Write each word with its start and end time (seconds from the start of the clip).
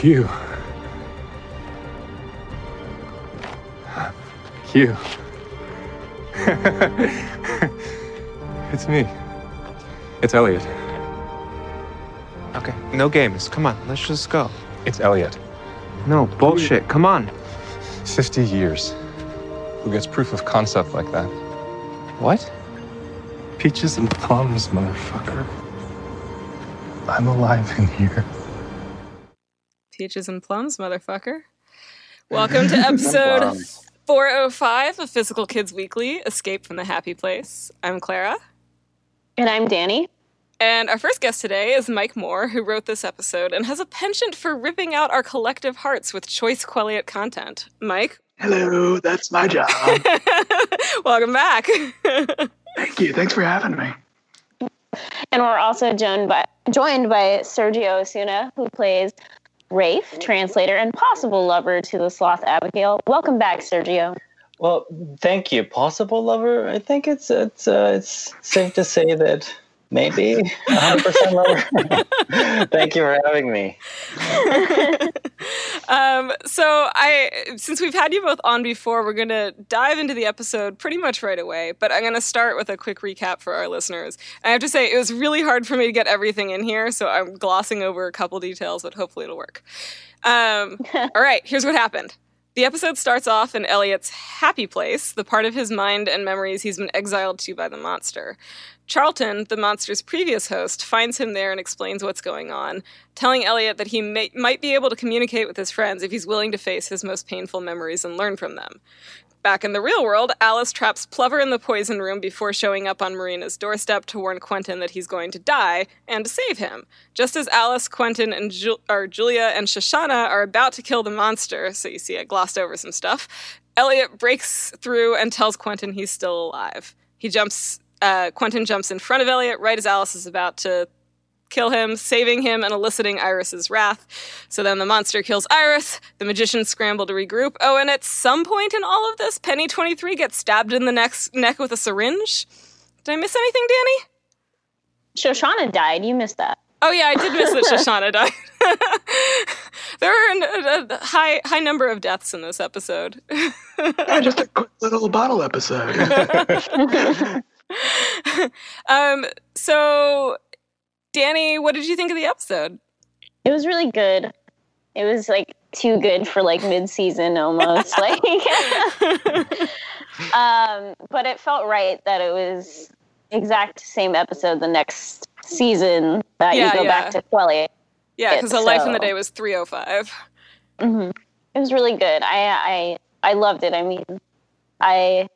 Q. 0.00 0.26
Q. 4.66 4.96
it's 8.72 8.88
me. 8.88 9.06
It's 10.22 10.32
Elliot. 10.32 10.66
Okay, 12.54 12.72
no 12.94 13.10
games. 13.10 13.50
Come 13.50 13.66
on, 13.66 13.76
let's 13.88 14.06
just 14.06 14.30
go. 14.30 14.50
It's 14.86 15.00
Elliot. 15.00 15.38
No, 16.06 16.24
bullshit. 16.24 16.88
Come 16.88 17.04
on. 17.04 17.30
50 18.06 18.42
years. 18.42 18.94
Who 19.82 19.92
gets 19.92 20.06
proof 20.06 20.32
of 20.32 20.46
concept 20.46 20.94
like 20.94 21.12
that? 21.12 21.26
What? 22.20 22.50
Peaches 23.58 23.98
and 23.98 24.10
plums, 24.10 24.68
motherfucker. 24.68 25.46
I'm 27.06 27.26
alive 27.26 27.70
in 27.78 27.86
here. 27.86 28.24
Peaches 30.00 30.30
and 30.30 30.42
plums, 30.42 30.78
motherfucker. 30.78 31.42
Welcome 32.30 32.68
to 32.68 32.74
episode 32.74 33.58
405 34.06 34.98
of 34.98 35.10
Physical 35.10 35.44
Kids 35.44 35.74
Weekly 35.74 36.22
Escape 36.24 36.64
from 36.64 36.76
the 36.76 36.84
Happy 36.84 37.12
Place. 37.12 37.70
I'm 37.82 38.00
Clara. 38.00 38.38
And 39.36 39.50
I'm 39.50 39.68
Danny. 39.68 40.08
And 40.58 40.88
our 40.88 40.96
first 40.96 41.20
guest 41.20 41.42
today 41.42 41.74
is 41.74 41.90
Mike 41.90 42.16
Moore, 42.16 42.48
who 42.48 42.62
wrote 42.62 42.86
this 42.86 43.04
episode 43.04 43.52
and 43.52 43.66
has 43.66 43.78
a 43.78 43.84
penchant 43.84 44.34
for 44.34 44.56
ripping 44.56 44.94
out 44.94 45.10
our 45.10 45.22
collective 45.22 45.76
hearts 45.76 46.14
with 46.14 46.26
choice 46.26 46.64
Quelliot 46.64 47.04
content. 47.04 47.68
Mike? 47.82 48.18
Hello, 48.38 49.00
that's 49.00 49.30
my 49.30 49.46
job. 49.46 49.68
Welcome 51.04 51.34
back. 51.34 51.66
Thank 52.74 53.00
you. 53.00 53.12
Thanks 53.12 53.34
for 53.34 53.42
having 53.42 53.76
me. 53.76 53.92
And 55.30 55.42
we're 55.42 55.58
also 55.58 55.92
joined 55.92 56.30
by 56.30 56.46
joined 56.70 57.08
by 57.08 57.40
Sergio 57.42 58.00
Osuna, 58.00 58.52
who 58.56 58.68
plays 58.70 59.12
Rafe, 59.70 60.18
translator 60.18 60.76
and 60.76 60.92
possible 60.92 61.46
lover 61.46 61.80
to 61.80 61.98
the 61.98 62.10
sloth 62.10 62.42
Abigail. 62.44 63.00
Welcome 63.06 63.38
back, 63.38 63.60
Sergio. 63.60 64.16
Well, 64.58 64.86
thank 65.20 65.52
you. 65.52 65.64
Possible 65.64 66.22
lover. 66.22 66.68
I 66.68 66.78
think 66.78 67.08
it's 67.08 67.30
it's 67.30 67.66
uh, 67.66 67.92
it's 67.96 68.34
safe 68.42 68.74
to 68.74 68.84
say 68.84 69.14
that 69.14 69.54
maybe 69.90 70.34
100% 70.68 71.32
lover. 71.32 72.66
thank 72.72 72.94
you 72.94 73.02
for 73.02 73.18
having 73.24 73.50
me. 73.52 73.78
um, 75.88 76.32
so 76.46 76.88
I, 76.94 77.30
since 77.56 77.80
we've 77.80 77.94
had 77.94 78.12
you 78.12 78.22
both 78.22 78.40
on 78.44 78.62
before, 78.62 79.04
we're 79.04 79.12
going 79.12 79.28
to 79.28 79.54
dive 79.68 79.98
into 79.98 80.14
the 80.14 80.26
episode 80.26 80.78
pretty 80.78 80.96
much 80.96 81.22
right 81.22 81.38
away. 81.38 81.72
But 81.78 81.92
I'm 81.92 82.02
going 82.02 82.14
to 82.14 82.20
start 82.20 82.56
with 82.56 82.68
a 82.68 82.76
quick 82.76 83.00
recap 83.00 83.40
for 83.40 83.54
our 83.54 83.68
listeners. 83.68 84.16
I 84.44 84.50
have 84.50 84.60
to 84.60 84.68
say 84.68 84.92
it 84.92 84.98
was 84.98 85.12
really 85.12 85.42
hard 85.42 85.66
for 85.66 85.76
me 85.76 85.86
to 85.86 85.92
get 85.92 86.06
everything 86.06 86.50
in 86.50 86.62
here, 86.62 86.90
so 86.90 87.08
I'm 87.08 87.34
glossing 87.34 87.82
over 87.82 88.06
a 88.06 88.12
couple 88.12 88.38
details, 88.40 88.82
but 88.82 88.94
hopefully 88.94 89.24
it'll 89.24 89.36
work. 89.36 89.62
Um, 90.24 90.78
all 90.94 91.22
right, 91.22 91.42
here's 91.44 91.64
what 91.64 91.74
happened. 91.74 92.14
The 92.54 92.64
episode 92.64 92.98
starts 92.98 93.28
off 93.28 93.54
in 93.54 93.64
Elliot's 93.64 94.10
happy 94.10 94.66
place, 94.66 95.12
the 95.12 95.24
part 95.24 95.44
of 95.44 95.54
his 95.54 95.70
mind 95.70 96.08
and 96.08 96.24
memories 96.24 96.62
he's 96.62 96.78
been 96.78 96.90
exiled 96.92 97.38
to 97.40 97.54
by 97.54 97.68
the 97.68 97.76
monster. 97.76 98.36
Charlton, 98.90 99.46
the 99.48 99.56
monster's 99.56 100.02
previous 100.02 100.48
host, 100.48 100.84
finds 100.84 101.16
him 101.16 101.32
there 101.32 101.52
and 101.52 101.60
explains 101.60 102.02
what's 102.02 102.20
going 102.20 102.50
on, 102.50 102.82
telling 103.14 103.44
Elliot 103.44 103.76
that 103.76 103.86
he 103.86 104.02
may, 104.02 104.32
might 104.34 104.60
be 104.60 104.74
able 104.74 104.90
to 104.90 104.96
communicate 104.96 105.46
with 105.46 105.56
his 105.56 105.70
friends 105.70 106.02
if 106.02 106.10
he's 106.10 106.26
willing 106.26 106.50
to 106.50 106.58
face 106.58 106.88
his 106.88 107.04
most 107.04 107.28
painful 107.28 107.60
memories 107.60 108.04
and 108.04 108.16
learn 108.16 108.36
from 108.36 108.56
them. 108.56 108.80
Back 109.44 109.62
in 109.62 109.74
the 109.74 109.80
real 109.80 110.02
world, 110.02 110.32
Alice 110.40 110.72
traps 110.72 111.06
Plover 111.06 111.38
in 111.38 111.50
the 111.50 111.58
poison 111.60 112.00
room 112.00 112.18
before 112.18 112.52
showing 112.52 112.88
up 112.88 113.00
on 113.00 113.14
Marina's 113.14 113.56
doorstep 113.56 114.06
to 114.06 114.18
warn 114.18 114.40
Quentin 114.40 114.80
that 114.80 114.90
he's 114.90 115.06
going 115.06 115.30
to 115.30 115.38
die 115.38 115.86
and 116.08 116.24
to 116.24 116.30
save 116.30 116.58
him. 116.58 116.84
Just 117.14 117.36
as 117.36 117.46
Alice, 117.46 117.86
Quentin, 117.86 118.32
and 118.32 118.50
Ju- 118.50 118.78
or 118.88 119.06
Julia 119.06 119.52
and 119.54 119.68
Shoshana 119.68 120.28
are 120.28 120.42
about 120.42 120.72
to 120.72 120.82
kill 120.82 121.04
the 121.04 121.10
monster, 121.10 121.72
so 121.72 121.88
you 121.88 122.00
see 122.00 122.18
I 122.18 122.24
glossed 122.24 122.58
over 122.58 122.76
some 122.76 122.90
stuff, 122.90 123.28
Elliot 123.76 124.18
breaks 124.18 124.72
through 124.80 125.14
and 125.14 125.32
tells 125.32 125.56
Quentin 125.56 125.92
he's 125.92 126.10
still 126.10 126.46
alive. 126.46 126.96
He 127.18 127.28
jumps 127.28 127.78
uh, 128.02 128.30
Quentin 128.32 128.64
jumps 128.64 128.90
in 128.90 128.98
front 128.98 129.22
of 129.22 129.28
Elliot 129.28 129.60
right 129.60 129.78
as 129.78 129.86
Alice 129.86 130.14
is 130.14 130.26
about 130.26 130.56
to 130.58 130.88
kill 131.50 131.70
him, 131.70 131.96
saving 131.96 132.42
him 132.42 132.62
and 132.62 132.72
eliciting 132.72 133.18
Iris's 133.18 133.68
wrath. 133.68 134.06
So 134.48 134.62
then 134.62 134.78
the 134.78 134.86
monster 134.86 135.22
kills 135.22 135.46
Iris. 135.50 136.00
The 136.18 136.24
magicians 136.24 136.68
scramble 136.68 137.06
to 137.06 137.12
regroup. 137.12 137.56
Oh, 137.60 137.76
and 137.76 137.90
at 137.90 138.04
some 138.04 138.44
point 138.44 138.72
in 138.72 138.84
all 138.84 139.10
of 139.10 139.18
this, 139.18 139.38
Penny 139.38 139.66
23 139.66 140.14
gets 140.14 140.36
stabbed 140.36 140.72
in 140.72 140.86
the 140.86 140.92
neck, 140.92 141.14
neck 141.34 141.58
with 141.58 141.72
a 141.72 141.76
syringe. 141.76 142.46
Did 143.04 143.12
I 143.12 143.16
miss 143.16 143.34
anything, 143.34 143.66
Danny? 143.68 144.10
Shoshana 145.16 145.72
died. 145.72 146.04
You 146.04 146.14
missed 146.14 146.36
that. 146.38 146.58
Oh 146.82 146.92
yeah, 146.92 147.06
I 147.06 147.14
did 147.14 147.32
miss 147.32 147.52
that 147.52 147.64
Shoshana 147.70 148.12
died. 148.12 148.32
there 150.00 150.12
are 150.12 150.80
a, 150.80 150.94
a, 150.94 151.04
high 151.04 151.40
high 151.44 151.58
number 151.58 151.88
of 151.88 152.00
deaths 152.00 152.32
in 152.32 152.40
this 152.42 152.58
episode. 152.58 153.20
yeah, 153.30 154.20
just 154.20 154.40
a 154.40 154.46
quick 154.46 154.70
little 154.80 155.08
bottle 155.08 155.42
episode. 155.42 155.94
um, 158.88 159.26
so, 159.54 160.36
Danny, 161.12 161.58
what 161.58 161.74
did 161.74 161.86
you 161.86 161.96
think 161.96 162.10
of 162.10 162.16
the 162.16 162.24
episode? 162.24 162.78
It 163.44 163.50
was 163.50 163.66
really 163.66 163.90
good. 163.90 164.32
It 164.94 165.04
was 165.04 165.28
like 165.28 165.54
too 165.72 166.00
good 166.00 166.26
for 166.26 166.42
like 166.42 166.62
mid-season 166.62 167.38
almost. 167.38 167.98
like, 168.00 168.20
um, 170.34 170.94
but 171.10 171.26
it 171.26 171.38
felt 171.38 171.66
right 171.66 172.04
that 172.04 172.20
it 172.20 172.32
was 172.32 172.90
exact 173.30 173.80
same 173.80 174.14
episode 174.14 174.60
the 174.60 174.68
next 174.68 175.28
season 175.42 176.22
that 176.38 176.56
yeah, 176.56 176.66
you 176.66 176.72
go 176.78 176.82
yeah. 176.82 177.02
back 177.02 177.12
to 177.12 177.22
Quelly. 177.22 177.68
Yeah, 178.16 178.34
because 178.36 178.50
the 178.50 178.58
so. 178.58 178.64
life 178.64 178.86
in 178.86 178.92
the 178.92 178.98
day 178.98 179.14
was 179.14 179.30
305. 179.30 180.12
Mm-hmm. 180.80 181.10
It 181.54 181.58
was 181.58 181.72
really 181.72 181.96
good. 181.96 182.22
I 182.22 182.98
I 183.22 183.30
I 183.30 183.32
loved 183.34 183.62
it. 183.62 183.72
I 183.72 183.82
mean, 183.82 184.04
I 184.80 185.28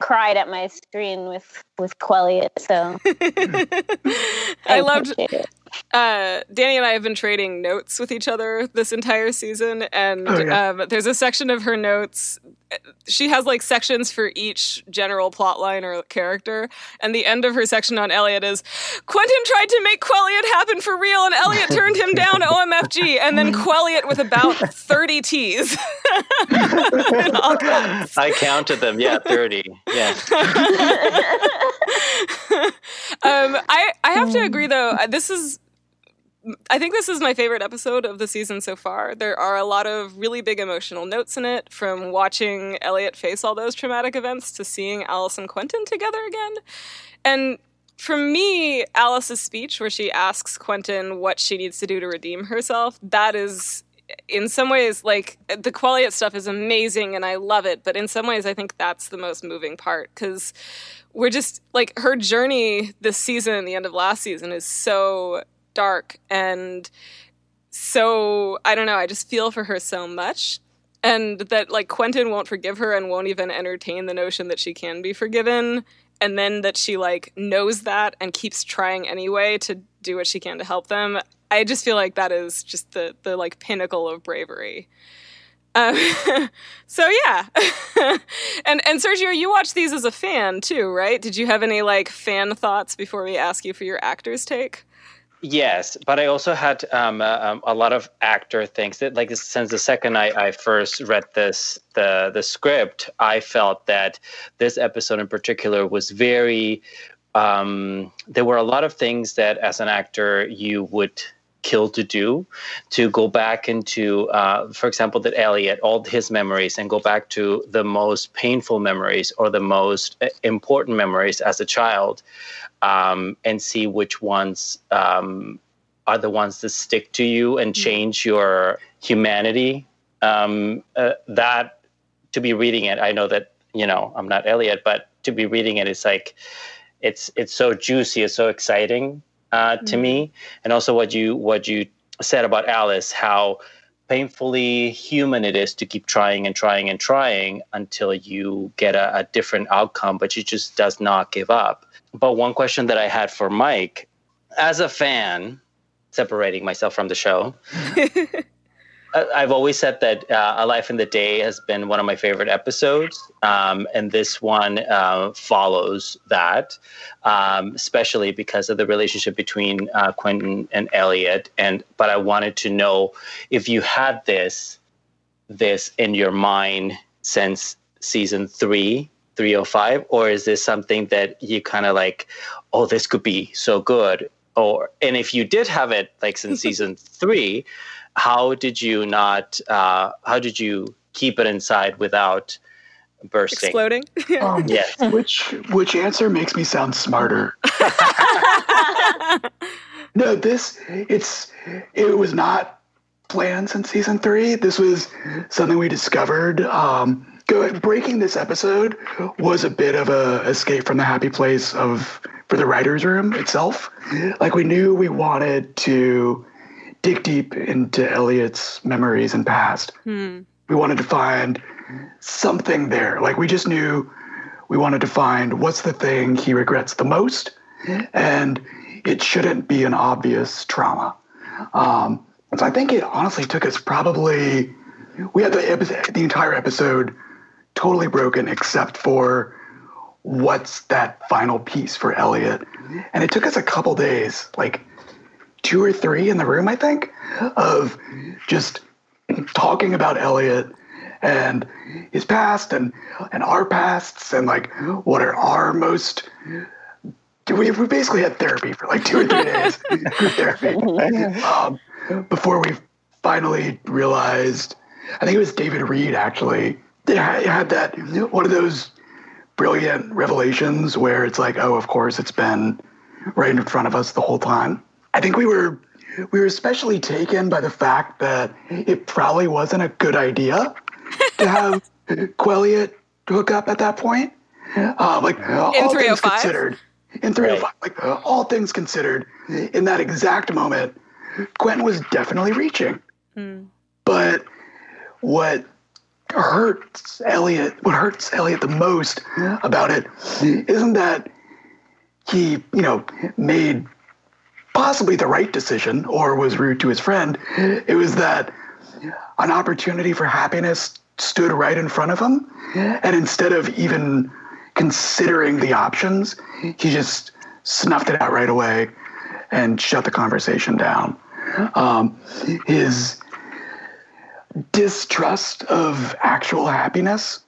cried 0.00 0.36
at 0.36 0.48
my 0.48 0.66
screen 0.68 1.26
with 1.28 1.62
with 1.78 1.98
Quelliot. 1.98 2.52
So 2.58 2.98
I, 3.06 3.66
I 4.66 4.80
loved 4.80 5.14
it 5.18 5.46
uh, 5.92 6.40
Danny 6.52 6.76
and 6.76 6.84
I 6.84 6.90
have 6.90 7.02
been 7.02 7.14
trading 7.14 7.62
notes 7.62 7.98
with 7.98 8.12
each 8.12 8.28
other 8.28 8.68
this 8.72 8.92
entire 8.92 9.32
season, 9.32 9.82
and 9.92 10.28
oh, 10.28 10.38
yeah. 10.38 10.70
um, 10.70 10.82
there's 10.88 11.06
a 11.06 11.14
section 11.14 11.50
of 11.50 11.62
her 11.62 11.76
notes. 11.76 12.38
She 13.06 13.30
has 13.30 13.46
like 13.46 13.62
sections 13.62 14.12
for 14.12 14.30
each 14.36 14.84
general 14.90 15.30
plot 15.30 15.58
line 15.58 15.84
or 15.84 16.02
character, 16.02 16.68
and 17.00 17.14
the 17.14 17.24
end 17.24 17.44
of 17.44 17.54
her 17.54 17.64
section 17.64 17.96
on 17.98 18.10
Elliot 18.10 18.44
is 18.44 18.62
Quentin 19.06 19.36
tried 19.46 19.68
to 19.70 19.80
make 19.82 20.00
Quelliot 20.00 20.44
happen 20.52 20.80
for 20.80 20.98
real, 20.98 21.24
and 21.24 21.34
Elliot 21.34 21.70
turned 21.70 21.96
him 21.96 22.12
down. 22.14 22.42
OMFG, 22.42 23.18
and 23.20 23.36
then 23.38 23.52
Quelliot 23.52 24.06
with 24.06 24.18
about 24.18 24.54
thirty 24.56 25.22
T's. 25.22 25.76
I 26.50 28.32
counted 28.36 28.80
them. 28.80 29.00
Yeah, 29.00 29.18
thirty. 29.18 29.64
Yeah. 29.92 30.14
um, 33.24 33.56
I 33.68 33.92
I 34.04 34.12
have 34.12 34.32
to 34.32 34.42
agree 34.42 34.66
though. 34.66 34.96
This 35.08 35.30
is 35.30 35.58
I 36.70 36.78
think 36.78 36.94
this 36.94 37.08
is 37.08 37.20
my 37.20 37.34
favorite 37.34 37.62
episode 37.62 38.06
of 38.06 38.18
the 38.18 38.26
season 38.26 38.60
so 38.60 38.76
far. 38.76 39.14
There 39.14 39.38
are 39.38 39.56
a 39.56 39.64
lot 39.64 39.86
of 39.86 40.16
really 40.16 40.40
big 40.40 40.60
emotional 40.60 41.04
notes 41.04 41.36
in 41.36 41.44
it, 41.44 41.72
from 41.72 42.10
watching 42.10 42.78
Elliot 42.80 43.16
face 43.16 43.44
all 43.44 43.54
those 43.54 43.74
traumatic 43.74 44.16
events 44.16 44.52
to 44.52 44.64
seeing 44.64 45.02
Alice 45.04 45.36
and 45.38 45.48
Quentin 45.48 45.84
together 45.84 46.24
again. 46.26 46.54
And 47.24 47.58
for 47.98 48.16
me, 48.16 48.84
Alice's 48.94 49.40
speech, 49.40 49.80
where 49.80 49.90
she 49.90 50.10
asks 50.12 50.56
Quentin 50.56 51.18
what 51.18 51.40
she 51.40 51.58
needs 51.58 51.78
to 51.80 51.86
do 51.86 52.00
to 52.00 52.06
redeem 52.06 52.44
herself, 52.44 52.98
that 53.02 53.34
is 53.34 53.82
in 54.26 54.48
some 54.48 54.70
ways 54.70 55.04
like 55.04 55.38
the 55.48 55.72
Quelliot 55.72 56.12
stuff 56.12 56.34
is 56.34 56.46
amazing 56.46 57.14
and 57.14 57.24
I 57.24 57.36
love 57.36 57.66
it, 57.66 57.84
but 57.84 57.96
in 57.96 58.08
some 58.08 58.26
ways 58.26 58.46
I 58.46 58.54
think 58.54 58.76
that's 58.78 59.08
the 59.08 59.18
most 59.18 59.44
moving 59.44 59.76
part 59.76 60.10
because 60.14 60.52
we're 61.12 61.30
just 61.30 61.62
like 61.72 61.98
her 61.98 62.16
journey 62.16 62.92
this 63.00 63.16
season, 63.16 63.64
the 63.64 63.74
end 63.74 63.86
of 63.86 63.92
last 63.92 64.22
season, 64.22 64.52
is 64.52 64.64
so 64.64 65.42
dark 65.74 66.18
and 66.30 66.90
so 67.70 68.58
I 68.64 68.74
don't 68.74 68.86
know, 68.86 68.96
I 68.96 69.06
just 69.06 69.28
feel 69.28 69.50
for 69.50 69.64
her 69.64 69.78
so 69.78 70.06
much. 70.06 70.60
And 71.02 71.38
that 71.38 71.70
like 71.70 71.88
Quentin 71.88 72.30
won't 72.30 72.48
forgive 72.48 72.78
her 72.78 72.92
and 72.92 73.08
won't 73.08 73.28
even 73.28 73.50
entertain 73.50 74.06
the 74.06 74.14
notion 74.14 74.48
that 74.48 74.58
she 74.58 74.74
can 74.74 75.00
be 75.00 75.12
forgiven. 75.12 75.84
And 76.20 76.36
then 76.36 76.62
that 76.62 76.76
she 76.76 76.96
like 76.96 77.32
knows 77.36 77.82
that 77.82 78.16
and 78.20 78.32
keeps 78.32 78.64
trying 78.64 79.08
anyway 79.08 79.58
to 79.58 79.80
do 80.02 80.16
what 80.16 80.26
she 80.26 80.40
can 80.40 80.58
to 80.58 80.64
help 80.64 80.88
them. 80.88 81.20
I 81.50 81.64
just 81.64 81.84
feel 81.84 81.96
like 81.96 82.14
that 82.16 82.32
is 82.32 82.62
just 82.62 82.92
the 82.92 83.14
the 83.22 83.36
like 83.36 83.58
pinnacle 83.58 84.08
of 84.08 84.22
bravery. 84.22 84.88
Um, 85.74 85.96
so 86.86 87.08
yeah, 87.26 87.46
and 88.64 88.86
and 88.86 89.00
Sergio, 89.00 89.34
you 89.34 89.50
watched 89.50 89.74
these 89.74 89.92
as 89.92 90.04
a 90.04 90.10
fan 90.10 90.60
too, 90.60 90.88
right? 90.88 91.20
Did 91.20 91.36
you 91.36 91.46
have 91.46 91.62
any 91.62 91.82
like 91.82 92.08
fan 92.08 92.54
thoughts 92.54 92.96
before 92.96 93.24
we 93.24 93.36
ask 93.36 93.64
you 93.64 93.72
for 93.72 93.84
your 93.84 93.98
actor's 94.02 94.44
take? 94.44 94.84
Yes, 95.40 95.96
but 96.04 96.18
I 96.18 96.26
also 96.26 96.52
had 96.52 96.84
um, 96.90 97.20
uh, 97.20 97.38
um, 97.40 97.62
a 97.64 97.72
lot 97.72 97.92
of 97.92 98.10
actor 98.22 98.66
things 98.66 98.98
that, 98.98 99.14
like, 99.14 99.34
since 99.36 99.70
the 99.70 99.78
second 99.78 100.18
I, 100.18 100.30
I 100.30 100.50
first 100.50 101.00
read 101.00 101.24
this 101.34 101.78
the 101.94 102.32
the 102.34 102.42
script, 102.42 103.08
I 103.20 103.38
felt 103.38 103.86
that 103.86 104.18
this 104.58 104.76
episode 104.76 105.20
in 105.20 105.28
particular 105.28 105.86
was 105.86 106.10
very. 106.10 106.82
Um, 107.34 108.10
there 108.26 108.44
were 108.44 108.56
a 108.56 108.64
lot 108.64 108.82
of 108.82 108.94
things 108.94 109.34
that, 109.34 109.58
as 109.58 109.78
an 109.78 109.86
actor, 109.86 110.48
you 110.48 110.84
would 110.84 111.22
kill 111.62 111.88
to 111.88 112.04
do 112.04 112.46
to 112.90 113.10
go 113.10 113.28
back 113.28 113.68
into 113.68 114.28
uh, 114.30 114.72
for 114.72 114.86
example 114.86 115.20
that 115.20 115.34
elliot 115.36 115.80
all 115.80 116.04
his 116.04 116.30
memories 116.30 116.78
and 116.78 116.88
go 116.88 117.00
back 117.00 117.28
to 117.28 117.64
the 117.68 117.82
most 117.82 118.32
painful 118.32 118.78
memories 118.78 119.32
or 119.38 119.50
the 119.50 119.60
most 119.60 120.16
uh, 120.22 120.28
important 120.42 120.96
memories 120.96 121.40
as 121.40 121.60
a 121.60 121.64
child 121.64 122.22
um, 122.82 123.36
and 123.44 123.60
see 123.60 123.86
which 123.86 124.22
ones 124.22 124.78
um, 124.92 125.58
are 126.06 126.18
the 126.18 126.30
ones 126.30 126.60
that 126.60 126.70
stick 126.70 127.10
to 127.12 127.24
you 127.24 127.58
and 127.58 127.74
change 127.74 128.24
your 128.24 128.78
humanity. 129.02 129.86
Um, 130.22 130.82
uh, 130.96 131.12
that 131.26 131.78
to 132.32 132.40
be 132.40 132.52
reading 132.52 132.84
it 132.84 132.98
i 132.98 133.12
know 133.12 133.26
that 133.26 133.52
you 133.74 133.86
know 133.86 134.12
i'm 134.16 134.28
not 134.28 134.46
elliot 134.46 134.82
but 134.84 135.08
to 135.22 135.32
be 135.32 135.46
reading 135.46 135.76
it 135.76 135.88
it's 135.88 136.04
like 136.04 136.34
it's 137.00 137.30
it's 137.36 137.52
so 137.52 137.74
juicy 137.74 138.22
it's 138.22 138.34
so 138.34 138.48
exciting 138.48 139.22
uh, 139.52 139.76
to 139.78 139.96
me. 139.96 140.32
And 140.64 140.72
also 140.72 140.94
what 140.94 141.14
you 141.14 141.36
what 141.36 141.68
you 141.68 141.86
said 142.20 142.44
about 142.44 142.68
alice 142.68 143.12
how 143.12 143.58
painfully 144.08 144.90
human 144.90 145.44
it 145.44 145.54
is 145.54 145.74
to 145.74 145.86
keep 145.86 146.06
trying 146.06 146.46
and 146.46 146.56
trying 146.56 146.90
and 146.90 146.98
trying 146.98 147.62
until 147.72 148.12
you 148.12 148.72
get 148.76 148.96
a, 148.96 149.18
a 149.18 149.24
different 149.24 149.68
outcome 149.70 150.18
but 150.18 150.32
she 150.32 150.42
just 150.42 150.76
does 150.76 150.98
not 151.00 151.30
give 151.30 151.50
up. 151.50 151.86
But 152.12 152.32
one 152.34 152.54
question 152.54 152.86
that 152.86 152.98
i 152.98 153.06
had 153.06 153.30
for 153.30 153.50
mike 153.50 154.08
as 154.58 154.80
a 154.80 154.88
fan 154.88 155.60
separating 156.10 156.64
myself 156.64 156.94
from 156.94 157.08
the 157.08 157.14
show 157.14 157.54
I've 159.14 159.50
always 159.50 159.78
said 159.78 160.00
that 160.00 160.30
uh, 160.30 160.56
A 160.58 160.66
Life 160.66 160.90
in 160.90 160.98
the 160.98 161.06
Day 161.06 161.38
has 161.40 161.60
been 161.60 161.88
one 161.88 161.98
of 161.98 162.04
my 162.04 162.16
favorite 162.16 162.48
episodes, 162.48 163.30
um, 163.42 163.88
and 163.94 164.12
this 164.12 164.42
one 164.42 164.80
uh, 164.80 165.32
follows 165.34 166.16
that, 166.28 166.78
um, 167.24 167.72
especially 167.74 168.32
because 168.32 168.68
of 168.68 168.76
the 168.76 168.86
relationship 168.86 169.34
between 169.34 169.88
uh, 169.94 170.12
Quentin 170.12 170.68
and 170.72 170.88
Elliot. 170.92 171.50
And 171.56 171.82
but 171.96 172.10
I 172.10 172.18
wanted 172.18 172.56
to 172.56 172.70
know 172.70 173.12
if 173.50 173.68
you 173.68 173.80
had 173.80 174.24
this 174.26 174.78
this 175.48 175.90
in 175.96 176.14
your 176.14 176.32
mind 176.32 176.92
since 177.22 177.76
season 178.00 178.46
three, 178.46 179.10
305, 179.36 180.04
or 180.10 180.28
is 180.28 180.44
this 180.44 180.62
something 180.62 181.06
that 181.06 181.42
you 181.42 181.62
kind 181.62 181.86
of 181.86 181.94
like, 181.94 182.26
oh, 182.74 182.84
this 182.84 183.06
could 183.06 183.22
be 183.22 183.50
so 183.54 183.80
good? 183.80 184.28
Or 184.54 184.90
and 185.00 185.16
if 185.16 185.32
you 185.32 185.44
did 185.44 185.66
have 185.66 185.92
it 185.92 186.12
like 186.20 186.36
since 186.36 186.60
season 186.68 186.96
three, 186.96 187.64
how 188.16 188.54
did 188.54 188.80
you 188.80 189.06
not? 189.06 189.60
Uh, 189.68 190.12
how 190.24 190.38
did 190.38 190.58
you 190.58 190.94
keep 191.12 191.38
it 191.38 191.46
inside 191.46 191.98
without 191.98 192.58
bursting? 193.30 193.68
Exploding. 193.68 194.04
Um, 194.40 194.64
Yes. 194.68 194.96
Which 195.12 195.54
which 195.70 195.94
answer 195.96 196.28
makes 196.30 196.54
me 196.54 196.64
sound 196.64 196.94
smarter? 196.94 197.56
No, 200.14 200.34
this 200.34 200.80
it's 200.88 201.52
it 201.94 202.18
was 202.18 202.34
not 202.34 202.80
planned 203.28 203.70
since 203.70 203.90
season 203.90 204.18
three. 204.18 204.56
This 204.56 204.78
was 204.78 205.08
something 205.50 205.78
we 205.78 205.88
discovered. 205.88 206.62
Um, 206.62 207.24
go, 207.46 207.72
breaking 207.78 208.18
this 208.18 208.36
episode 208.36 208.96
was 209.38 209.62
a 209.62 209.70
bit 209.70 209.94
of 209.94 210.08
a 210.08 210.40
escape 210.48 210.86
from 210.86 210.96
the 210.96 211.04
happy 211.04 211.30
place 211.30 211.72
of 211.74 212.20
for 212.48 212.56
the 212.56 212.66
writers' 212.66 213.04
room 213.04 213.32
itself. 213.34 213.90
Like 214.40 214.54
we 214.54 214.64
knew 214.64 214.94
we 214.94 215.08
wanted 215.08 215.76
to 215.76 216.44
dig 217.02 217.22
deep 217.22 217.54
into 217.54 218.10
Elliot's 218.10 218.84
memories 218.84 219.34
and 219.34 219.46
past. 219.46 219.92
Hmm. 220.04 220.40
We 220.68 220.76
wanted 220.76 220.98
to 220.98 221.04
find 221.04 221.62
something 222.20 222.90
there. 222.90 223.20
Like 223.20 223.38
we 223.38 223.46
just 223.46 223.66
knew 223.66 224.10
we 224.68 224.76
wanted 224.76 225.00
to 225.00 225.06
find 225.06 225.60
what's 225.60 225.82
the 225.82 225.92
thing 225.92 226.36
he 226.36 226.52
regrets 226.52 226.94
the 226.94 227.04
most, 227.04 227.52
and 228.12 228.60
it 229.04 229.22
shouldn't 229.22 229.68
be 229.68 229.84
an 229.84 229.94
obvious 229.94 230.64
trauma. 230.66 231.16
Um, 231.72 232.26
so 232.56 232.64
I 232.64 232.70
think 232.70 232.92
it 232.92 233.02
honestly 233.02 233.44
took 233.44 233.64
us 233.64 233.80
probably 233.80 234.74
we 235.32 235.42
had 235.42 235.52
the 235.52 235.70
episode, 235.70 236.14
the 236.14 236.22
entire 236.22 236.54
episode 236.54 237.14
totally 237.74 238.08
broken 238.08 238.48
except 238.48 238.96
for 238.96 239.54
what's 240.22 240.80
that 240.82 241.26
final 241.28 241.58
piece 241.58 241.96
for 241.96 242.12
Elliot, 242.12 242.66
and 243.12 243.24
it 243.24 243.30
took 243.30 243.46
us 243.46 243.56
a 243.56 243.62
couple 243.62 243.94
days, 243.94 244.50
like 244.56 244.82
two 245.62 245.82
or 245.82 245.92
three 245.92 246.30
in 246.30 246.38
the 246.38 246.46
room, 246.46 246.68
I 246.68 246.76
think, 246.76 247.12
of 247.56 247.98
just 248.46 248.80
talking 249.54 249.94
about 249.94 250.18
Elliot 250.18 250.72
and 251.22 251.66
his 252.12 252.24
past 252.24 252.72
and 252.72 252.92
and 253.32 253.42
our 253.42 253.64
pasts 253.64 254.32
and 254.32 254.46
like 254.46 254.72
what 255.04 255.20
are 255.20 255.34
our 255.34 255.72
most 255.72 256.28
we, 257.48 257.70
we 257.70 257.86
basically 257.86 258.22
had 258.22 258.38
therapy 258.38 258.72
for 258.72 258.86
like 258.86 259.04
two 259.04 259.20
or 259.20 259.26
three 259.26 259.44
days 259.44 259.76
therapy. 260.36 260.68
Um, 261.40 261.80
before 262.28 262.60
we 262.60 262.76
finally 263.22 263.80
realized 263.84 264.76
i 265.20 265.24
think 265.24 265.34
it 265.34 265.38
was 265.38 265.52
david 265.52 265.82
reed 265.82 266.14
actually 266.14 266.78
yeah 267.08 267.40
had 267.40 267.68
that 267.70 267.98
one 268.32 268.44
of 268.44 268.50
those 268.50 268.90
brilliant 269.56 270.12
revelations 270.12 270.96
where 270.96 271.24
it's 271.24 271.38
like 271.38 271.58
oh 271.58 271.74
of 271.74 271.88
course 271.88 272.18
it's 272.18 272.30
been 272.30 272.78
right 273.34 273.50
in 273.50 273.62
front 273.64 273.88
of 273.88 273.94
us 273.94 274.12
the 274.12 274.20
whole 274.20 274.38
time 274.38 274.82
i 275.18 275.20
think 275.20 275.36
we 275.36 275.46
were 275.46 275.78
we 276.30 276.40
were 276.40 276.46
especially 276.46 276.98
taken 276.98 277.48
by 277.48 277.60
the 277.60 277.70
fact 277.70 278.18
that 278.20 278.54
it 278.70 279.06
probably 279.06 279.46
wasn't 279.46 279.82
a 279.82 279.88
good 279.88 280.16
idea 280.16 280.74
to 281.38 281.48
have 281.48 281.90
Quelliot 282.38 282.94
hook 283.28 283.50
up 283.50 283.68
at 283.68 283.78
that 283.78 283.96
point. 283.96 284.32
Uh, 284.76 285.20
like 285.22 285.38
all 285.48 285.72
things 285.94 286.20
considered, 286.20 286.78
in 287.22 287.32
305, 287.34 287.72
like 287.82 288.04
uh, 288.04 288.20
all 288.24 288.44
things 288.44 288.72
considered, 288.72 289.26
in 289.72 289.84
that 289.84 290.00
exact 290.00 290.52
moment, 290.52 290.98
Quentin 291.58 291.84
was 291.84 292.00
definitely 292.10 292.52
reaching. 292.52 293.00
But 294.04 294.44
what 295.20 295.64
hurts 296.30 297.22
Elliot, 297.24 297.74
what 297.82 297.94
hurts 297.94 298.32
Elliot 298.32 298.60
the 298.60 298.68
most 298.68 299.20
about 299.62 299.90
it, 299.90 300.06
isn't 300.42 300.92
that 300.94 301.30
he, 302.30 302.52
you 302.74 302.82
know, 302.82 303.04
made 303.36 303.86
possibly 304.78 305.16
the 305.16 305.26
right 305.26 305.52
decision 305.52 306.04
or 306.04 306.36
was 306.36 306.56
rude 306.56 306.78
to 306.78 306.86
his 306.86 307.00
friend. 307.00 307.36
It 307.56 307.96
was 307.96 308.14
that 308.14 308.54
an 309.38 309.50
opportunity 309.50 310.12
for 310.12 310.24
happiness 310.24 310.94
stood 311.16 311.50
right 311.50 311.76
in 311.76 311.88
front 311.88 312.12
of 312.12 312.20
him. 312.20 312.48
And 312.76 313.16
instead 313.16 313.52
of 313.52 313.68
even 313.76 314.30
considering 314.74 315.58
the 315.58 315.72
options, 315.72 316.36
he 316.62 316.90
just 316.92 317.32
snuffed 317.64 318.08
it 318.08 318.22
out 318.22 318.30
right 318.30 318.48
away 318.48 318.88
and 319.50 319.80
shut 319.80 320.04
the 320.04 320.12
conversation 320.12 320.76
down. 320.76 321.16
Um, 321.74 322.16
his 322.68 323.20
distrust 324.70 325.64
of 325.64 326.14
actual 326.22 326.68
happiness 326.68 327.40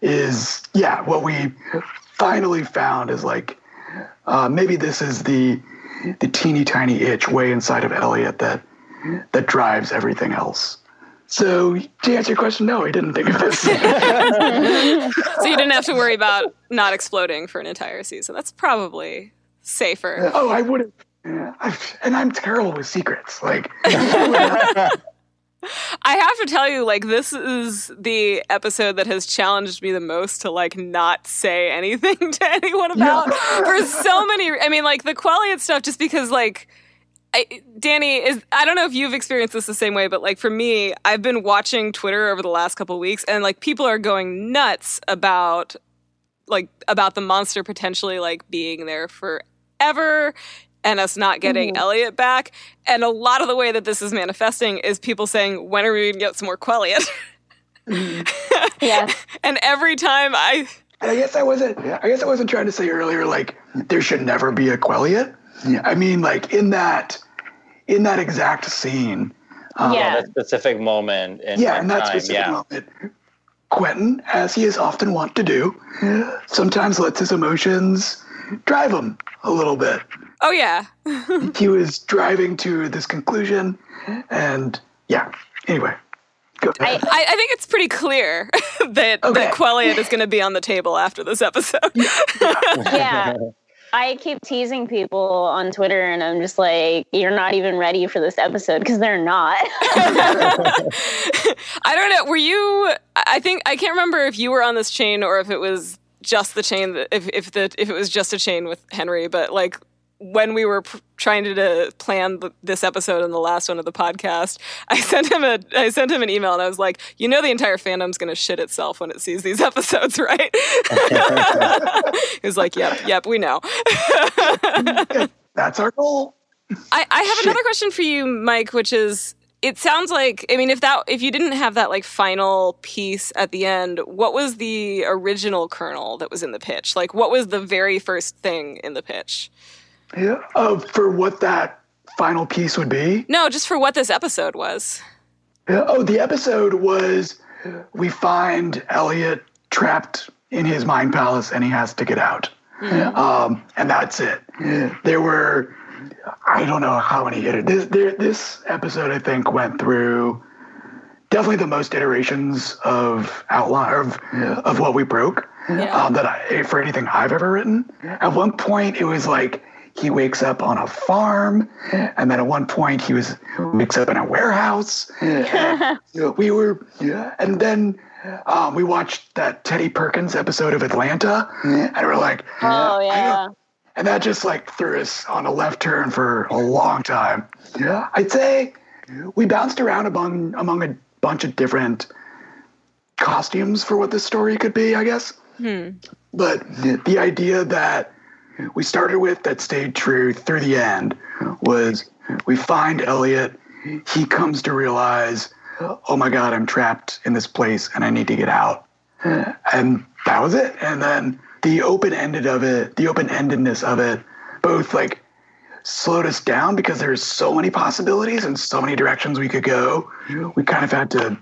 is, 0.00 0.62
yeah, 0.74 1.00
what 1.02 1.22
we 1.22 1.52
finally 2.14 2.64
found 2.64 3.08
is 3.08 3.22
like 3.22 3.56
uh, 4.26 4.48
maybe 4.48 4.74
this 4.74 5.00
is 5.00 5.22
the 5.22 5.60
the 6.20 6.28
teeny 6.28 6.64
tiny 6.64 7.00
itch 7.02 7.28
way 7.28 7.52
inside 7.52 7.84
of 7.84 7.92
Elliot 7.92 8.38
that 8.38 8.62
that 9.32 9.46
drives 9.46 9.92
everything 9.92 10.32
else. 10.32 10.78
So 11.26 11.76
to 12.02 12.16
answer 12.16 12.30
your 12.32 12.36
question, 12.36 12.66
no, 12.66 12.84
I 12.84 12.90
didn't 12.90 13.14
think 13.14 13.28
of 13.30 13.38
this. 13.40 13.62
So 15.42 15.48
you 15.48 15.56
didn't 15.56 15.72
have 15.72 15.86
to 15.86 15.94
worry 15.94 16.14
about 16.14 16.54
not 16.70 16.92
exploding 16.92 17.46
for 17.46 17.60
an 17.60 17.66
entire 17.66 18.02
season. 18.02 18.34
That's 18.34 18.52
probably 18.52 19.32
safer. 19.62 20.30
oh, 20.34 20.50
I 20.50 20.60
would 20.62 20.80
have. 20.80 21.54
I've, 21.60 21.98
and 22.02 22.16
I'm 22.16 22.30
terrible 22.32 22.72
with 22.72 22.86
secrets. 22.86 23.42
Like, 23.42 23.70
I 26.02 26.16
have 26.16 26.38
to 26.38 26.46
tell 26.46 26.68
you, 26.68 26.84
like, 26.84 27.06
this 27.06 27.32
is 27.32 27.90
the 27.98 28.44
episode 28.50 28.96
that 28.96 29.06
has 29.06 29.26
challenged 29.26 29.82
me 29.82 29.92
the 29.92 30.00
most 30.00 30.42
to, 30.42 30.50
like, 30.50 30.76
not 30.76 31.26
say 31.26 31.70
anything 31.72 32.16
to 32.16 32.50
anyone 32.50 32.90
about 32.90 33.32
for 33.64 33.84
so 33.84 34.26
many. 34.26 34.50
I 34.60 34.68
mean, 34.68 34.84
like, 34.84 35.04
the 35.04 35.14
Quelliot 35.14 35.60
stuff, 35.60 35.82
just 35.82 35.98
because, 35.98 36.30
like, 36.30 36.68
I, 37.34 37.62
Danny 37.78 38.16
is. 38.16 38.42
I 38.52 38.66
don't 38.66 38.76
know 38.76 38.84
if 38.84 38.92
you've 38.92 39.14
experienced 39.14 39.54
this 39.54 39.64
the 39.64 39.72
same 39.72 39.94
way, 39.94 40.06
but 40.06 40.20
like 40.20 40.36
for 40.36 40.50
me, 40.50 40.92
I've 41.06 41.22
been 41.22 41.42
watching 41.42 41.90
Twitter 41.90 42.28
over 42.28 42.42
the 42.42 42.50
last 42.50 42.74
couple 42.74 42.98
weeks, 42.98 43.24
and 43.24 43.42
like 43.42 43.60
people 43.60 43.86
are 43.86 43.98
going 43.98 44.52
nuts 44.52 45.00
about 45.08 45.74
like 46.46 46.68
about 46.88 47.14
the 47.14 47.22
monster 47.22 47.62
potentially 47.62 48.18
like 48.18 48.46
being 48.50 48.84
there 48.84 49.08
forever 49.08 50.34
and 50.84 51.00
us 51.00 51.16
not 51.16 51.40
getting 51.40 51.76
Elliot 51.76 52.16
back. 52.16 52.52
And 52.86 53.02
a 53.04 53.08
lot 53.08 53.40
of 53.40 53.48
the 53.48 53.56
way 53.56 53.72
that 53.72 53.84
this 53.84 54.02
is 54.02 54.12
manifesting 54.12 54.78
is 54.78 54.98
people 54.98 55.26
saying, 55.26 55.68
"When 55.70 55.84
are 55.84 55.92
we 55.92 56.00
going 56.02 56.14
to 56.14 56.18
get 56.18 56.36
some 56.36 56.46
more 56.46 56.56
Quelliot?" 56.56 57.04
Yeah. 58.80 59.12
and 59.42 59.58
every 59.62 59.96
time 59.96 60.34
I 60.34 60.68
and 61.00 61.10
I 61.10 61.16
guess 61.16 61.34
I 61.34 61.42
wasn't. 61.42 61.78
I 61.78 62.08
guess 62.08 62.22
I 62.22 62.26
wasn't 62.26 62.48
trying 62.48 62.66
to 62.66 62.72
say 62.72 62.88
earlier 62.88 63.26
like 63.26 63.56
there 63.74 64.00
should 64.00 64.22
never 64.22 64.52
be 64.52 64.68
a 64.68 64.78
Quelliot. 64.78 65.34
I 65.84 65.94
mean, 65.94 66.20
like 66.20 66.52
in 66.52 66.70
that 66.70 67.18
in 67.88 68.04
that 68.04 68.18
exact 68.18 68.66
scene. 68.70 69.32
Um, 69.76 69.92
Yeah. 69.92 70.20
That 70.20 70.26
specific 70.28 70.80
moment 70.80 71.40
in 71.42 71.60
yeah, 71.60 71.76
in 71.76 71.82
in 71.82 71.88
that 71.88 72.04
time, 72.04 72.20
specific 72.20 72.36
yeah. 72.36 72.50
moment, 72.50 72.88
Quentin, 73.70 74.22
as 74.32 74.54
he 74.54 74.64
is 74.64 74.76
often 74.78 75.12
wont 75.12 75.34
to 75.34 75.42
do, 75.42 75.74
sometimes 76.46 76.98
lets 77.00 77.18
his 77.18 77.32
emotions 77.32 78.22
drive 78.66 78.92
him 78.92 79.16
a 79.44 79.50
little 79.50 79.76
bit. 79.76 80.00
Oh 80.42 80.50
yeah. 80.50 80.86
he 81.56 81.68
was 81.68 82.00
driving 82.00 82.56
to 82.58 82.88
this 82.88 83.06
conclusion, 83.06 83.78
and 84.30 84.78
yeah. 85.08 85.30
Anyway, 85.68 85.94
go 86.60 86.72
I, 86.80 86.90
ahead. 86.90 87.04
I, 87.10 87.24
I 87.28 87.36
think 87.36 87.52
it's 87.52 87.66
pretty 87.66 87.88
clear 87.88 88.50
that 88.90 89.22
Okay. 89.22 89.32
that 89.34 89.54
Quelliot 89.54 89.96
is 89.98 90.08
going 90.08 90.20
to 90.20 90.26
be 90.26 90.42
on 90.42 90.52
the 90.52 90.60
table 90.60 90.98
after 90.98 91.22
this 91.22 91.40
episode. 91.40 91.80
yeah. 91.94 93.36
I 93.94 94.16
keep 94.16 94.40
teasing 94.42 94.88
people 94.88 95.18
on 95.20 95.70
Twitter, 95.70 96.02
and 96.02 96.24
I'm 96.24 96.40
just 96.40 96.58
like, 96.58 97.06
"You're 97.12 97.30
not 97.30 97.52
even 97.54 97.76
ready 97.76 98.06
for 98.06 98.20
this 98.20 98.38
episode 98.38 98.78
because 98.80 98.98
they're 98.98 99.22
not." 99.22 99.58
I 101.84 101.94
don't 101.94 102.08
know. 102.10 102.24
Were 102.24 102.36
you? 102.36 102.94
I 103.14 103.38
think 103.38 103.62
I 103.66 103.76
can't 103.76 103.92
remember 103.92 104.24
if 104.26 104.38
you 104.38 104.50
were 104.50 104.62
on 104.62 104.74
this 104.74 104.90
chain 104.90 105.22
or 105.22 105.40
if 105.40 105.50
it 105.50 105.58
was 105.58 105.98
just 106.22 106.54
the 106.54 106.62
chain. 106.62 107.04
If 107.12 107.28
if 107.34 107.50
the 107.50 107.70
if 107.76 107.90
it 107.90 107.92
was 107.92 108.08
just 108.08 108.32
a 108.32 108.38
chain 108.38 108.64
with 108.66 108.82
Henry, 108.90 109.28
but 109.28 109.52
like 109.52 109.78
when 110.22 110.54
we 110.54 110.64
were 110.64 110.82
pr- 110.82 110.98
trying 111.16 111.44
to, 111.44 111.54
to 111.54 111.92
plan 111.98 112.38
th- 112.40 112.52
this 112.62 112.84
episode 112.84 113.24
and 113.24 113.32
the 113.32 113.38
last 113.38 113.68
one 113.68 113.78
of 113.78 113.84
the 113.84 113.92
podcast, 113.92 114.58
I 114.88 115.00
sent 115.00 115.30
him 115.30 115.44
a 115.44 115.58
I 115.76 115.90
sent 115.90 116.10
him 116.10 116.22
an 116.22 116.30
email 116.30 116.52
and 116.52 116.62
I 116.62 116.68
was 116.68 116.78
like, 116.78 117.00
you 117.18 117.28
know, 117.28 117.42
the 117.42 117.50
entire 117.50 117.76
fandom's 117.76 118.18
gonna 118.18 118.34
shit 118.34 118.60
itself 118.60 119.00
when 119.00 119.10
it 119.10 119.20
sees 119.20 119.42
these 119.42 119.60
episodes, 119.70 120.18
right? 120.18 120.54
he 122.40 122.46
was 122.46 122.56
like, 122.56 122.76
yep, 122.76 123.00
yep, 123.06 123.26
we 123.26 123.38
know. 123.38 123.60
That's 125.54 125.80
our 125.80 125.90
goal. 125.90 126.36
I, 126.90 127.04
I 127.10 127.22
have 127.22 127.38
another 127.44 127.62
question 127.62 127.90
for 127.90 128.02
you, 128.02 128.26
Mike, 128.26 128.72
which 128.72 128.92
is 128.92 129.34
it 129.60 129.78
sounds 129.78 130.10
like 130.10 130.46
I 130.50 130.56
mean 130.56 130.70
if 130.70 130.80
that 130.80 131.04
if 131.06 131.22
you 131.22 131.30
didn't 131.30 131.52
have 131.52 131.74
that 131.74 131.90
like 131.90 132.04
final 132.04 132.78
piece 132.82 133.32
at 133.36 133.52
the 133.52 133.66
end, 133.66 134.00
what 134.06 134.32
was 134.32 134.56
the 134.56 135.04
original 135.06 135.68
kernel 135.68 136.18
that 136.18 136.30
was 136.30 136.42
in 136.42 136.52
the 136.52 136.58
pitch? 136.60 136.94
Like 136.96 137.12
what 137.12 137.30
was 137.30 137.48
the 137.48 137.60
very 137.60 137.98
first 137.98 138.36
thing 138.38 138.78
in 138.78 138.94
the 138.94 139.02
pitch? 139.02 139.50
Yeah. 140.16 140.42
Uh, 140.54 140.78
for 140.78 141.10
what 141.10 141.40
that 141.40 141.80
final 142.18 142.46
piece 142.46 142.76
would 142.76 142.88
be. 142.88 143.24
No, 143.28 143.48
just 143.48 143.66
for 143.66 143.78
what 143.78 143.94
this 143.94 144.10
episode 144.10 144.54
was. 144.54 145.00
Yeah, 145.68 145.84
Oh, 145.86 146.02
the 146.02 146.18
episode 146.20 146.74
was 146.74 147.40
we 147.94 148.08
find 148.08 148.82
Elliot 148.90 149.42
trapped 149.70 150.28
in 150.50 150.66
his 150.66 150.84
mind 150.84 151.12
palace 151.12 151.52
and 151.52 151.62
he 151.64 151.70
has 151.70 151.94
to 151.94 152.04
get 152.04 152.18
out. 152.18 152.50
Um, 152.82 153.62
and 153.76 153.88
that's 153.88 154.18
it. 154.18 154.40
There 155.04 155.20
were, 155.20 155.74
I 156.48 156.64
don't 156.64 156.80
know 156.80 156.98
how 156.98 157.24
many. 157.24 157.46
iterations. 157.46 157.66
This, 157.68 157.84
there, 157.86 158.12
this 158.18 158.60
episode, 158.66 159.12
I 159.12 159.20
think, 159.20 159.52
went 159.52 159.80
through 159.80 160.42
definitely 161.30 161.56
the 161.56 161.66
most 161.68 161.94
iterations 161.94 162.74
of 162.84 163.44
outline 163.50 163.94
of, 163.94 164.18
of 164.66 164.80
what 164.80 164.94
we 164.94 165.04
broke 165.04 165.48
Yeah. 165.70 165.94
um, 165.96 166.12
that 166.14 166.26
I, 166.26 166.64
for 166.64 166.82
anything 166.82 167.06
I've 167.06 167.30
ever 167.32 167.52
written. 167.52 167.88
At 168.02 168.32
one 168.34 168.50
point, 168.56 168.96
it 168.96 169.04
was 169.04 169.28
like 169.28 169.62
he 169.94 170.10
wakes 170.10 170.42
up 170.42 170.62
on 170.62 170.78
a 170.78 170.86
farm, 170.86 171.68
and 171.92 172.30
then 172.30 172.40
at 172.40 172.46
one 172.46 172.66
point 172.66 173.02
he 173.02 173.12
was 173.12 173.36
wakes 173.58 173.96
up 173.96 174.08
in 174.08 174.16
a 174.16 174.24
warehouse. 174.24 175.10
And, 175.20 175.98
you 176.12 176.20
know, 176.20 176.30
we 176.32 176.50
were, 176.50 176.86
yeah, 177.00 177.34
and 177.38 177.60
then 177.60 177.98
um, 178.46 178.74
we 178.74 178.84
watched 178.84 179.34
that 179.34 179.64
Teddy 179.64 179.88
Perkins 179.88 180.34
episode 180.34 180.74
of 180.74 180.82
Atlanta, 180.82 181.48
and 181.64 182.06
we're 182.06 182.16
like, 182.16 182.44
oh 182.62 183.00
yeah. 183.00 183.48
And 183.94 184.06
that 184.06 184.22
just 184.22 184.42
like 184.42 184.70
threw 184.72 184.98
us 184.98 185.26
on 185.26 185.44
a 185.44 185.52
left 185.52 185.80
turn 185.82 186.10
for 186.10 186.44
a 186.44 186.56
long 186.56 187.02
time. 187.02 187.46
Yeah. 187.78 188.08
I'd 188.14 188.30
say 188.30 188.72
we 189.34 189.44
bounced 189.44 189.80
around 189.80 190.06
among 190.06 190.54
among 190.56 190.82
a 190.82 190.96
bunch 191.20 191.44
of 191.44 191.54
different 191.56 192.06
costumes 193.18 193.84
for 193.84 193.98
what 193.98 194.10
this 194.10 194.24
story 194.24 194.56
could 194.56 194.72
be, 194.72 194.94
I 194.94 195.04
guess. 195.04 195.34
But 196.32 196.66
the 197.04 197.18
idea 197.18 197.64
that 197.66 198.14
we 198.74 198.82
started 198.82 199.18
with 199.18 199.42
that 199.44 199.60
stayed 199.60 199.94
true 199.94 200.32
through 200.32 200.60
the 200.60 200.76
end 200.76 201.16
was 201.60 202.10
we 202.46 202.56
find 202.56 203.00
Elliot, 203.00 203.58
he 204.12 204.24
comes 204.24 204.62
to 204.62 204.72
realize, 204.72 205.52
oh 206.08 206.16
my 206.16 206.28
God, 206.28 206.52
I'm 206.52 206.66
trapped 206.66 207.20
in 207.24 207.32
this 207.32 207.46
place 207.46 207.90
and 207.94 208.04
I 208.04 208.10
need 208.10 208.28
to 208.28 208.36
get 208.36 208.48
out. 208.48 208.86
And 209.72 210.04
that 210.26 210.42
was 210.42 210.54
it. 210.54 210.74
And 210.80 211.02
then 211.02 211.38
the 211.62 211.82
open 211.82 212.12
ended 212.12 212.46
of 212.46 212.62
it, 212.62 212.96
the 212.96 213.08
open 213.08 213.28
endedness 213.28 213.82
of 213.82 213.98
it, 213.98 214.20
both 214.62 214.94
like 214.94 215.20
slowed 215.84 216.26
us 216.26 216.40
down 216.40 216.76
because 216.76 216.98
there's 216.98 217.22
so 217.22 217.54
many 217.54 217.70
possibilities 217.70 218.44
and 218.44 218.58
so 218.58 218.80
many 218.80 218.94
directions 218.94 219.38
we 219.38 219.48
could 219.48 219.64
go. 219.64 220.10
We 220.54 220.62
kind 220.62 220.84
of 220.84 220.92
had 220.92 221.10
to 221.12 221.36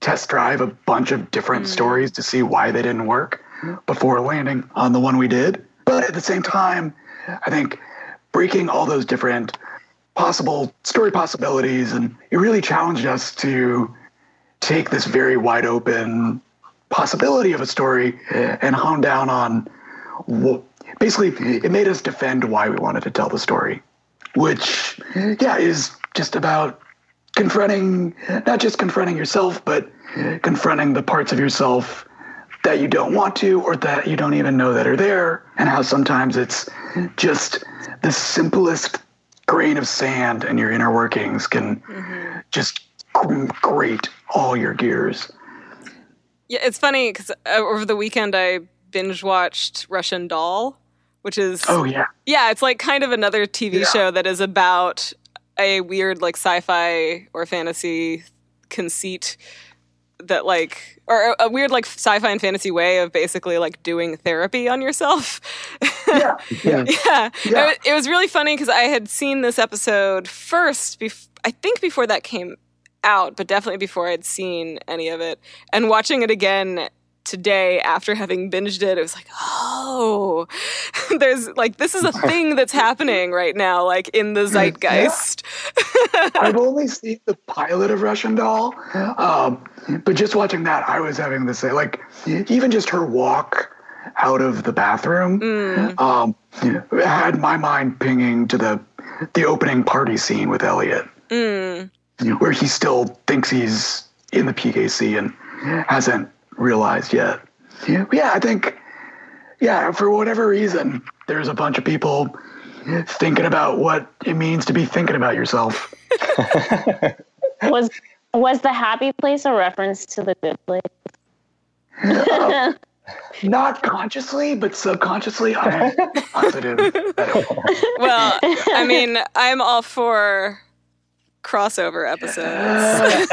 test 0.00 0.28
drive 0.30 0.60
a 0.60 0.66
bunch 0.66 1.12
of 1.12 1.30
different 1.30 1.66
mm. 1.66 1.68
stories 1.68 2.10
to 2.12 2.22
see 2.22 2.42
why 2.42 2.70
they 2.70 2.82
didn't 2.82 3.06
work 3.06 3.44
before 3.86 4.20
landing 4.20 4.68
on 4.74 4.92
the 4.92 5.00
one 5.00 5.18
we 5.18 5.28
did. 5.28 5.64
But 5.88 6.04
at 6.04 6.12
the 6.12 6.20
same 6.20 6.42
time, 6.42 6.94
I 7.46 7.48
think 7.48 7.80
breaking 8.30 8.68
all 8.68 8.84
those 8.84 9.06
different 9.06 9.56
possible 10.14 10.74
story 10.84 11.10
possibilities 11.10 11.94
and 11.94 12.14
it 12.30 12.36
really 12.36 12.60
challenged 12.60 13.06
us 13.06 13.34
to 13.36 13.94
take 14.60 14.90
this 14.90 15.06
very 15.06 15.38
wide 15.38 15.64
open 15.64 16.42
possibility 16.90 17.52
of 17.54 17.62
a 17.62 17.66
story 17.66 18.18
and 18.30 18.76
hone 18.76 19.00
down 19.00 19.30
on 19.30 19.66
wh- 20.30 20.58
basically 20.98 21.28
it 21.56 21.70
made 21.70 21.88
us 21.88 22.02
defend 22.02 22.44
why 22.44 22.68
we 22.68 22.76
wanted 22.76 23.02
to 23.04 23.10
tell 23.10 23.30
the 23.30 23.38
story 23.38 23.80
which 24.34 25.00
yeah 25.40 25.56
is 25.56 25.92
just 26.14 26.36
about 26.36 26.82
confronting 27.36 28.14
not 28.46 28.58
just 28.60 28.76
confronting 28.78 29.16
yourself 29.16 29.64
but 29.64 29.90
confronting 30.42 30.92
the 30.92 31.02
parts 31.02 31.32
of 31.32 31.38
yourself 31.38 32.04
that 32.64 32.80
you 32.80 32.88
don't 32.88 33.14
want 33.14 33.36
to 33.36 33.62
or 33.62 33.76
that 33.76 34.06
you 34.06 34.16
don't 34.16 34.34
even 34.34 34.56
know 34.56 34.72
that 34.72 34.86
are 34.86 34.96
there 34.96 35.44
and 35.58 35.68
how 35.68 35.82
sometimes 35.82 36.36
it's 36.36 36.68
just 37.16 37.64
the 38.02 38.12
simplest 38.12 38.98
grain 39.46 39.76
of 39.76 39.86
sand 39.88 40.44
in 40.44 40.58
your 40.58 40.70
inner 40.70 40.92
workings 40.92 41.46
can 41.46 41.82
just 42.50 42.80
grate 43.62 44.08
all 44.34 44.56
your 44.56 44.74
gears. 44.74 45.30
Yeah, 46.48 46.60
it's 46.62 46.78
funny 46.78 47.10
because 47.10 47.30
uh, 47.30 47.34
over 47.56 47.84
the 47.84 47.96
weekend 47.96 48.34
I 48.34 48.60
binge 48.90 49.22
watched 49.22 49.86
Russian 49.88 50.28
Doll, 50.28 50.78
which 51.22 51.36
is 51.38 51.64
oh 51.68 51.84
yeah. 51.84 52.06
Yeah, 52.26 52.50
it's 52.50 52.62
like 52.62 52.78
kind 52.78 53.04
of 53.04 53.12
another 53.12 53.46
TV 53.46 53.80
Yeah. 53.80 53.84
show 53.86 54.10
that 54.10 54.26
is 54.26 54.40
about 54.40 55.12
a 55.58 55.80
weird 55.82 56.22
like 56.22 56.36
sci-fi 56.36 57.28
or 57.32 57.44
fantasy 57.46 58.24
conceit 58.68 59.36
that 60.24 60.44
like 60.44 61.00
or 61.06 61.30
a, 61.32 61.44
a 61.44 61.48
weird 61.48 61.70
like 61.70 61.86
sci-fi 61.86 62.30
and 62.30 62.40
fantasy 62.40 62.70
way 62.70 62.98
of 62.98 63.12
basically 63.12 63.58
like 63.58 63.82
doing 63.82 64.16
therapy 64.16 64.68
on 64.68 64.82
yourself. 64.82 65.40
yeah 66.08 66.36
yeah 66.62 66.84
yeah. 66.86 67.30
Yeah. 67.44 67.70
It, 67.70 67.78
it 67.86 67.94
was 67.94 68.08
really 68.08 68.28
funny 68.28 68.54
because 68.54 68.68
I 68.68 68.82
had 68.82 69.08
seen 69.08 69.40
this 69.42 69.58
episode 69.58 70.28
first. 70.28 71.00
Bef- 71.00 71.28
I 71.44 71.50
think 71.50 71.80
before 71.80 72.06
that 72.06 72.24
came 72.24 72.56
out, 73.04 73.36
but 73.36 73.46
definitely 73.46 73.78
before 73.78 74.08
I'd 74.08 74.24
seen 74.24 74.78
any 74.88 75.08
of 75.08 75.20
it. 75.20 75.40
And 75.72 75.88
watching 75.88 76.22
it 76.22 76.30
again 76.30 76.88
today 77.28 77.80
after 77.80 78.14
having 78.14 78.50
binged 78.50 78.82
it, 78.82 78.98
it 78.98 79.02
was 79.02 79.14
like, 79.14 79.26
oh, 79.40 80.46
there's 81.18 81.48
like 81.56 81.76
this 81.76 81.94
is 81.94 82.04
a 82.04 82.12
thing 82.26 82.56
that's 82.56 82.72
happening 82.72 83.32
right 83.32 83.54
now, 83.56 83.84
like 83.84 84.08
in 84.10 84.34
the 84.34 84.46
zeitgeist. 84.46 85.42
I've 86.34 86.56
only 86.68 86.88
seen 86.88 87.20
the 87.26 87.34
pilot 87.46 87.90
of 87.90 88.02
Russian 88.02 88.34
Doll, 88.34 88.74
um, 89.18 89.62
but 90.04 90.16
just 90.16 90.34
watching 90.34 90.64
that, 90.64 90.88
I 90.88 91.00
was 91.00 91.16
having 91.16 91.46
the 91.46 91.54
same 91.54 91.74
like 91.74 92.00
even 92.26 92.70
just 92.70 92.88
her 92.90 93.04
walk 93.04 93.74
out 94.16 94.40
of 94.40 94.62
the 94.64 94.72
bathroom 94.72 95.42
um, 95.98 96.34
had 97.02 97.38
my 97.38 97.56
mind 97.56 98.00
pinging 98.00 98.48
to 98.48 98.56
the 98.58 98.80
the 99.34 99.44
opening 99.44 99.84
party 99.84 100.16
scene 100.16 100.48
with 100.48 100.62
Elliot, 100.62 101.04
Mm. 101.28 101.90
where 102.40 102.52
he 102.52 102.66
still 102.66 103.04
thinks 103.26 103.50
he's 103.50 104.04
in 104.32 104.46
the 104.46 104.52
PKC 104.54 105.18
and 105.18 105.32
hasn't 105.88 106.28
realized 106.58 107.12
yet. 107.12 107.40
Yeah, 107.88 108.04
yeah, 108.12 108.32
I 108.34 108.40
think, 108.40 108.76
yeah, 109.60 109.92
for 109.92 110.10
whatever 110.10 110.48
reason, 110.48 111.02
there's 111.26 111.48
a 111.48 111.54
bunch 111.54 111.78
of 111.78 111.84
people 111.84 112.36
thinking 113.06 113.44
about 113.44 113.78
what 113.78 114.10
it 114.24 114.34
means 114.34 114.64
to 114.66 114.72
be 114.72 114.84
thinking 114.84 115.16
about 115.16 115.34
yourself. 115.34 115.94
Was 117.62 117.90
was 118.34 118.60
the 118.60 118.72
happy 118.72 119.12
place 119.12 119.44
a 119.44 119.52
reference 119.52 120.06
to 120.06 120.22
the 120.22 120.34
good 120.42 120.56
place? 120.66 120.82
Not 123.42 123.82
consciously, 123.82 124.54
but 124.54 124.74
subconsciously, 124.74 125.56
I'm 125.56 125.94
positive. 126.32 126.76
that 126.76 127.32
it 127.34 127.50
was. 127.50 127.84
Well, 127.98 128.38
I 128.74 128.84
mean, 128.86 129.18
I'm 129.34 129.60
all 129.60 129.82
for 129.82 130.60
crossover 131.42 132.10
episodes. 132.10 133.28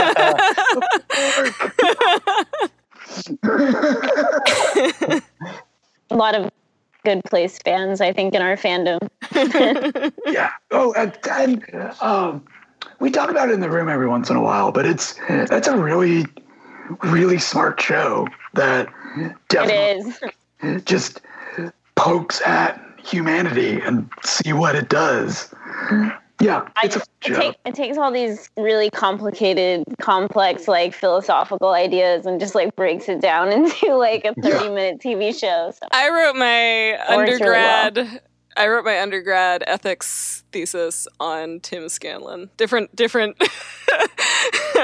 a 6.10 6.16
lot 6.16 6.36
of 6.36 6.52
good 7.04 7.24
place 7.26 7.58
fans, 7.60 8.02
I 8.02 8.12
think, 8.12 8.34
in 8.34 8.42
our 8.42 8.58
fandom. 8.58 9.00
yeah. 10.26 10.52
Oh, 10.72 10.94
and, 10.94 11.18
and 11.30 11.64
um, 12.02 12.44
we 13.00 13.12
talk 13.12 13.30
about 13.30 13.50
it 13.50 13.54
in 13.54 13.60
the 13.62 13.70
room 13.70 13.88
every 13.88 14.08
once 14.08 14.30
in 14.30 14.36
a 14.36 14.42
while, 14.42 14.72
but 14.72 14.86
it's 14.86 15.14
that's 15.28 15.68
a 15.68 15.78
really, 15.78 16.26
really 17.04 17.38
smart 17.38 17.80
show 17.80 18.28
that 18.54 18.90
definitely 19.50 20.12
is. 20.64 20.84
just 20.84 21.22
pokes 21.96 22.42
at 22.46 22.82
humanity 23.02 23.80
and 23.82 24.10
see 24.24 24.52
what 24.54 24.76
it 24.76 24.90
does. 24.90 25.54
Yeah, 26.42 26.68
I, 26.76 26.86
it's 26.86 26.98
a 26.98 27.00
it, 27.00 27.36
take, 27.36 27.56
it 27.66 27.76
takes 27.76 27.98
all 27.98 28.12
these 28.12 28.50
really 28.58 28.90
complicated, 28.90 29.84
complex, 30.02 30.68
like 30.68 30.94
philosophical 30.94 31.70
ideas 31.70 32.26
and 32.26 32.40
just 32.42 32.56
like 32.56 32.76
breaks 32.76 33.08
it 33.08 33.22
down 33.22 33.52
into 33.54 33.96
like 33.96 34.26
a 34.26 34.34
30 34.42 34.70
minute 34.70 35.00
TV 35.00 35.38
show. 35.38 35.72
So. 35.72 35.88
I 35.92 36.10
wrote 36.10 36.36
my 36.36 37.16
Works 37.16 37.40
really 37.40 37.52
well. 37.52 37.86
undergrad. 37.88 38.22
I 38.58 38.68
wrote 38.68 38.86
my 38.86 39.02
undergrad 39.02 39.64
ethics 39.68 40.44
thesis 40.52 41.08
on 41.20 41.60
Tim 41.60 41.90
Scanlon. 41.90 42.50
Different, 42.58 42.96
different. 42.96 43.42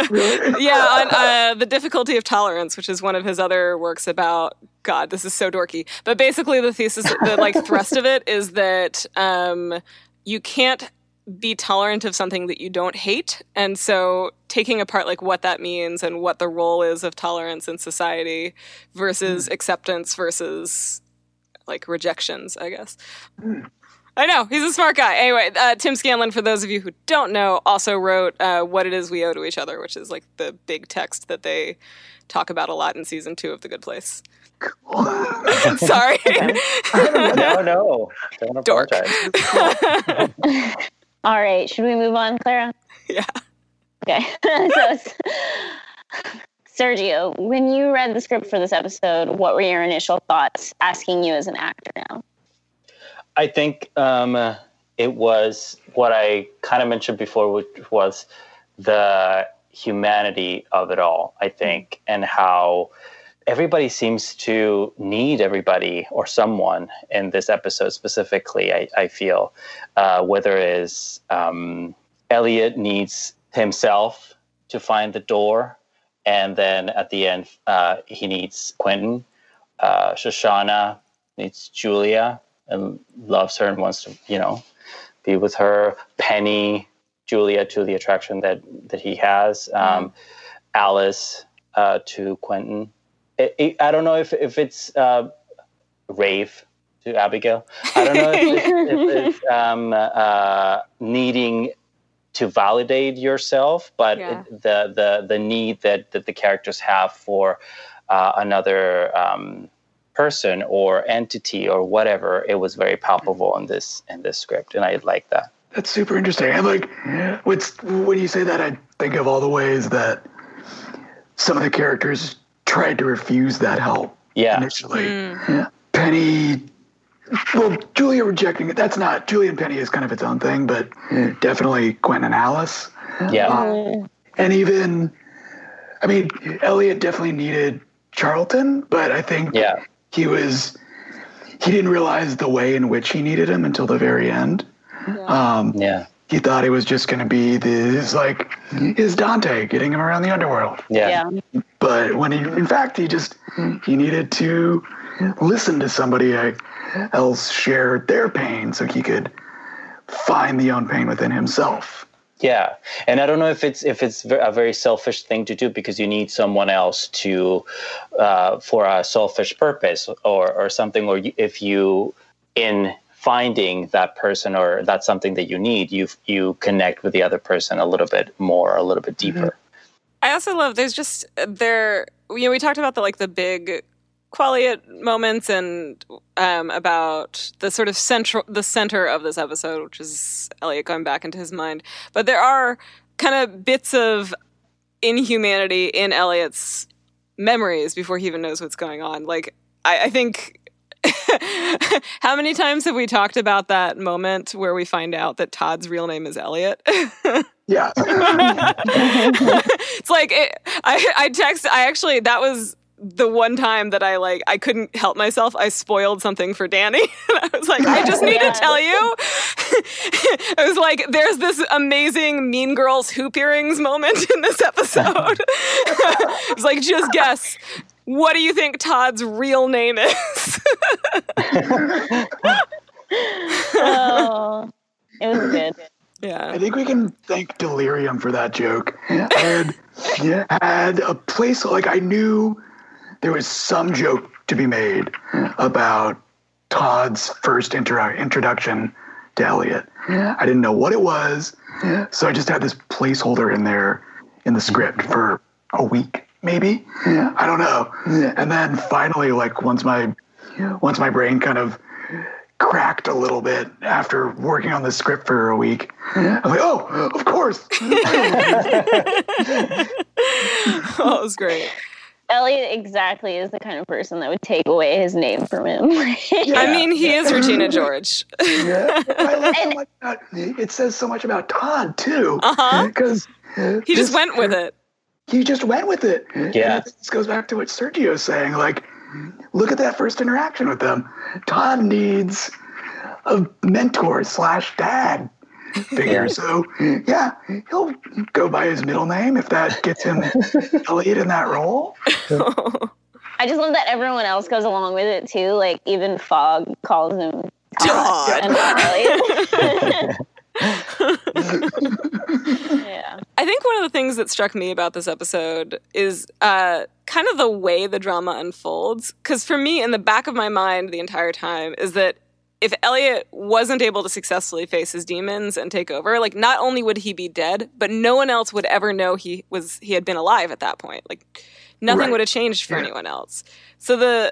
Really? 0.09 0.63
yeah, 0.63 0.87
on 0.89 1.07
uh, 1.11 1.53
the 1.53 1.65
difficulty 1.65 2.17
of 2.17 2.23
tolerance, 2.23 2.75
which 2.75 2.89
is 2.89 3.01
one 3.01 3.15
of 3.15 3.23
his 3.25 3.39
other 3.39 3.77
works 3.77 4.07
about. 4.07 4.57
God, 4.83 5.09
this 5.09 5.25
is 5.25 5.33
so 5.33 5.51
dorky. 5.51 5.85
But 6.05 6.17
basically, 6.17 6.59
the 6.61 6.73
thesis, 6.73 7.03
the 7.23 7.35
like 7.37 7.65
thrust 7.65 7.95
of 7.97 8.05
it 8.05 8.23
is 8.25 8.53
that 8.53 9.05
um, 9.15 9.79
you 10.25 10.39
can't 10.39 10.89
be 11.39 11.55
tolerant 11.55 12.05
of 12.05 12.15
something 12.15 12.47
that 12.47 12.59
you 12.59 12.69
don't 12.69 12.95
hate, 12.95 13.41
and 13.55 13.77
so 13.77 14.31
taking 14.47 14.81
apart 14.81 15.05
like 15.05 15.21
what 15.21 15.41
that 15.43 15.59
means 15.59 16.03
and 16.03 16.21
what 16.21 16.39
the 16.39 16.47
role 16.47 16.81
is 16.81 17.03
of 17.03 17.15
tolerance 17.15 17.67
in 17.67 17.77
society 17.77 18.53
versus 18.93 19.47
acceptance 19.49 20.15
versus 20.15 21.01
like 21.67 21.87
rejections, 21.87 22.57
I 22.57 22.69
guess. 22.69 22.97
I 24.17 24.25
know 24.25 24.45
he's 24.45 24.63
a 24.63 24.73
smart 24.73 24.97
guy. 24.97 25.15
Anyway, 25.15 25.51
uh, 25.55 25.75
Tim 25.75 25.95
Scanlon, 25.95 26.31
for 26.31 26.41
those 26.41 26.63
of 26.63 26.69
you 26.69 26.81
who 26.81 26.91
don't 27.05 27.31
know, 27.31 27.61
also 27.65 27.95
wrote 27.95 28.35
uh, 28.41 28.63
"What 28.63 28.85
It 28.85 28.93
Is 28.93 29.09
We 29.09 29.23
Owe 29.23 29.33
to 29.33 29.45
Each 29.45 29.57
Other," 29.57 29.79
which 29.79 29.95
is 29.95 30.09
like 30.09 30.23
the 30.37 30.53
big 30.65 30.87
text 30.87 31.27
that 31.27 31.43
they 31.43 31.77
talk 32.27 32.49
about 32.49 32.69
a 32.69 32.73
lot 32.73 32.95
in 32.95 33.05
season 33.05 33.35
two 33.35 33.51
of 33.51 33.61
The 33.61 33.69
Good 33.69 33.81
Place. 33.81 34.21
Sorry. 35.77 36.19
no, 36.93 37.61
no, 37.61 38.11
don't 38.39 38.65
Dork. 38.65 38.89
apologize. 41.23 41.39
All 41.39 41.41
right, 41.41 41.69
should 41.69 41.85
we 41.85 41.95
move 41.95 42.15
on, 42.15 42.37
Clara? 42.39 42.73
yeah. 43.09 43.25
Okay. 44.07 44.25
so, 44.73 44.97
Sergio, 46.77 47.37
when 47.37 47.71
you 47.71 47.91
read 47.91 48.15
the 48.15 48.21
script 48.21 48.47
for 48.47 48.59
this 48.59 48.71
episode, 48.71 49.29
what 49.29 49.55
were 49.55 49.61
your 49.61 49.83
initial 49.83 50.19
thoughts? 50.27 50.73
Asking 50.81 51.23
you 51.23 51.33
as 51.33 51.47
an 51.47 51.55
actor 51.55 51.91
now. 52.09 52.23
I 53.37 53.47
think 53.47 53.89
um, 53.95 54.35
uh, 54.35 54.55
it 54.97 55.13
was 55.13 55.77
what 55.93 56.11
I 56.11 56.47
kind 56.61 56.81
of 56.81 56.89
mentioned 56.89 57.17
before, 57.17 57.51
which 57.51 57.91
was 57.91 58.25
the 58.77 59.47
humanity 59.69 60.65
of 60.71 60.91
it 60.91 60.99
all, 60.99 61.35
I 61.39 61.49
think, 61.49 62.01
and 62.07 62.25
how 62.25 62.89
everybody 63.47 63.89
seems 63.89 64.35
to 64.35 64.93
need 64.97 65.41
everybody 65.41 66.07
or 66.11 66.25
someone 66.25 66.89
in 67.09 67.31
this 67.31 67.49
episode 67.49 67.89
specifically, 67.89 68.73
I, 68.73 68.87
I 68.95 69.07
feel, 69.07 69.53
uh, 69.97 70.23
whether 70.23 70.57
it 70.57 70.79
is 70.81 71.21
um, 71.29 71.95
Elliot 72.29 72.77
needs 72.77 73.33
himself 73.53 74.35
to 74.69 74.79
find 74.79 75.13
the 75.13 75.19
door, 75.19 75.77
and 76.25 76.55
then 76.55 76.89
at 76.89 77.09
the 77.09 77.27
end, 77.27 77.47
uh, 77.67 77.97
he 78.05 78.27
needs 78.27 78.73
Quentin. 78.77 79.25
Uh, 79.79 80.13
Shoshana 80.13 80.99
needs 81.37 81.69
Julia 81.69 82.39
and 82.67 82.99
loves 83.25 83.57
her 83.57 83.65
and 83.65 83.77
wants 83.77 84.03
to, 84.03 84.17
you 84.27 84.37
know, 84.37 84.63
be 85.23 85.35
with 85.35 85.55
her. 85.55 85.97
Penny, 86.17 86.87
Julia 87.25 87.65
to 87.65 87.83
the 87.83 87.95
attraction 87.95 88.41
that 88.41 88.61
that 88.89 89.01
he 89.01 89.15
has. 89.15 89.69
Um, 89.73 90.13
Alice 90.73 91.45
uh, 91.75 91.99
to 92.05 92.37
Quentin. 92.37 92.91
It, 93.41 93.55
it, 93.57 93.75
I 93.81 93.91
don't 93.91 94.03
know 94.03 94.15
if 94.15 94.33
if 94.33 94.57
it's 94.57 94.95
uh, 94.95 95.29
Rafe 96.09 96.65
to 97.03 97.15
Abigail. 97.15 97.65
I 97.95 98.05
don't 98.05 98.17
know 98.17 98.31
if 98.33 98.41
it's, 98.43 98.67
if 98.91 99.09
it's 99.09 99.39
um, 99.51 99.93
uh, 99.93 100.79
needing 100.99 101.71
to 102.33 102.47
validate 102.47 103.17
yourself, 103.17 103.91
but 103.97 104.19
Yeah. 104.19 104.31
it, 104.31 104.61
the 104.61 104.93
the 104.95 105.25
the 105.27 105.39
need 105.39 105.81
that 105.81 106.11
that 106.11 106.25
the 106.25 106.33
characters 106.33 106.79
have 106.79 107.11
for 107.11 107.59
uh, 108.09 108.33
another 108.37 109.15
um, 109.17 109.69
person 110.13 110.63
or 110.67 111.07
entity 111.07 111.67
or 111.67 111.83
whatever, 111.83 112.45
it 112.47 112.55
was 112.55 112.75
very 112.75 112.97
palpable 112.97 113.57
in 113.57 113.65
this 113.65 114.03
in 114.09 114.21
this 114.21 114.37
script, 114.37 114.75
and 114.75 114.85
I 114.85 114.99
like 115.03 115.29
that. 115.29 115.51
That's 115.75 115.89
super 115.89 116.17
interesting. 116.17 116.51
And 116.51 116.65
like, 116.65 116.89
what's 117.45 117.81
when 117.83 118.19
you 118.19 118.27
say 118.27 118.43
that, 118.43 118.61
I 118.61 118.77
think 118.99 119.15
of 119.15 119.27
all 119.27 119.39
the 119.39 119.49
ways 119.49 119.89
that 119.89 120.25
some 121.37 121.57
of 121.57 121.63
the 121.63 121.69
characters 121.69 122.35
tried 122.65 122.97
to 122.99 123.05
refuse 123.05 123.59
that 123.59 123.79
help 123.79 124.17
Yeah, 124.35 124.57
initially. 124.57 125.05
Yeah. 125.05 125.67
Penny, 125.91 126.61
well, 127.53 127.77
Julia 127.95 128.23
rejecting 128.23 128.69
it. 128.69 128.75
That's 128.75 128.97
not 128.97 129.27
Julia 129.27 129.49
and 129.49 129.57
Penny 129.57 129.77
is 129.77 129.89
kind 129.89 130.05
of 130.05 130.11
its 130.11 130.23
own 130.23 130.39
thing, 130.39 130.67
but 130.67 130.89
definitely 131.41 131.93
Gwen 132.01 132.23
and 132.23 132.33
Alice, 132.33 132.89
yeah, 133.31 133.49
Mm, 133.49 134.09
and 134.37 134.53
even, 134.53 135.11
I 136.01 136.07
mean, 136.07 136.29
Elliot 136.61 136.99
definitely 136.99 137.33
needed 137.33 137.81
Charlton, 138.11 138.81
but 138.81 139.11
I 139.11 139.21
think 139.21 139.53
yeah, 139.53 139.83
he 140.11 140.27
was 140.27 140.77
he 141.63 141.71
didn't 141.71 141.89
realize 141.89 142.37
the 142.37 142.49
way 142.49 142.75
in 142.75 142.89
which 142.89 143.11
he 143.11 143.21
needed 143.21 143.49
him 143.49 143.65
until 143.65 143.85
the 143.85 143.97
very 143.97 144.31
end. 144.31 144.65
Um, 145.27 145.73
yeah, 145.75 146.07
he 146.31 146.39
thought 146.39 146.63
it 146.63 146.69
was 146.69 146.85
just 146.85 147.09
going 147.09 147.19
to 147.19 147.25
be 147.25 147.57
this 147.57 148.13
like 148.13 148.57
is 148.71 149.15
Dante 149.17 149.67
getting 149.67 149.91
him 149.91 149.99
around 149.99 150.21
the 150.21 150.31
underworld. 150.31 150.79
yeah, 150.89 151.29
yeah. 151.51 151.61
But 151.79 152.15
when 152.15 152.31
he, 152.31 152.39
in 152.39 152.65
fact, 152.65 152.95
he 152.95 153.07
just 153.07 153.35
he 153.85 153.97
needed 153.97 154.31
to 154.33 154.81
listen 155.41 155.79
to 155.81 155.89
somebody 155.89 156.33
else 157.11 157.51
share 157.51 157.99
their 158.07 158.29
pain 158.29 158.71
so 158.71 158.85
he 158.85 159.01
could 159.01 159.29
find 160.07 160.57
the 160.57 160.71
own 160.71 160.87
pain 160.87 161.05
within 161.05 161.31
himself. 161.31 162.07
Yeah, 162.39 162.75
and 163.07 163.19
I 163.19 163.25
don't 163.25 163.37
know 163.37 163.49
if 163.49 163.65
it's 163.65 163.83
if 163.83 164.01
it's 164.01 164.23
a 164.23 164.51
very 164.53 164.73
selfish 164.73 165.23
thing 165.23 165.43
to 165.45 165.53
do 165.53 165.69
because 165.69 165.99
you 165.99 166.07
need 166.07 166.31
someone 166.31 166.69
else 166.69 167.09
to 167.09 167.65
uh, 168.17 168.59
for 168.61 168.85
a 168.85 169.03
selfish 169.03 169.55
purpose 169.57 170.07
or 170.23 170.51
or 170.53 170.69
something, 170.69 171.09
or 171.09 171.21
if 171.35 171.61
you 171.61 172.15
in 172.55 172.93
finding 173.21 173.85
that 173.87 174.15
person 174.15 174.55
or 174.55 174.81
that's 174.83 175.05
something 175.05 175.35
that 175.35 175.47
you 175.47 175.59
need, 175.59 175.91
you 175.91 176.07
you 176.25 176.55
connect 176.59 177.03
with 177.03 177.13
the 177.13 177.21
other 177.21 177.37
person 177.37 177.77
a 177.77 177.85
little 177.85 178.07
bit 178.07 178.33
more, 178.39 178.75
a 178.75 178.81
little 178.81 179.03
bit 179.03 179.17
deeper. 179.17 179.55
I 180.23 180.31
also 180.31 180.55
love 180.55 180.75
there's 180.75 180.93
just 180.93 181.25
there 181.47 182.07
you 182.31 182.45
know 182.45 182.51
we 182.51 182.57
talked 182.57 182.79
about 182.79 182.95
the 182.95 183.01
like 183.01 183.17
the 183.17 183.27
big 183.27 183.83
Quelliot 184.31 184.87
moments 185.01 185.49
and 185.49 186.03
um, 186.37 186.71
about 186.71 187.51
the 187.59 187.69
sort 187.69 187.89
of 187.89 187.97
central 187.97 188.43
the 188.47 188.63
center 188.63 189.05
of 189.05 189.23
this 189.23 189.37
episode, 189.37 189.83
which 189.83 189.99
is 189.99 190.49
Elliot 190.61 190.85
going 190.85 191.03
back 191.03 191.25
into 191.25 191.37
his 191.37 191.51
mind. 191.51 191.83
But 192.13 192.25
there 192.25 192.39
are 192.39 192.77
kind 193.17 193.35
of 193.35 193.63
bits 193.63 193.93
of 193.93 194.33
inhumanity 195.01 195.87
in 195.87 196.11
Elliot's 196.11 196.87
memories 197.37 197.93
before 197.93 198.17
he 198.17 198.25
even 198.27 198.41
knows 198.41 198.61
what's 198.61 198.75
going 198.75 199.01
on. 199.01 199.25
Like 199.25 199.53
I, 199.85 200.05
I 200.05 200.09
think. 200.09 200.57
How 202.21 202.35
many 202.35 202.53
times 202.53 202.85
have 202.85 202.95
we 202.95 203.07
talked 203.07 203.37
about 203.37 203.67
that 203.69 203.97
moment 203.97 204.53
where 204.53 204.73
we 204.73 204.85
find 204.85 205.15
out 205.15 205.37
that 205.37 205.51
Todd's 205.51 205.89
real 205.89 206.07
name 206.07 206.25
is 206.27 206.37
Elliot? 206.37 206.81
Yeah, 207.67 207.91
it's 207.95 210.09
like 210.09 210.31
it, 210.33 210.57
I 210.83 211.13
I 211.17 211.29
text 211.29 211.65
I 211.67 211.87
actually 211.87 212.19
that 212.21 212.41
was 212.41 212.75
the 212.97 213.29
one 213.29 213.55
time 213.55 213.91
that 213.91 214.03
I 214.03 214.17
like 214.17 214.41
I 214.45 214.57
couldn't 214.57 214.93
help 214.95 215.15
myself. 215.15 215.55
I 215.55 215.69
spoiled 215.69 216.21
something 216.21 216.53
for 216.53 216.67
Danny. 216.67 217.01
and 217.29 217.49
I 217.53 217.57
was 217.57 217.69
like, 217.69 217.85
I 217.87 218.05
just 218.05 218.21
need 218.21 218.41
Yeah. 218.41 218.51
to 218.51 218.59
tell 218.59 218.79
you. 218.79 219.15
I 220.57 220.65
was 220.67 220.75
like, 220.77 221.05
there's 221.09 221.37
this 221.37 221.63
amazing 221.71 222.49
Mean 222.49 222.75
Girls 222.75 223.09
hoop 223.09 223.37
earrings 223.37 223.79
moment 223.79 224.17
in 224.35 224.41
this 224.41 224.61
episode. 224.61 225.39
it 225.39 226.55
was 226.55 226.65
like, 226.65 226.81
just 226.81 227.09
guess. 227.13 227.57
What 228.05 228.33
do 228.33 228.39
you 228.41 228.53
think 228.53 228.77
Todd's 228.79 229.23
real 229.23 229.67
name 229.67 229.97
is? 229.97 230.59
Oh, 233.75 234.69
it 235.19 235.27
was 235.27 235.51
good. 235.51 235.73
Yeah. 236.21 236.51
I 236.51 236.57
think 236.57 236.75
we 236.75 236.85
can 236.85 237.09
thank 237.09 237.57
Delirium 237.57 238.19
for 238.19 238.31
that 238.31 238.53
joke. 238.53 238.97
I 239.35 239.39
had, 239.39 239.75
had 240.61 240.99
a 240.99 241.15
place 241.15 241.65
like 241.65 241.87
I 241.87 241.95
knew 241.99 242.61
there 243.21 243.31
was 243.31 243.47
some 243.47 243.93
joke 243.93 244.31
to 244.47 244.55
be 244.55 244.67
made 244.67 245.11
about 245.57 246.21
Todd's 246.69 247.29
first 247.43 247.73
intro- 247.75 248.13
introduction 248.15 248.93
to 249.35 249.45
Elliot. 249.45 249.87
I 250.39 250.45
didn't 250.45 250.61
know 250.61 250.71
what 250.71 250.93
it 250.93 251.01
was, 251.01 251.55
so 252.11 252.27
I 252.27 252.31
just 252.33 252.49
had 252.49 252.61
this 252.61 252.75
placeholder 252.89 253.53
in 253.53 253.63
there 253.63 254.03
in 254.45 254.53
the 254.53 254.61
script 254.61 255.01
for 255.03 255.41
a 255.73 255.83
week, 255.83 256.27
maybe. 256.41 256.85
I 257.05 257.45
don't 257.45 257.59
know. 257.59 257.91
And 258.37 258.51
then 258.51 258.75
finally, 258.77 259.31
like 259.31 259.61
once 259.61 259.83
my 259.83 260.13
once 260.81 260.99
my 260.99 261.09
brain 261.09 261.39
kind 261.39 261.57
of 261.57 261.79
cracked 262.59 263.07
a 263.07 263.13
little 263.13 263.41
bit 263.41 263.67
after 263.81 264.29
working 264.33 264.71
on 264.71 264.83
the 264.83 264.91
script 264.91 265.25
for 265.25 265.49
a 265.49 265.57
week. 265.57 265.91
I'm 266.15 266.41
like, 266.43 266.59
oh, 266.61 267.09
of 267.15 267.25
course. 267.25 267.67
oh, 270.99 271.17
it 271.17 271.23
was 271.23 271.35
great. 271.35 271.69
Elliot 272.29 272.69
exactly 272.71 273.35
is 273.37 273.49
the 273.51 273.59
kind 273.59 273.77
of 273.77 273.85
person 273.87 274.21
that 274.21 274.29
would 274.29 274.41
take 274.41 274.65
away 274.67 275.01
his 275.01 275.13
name 275.15 275.45
from 275.47 275.65
him. 275.65 275.83
I 275.91 276.67
mean, 276.71 276.91
he 276.91 277.13
is 277.13 277.31
Regina 277.31 277.67
George. 277.67 278.25
Yeah, 278.41 279.03
I 279.17 279.35
love 279.35 279.55
so 279.55 279.61
And- 279.63 279.75
much 279.75 279.87
about, 280.01 280.17
it 280.33 280.71
says 280.71 280.95
so 280.95 281.07
much 281.07 281.25
about 281.25 281.49
Todd 281.49 281.97
too, 281.97 282.39
Uh-huh. 282.43 282.87
because 282.87 283.27
He 283.85 283.95
just 283.95 284.13
went 284.13 284.37
with 284.37 284.53
it. 284.53 284.73
He 285.31 285.43
just 285.43 285.63
went 285.63 285.87
with 285.87 286.03
it. 286.03 286.27
Yeah. 286.35 286.75
And 286.75 286.83
this 286.83 287.09
goes 287.09 287.25
back 287.25 287.47
to 287.49 287.55
what 287.55 287.67
Sergio's 287.69 288.21
saying. 288.21 288.53
Like, 288.53 288.83
look 289.53 289.71
at 289.71 289.77
that 289.77 289.97
first 289.97 290.21
interaction 290.21 290.67
with 290.67 290.79
them. 290.79 291.09
Todd 291.47 291.83
needs 291.83 292.51
a 293.25 293.45
mentor 293.63 294.23
slash 294.23 294.75
dad 294.77 295.29
figure. 295.73 296.25
Yeah. 296.25 296.27
So 296.27 296.65
yeah, 297.07 297.31
he'll 297.69 297.93
go 298.33 298.49
by 298.49 298.67
his 298.67 298.83
middle 298.83 299.05
name 299.05 299.37
if 299.37 299.49
that 299.49 299.81
gets 299.83 300.03
him 300.03 300.23
Elliot 300.89 301.17
in 301.17 301.27
that 301.29 301.47
role. 301.47 301.95
I 303.39 303.47
just 303.47 303.59
love 303.59 303.73
that 303.73 303.87
everyone 303.87 304.25
else 304.25 304.47
goes 304.47 304.65
along 304.65 304.93
with 304.93 305.05
it 305.05 305.27
too. 305.27 305.53
Like 305.53 305.81
even 305.85 306.17
Fogg 306.17 306.73
calls 306.83 307.13
him 307.13 307.49
Todd, 307.79 308.43
Todd. 308.43 310.17
and 310.59 310.81
not 311.35 311.35
Elliot. 311.35 311.69
yeah. 312.85 313.19
I 313.37 313.45
think 313.45 313.63
one 313.65 313.77
of 313.77 313.83
the 313.83 313.89
things 313.91 314.15
that 314.17 314.29
struck 314.29 314.55
me 314.55 314.71
about 314.71 314.93
this 314.93 315.07
episode 315.07 315.79
is 315.93 316.27
uh, 316.41 316.85
kind 317.05 317.27
of 317.31 317.37
the 317.37 317.49
way 317.49 317.87
the 317.87 317.99
drama 317.99 318.31
unfolds. 318.37 319.13
Because 319.23 319.43
for 319.45 319.57
me, 319.57 319.81
in 319.81 319.91
the 319.91 319.99
back 319.99 320.27
of 320.27 320.35
my 320.35 320.49
mind 320.49 320.89
the 320.89 320.99
entire 320.99 321.31
time, 321.31 321.73
is 321.77 321.93
that 321.93 322.17
if 322.59 322.73
Elliot 322.83 323.27
wasn't 323.31 323.81
able 323.81 324.03
to 324.03 324.09
successfully 324.09 324.65
face 324.67 324.91
his 324.91 325.03
demons 325.03 325.57
and 325.57 325.71
take 325.71 325.89
over, 325.89 326.19
like 326.19 326.35
not 326.35 326.59
only 326.59 326.83
would 326.83 326.97
he 326.97 327.11
be 327.13 327.27
dead, 327.27 327.69
but 327.77 327.89
no 327.89 328.15
one 328.15 328.29
else 328.29 328.53
would 328.53 328.65
ever 328.65 328.93
know 328.93 329.15
he 329.15 329.43
was 329.49 329.79
he 329.81 329.93
had 329.93 330.05
been 330.05 330.17
alive 330.17 330.51
at 330.51 330.59
that 330.59 330.77
point. 330.77 331.01
Like 331.09 331.25
nothing 331.81 332.01
Right. 332.01 332.11
would 332.11 332.19
have 332.19 332.29
changed 332.29 332.65
for 332.65 332.73
Yeah. 332.75 332.81
anyone 332.83 333.07
else. 333.07 333.43
So 333.79 333.97
the 333.97 334.31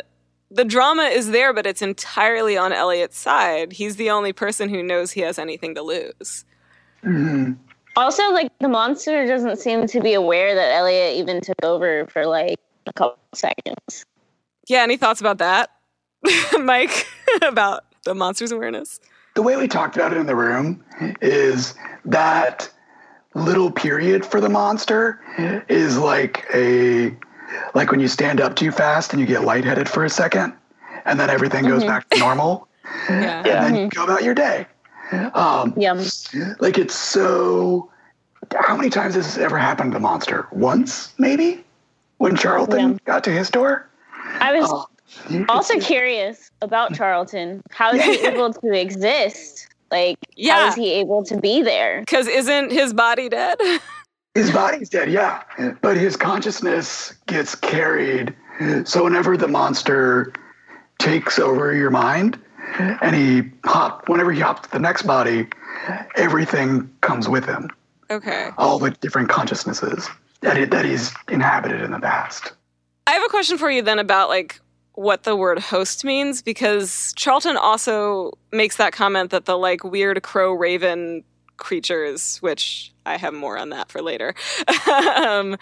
the 0.51 0.65
drama 0.65 1.03
is 1.03 1.31
there, 1.31 1.53
but 1.53 1.65
it's 1.65 1.81
entirely 1.81 2.57
on 2.57 2.73
Elliot's 2.73 3.17
side. 3.17 3.73
He's 3.73 3.95
the 3.97 4.09
only 4.09 4.33
person 4.33 4.69
who 4.69 4.81
knows 4.83 5.11
he 5.11 5.21
has 5.21 5.37
anything 5.37 5.75
to 5.75 5.81
lose. 5.81 6.45
Mhm. 7.03 7.57
Also, 7.95 8.31
like 8.31 8.51
the 8.59 8.67
monster 8.67 9.25
doesn't 9.27 9.57
seem 9.57 9.85
to 9.87 9.99
be 9.99 10.13
aware 10.13 10.55
that 10.55 10.73
Elliot 10.75 11.17
even 11.17 11.41
took 11.41 11.57
over 11.63 12.05
for 12.07 12.25
like 12.25 12.57
a 12.85 12.93
couple 12.93 13.19
seconds. 13.33 14.05
Yeah, 14.67 14.83
any 14.83 14.97
thoughts 14.97 15.19
about 15.19 15.39
that, 15.39 15.71
Mike? 16.59 17.07
about 17.41 17.83
the 18.05 18.15
monster's 18.15 18.51
awareness? 18.51 18.99
The 19.35 19.41
way 19.41 19.55
we 19.57 19.67
talked 19.67 19.95
about 19.95 20.11
it 20.13 20.17
in 20.17 20.25
the 20.25 20.35
room 20.35 20.83
is 21.21 21.75
that 22.05 22.69
little 23.35 23.71
period 23.71 24.25
for 24.25 24.41
the 24.41 24.49
monster 24.49 25.19
is 25.69 25.97
like 25.97 26.45
a 26.53 27.15
like 27.73 27.91
when 27.91 27.99
you 27.99 28.07
stand 28.07 28.39
up 28.41 28.55
too 28.55 28.71
fast 28.71 29.11
and 29.13 29.19
you 29.19 29.25
get 29.25 29.43
lightheaded 29.43 29.87
for 29.89 30.05
a 30.05 30.09
second 30.09 30.53
and 31.05 31.19
then 31.19 31.29
everything 31.29 31.65
goes 31.65 31.83
back 31.83 32.09
to 32.09 32.19
normal 32.19 32.67
Yeah. 33.09 33.43
Yeah. 33.45 33.65
and 33.65 33.75
then 33.75 33.83
you 33.83 33.89
go 33.89 34.03
about 34.03 34.23
your 34.23 34.33
day. 34.33 34.65
Um, 35.33 35.73
Yum. 35.77 35.99
like 36.59 36.77
it's 36.77 36.93
so 36.95 37.89
how 38.55 38.75
many 38.77 38.89
times 38.89 39.15
has 39.15 39.25
this 39.25 39.37
ever 39.37 39.57
happened 39.57 39.91
to 39.91 39.95
the 39.95 39.99
monster 39.99 40.47
once 40.51 41.13
maybe 41.17 41.63
when 42.19 42.35
charlton 42.35 42.91
Yeah. 42.91 42.97
got 43.05 43.23
to 43.23 43.31
his 43.31 43.49
door 43.49 43.87
I 44.39 44.53
was 44.59 44.69
Oh, 44.71 45.45
also 45.49 45.79
curious 45.79 46.51
about 46.61 46.93
Charlton. 46.93 47.63
How 47.71 47.91
is 47.93 48.03
he 48.03 48.27
able 48.27 48.53
to 48.53 48.71
exist? 48.73 49.67
Like, 49.89 50.17
how 50.21 50.33
Yeah. 50.35 50.67
is 50.69 50.75
he 50.75 50.91
able 50.93 51.23
to 51.25 51.35
be 51.39 51.63
there? 51.63 52.01
Because 52.01 52.27
isn't 52.27 52.71
his 52.71 52.93
body 52.93 53.27
dead? 53.27 53.57
his 54.39 54.51
body's 54.51 54.89
dead 54.89 55.11
yeah. 55.11 55.43
But 55.81 55.97
his 55.97 56.15
consciousness 56.15 57.13
gets 57.27 57.55
carried. 57.55 58.35
So 58.85 59.03
whenever 59.03 59.37
the 59.37 59.47
monster 59.47 60.33
takes 60.97 61.39
over 61.39 61.73
your 61.73 61.89
mind 61.89 62.39
and 62.77 63.15
he 63.15 63.49
hop 63.65 64.07
whenever 64.09 64.31
he 64.31 64.39
hops 64.39 64.61
to 64.61 64.71
the 64.71 64.79
next 64.79 65.03
body 65.03 65.47
everything 66.15 66.89
comes 67.01 67.27
with 67.27 67.45
him. 67.45 67.69
Okay. 68.11 68.49
all 68.57 68.79
the 68.79 68.89
different 68.89 69.29
consciousnesses 69.29 70.09
that, 70.41 70.57
it, 70.57 70.71
that 70.71 70.83
he's 70.83 71.13
inhabited 71.29 71.81
in 71.81 71.91
the 71.91 71.99
past. 71.99 72.53
I 73.05 73.11
have 73.11 73.23
a 73.23 73.29
question 73.29 73.57
for 73.57 73.69
you 73.69 73.83
then 73.83 73.99
about 73.99 74.29
like 74.29 74.59
what 74.93 75.23
the 75.23 75.35
word 75.35 75.59
host 75.59 76.03
means 76.03 76.41
because 76.41 77.13
Charlton 77.15 77.55
also 77.55 78.31
makes 78.51 78.77
that 78.77 78.93
comment 78.93 79.29
that 79.29 79.45
the 79.45 79.57
like 79.57 79.83
weird 79.83 80.21
crow 80.23 80.53
raven 80.53 81.23
creatures, 81.59 82.37
which 82.37 82.91
I 83.05 83.17
have 83.17 83.33
more 83.33 83.57
on 83.57 83.69
that 83.69 83.91
for 83.91 84.01
later, 84.01 84.33
um, 85.17 85.57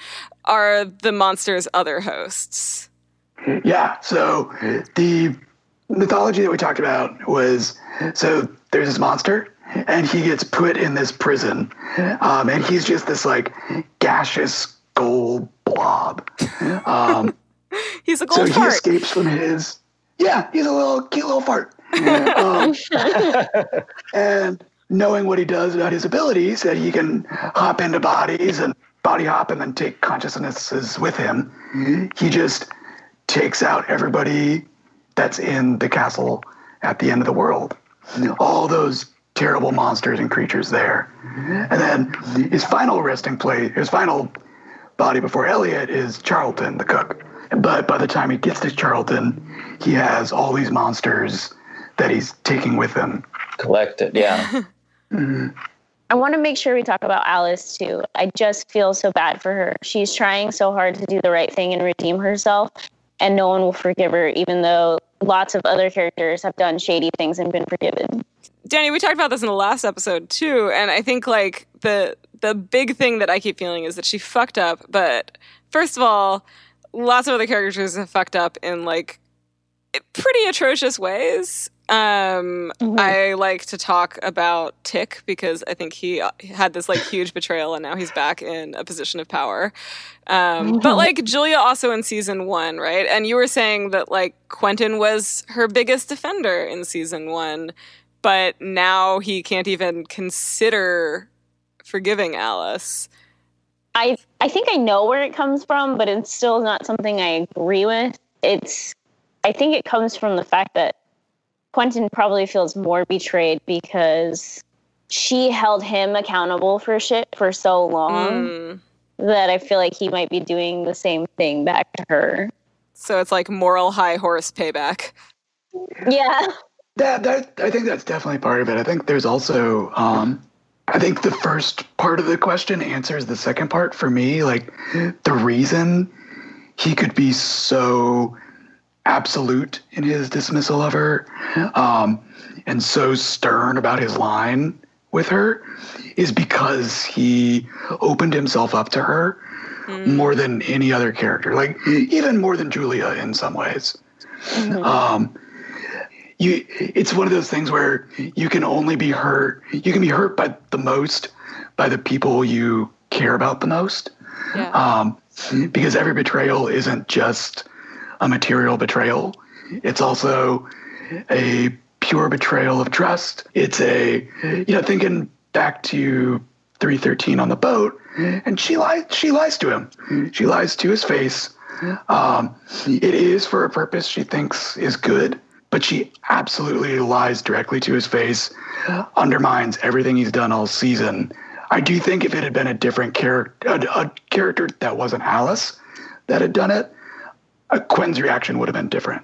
are 0.46 0.86
the 0.86 1.12
monster's 1.12 1.68
other 1.74 2.00
hosts. 2.02 2.90
Yeah. 3.64 4.00
So 4.02 4.52
the 4.96 5.36
mythology 5.90 6.42
that 6.42 6.52
we 6.52 6.58
talked 6.58 6.80
about 6.80 7.28
was 7.28 7.78
so 8.14 8.48
there's 8.72 8.88
this 8.88 9.00
monster 9.00 9.54
and 9.88 10.08
he 10.08 10.24
gets 10.24 10.44
put 10.44 10.78
in 10.78 10.94
this 10.94 11.12
prison, 11.12 11.72
um, 12.22 12.50
and 12.50 12.66
he's 12.66 12.86
just 12.86 13.06
this 13.08 13.26
like 13.26 13.54
gaseous 14.00 14.68
gold 14.96 15.48
blob. 15.66 16.28
Um, 16.86 17.34
He's 18.04 18.22
a 18.22 18.26
gold 18.26 18.48
so 18.48 18.54
gold 18.54 18.66
he 18.66 18.70
escapes 18.70 19.12
from 19.12 19.26
his. 19.28 19.80
Yeah, 20.18 20.50
he's 20.52 20.66
a 20.66 20.72
little 20.72 21.02
cute 21.04 21.26
little 21.26 21.42
fart. 21.42 21.74
Um, 21.98 22.76
and 24.14 24.64
knowing 24.89 25.26
what 25.26 25.39
he 25.39 25.45
does 25.45 25.76
about 25.76 25.91
his 25.91 26.06
abilities, 26.06 26.63
that 26.63 26.78
he 26.78 26.91
can 26.91 27.26
hop 27.30 27.82
into 27.82 28.00
bodies 28.00 28.60
and 28.60 28.73
body 29.04 29.26
hop 29.26 29.52
and 29.52 29.62
then 29.62 29.73
take 29.73 30.02
consciousnesses 30.02 31.00
with 31.00 31.15
him, 31.15 31.52
mm-hmm. 31.76 32.08
he 32.17 32.30
just 32.30 32.71
takes 33.28 33.62
out 33.62 33.88
everybody 33.89 34.65
that's 35.15 35.39
in 35.39 35.80
the 35.80 35.89
castle 35.89 36.43
at 36.82 37.00
the 37.00 37.12
end 37.12 37.21
of 37.21 37.26
the 37.26 37.34
world. 37.34 37.76
All 38.39 38.67
those 38.67 39.06
terrible 39.36 39.71
monsters 39.71 40.19
and 40.19 40.32
creatures 40.32 40.69
there. 40.69 41.12
Mm-hmm. 41.23 41.73
And 41.73 41.82
then 41.82 42.50
his 42.52 42.63
final 42.63 43.02
resting 43.02 43.38
place, 43.38 43.71
his 43.73 43.89
final 43.89 44.32
body 44.97 45.19
before 45.19 45.45
Elliot 45.45 45.89
is 45.89 46.21
Charlton, 46.21 46.78
the 46.78 46.84
cook. 46.84 47.23
But 47.52 47.88
by 47.88 47.97
the 47.97 48.08
time 48.08 48.30
he 48.30 48.38
gets 48.38 48.60
to 48.62 48.71
Charlton, 48.71 49.41
he 49.82 49.93
has 49.93 50.32
all 50.32 50.54
these 50.54 50.71
monsters 50.71 51.54
that 51.97 52.10
he's 52.10 52.34
taking 52.43 52.78
with 52.78 52.93
him. 52.93 53.23
Collected, 53.58 54.15
yeah. 54.15 54.63
I 55.12 56.15
want 56.15 56.34
to 56.34 56.39
make 56.39 56.58
sure 56.58 56.74
we 56.76 56.84
talk 56.84 57.04
about 57.04 57.24
Alice 57.26 57.78
too. 57.78 58.04
I 58.15 58.32
just 58.36 58.72
feel 58.72 58.93
so 58.93 59.12
bad 59.12 59.41
for 59.41 59.54
her. 59.54 59.76
She's 59.84 60.13
trying 60.13 60.52
so 60.52 60.72
hard 60.72 60.96
to 60.96 61.06
do 61.06 61.20
the 61.22 61.32
right 61.32 61.54
thing 61.54 61.74
and 61.74 61.84
redeem 61.84 62.17
herself, 62.17 62.72
and 63.20 63.36
no 63.36 63.48
one 63.48 63.62
will 63.62 63.74
forgive 63.74 64.12
her, 64.12 64.30
even 64.30 64.62
though 64.62 65.00
lots 65.22 65.56
of 65.56 65.62
other 65.65 65.89
characters 65.89 66.43
have 66.43 66.56
done 66.56 66.78
shady 66.78 67.10
things 67.17 67.39
and 67.39 67.52
been 67.52 67.65
forgiven. 67.65 68.24
Danny, 68.67 68.91
we 68.91 69.00
talked 69.00 69.13
about 69.13 69.30
this 69.30 69.41
in 69.41 69.48
the 69.48 69.54
last 69.54 69.84
episode 69.86 70.30
too, 70.30 70.72
and 70.74 70.91
I 70.91 71.02
think 71.02 71.28
like 71.28 71.67
the 71.82 72.15
the 72.41 72.54
big 72.54 72.96
thing 72.96 73.20
that 73.20 73.30
I 73.30 73.39
keep 73.39 73.58
feeling 73.58 73.84
is 73.86 73.96
that 73.96 74.06
she 74.06 74.17
fucked 74.17 74.58
up. 74.58 74.86
But 74.89 75.38
first 75.72 75.98
of 75.98 76.04
all, 76.04 76.46
lots 76.93 77.28
of 77.28 77.34
other 77.34 77.48
characters 77.48 77.96
have 77.96 78.10
fucked 78.10 78.36
up 78.36 78.58
in 78.62 78.86
like 78.86 79.20
pretty 80.13 80.46
atrocious 80.46 81.00
ways. 81.00 81.70
Um, 81.89 82.73
Mhm. 82.82 83.00
I 83.00 83.34
like 83.36 83.65
to 83.67 83.78
talk 83.78 84.19
about 84.21 84.76
Tick 84.84 85.21
because 85.26 85.63
I 85.67 85.73
think 85.73 85.93
he 85.93 86.19
uh, 86.19 86.32
had 86.54 86.73
this 86.73 86.89
like 86.89 87.00
huge 87.00 87.34
betrayal, 87.34 87.76
and 87.76 87.84
now 87.84 87.95
he's 87.95 88.12
back 88.12 88.41
in 88.41 88.76
a 88.76 88.84
position 88.84 89.19
of 89.21 89.28
power. 89.28 89.71
Um, 90.28 90.80
but 90.80 90.97
like 90.97 91.23
Julia 91.23 91.58
also 91.58 91.91
in 91.91 92.04
season 92.04 92.45
one, 92.45 92.78
right? 92.78 93.06
And 93.08 93.26
you 93.26 93.36
were 93.36 93.47
saying 93.47 93.91
that 93.91 94.12
like 94.12 94.36
Quentin 94.50 94.97
was 94.97 95.45
her 95.47 95.67
biggest 95.69 96.10
defender 96.10 96.63
in 96.65 96.84
season 96.84 97.30
one, 97.30 97.71
but 98.21 98.60
now 98.60 99.19
he 99.19 99.41
can't 99.41 99.67
even 99.67 100.06
consider 100.06 101.30
forgiving 101.86 102.36
Alice. 102.36 103.08
I 103.95 104.17
I 104.41 104.50
think 104.50 104.67
I 104.69 104.76
know 104.76 105.06
where 105.06 105.23
it 105.23 105.34
comes 105.34 105.63
from, 105.63 105.97
but 105.97 106.10
it's 106.10 106.32
still 106.34 106.62
not 106.62 106.86
something 106.86 107.21
I 107.21 107.47
agree 107.50 107.86
with. 107.86 108.19
It's 108.43 108.93
I 109.45 109.54
think 109.54 109.73
it 109.73 109.86
comes 109.86 110.17
from 110.17 110.36
the 110.36 110.43
fact 110.43 110.73
that 110.76 110.97
Quentin 111.78 112.10
probably 112.12 112.48
feels 112.48 112.76
more 112.76 113.06
betrayed 113.06 113.62
because 113.68 114.63
she 115.10 115.52
held 115.52 115.84
him 115.84 116.16
accountable 116.16 116.80
for 116.80 117.00
shit 117.00 117.28
for 117.38 117.52
so 117.52 117.86
long 117.86 118.48
Mm. 118.48 118.80
that 119.20 119.52
I 119.52 119.60
feel 119.60 119.78
like 119.78 119.94
he 119.94 120.10
might 120.10 120.32
be 120.32 120.40
doing 120.40 120.86
the 120.86 120.96
same 120.96 121.28
thing 121.38 121.66
back 121.66 121.86
to 121.98 122.06
her. 122.10 122.50
So 122.96 123.20
it's 123.20 123.32
like 123.32 123.48
moral 123.48 123.92
high 123.92 124.16
horse 124.16 124.52
payback. 124.52 125.12
Yeah. 126.10 126.48
That, 126.96 127.22
that 127.22 127.54
I 127.60 127.70
think 127.70 127.86
that's 127.86 128.04
definitely 128.04 128.40
part 128.40 128.62
of 128.62 128.70
it. 128.70 128.78
I 128.78 128.84
think 128.84 129.06
there's 129.06 129.24
also 129.24 129.92
um, 129.96 130.42
I 130.88 130.98
think 130.98 131.22
the 131.22 131.30
first 131.30 131.86
part 131.98 132.20
of 132.20 132.26
the 132.26 132.40
question 132.40 132.82
answers 132.82 133.28
the 133.28 133.36
second 133.36 133.68
part 133.68 133.94
for 133.94 134.10
me. 134.10 134.44
Like 134.44 134.74
the 134.94 135.34
reason 135.34 136.12
he 136.76 136.96
could 136.96 137.13
be 137.13 137.34
so 137.34 138.36
absolute 139.08 139.82
in 139.91 140.04
his 140.04 140.30
dismissal 140.30 140.82
of 140.82 140.93
her 140.93 141.26
um, 141.76 142.20
and 142.65 142.84
so 142.84 143.15
stern 143.15 143.78
about 143.78 144.00
his 144.00 144.17
line 144.17 144.78
with 145.12 145.28
her 145.30 145.63
is 146.17 146.32
because 146.32 147.04
he 147.06 147.65
opened 148.02 148.34
himself 148.34 148.76
up 148.76 148.89
to 148.89 149.02
her 149.02 149.38
more 150.06 150.36
than 150.36 150.62
any 150.63 150.91
other 150.91 151.13
character, 151.13 151.56
like 151.56 151.78
even 151.88 152.38
more 152.41 152.58
than 152.58 152.70
Julia 152.70 153.08
in 153.13 153.34
some 153.34 153.54
ways. 153.54 153.98
Um, 154.84 155.34
you, 156.39 156.65
it's 156.70 157.13
one 157.13 157.26
of 157.26 157.32
those 157.32 157.50
things 157.50 157.72
where 157.72 158.06
you 158.17 158.50
can 158.50 158.63
only 158.65 158.98
be 158.98 159.12
hurt. 159.12 159.63
You 159.72 159.93
can 159.93 160.02
be 160.02 160.10
hurt 160.10 160.36
by 160.36 160.54
the 160.72 160.78
most 160.78 161.30
by 161.78 161.88
the 161.88 161.98
people 161.98 162.43
you 162.43 162.89
care 163.12 163.34
about 163.34 163.62
the 163.62 163.67
most, 163.67 164.10
Yeah. 164.56 164.70
um, 164.72 165.17
because 165.72 165.96
every 165.96 166.13
betrayal 166.13 166.67
isn't 166.67 167.08
just 167.08 167.63
a 168.22 168.28
material 168.28 168.78
betrayal. 168.78 169.36
It's 169.84 170.02
also 170.02 170.68
a 171.30 171.70
pure 172.00 172.30
betrayal 172.30 172.80
of 172.82 172.92
trust. 172.92 173.46
It's 173.54 173.82
a, 173.82 174.28
you 174.68 174.74
know, 174.76 174.82
thinking 174.82 175.30
back 175.54 175.84
to 175.84 176.40
313 176.80 177.40
on 177.40 177.50
the 177.50 177.56
boat, 177.56 178.00
and 178.46 178.60
she 178.60 178.78
lies. 178.78 179.06
She 179.12 179.32
lies 179.32 179.58
to 179.60 179.70
him. 179.72 180.32
She 180.34 180.46
lies 180.46 180.76
to 180.78 180.90
his 180.90 181.04
face. 181.04 181.50
Um, 182.10 182.56
it 182.88 183.14
is 183.14 183.46
for 183.46 183.64
a 183.64 183.70
purpose 183.70 184.08
she 184.08 184.24
thinks 184.24 184.78
is 184.78 184.96
good, 184.96 185.40
but 185.70 185.84
she 185.84 186.12
absolutely 186.30 187.00
lies 187.00 187.42
directly 187.42 187.80
to 187.82 187.94
his 187.94 188.08
face, 188.08 188.52
undermines 189.16 189.78
everything 189.84 190.18
he's 190.18 190.32
done 190.32 190.52
all 190.52 190.66
season. 190.66 191.32
I 191.70 191.82
do 191.82 192.00
think 192.00 192.24
if 192.26 192.34
it 192.34 192.44
had 192.44 192.54
been 192.54 192.68
a 192.68 192.74
different 192.74 193.14
character, 193.14 193.68
a, 193.68 193.80
a 194.00 194.12
character 194.30 194.70
that 194.80 194.98
wasn't 194.98 195.24
Alice 195.24 195.78
that 196.28 196.42
had 196.42 196.54
done 196.54 196.72
it, 196.72 196.92
uh, 197.70 197.80
Quinn's 197.80 198.22
reaction 198.22 198.60
would 198.60 198.68
have 198.68 198.76
been 198.76 198.90
different. 198.90 199.24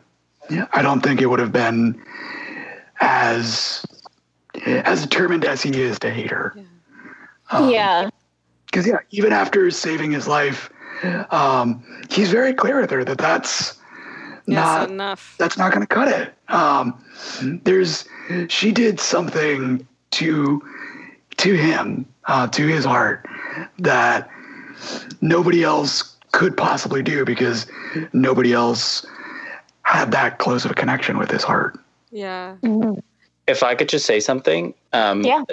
Yeah. 0.49 0.67
I 0.73 0.81
don't 0.81 1.01
think 1.01 1.21
it 1.21 1.27
would 1.27 1.39
have 1.39 1.51
been 1.51 2.01
as 2.99 3.85
as 4.65 5.01
determined 5.01 5.45
as 5.45 5.61
he 5.63 5.81
is 5.81 5.97
to 5.99 6.11
hate 6.11 6.29
her. 6.31 6.55
yeah. 7.51 8.09
Because 8.65 8.87
yeah, 8.87 8.99
even 9.11 9.31
after 9.33 9.69
saving 9.71 10.11
his 10.11 10.27
life, 10.27 10.69
um, 11.31 11.83
he's 12.09 12.31
very 12.31 12.53
clear 12.53 12.81
with 12.81 12.89
her 12.91 13.03
that 13.03 13.17
that's 13.17 13.79
Yeah, 14.47 14.55
not 14.61 14.87
so 14.87 14.93
enough. 14.93 15.35
that's 15.37 15.57
not 15.57 15.71
going 15.71 15.81
to 15.81 15.87
cut 15.87 16.07
it. 16.07 16.33
Um, 16.49 17.03
there's 17.63 18.05
she 18.49 18.71
did 18.71 18.99
something 18.99 19.87
to 20.11 20.61
to 21.37 21.53
him, 21.55 22.05
uh, 22.25 22.47
to 22.47 22.67
his 22.67 22.85
heart 22.85 23.25
that 23.79 24.29
nobody 25.21 25.63
else 25.63 26.12
could 26.33 26.57
possibly 26.57 27.01
do 27.01 27.23
because 27.23 27.67
nobody 28.11 28.51
else 28.53 29.05
had 29.83 30.11
that 30.11 30.39
close 30.39 30.65
of 30.65 30.71
a 30.71 30.73
connection 30.73 31.17
with 31.17 31.31
his 31.31 31.43
heart. 31.43 31.79
Yeah. 32.11 32.57
if 33.47 33.63
I 33.63 33.75
could 33.75 33.89
just 33.89 34.05
say 34.05 34.19
something, 34.19 34.73
um, 34.93 35.21
Yeah. 35.23 35.43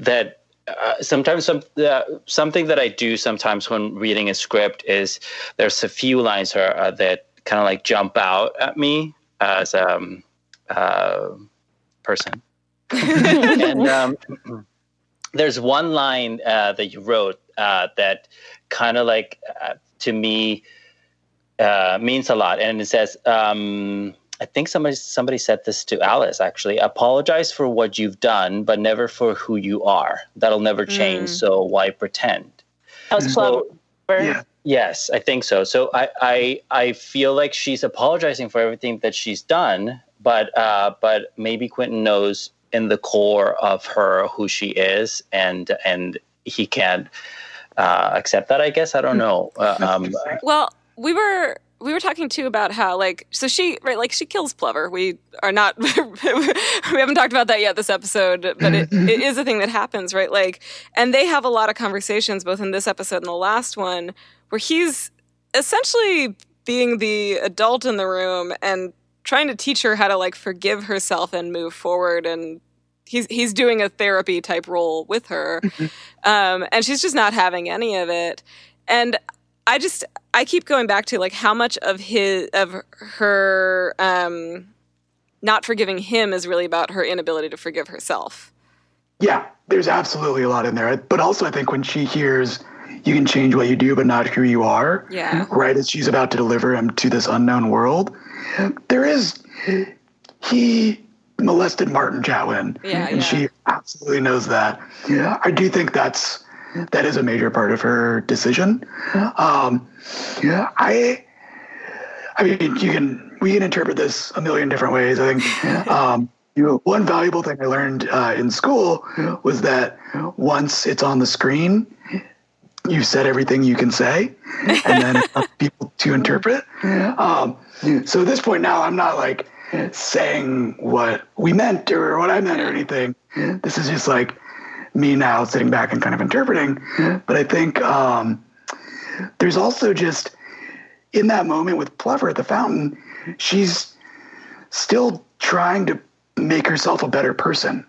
that 0.00 0.40
uh, 0.68 0.94
sometimes 1.00 1.44
some 1.46 1.62
uh, 1.78 2.02
something 2.26 2.66
that 2.66 2.78
I 2.78 2.88
do 2.88 3.16
sometimes 3.16 3.70
when 3.70 3.94
reading 3.94 4.28
a 4.28 4.34
script 4.34 4.84
is 4.86 5.18
there's 5.56 5.82
a 5.82 5.88
few 5.88 6.20
lines 6.20 6.54
are, 6.54 6.76
uh, 6.76 6.90
that 6.92 7.26
kind 7.44 7.58
of 7.58 7.64
like 7.64 7.84
jump 7.84 8.16
out 8.16 8.52
at 8.60 8.76
me 8.76 9.14
as 9.40 9.72
a 9.74 9.96
um, 9.96 10.22
uh, 10.68 11.30
person, 12.02 12.42
and 12.90 13.88
um, 13.88 14.16
there's 15.32 15.58
one 15.58 15.92
line 15.92 16.40
uh, 16.44 16.72
that 16.74 16.92
you 16.92 17.00
wrote 17.00 17.40
uh, 17.56 17.88
that 17.96 18.28
kind 18.68 18.98
of 18.98 19.06
like 19.06 19.38
uh, 19.62 19.74
to 20.00 20.12
me 20.12 20.62
uh, 21.58 21.98
means 22.00 22.30
a 22.30 22.34
lot, 22.34 22.60
and 22.60 22.80
it 22.80 22.86
says. 22.86 23.16
Um, 23.26 24.14
I 24.40 24.44
think 24.44 24.68
somebody 24.68 24.94
somebody 24.94 25.38
said 25.38 25.64
this 25.64 25.84
to 25.86 26.00
Alice 26.00 26.40
actually. 26.40 26.78
Apologize 26.78 27.50
for 27.50 27.66
what 27.68 27.98
you've 27.98 28.20
done, 28.20 28.62
but 28.62 28.78
never 28.78 29.08
for 29.08 29.34
who 29.34 29.56
you 29.56 29.82
are. 29.82 30.20
That'll 30.36 30.60
never 30.60 30.86
change. 30.86 31.28
So 31.28 31.62
why 31.62 31.90
pretend? 31.90 32.52
That 33.10 33.16
was 33.16 33.34
clever. 33.34 33.64
Yeah. 34.08 34.42
Yes, 34.64 35.10
I 35.10 35.18
think 35.18 35.44
so. 35.44 35.64
So 35.64 35.90
I 35.94 36.08
I, 36.20 36.60
I 36.70 36.92
feel 36.92 37.34
like 37.34 37.54
she's 37.54 37.82
apologizing 37.82 38.48
for 38.48 38.60
everything 38.60 38.98
that 38.98 39.14
she's 39.14 39.42
done, 39.42 40.00
but 40.20 40.56
uh, 40.56 40.94
but 41.00 41.32
maybe 41.36 41.68
Quentin 41.68 42.04
knows 42.04 42.50
in 42.72 42.88
the 42.88 42.98
core 42.98 43.54
of 43.64 43.86
her 43.86 44.28
who 44.28 44.46
she 44.46 44.68
is, 44.68 45.22
and 45.32 45.76
and 45.84 46.18
he 46.44 46.66
can't 46.66 47.08
uh, 47.78 48.10
accept 48.14 48.48
that. 48.48 48.60
I 48.60 48.70
guess 48.70 48.94
I 48.94 49.00
don't 49.00 49.16
know. 49.16 49.52
Uh, 49.56 49.76
um, 49.80 50.12
Well, 50.42 50.68
we 50.96 51.14
were 51.14 51.56
we 51.80 51.92
were 51.92 52.00
talking 52.00 52.28
too 52.28 52.46
about 52.46 52.72
how 52.72 52.98
like 52.98 53.26
so 53.30 53.46
she 53.46 53.78
right 53.82 53.96
like 53.96 54.12
she 54.12 54.26
kills 54.26 54.52
Plover. 54.52 54.90
We 54.90 55.18
are 55.42 55.52
not 55.52 55.78
we 55.78 55.88
haven't 55.88 57.14
talked 57.14 57.32
about 57.32 57.46
that 57.46 57.60
yet 57.60 57.76
this 57.76 57.88
episode, 57.88 58.54
but 58.58 58.74
it, 58.74 58.88
it 58.92 59.20
is 59.20 59.38
a 59.38 59.44
thing 59.44 59.60
that 59.60 59.68
happens, 59.68 60.12
right? 60.12 60.30
Like 60.30 60.60
and 60.94 61.14
they 61.14 61.26
have 61.26 61.44
a 61.44 61.48
lot 61.48 61.70
of 61.70 61.76
conversations 61.76 62.44
both 62.44 62.60
in 62.60 62.72
this 62.72 62.86
episode 62.86 63.18
and 63.18 63.26
the 63.26 63.32
last 63.32 63.76
one 63.76 64.12
where 64.48 64.58
he's 64.58 65.10
essentially 65.54 66.34
being 66.64 66.98
the 66.98 67.34
adult 67.34 67.84
in 67.84 67.96
the 67.96 68.06
room 68.06 68.52
and 68.60 68.92
trying 69.24 69.46
to 69.46 69.54
teach 69.54 69.82
her 69.82 69.94
how 69.94 70.08
to 70.08 70.16
like 70.16 70.34
forgive 70.34 70.84
herself 70.84 71.32
and 71.32 71.52
move 71.52 71.72
forward 71.72 72.26
and 72.26 72.60
he's 73.08 73.26
he's 73.30 73.52
doing 73.52 73.82
a 73.82 73.88
therapy 73.88 74.40
type 74.40 74.68
role 74.68 75.04
with 75.06 75.26
her 75.26 75.60
um, 76.24 76.66
and 76.72 76.84
she's 76.84 77.00
just 77.02 77.14
not 77.14 77.32
having 77.32 77.68
any 77.68 77.96
of 77.96 78.08
it 78.08 78.42
and 78.86 79.16
i 79.66 79.78
just 79.78 80.04
i 80.34 80.44
keep 80.44 80.64
going 80.64 80.86
back 80.86 81.04
to 81.06 81.18
like 81.18 81.32
how 81.32 81.54
much 81.54 81.76
of 81.78 81.98
his 82.00 82.48
of 82.54 82.76
her 82.92 83.94
um, 83.98 84.66
not 85.42 85.64
forgiving 85.64 85.98
him 85.98 86.32
is 86.32 86.46
really 86.46 86.64
about 86.64 86.90
her 86.90 87.04
inability 87.04 87.48
to 87.48 87.56
forgive 87.56 87.88
herself 87.88 88.52
Yeah, 89.20 89.46
there's 89.68 89.88
absolutely 89.88 90.42
a 90.44 90.48
lot 90.48 90.64
in 90.64 90.74
there. 90.76 90.96
But 90.96 91.18
also, 91.20 91.44
I 91.44 91.50
think 91.50 91.72
when 91.72 91.82
she 91.82 92.04
hears 92.04 92.60
you 93.04 93.14
can 93.14 93.26
change 93.26 93.54
what 93.54 93.68
you 93.68 93.76
do, 93.76 93.94
but 93.94 94.06
not 94.06 94.26
who 94.26 94.42
you 94.42 94.62
are, 94.62 95.06
Yeah. 95.10 95.44
right 95.50 95.76
as 95.76 95.88
she's 95.90 96.08
about 96.08 96.30
to 96.32 96.36
deliver 96.36 96.74
him 96.74 96.90
to 96.90 97.10
this 97.10 97.26
unknown 97.26 97.70
world, 97.70 98.16
there 98.88 99.04
is 99.04 99.42
he 100.42 100.98
molested 101.40 101.88
Martin 101.88 102.22
Chatwin, 102.22 102.76
Yeah, 102.82 103.06
and 103.08 103.18
yeah. 103.18 103.22
she 103.22 103.48
absolutely 103.66 104.20
knows 104.20 104.46
that. 104.48 104.80
Yeah, 105.08 105.38
I 105.44 105.50
do 105.50 105.68
think 105.68 105.92
that's 105.92 106.44
that 106.90 107.04
is 107.04 107.16
a 107.16 107.22
major 107.22 107.50
part 107.50 107.72
of 107.72 107.80
her 107.80 108.20
decision. 108.22 108.84
Um, 109.36 109.86
yeah, 110.42 110.70
I. 110.76 111.24
I 112.40 112.44
mean, 112.44 112.76
you 112.76 112.92
can 112.92 113.36
we 113.40 113.54
can 113.54 113.64
interpret 113.64 113.96
this 113.96 114.30
a 114.36 114.40
million 114.40 114.68
different 114.68 114.94
ways. 114.94 115.18
I 115.18 115.34
think 115.34 115.88
um, 115.90 116.28
you 116.54 116.64
know, 116.64 116.80
one 116.84 117.04
valuable 117.04 117.42
thing 117.42 117.56
I 117.60 117.66
learned 117.66 118.08
uh, 118.10 118.34
in 118.36 118.50
school 118.52 119.04
was 119.42 119.62
that 119.62 119.98
once 120.36 120.86
it's 120.86 121.02
on 121.02 121.18
the 121.18 121.26
screen, 121.26 121.84
you 122.88 123.02
said 123.02 123.26
everything 123.26 123.64
you 123.64 123.74
can 123.74 123.90
say, 123.90 124.32
and 124.84 125.02
then 125.02 125.16
it's 125.16 125.34
up 125.36 125.46
people 125.58 125.92
to 125.98 126.14
interpret. 126.18 126.64
Um, 126.84 127.56
so 128.06 128.20
at 128.20 128.26
this 128.26 128.40
point 128.40 128.62
now, 128.62 128.82
I'm 128.82 128.94
not 128.94 129.16
like 129.16 129.48
saying 129.92 130.76
what 130.78 131.22
we 131.36 131.52
meant 131.52 131.90
or 131.92 132.18
what 132.18 132.30
I 132.30 132.40
meant 132.40 132.60
or 132.60 132.68
anything. 132.68 133.14
This 133.62 133.78
is 133.78 133.88
just 133.88 134.08
like 134.08 134.34
me 134.94 135.14
now 135.14 135.44
sitting 135.44 135.70
back 135.70 135.92
and 135.92 136.02
kind 136.02 136.14
of 136.14 136.20
interpreting. 136.20 136.80
But 137.26 137.36
I 137.36 137.44
think 137.44 137.80
um, 137.82 138.44
there's 139.38 139.56
also 139.56 139.92
just 139.94 140.30
in 141.12 141.26
that 141.28 141.46
moment 141.46 141.76
with 141.78 141.96
Plover 141.98 142.28
at 142.28 142.36
the 142.36 142.44
fountain, 142.44 142.98
she's 143.38 143.94
still 144.70 145.24
trying 145.38 145.86
to 145.86 145.98
make 146.36 146.66
herself 146.66 147.02
a 147.02 147.08
better 147.08 147.34
person. 147.34 147.84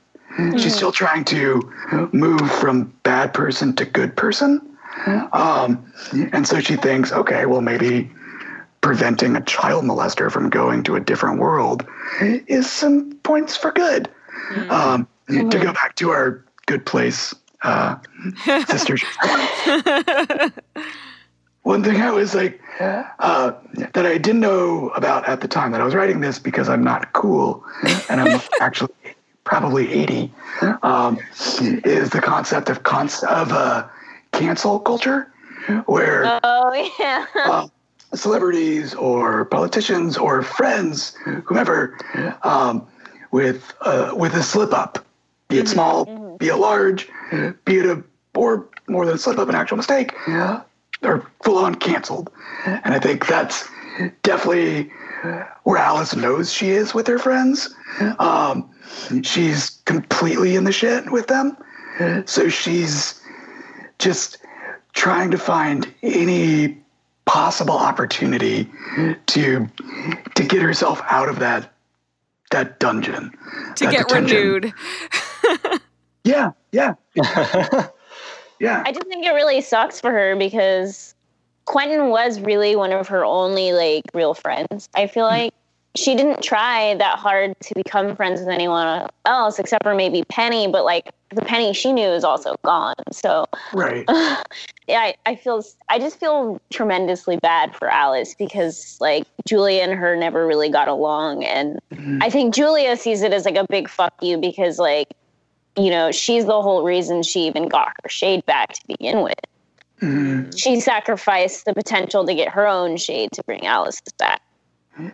She's 0.57 0.75
still 0.75 0.91
trying 0.91 1.25
to 1.25 2.09
move 2.13 2.49
from 2.51 2.93
bad 3.03 3.33
person 3.33 3.75
to 3.75 3.85
good 3.85 4.15
person. 4.15 4.61
Um, 5.33 5.91
and 6.33 6.47
so 6.47 6.59
she 6.59 6.75
thinks, 6.75 7.11
okay, 7.11 7.45
well, 7.45 7.61
maybe 7.61 8.09
preventing 8.81 9.35
a 9.35 9.41
child 9.41 9.83
molester 9.83 10.31
from 10.31 10.49
going 10.49 10.83
to 10.83 10.95
a 10.95 10.99
different 10.99 11.39
world 11.39 11.85
is 12.21 12.69
some 12.69 13.11
points 13.23 13.55
for 13.55 13.71
good. 13.71 14.09
Um, 14.69 15.07
To 15.27 15.59
go 15.59 15.73
back 15.73 15.95
to 15.97 16.09
our 16.11 16.43
good 16.65 16.85
place 16.85 17.35
uh, 17.61 17.97
sisters. 18.67 19.03
One 21.63 21.83
thing 21.83 22.01
I 22.01 22.09
was 22.09 22.33
like, 22.33 22.59
uh, 22.79 23.53
that 23.93 24.05
I 24.05 24.17
didn't 24.17 24.39
know 24.39 24.89
about 24.95 25.27
at 25.27 25.41
the 25.41 25.47
time 25.47 25.71
that 25.73 25.81
I 25.81 25.83
was 25.83 25.93
writing 25.93 26.19
this 26.21 26.39
because 26.39 26.69
I'm 26.69 26.83
not 26.83 27.13
cool 27.13 27.63
and 28.09 28.21
I'm 28.21 28.41
actually 28.61 28.93
probably 29.43 29.91
80, 29.91 30.33
um, 30.83 31.19
is 31.83 32.09
the 32.11 32.21
concept 32.21 32.69
of 32.69 32.83
conce- 32.83 33.23
of 33.25 33.51
uh, 33.51 33.87
cancel 34.31 34.79
culture, 34.79 35.31
where 35.85 36.39
Oh 36.43 36.89
yeah. 36.99 37.25
uh, 37.35 37.67
celebrities 38.13 38.93
or 38.95 39.45
politicians 39.45 40.17
or 40.17 40.41
friends, 40.41 41.15
whomever, 41.45 41.97
um, 42.43 42.87
with 43.31 43.73
uh, 43.81 44.11
with 44.15 44.33
a 44.33 44.43
slip 44.43 44.73
up, 44.73 45.05
be 45.47 45.59
it 45.59 45.67
small, 45.67 46.05
be 46.37 46.47
it 46.47 46.55
large, 46.55 47.07
be 47.65 47.79
it 47.79 47.85
a 47.85 48.03
or 48.35 48.67
more 48.87 49.05
than 49.05 49.15
a 49.15 49.17
slip 49.17 49.37
up, 49.37 49.49
an 49.49 49.55
actual 49.55 49.77
mistake, 49.77 50.13
are 51.03 51.25
full 51.43 51.57
on 51.57 51.75
canceled. 51.75 52.31
And 52.65 52.93
I 52.93 52.99
think 52.99 53.27
that's 53.27 53.67
definitely 54.23 54.91
where 55.63 55.77
Alice 55.77 56.15
knows 56.15 56.51
she 56.51 56.69
is 56.71 56.93
with 56.93 57.05
her 57.07 57.19
friends. 57.19 57.73
Um, 58.19 58.69
she's 59.23 59.81
completely 59.85 60.55
in 60.55 60.63
the 60.63 60.71
shit 60.71 61.11
with 61.11 61.27
them, 61.27 61.57
so 62.25 62.49
she's 62.49 63.21
just 63.99 64.37
trying 64.93 65.29
to 65.31 65.37
find 65.37 65.93
any 66.01 66.81
possible 67.25 67.77
opportunity 67.77 68.67
to 69.27 69.67
to 70.35 70.43
get 70.43 70.61
herself 70.61 71.01
out 71.09 71.29
of 71.29 71.39
that 71.39 71.73
that 72.51 72.79
dungeon 72.79 73.31
to 73.75 73.85
that 73.85 73.91
get 73.91 74.07
detention. 74.07 74.37
renewed. 74.37 74.73
Yeah, 76.23 76.51
yeah, 76.71 76.93
yeah. 78.59 78.83
I 78.85 78.91
just 78.91 79.07
think 79.07 79.25
it 79.25 79.31
really 79.31 79.61
sucks 79.61 79.99
for 79.99 80.11
her 80.11 80.35
because 80.35 81.15
Quentin 81.65 82.09
was 82.09 82.39
really 82.39 82.75
one 82.75 82.91
of 82.91 83.07
her 83.07 83.25
only 83.25 83.71
like 83.71 84.03
real 84.13 84.33
friends. 84.33 84.89
I 84.95 85.07
feel 85.07 85.25
mm. 85.25 85.29
like 85.29 85.53
she 85.95 86.15
didn't 86.15 86.43
try 86.43 86.95
that 86.95 87.17
hard 87.17 87.59
to 87.61 87.73
become 87.75 88.15
friends 88.15 88.39
with 88.39 88.49
anyone 88.49 89.07
else 89.25 89.57
except 89.59 89.83
for 89.83 89.95
maybe 89.95 90.23
Penny, 90.29 90.67
but 90.67 90.85
like 90.85 91.11
the 91.31 91.41
Penny 91.41 91.73
she 91.73 91.91
knew 91.93 92.07
is 92.07 92.23
also 92.23 92.55
gone. 92.63 92.95
So 93.11 93.45
right. 93.73 94.05
yeah, 94.87 94.99
I, 94.99 95.15
I 95.25 95.35
feel 95.35 95.63
I 95.89 95.99
just 95.99 96.19
feel 96.19 96.61
tremendously 96.69 97.37
bad 97.37 97.75
for 97.75 97.89
Alice 97.89 98.35
because 98.37 98.97
like 98.99 99.25
Julia 99.47 99.81
and 99.81 99.93
her 99.93 100.15
never 100.15 100.45
really 100.45 100.69
got 100.69 100.87
along, 100.87 101.43
and 101.43 101.79
I 102.21 102.29
think 102.29 102.53
Julia 102.53 102.95
sees 102.95 103.21
it 103.21 103.33
as 103.33 103.45
like 103.45 103.55
a 103.55 103.65
big 103.67 103.89
fuck 103.89 104.13
you 104.21 104.37
because 104.37 104.77
like 104.77 105.07
you 105.75 105.89
know 105.89 106.11
she's 106.11 106.45
the 106.45 106.61
whole 106.61 106.83
reason 106.83 107.23
she 107.23 107.47
even 107.47 107.67
got 107.67 107.91
her 108.03 108.09
shade 108.09 108.45
back 108.45 108.73
to 108.73 108.81
begin 108.87 109.21
with. 109.21 109.39
Mhm. 110.01 110.57
She 110.57 110.79
sacrificed 110.79 111.65
the 111.65 111.73
potential 111.73 112.25
to 112.25 112.33
get 112.33 112.49
her 112.49 112.65
own 112.65 112.95
shade 112.95 113.31
to 113.33 113.43
bring 113.43 113.65
Alice's 113.65 114.13
back. 114.17 114.41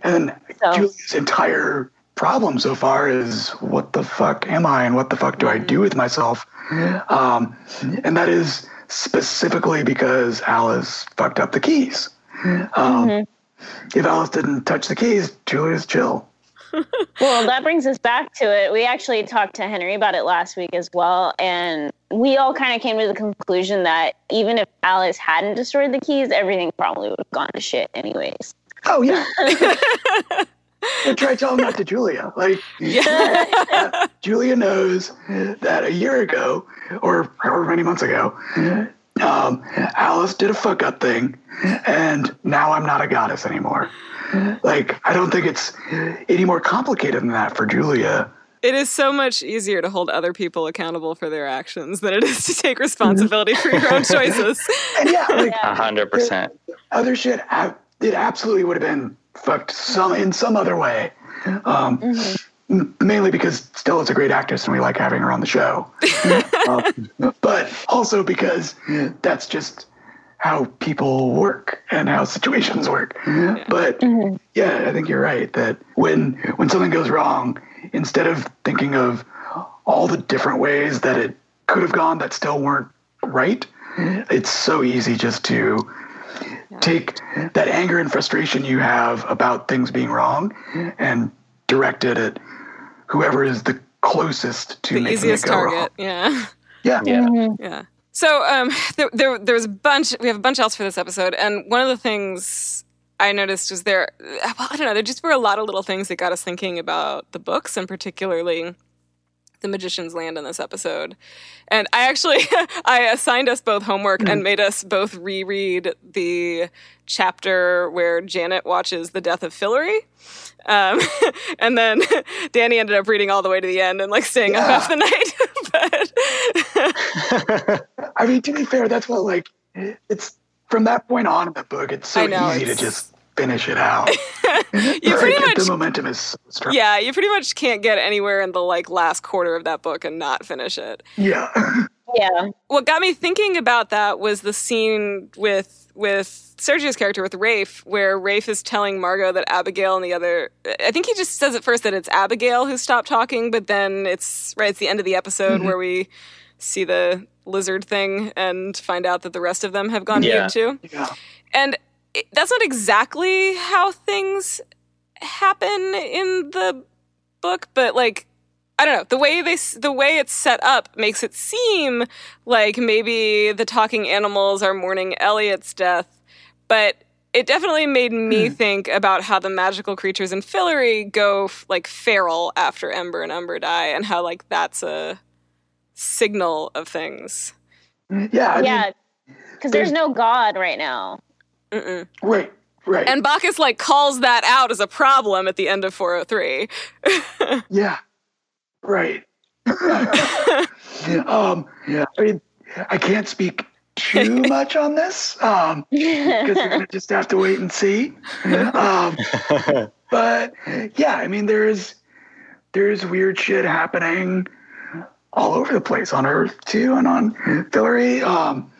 And 0.03 0.33
So 0.61 0.73
Julia's 0.73 1.13
entire 1.13 1.91
problem 2.15 2.59
so 2.59 2.75
far 2.75 3.09
is 3.09 3.49
what 3.59 3.93
the 3.93 4.03
fuck 4.03 4.47
am 4.47 4.65
I 4.65 4.85
and 4.85 4.95
what 4.95 5.09
the 5.09 5.17
fuck 5.17 5.37
do 5.37 5.47
I 5.47 5.57
do 5.57 5.79
with 5.79 5.95
myself? 5.95 6.45
Um, 7.09 7.55
and 8.03 8.15
that 8.17 8.29
is 8.29 8.67
specifically 8.87 9.83
because 9.83 10.41
Alice 10.43 11.05
fucked 11.17 11.39
up 11.39 11.51
the 11.51 11.59
keys. 11.59 12.09
Um, 12.43 13.09
Mhm. 13.09 13.27
If 13.95 14.05
Alice 14.05 14.29
didn't 14.29 14.65
touch 14.65 14.87
the 14.87 14.95
keys, 14.95 15.31
Julia's 15.45 15.85
chill. 15.85 16.27
Well, 17.21 17.45
that 17.47 17.63
brings 17.63 17.85
us 17.87 17.97
back 17.97 18.33
to 18.35 18.45
it. 18.45 18.73
We 18.73 18.85
actually 18.85 19.23
talked 19.23 19.55
to 19.55 19.63
Henry 19.63 19.93
about 19.93 20.13
it 20.15 20.23
last 20.23 20.57
week 20.57 20.71
as 20.73 20.89
well, 20.93 21.33
and 21.39 21.93
we 22.11 22.35
all 22.35 22.53
kind 22.53 22.75
of 22.75 22.81
came 22.81 22.99
to 22.99 23.07
the 23.07 23.13
conclusion 23.13 23.83
that 23.83 24.15
even 24.29 24.57
if 24.57 24.67
Alice 24.83 25.15
hadn't 25.15 25.55
destroyed 25.55 25.93
the 25.93 26.01
keys, 26.01 26.31
everything 26.31 26.73
probably 26.77 27.07
would 27.09 27.19
have 27.19 27.31
gone 27.31 27.47
to 27.55 27.61
shit 27.61 27.89
anyways. 27.93 28.53
Oh 28.85 29.01
yeah. 29.01 29.25
But 31.03 31.17
try 31.17 31.33
telling 31.35 31.57
that 31.57 31.75
to 31.77 31.83
Julia. 31.83 32.31
Like 32.37 32.61
Yeah. 32.79 34.05
Julia 34.21 34.55
knows 34.55 35.13
that 35.27 35.83
a 35.83 35.91
year 35.91 36.21
ago, 36.21 36.63
or 37.01 37.31
however 37.41 37.65
many 37.65 37.81
months 37.81 38.03
ago, 38.03 38.37
um, 39.21 39.63
Alice 39.95 40.35
did 40.35 40.51
a 40.51 40.53
fuck 40.53 40.83
up 40.83 40.99
thing, 40.99 41.35
and 41.87 42.35
now 42.43 42.71
I'm 42.71 42.85
not 42.85 43.01
a 43.01 43.07
goddess 43.07 43.47
anymore. 43.47 43.89
Like, 44.63 44.99
I 45.07 45.13
don't 45.13 45.31
think 45.31 45.47
it's 45.47 45.73
any 46.29 46.45
more 46.45 46.59
complicated 46.59 47.21
than 47.21 47.29
that 47.31 47.55
for 47.57 47.65
Julia. 47.65 48.29
It 48.61 48.75
is 48.75 48.89
so 48.89 49.11
much 49.13 49.41
easier 49.43 49.81
to 49.81 49.89
hold 49.89 50.09
other 50.09 50.33
people 50.33 50.67
accountable 50.67 51.15
for 51.15 51.29
their 51.31 51.47
actions 51.47 52.01
than 52.01 52.13
it 52.13 52.23
is 52.23 52.45
to 52.45 52.53
take 52.53 52.77
responsibility 52.79 53.55
for 53.55 53.69
your 53.71 53.91
own 53.93 54.03
choices. 54.11 54.59
And 54.99 55.09
yeah, 55.09 55.25
like 55.29 55.51
A 55.63 55.73
hundred 55.75 56.11
percent. 56.11 56.51
other 56.91 57.15
shit, 57.15 57.39
ab- 57.49 57.77
it 58.01 58.13
absolutely 58.13 58.63
would 58.63 58.81
have 58.81 58.89
been 58.89 59.15
fucked 59.33 59.71
some 59.71 60.13
in 60.13 60.31
some 60.31 60.55
other 60.57 60.75
way. 60.77 61.11
Um, 61.65 61.99
m- 62.69 62.95
Mainly 62.99 63.29
because 63.31 63.69
Stella's 63.75 64.09
a 64.09 64.13
great 64.13 64.31
actress 64.31 64.65
and 64.65 64.73
we 64.73 64.79
like 64.79 64.97
having 64.97 65.21
her 65.21 65.31
on 65.31 65.39
the 65.39 65.45
show. 65.45 65.89
Um, 66.67 67.11
but 67.41 67.71
also 67.89 68.23
because 68.23 68.73
that's 69.21 69.45
just 69.45 69.85
how 70.39 70.65
people 70.79 71.31
work 71.35 71.83
and 71.91 72.09
how 72.09 72.23
situations 72.23 72.89
work. 72.89 73.15
But 73.69 74.01
yeah, 74.55 74.85
I 74.87 74.91
think 74.93 75.07
you're 75.07 75.21
right 75.21 75.53
that 75.53 75.77
when 75.93 76.33
when 76.55 76.69
something 76.69 76.89
goes 76.89 77.09
wrong, 77.11 77.59
instead 77.93 78.25
of 78.25 78.47
thinking 78.63 78.95
of 78.95 79.23
all 79.85 80.07
the 80.07 80.17
different 80.17 80.57
ways 80.59 81.01
that 81.01 81.19
it 81.19 81.37
could 81.67 81.83
have 81.83 81.91
gone 81.91 82.17
that 82.17 82.33
still 82.33 82.59
weren't 82.59 82.87
right, 83.23 83.65
it's 83.97 84.49
so 84.49 84.81
easy 84.83 85.15
just 85.15 85.43
to 85.45 85.87
take 86.81 87.19
that 87.53 87.67
anger 87.67 87.99
and 87.99 88.11
frustration 88.11 88.65
you 88.65 88.79
have 88.79 89.25
about 89.29 89.67
things 89.67 89.91
being 89.91 90.09
wrong 90.09 90.53
and 90.99 91.31
direct 91.67 92.03
it 92.03 92.17
at 92.17 92.39
whoever 93.07 93.43
is 93.43 93.63
the 93.63 93.79
closest 94.01 94.81
to 94.83 94.95
the 94.95 95.01
making 95.01 95.17
easiest 95.17 95.45
it 95.45 95.47
go 95.47 95.53
target. 95.53 95.73
wrong. 95.73 95.89
Yeah. 95.97 96.45
Yeah. 96.83 97.01
Yeah. 97.05 97.47
Yeah. 97.59 97.83
So 98.11 98.45
um, 98.45 98.71
there, 98.95 99.09
there, 99.11 99.37
there 99.39 99.55
was 99.55 99.65
a 99.65 99.69
bunch. 99.69 100.15
We 100.21 100.27
have 100.27 100.37
a 100.37 100.39
bunch 100.39 100.59
else 100.59 100.75
for 100.75 100.83
this 100.83 100.97
episode, 100.97 101.33
and 101.33 101.69
one 101.69 101.81
of 101.81 101.87
the 101.89 101.97
things 101.97 102.85
I 103.19 103.31
noticed 103.31 103.71
was 103.71 103.83
there. 103.83 104.09
Well, 104.19 104.67
I 104.71 104.77
don't 104.77 104.85
know. 104.85 104.93
There 104.93 105.03
just 105.03 105.23
were 105.23 105.31
a 105.31 105.37
lot 105.37 105.59
of 105.59 105.65
little 105.65 105.83
things 105.83 106.07
that 106.07 106.15
got 106.15 106.31
us 106.31 106.41
thinking 106.41 106.79
about 106.79 107.29
the 107.33 107.39
books, 107.39 107.75
and 107.75 107.87
particularly 107.87 108.73
the 109.65 109.71
Magician's 109.71 110.13
Land 110.13 110.37
in 110.37 110.43
this 110.43 110.59
episode. 110.59 111.17
And 111.67 111.87
I 111.91 112.07
actually 112.07 112.39
I 112.85 113.09
assigned 113.11 113.49
us 113.49 113.61
both 113.61 113.83
homework 113.83 114.27
and 114.27 114.43
made 114.43 114.59
us 114.59 114.83
both 114.83 115.15
reread 115.15 115.95
the 116.03 116.69
chapter 117.07 117.89
where 117.89 118.21
Janet 118.21 118.65
watches 118.65 119.11
the 119.11 119.21
death 119.21 119.41
of 119.43 119.53
Fillory. 119.53 119.99
Um, 120.67 120.99
and 121.59 121.77
then 121.77 122.01
Danny 122.51 122.79
ended 122.79 122.95
up 122.95 123.07
reading 123.07 123.31
all 123.31 123.41
the 123.41 123.49
way 123.49 123.59
to 123.59 123.67
the 123.67 123.81
end 123.81 124.01
and 124.01 124.11
like 124.11 124.25
staying 124.25 124.55
up 124.55 124.65
half 124.65 124.87
the 124.87 124.95
night. 124.95 125.33
but 127.65 127.87
I 128.17 128.25
mean, 128.27 128.41
to 128.43 128.53
be 128.53 128.65
fair, 128.65 128.87
that's 128.87 129.09
what 129.09 129.23
like 129.23 129.49
it's 130.09 130.37
from 130.69 130.83
that 130.83 131.07
point 131.07 131.27
on 131.27 131.47
in 131.47 131.53
the 131.53 131.63
book. 131.63 131.91
It's 131.91 132.09
so 132.09 132.27
know, 132.27 132.51
easy 132.51 132.65
to 132.65 132.75
just 132.75 133.14
finish 133.37 133.67
it 133.67 133.77
out. 133.77 134.09
you 134.73 135.15
pretty 135.17 135.39
much 135.45 135.55
the 135.57 135.65
momentum 135.67 136.05
is 136.05 136.19
so 136.19 136.37
strong. 136.49 136.73
yeah 136.73 136.97
you 136.97 137.11
pretty 137.13 137.27
much 137.29 137.55
can't 137.55 137.81
get 137.81 137.97
anywhere 137.97 138.41
in 138.41 138.51
the 138.53 138.61
like 138.61 138.89
last 138.89 139.21
quarter 139.23 139.55
of 139.55 139.63
that 139.65 139.81
book 139.81 140.05
and 140.05 140.17
not 140.19 140.45
finish 140.45 140.77
it 140.77 141.03
Yeah. 141.17 141.49
Yeah. 142.15 142.49
what 142.67 142.85
got 142.85 143.01
me 143.01 143.13
thinking 143.13 143.57
about 143.57 143.89
that 143.89 144.19
was 144.19 144.41
the 144.41 144.53
scene 144.53 145.29
with 145.35 145.91
with 145.95 146.53
Sergio's 146.57 146.95
character 146.95 147.21
with 147.21 147.33
Rafe, 147.35 147.85
where 147.85 148.17
Rafe 148.17 148.47
is 148.47 148.61
telling 148.63 149.01
Margot 149.01 149.31
that 149.33 149.43
Abigail 149.47 149.95
and 149.95 150.05
the 150.05 150.13
other 150.13 150.49
I 150.79 150.91
think 150.91 151.07
he 151.07 151.13
just 151.15 151.37
says 151.37 151.55
at 151.55 151.63
first 151.63 151.83
that 151.83 151.93
it's 151.93 152.07
Abigail 152.09 152.67
who 152.67 152.77
stopped 152.77 153.07
talking, 153.09 153.49
but 153.51 153.67
then 153.67 154.05
it's 154.05 154.53
right 154.55 154.69
it's 154.69 154.79
the 154.79 154.87
end 154.87 154.99
of 154.99 155.05
the 155.05 155.15
episode 155.15 155.55
mm-hmm. 155.57 155.65
where 155.65 155.77
we 155.77 156.07
see 156.57 156.83
the 156.85 157.25
lizard 157.45 157.83
thing 157.83 158.31
and 158.37 158.77
find 158.77 159.05
out 159.05 159.23
that 159.23 159.33
the 159.33 159.41
rest 159.41 159.63
of 159.65 159.73
them 159.73 159.89
have 159.89 160.05
gone 160.05 160.23
Yeah. 160.23 160.41
mute 160.41 160.51
too. 160.51 160.79
yeah. 160.93 161.07
And 161.53 161.75
it, 162.15 162.27
that's 162.31 162.51
not 162.51 162.61
exactly 162.61 163.55
how 163.55 163.91
things 163.91 164.61
happen 165.21 165.69
in 165.69 166.49
the 166.51 166.83
book, 167.41 167.67
but 167.73 167.95
like 167.95 168.25
I 168.79 168.85
don't 168.85 168.97
know 168.97 169.03
the 169.07 169.17
way 169.17 169.41
they 169.41 169.57
the 169.79 169.91
way 169.91 170.17
it's 170.17 170.33
set 170.33 170.63
up 170.63 170.89
makes 170.97 171.23
it 171.23 171.33
seem 171.33 172.05
like 172.45 172.77
maybe 172.77 173.51
the 173.51 173.65
talking 173.65 174.07
animals 174.09 174.63
are 174.63 174.73
mourning 174.73 175.15
Eliot's 175.19 175.73
death, 175.73 176.21
but 176.67 176.95
it 177.33 177.45
definitely 177.45 177.85
made 177.85 178.13
me 178.13 178.47
hmm. 178.47 178.53
think 178.53 178.87
about 178.87 179.21
how 179.23 179.39
the 179.39 179.49
magical 179.49 179.95
creatures 179.95 180.31
in 180.31 180.39
Fillory 180.39 181.11
go 181.11 181.45
f- 181.45 181.65
like 181.67 181.85
feral 181.85 182.53
after 182.55 182.89
Ember 182.91 183.23
and 183.23 183.31
Umber 183.31 183.59
die, 183.59 183.87
and 183.87 184.05
how 184.05 184.23
like 184.23 184.47
that's 184.49 184.83
a 184.83 185.19
signal 185.93 186.71
of 186.75 186.87
things. 186.87 187.53
Yeah. 188.09 188.55
I 188.55 188.61
yeah. 188.61 188.91
Because 189.51 189.71
there's 189.71 189.91
no 189.91 190.13
God 190.13 190.55
right 190.55 190.77
now. 190.77 191.19
Mm-mm. 191.75 192.07
Right. 192.21 192.51
Right. 192.87 193.07
And 193.07 193.23
Bacchus 193.23 193.57
like 193.57 193.77
calls 193.79 194.19
that 194.19 194.43
out 194.45 194.71
as 194.71 194.79
a 194.79 194.87
problem 194.87 195.47
at 195.47 195.55
the 195.55 195.67
end 195.67 195.83
of 195.83 195.93
403. 195.93 196.69
yeah. 197.69 197.97
Right. 198.83 199.23
yeah, 199.65 200.63
um. 201.25 201.65
Yeah. 201.87 202.05
I 202.17 202.21
mean, 202.21 202.41
I 202.89 202.97
can't 202.99 203.27
speak 203.27 203.65
too 203.95 204.41
much 204.47 204.75
on 204.75 204.93
this. 204.93 205.41
Um. 205.41 205.85
because 205.89 206.55
we're 206.55 206.69
gonna 206.69 206.87
just 206.87 207.09
have 207.09 207.27
to 207.29 207.37
wait 207.37 207.57
and 207.57 207.71
see. 207.71 208.13
Um, 208.43 209.17
but 210.11 210.53
yeah, 210.95 211.15
I 211.15 211.27
mean, 211.27 211.47
there's 211.47 211.95
there's 212.73 213.03
weird 213.05 213.39
shit 213.39 213.65
happening 213.65 214.45
all 215.33 215.53
over 215.53 215.73
the 215.73 215.81
place 215.81 216.13
on 216.13 216.27
Earth 216.27 216.55
too, 216.65 216.93
and 216.93 217.07
on 217.07 217.33
Fillory. 217.71 218.21
Um, 218.21 218.71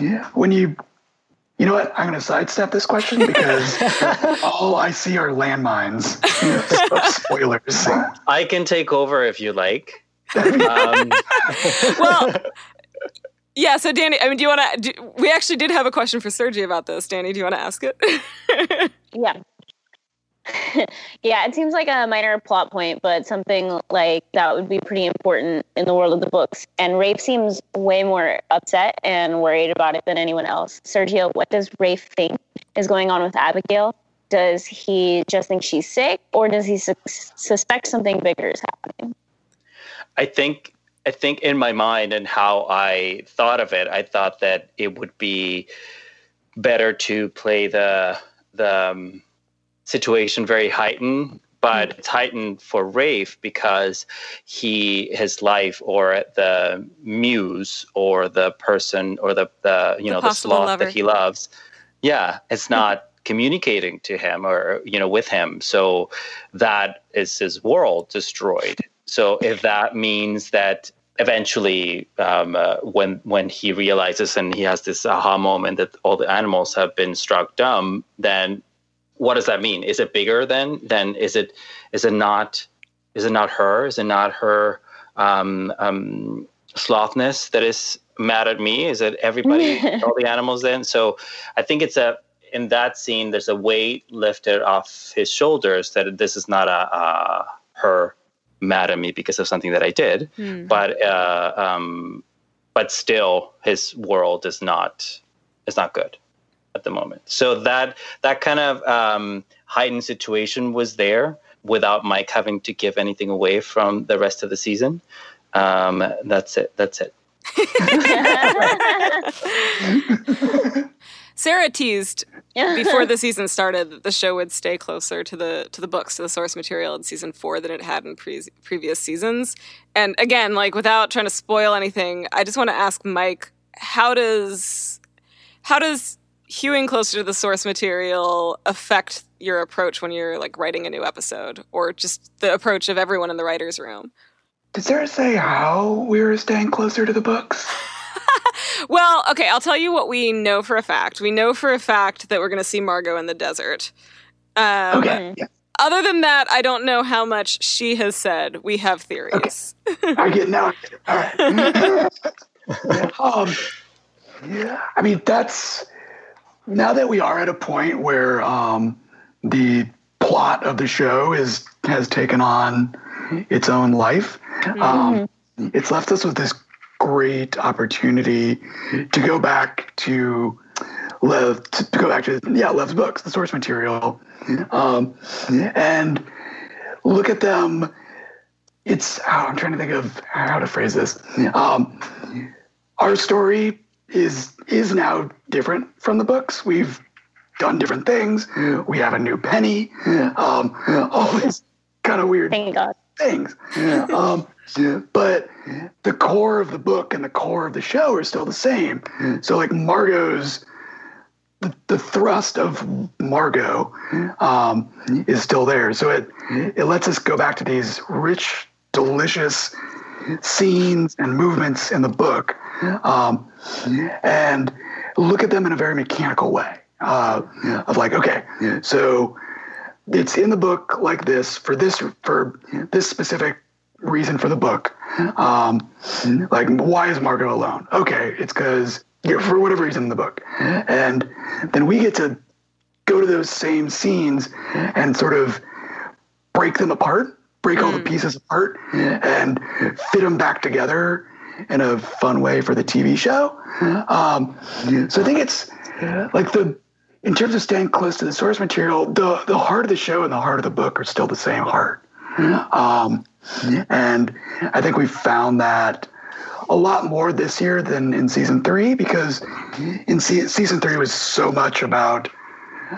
yeah, 0.00 0.28
when 0.34 0.50
you 0.50 0.76
you 1.62 1.68
know 1.68 1.74
what, 1.74 1.92
I'm 1.96 2.06
gonna 2.06 2.20
sidestep 2.20 2.72
this 2.72 2.86
question 2.86 3.24
because 3.24 3.80
all 4.42 4.74
I 4.88 4.90
see 4.90 5.16
are 5.16 5.28
landmines. 5.28 6.18
Spoilers. 7.24 7.86
I 8.26 8.42
can 8.42 8.64
take 8.64 8.92
over 8.92 9.22
if 9.22 9.38
you 9.38 9.52
like. 9.52 10.04
Um, 10.34 11.12
well, 12.00 12.34
yeah. 13.54 13.76
So, 13.76 13.92
Danny, 13.92 14.20
I 14.20 14.28
mean, 14.28 14.38
do 14.38 14.42
you 14.42 14.48
want 14.48 14.82
to? 14.82 15.12
We 15.18 15.30
actually 15.30 15.54
did 15.54 15.70
have 15.70 15.86
a 15.86 15.92
question 15.92 16.18
for 16.18 16.30
Sergi 16.30 16.62
about 16.62 16.86
this. 16.86 17.06
Danny, 17.06 17.32
do 17.32 17.38
you 17.38 17.44
want 17.44 17.54
to 17.54 17.60
ask 17.60 17.84
it? 17.84 17.96
Yeah. 19.12 19.40
yeah, 21.22 21.44
it 21.46 21.54
seems 21.54 21.72
like 21.72 21.88
a 21.88 22.06
minor 22.06 22.38
plot 22.40 22.70
point, 22.70 23.00
but 23.02 23.26
something 23.26 23.80
like 23.90 24.24
that 24.32 24.54
would 24.54 24.68
be 24.68 24.80
pretty 24.80 25.06
important 25.06 25.64
in 25.76 25.84
the 25.84 25.94
world 25.94 26.12
of 26.12 26.20
the 26.20 26.28
books. 26.30 26.66
And 26.78 26.98
Rafe 26.98 27.20
seems 27.20 27.60
way 27.76 28.02
more 28.02 28.40
upset 28.50 28.98
and 29.04 29.40
worried 29.40 29.70
about 29.70 29.94
it 29.94 30.04
than 30.04 30.18
anyone 30.18 30.46
else. 30.46 30.80
Sergio, 30.84 31.32
what 31.34 31.50
does 31.50 31.70
Rafe 31.78 32.08
think 32.16 32.38
is 32.76 32.88
going 32.88 33.10
on 33.10 33.22
with 33.22 33.36
Abigail? 33.36 33.94
Does 34.30 34.64
he 34.64 35.24
just 35.28 35.48
think 35.48 35.62
she's 35.62 35.88
sick, 35.88 36.20
or 36.32 36.48
does 36.48 36.64
he 36.64 36.78
su- 36.78 36.94
suspect 37.06 37.86
something 37.86 38.18
bigger 38.18 38.48
is 38.48 38.60
happening? 38.60 39.14
I 40.16 40.24
think 40.24 40.74
I 41.04 41.10
think 41.10 41.40
in 41.40 41.58
my 41.58 41.72
mind 41.72 42.12
and 42.12 42.26
how 42.26 42.66
I 42.68 43.22
thought 43.26 43.60
of 43.60 43.72
it, 43.72 43.88
I 43.88 44.02
thought 44.02 44.40
that 44.40 44.70
it 44.78 44.98
would 44.98 45.16
be 45.18 45.68
better 46.56 46.92
to 46.92 47.28
play 47.30 47.66
the 47.66 48.18
the 48.54 48.90
um, 48.90 49.22
situation 49.84 50.46
very 50.46 50.68
heightened, 50.68 51.40
but 51.60 51.98
it's 51.98 52.08
heightened 52.08 52.60
for 52.60 52.84
Rafe 52.84 53.40
because 53.40 54.06
he 54.44 55.08
his 55.14 55.42
life 55.42 55.80
or 55.84 56.24
the 56.34 56.88
muse 57.02 57.86
or 57.94 58.28
the 58.28 58.50
person 58.52 59.18
or 59.22 59.34
the 59.34 59.48
the 59.62 59.96
you 59.98 60.06
The 60.06 60.10
know 60.10 60.20
the 60.20 60.34
sloth 60.34 60.66
lover. 60.66 60.84
that 60.84 60.92
he 60.92 61.02
loves, 61.02 61.48
yeah, 62.02 62.38
it's 62.50 62.68
not 62.68 63.04
communicating 63.24 64.00
to 64.00 64.18
him 64.18 64.44
or 64.44 64.82
you 64.84 64.98
know 64.98 65.08
with 65.08 65.28
him. 65.28 65.60
So 65.60 66.10
that 66.52 67.04
is 67.14 67.38
his 67.38 67.62
world 67.62 68.08
destroyed. 68.08 68.80
So 69.06 69.38
if 69.42 69.62
that 69.62 69.94
means 69.94 70.50
that 70.50 70.90
eventually 71.18 72.08
um, 72.18 72.56
uh, 72.56 72.76
when 72.82 73.20
when 73.24 73.48
he 73.48 73.72
realizes 73.72 74.36
and 74.36 74.54
he 74.54 74.62
has 74.62 74.82
this 74.82 75.06
aha 75.06 75.38
moment 75.38 75.76
that 75.76 75.94
all 76.02 76.16
the 76.16 76.28
animals 76.30 76.74
have 76.74 76.96
been 76.96 77.14
struck 77.14 77.54
dumb, 77.56 78.04
then 78.18 78.62
what 79.22 79.34
does 79.34 79.46
that 79.46 79.62
mean? 79.62 79.84
Is 79.84 80.00
it 80.00 80.12
bigger 80.12 80.44
then? 80.44 80.80
Then 80.82 81.14
is 81.14 81.36
it 81.36 81.52
is 81.92 82.04
it 82.04 82.12
not 82.12 82.66
is 83.14 83.24
it 83.24 83.30
not 83.30 83.50
her? 83.50 83.86
Is 83.86 83.96
it 83.96 84.08
not 84.18 84.32
her 84.32 84.80
um, 85.16 85.72
um, 85.78 86.48
slothness 86.74 87.50
that 87.50 87.62
is 87.62 88.00
mad 88.18 88.48
at 88.48 88.58
me? 88.58 88.86
Is 88.86 89.00
it 89.00 89.14
everybody, 89.22 89.78
all 90.02 90.14
the 90.18 90.28
animals 90.28 90.62
then? 90.62 90.82
So 90.82 91.18
I 91.56 91.62
think 91.62 91.82
it's 91.82 91.96
a 91.96 92.18
in 92.52 92.66
that 92.68 92.98
scene. 92.98 93.30
There's 93.30 93.48
a 93.48 93.54
weight 93.54 94.10
lifted 94.10 94.60
off 94.60 95.12
his 95.14 95.30
shoulders 95.30 95.92
that 95.92 96.18
this 96.18 96.36
is 96.36 96.48
not 96.48 96.66
a, 96.66 96.80
a 96.96 97.46
her 97.74 98.16
mad 98.60 98.90
at 98.90 98.98
me 98.98 99.12
because 99.12 99.38
of 99.38 99.46
something 99.46 99.70
that 99.70 99.84
I 99.84 99.92
did, 99.92 100.30
Hmm. 100.34 100.66
but 100.66 101.00
uh, 101.00 101.52
um, 101.56 102.24
but 102.74 102.90
still 102.90 103.52
his 103.62 103.94
world 103.94 104.46
is 104.46 104.60
not 104.60 105.20
is 105.68 105.76
not 105.76 105.94
good 105.94 106.16
at 106.74 106.84
the 106.84 106.90
moment. 106.90 107.22
So 107.26 107.60
that 107.60 107.98
that 108.22 108.40
kind 108.40 108.60
of 108.60 108.82
um, 108.84 109.44
heightened 109.66 110.04
situation 110.04 110.72
was 110.72 110.96
there 110.96 111.38
without 111.62 112.04
Mike 112.04 112.30
having 112.30 112.60
to 112.60 112.72
give 112.72 112.98
anything 112.98 113.30
away 113.30 113.60
from 113.60 114.06
the 114.06 114.18
rest 114.18 114.42
of 114.42 114.50
the 114.50 114.56
season. 114.56 115.00
Um, 115.54 116.02
that's 116.24 116.56
it. 116.56 116.72
That's 116.76 117.00
it. 117.00 117.14
Sarah 121.34 121.70
teased 121.70 122.24
before 122.54 123.06
the 123.06 123.16
season 123.16 123.48
started 123.48 123.90
that 123.90 124.02
the 124.02 124.12
show 124.12 124.34
would 124.34 124.52
stay 124.52 124.76
closer 124.76 125.24
to 125.24 125.36
the 125.36 125.68
to 125.72 125.80
the 125.80 125.88
books 125.88 126.16
to 126.16 126.22
the 126.22 126.28
source 126.28 126.54
material 126.54 126.94
in 126.94 127.02
season 127.02 127.32
four 127.32 127.60
than 127.60 127.70
it 127.70 127.82
had 127.82 128.04
in 128.04 128.16
pre- 128.16 128.42
previous 128.62 128.98
seasons. 128.98 129.56
And 129.94 130.14
again, 130.18 130.54
like 130.54 130.74
without 130.74 131.10
trying 131.10 131.26
to 131.26 131.30
spoil 131.30 131.74
anything, 131.74 132.26
I 132.32 132.44
just 132.44 132.56
want 132.56 132.70
to 132.70 132.76
ask 132.76 133.04
Mike, 133.04 133.50
how 133.76 134.14
does 134.14 135.00
how 135.62 135.78
does 135.78 136.18
hewing 136.52 136.86
closer 136.86 137.18
to 137.18 137.24
the 137.24 137.32
source 137.32 137.64
material 137.64 138.58
affect 138.66 139.24
your 139.40 139.60
approach 139.60 140.02
when 140.02 140.12
you're 140.12 140.38
like 140.38 140.58
writing 140.58 140.86
a 140.86 140.90
new 140.90 141.02
episode, 141.02 141.64
or 141.72 141.92
just 141.94 142.30
the 142.40 142.52
approach 142.52 142.90
of 142.90 142.98
everyone 142.98 143.30
in 143.30 143.38
the 143.38 143.44
writers' 143.44 143.78
room? 143.78 144.12
Did 144.74 144.84
Sarah 144.84 145.06
say 145.06 145.34
how 145.34 146.06
we 146.08 146.20
were 146.20 146.36
staying 146.36 146.70
closer 146.70 147.06
to 147.06 147.12
the 147.12 147.20
books? 147.22 147.66
Well, 148.88 149.24
okay, 149.30 149.48
I'll 149.48 149.60
tell 149.60 149.76
you 149.76 149.92
what 149.92 150.08
we 150.08 150.32
know 150.32 150.62
for 150.62 150.76
a 150.76 150.82
fact. 150.82 151.20
We 151.20 151.30
know 151.30 151.54
for 151.54 151.72
a 151.72 151.78
fact 151.78 152.28
that 152.28 152.40
we're 152.40 152.48
going 152.48 152.58
to 152.58 152.64
see 152.64 152.80
Margot 152.80 153.16
in 153.16 153.26
the 153.26 153.34
desert. 153.34 153.92
Um, 154.56 154.98
Okay. 154.98 155.34
Yeah. 155.36 155.46
Other 155.78 156.02
than 156.02 156.20
that, 156.20 156.50
I 156.50 156.62
don't 156.62 156.84
know 156.84 157.02
how 157.02 157.24
much 157.24 157.62
she 157.62 157.94
has 157.96 158.14
said. 158.16 158.58
We 158.62 158.76
have 158.78 159.00
theories. 159.00 159.74
I 160.02 160.30
get 160.30 160.48
now. 160.48 160.66
I 160.66 160.74
get 160.82 160.92
it. 160.92 161.00
All 161.08 161.16
right. 161.16 163.10
um, 163.20 163.54
yeah, 164.48 164.80
I 164.96 165.02
mean 165.02 165.22
that's 165.24 165.86
now 166.66 166.92
that 166.92 167.08
we 167.08 167.20
are 167.20 167.38
at 167.38 167.48
a 167.48 167.54
point 167.54 168.00
where 168.00 168.42
um, 168.42 168.98
the 169.42 169.86
plot 170.20 170.64
of 170.64 170.76
the 170.76 170.86
show 170.86 171.32
is 171.32 171.64
has 171.84 172.08
taken 172.08 172.40
on 172.40 172.96
its 173.50 173.68
own 173.68 173.92
life. 173.92 174.38
Um, 174.80 175.28
it's 175.58 175.90
left 175.90 176.12
us 176.12 176.24
with 176.24 176.36
this 176.36 176.52
great 177.00 177.58
opportunity 177.58 178.60
to 179.12 179.20
go 179.20 179.38
back 179.38 179.92
to 179.96 180.58
Lev, 181.22 181.68
to 181.72 181.84
go 181.98 182.08
back 182.08 182.24
to 182.24 182.40
yeah 182.52 182.70
Lev's 182.70 182.94
books, 182.94 183.22
the 183.22 183.30
source 183.30 183.52
material, 183.52 184.20
um, 184.70 185.14
and 185.48 186.24
look 187.04 187.28
at 187.28 187.40
them 187.40 187.92
it's 188.84 189.20
oh, 189.20 189.46
I'm 189.48 189.56
trying 189.56 189.72
to 189.72 189.78
think 189.78 189.92
of 189.92 190.20
how 190.24 190.58
to 190.58 190.66
phrase 190.66 190.94
this. 190.94 191.18
Um, 191.54 192.00
our 192.98 193.16
story 193.16 193.78
is 194.08 194.51
is 194.68 194.94
now 194.94 195.30
different 195.48 195.88
from 196.00 196.18
the 196.18 196.24
books. 196.24 196.64
We've 196.64 197.00
done 197.58 197.78
different 197.78 198.06
things. 198.06 198.48
We 198.86 198.98
have 198.98 199.14
a 199.14 199.18
new 199.18 199.36
penny. 199.36 199.90
Um, 200.36 200.74
all 201.12 201.32
these 201.38 201.62
kind 202.02 202.20
of 202.20 202.28
weird 202.28 202.50
Thank 202.50 202.74
God. 202.74 202.94
things. 203.18 203.56
Um, 203.76 204.46
but 205.12 205.48
the 206.02 206.12
core 206.12 206.60
of 206.60 206.70
the 206.70 206.78
book 206.78 207.14
and 207.14 207.22
the 207.22 207.28
core 207.28 207.66
of 207.66 207.72
the 207.72 207.82
show 207.82 208.14
are 208.14 208.24
still 208.24 208.44
the 208.44 208.52
same. 208.52 209.02
So 209.42 209.56
like 209.56 209.70
Margot's 209.72 210.64
the, 211.62 211.74
the 211.86 211.98
thrust 211.98 212.58
of 212.58 212.86
Margot 213.20 213.92
um, 214.40 214.88
is 215.26 215.42
still 215.42 215.64
there. 215.64 215.92
So 215.92 216.10
it 216.10 216.28
it 216.76 216.84
lets 216.84 217.08
us 217.08 217.18
go 217.18 217.36
back 217.36 217.56
to 217.56 217.64
these 217.64 218.00
rich, 218.08 218.68
delicious 218.92 219.74
scenes 220.40 221.16
and 221.18 221.36
movements 221.36 221.90
in 221.90 222.02
the 222.02 222.08
book, 222.08 222.56
um, 223.04 223.50
Mm-hmm. 223.62 224.08
and 224.24 224.72
look 225.16 225.44
at 225.44 225.50
them 225.50 225.66
in 225.66 225.72
a 225.72 225.76
very 225.76 225.94
mechanical 225.94 226.50
way. 226.50 226.78
Uh, 227.00 227.42
of 227.86 227.96
like, 227.96 228.12
okay, 228.12 228.44
so 228.80 229.36
it's 230.08 230.38
in 230.38 230.50
the 230.50 230.56
book 230.56 230.98
like 231.00 231.24
this 231.24 231.56
for 231.56 231.74
this 231.74 232.02
for 232.22 232.60
this 232.92 233.08
specific 233.10 233.58
reason 233.98 234.38
for 234.38 234.48
the 234.48 234.56
book. 234.56 234.94
Mm-hmm. 235.16 235.40
Um, 235.40 235.80
mm-hmm. 235.80 236.44
like, 236.52 236.68
why 236.70 237.10
is 237.10 237.20
Margot 237.20 237.52
alone? 237.52 237.88
Okay, 237.92 238.34
it's 238.38 238.52
because 238.52 239.04
for 239.40 239.58
whatever 239.58 239.84
reason 239.84 240.04
in 240.04 240.08
the 240.08 240.16
book, 240.16 240.40
and 240.60 241.28
then 241.72 241.86
we 241.86 241.98
get 241.98 242.14
to 242.16 242.38
go 243.06 243.20
to 243.20 243.26
those 243.26 243.50
same 243.50 243.90
scenes 243.90 244.48
and 244.74 245.16
sort 245.16 245.34
of 245.34 245.60
break 246.52 246.78
them 246.78 246.90
apart, 246.90 247.38
break 247.62 247.82
all 247.82 247.90
the 247.90 248.00
pieces 248.00 248.36
apart, 248.36 248.78
and 248.92 249.60
fit 250.12 250.20
them 250.20 250.36
back 250.36 250.62
together 250.62 251.26
in 251.68 251.80
a 251.80 251.98
fun 251.98 252.40
way 252.40 252.60
for 252.60 252.74
the 252.74 252.84
TV 252.84 253.16
show. 253.16 253.58
Um, 254.08 254.56
so 255.10 255.20
I 255.20 255.24
think 255.24 255.38
it's 255.38 255.70
like 256.34 256.52
the 256.52 256.76
in 257.22 257.34
terms 257.34 257.54
of 257.54 257.62
staying 257.62 257.90
close 257.90 258.16
to 258.18 258.24
the 258.24 258.32
source 258.32 258.58
material, 258.58 259.06
the 259.06 259.42
the 259.46 259.58
heart 259.58 259.84
of 259.84 259.88
the 259.88 259.96
show 259.96 260.22
and 260.24 260.32
the 260.32 260.40
heart 260.40 260.58
of 260.58 260.64
the 260.64 260.70
book 260.70 260.98
are 261.00 261.04
still 261.04 261.26
the 261.26 261.36
same 261.36 261.62
heart. 261.64 262.02
Um, 262.72 263.24
and 263.90 264.34
I 264.72 264.80
think 264.80 264.96
we 264.96 265.06
found 265.06 265.60
that 265.60 266.08
a 266.68 266.76
lot 266.76 267.04
more 267.06 267.32
this 267.32 267.60
year 267.60 267.82
than 267.82 268.14
in 268.14 268.28
season 268.28 268.62
three 268.62 268.94
because 268.94 269.42
in 270.06 270.20
se- 270.20 270.46
season 270.46 270.80
three 270.80 270.96
was 270.96 271.12
so 271.12 271.52
much 271.52 271.82
about 271.82 272.28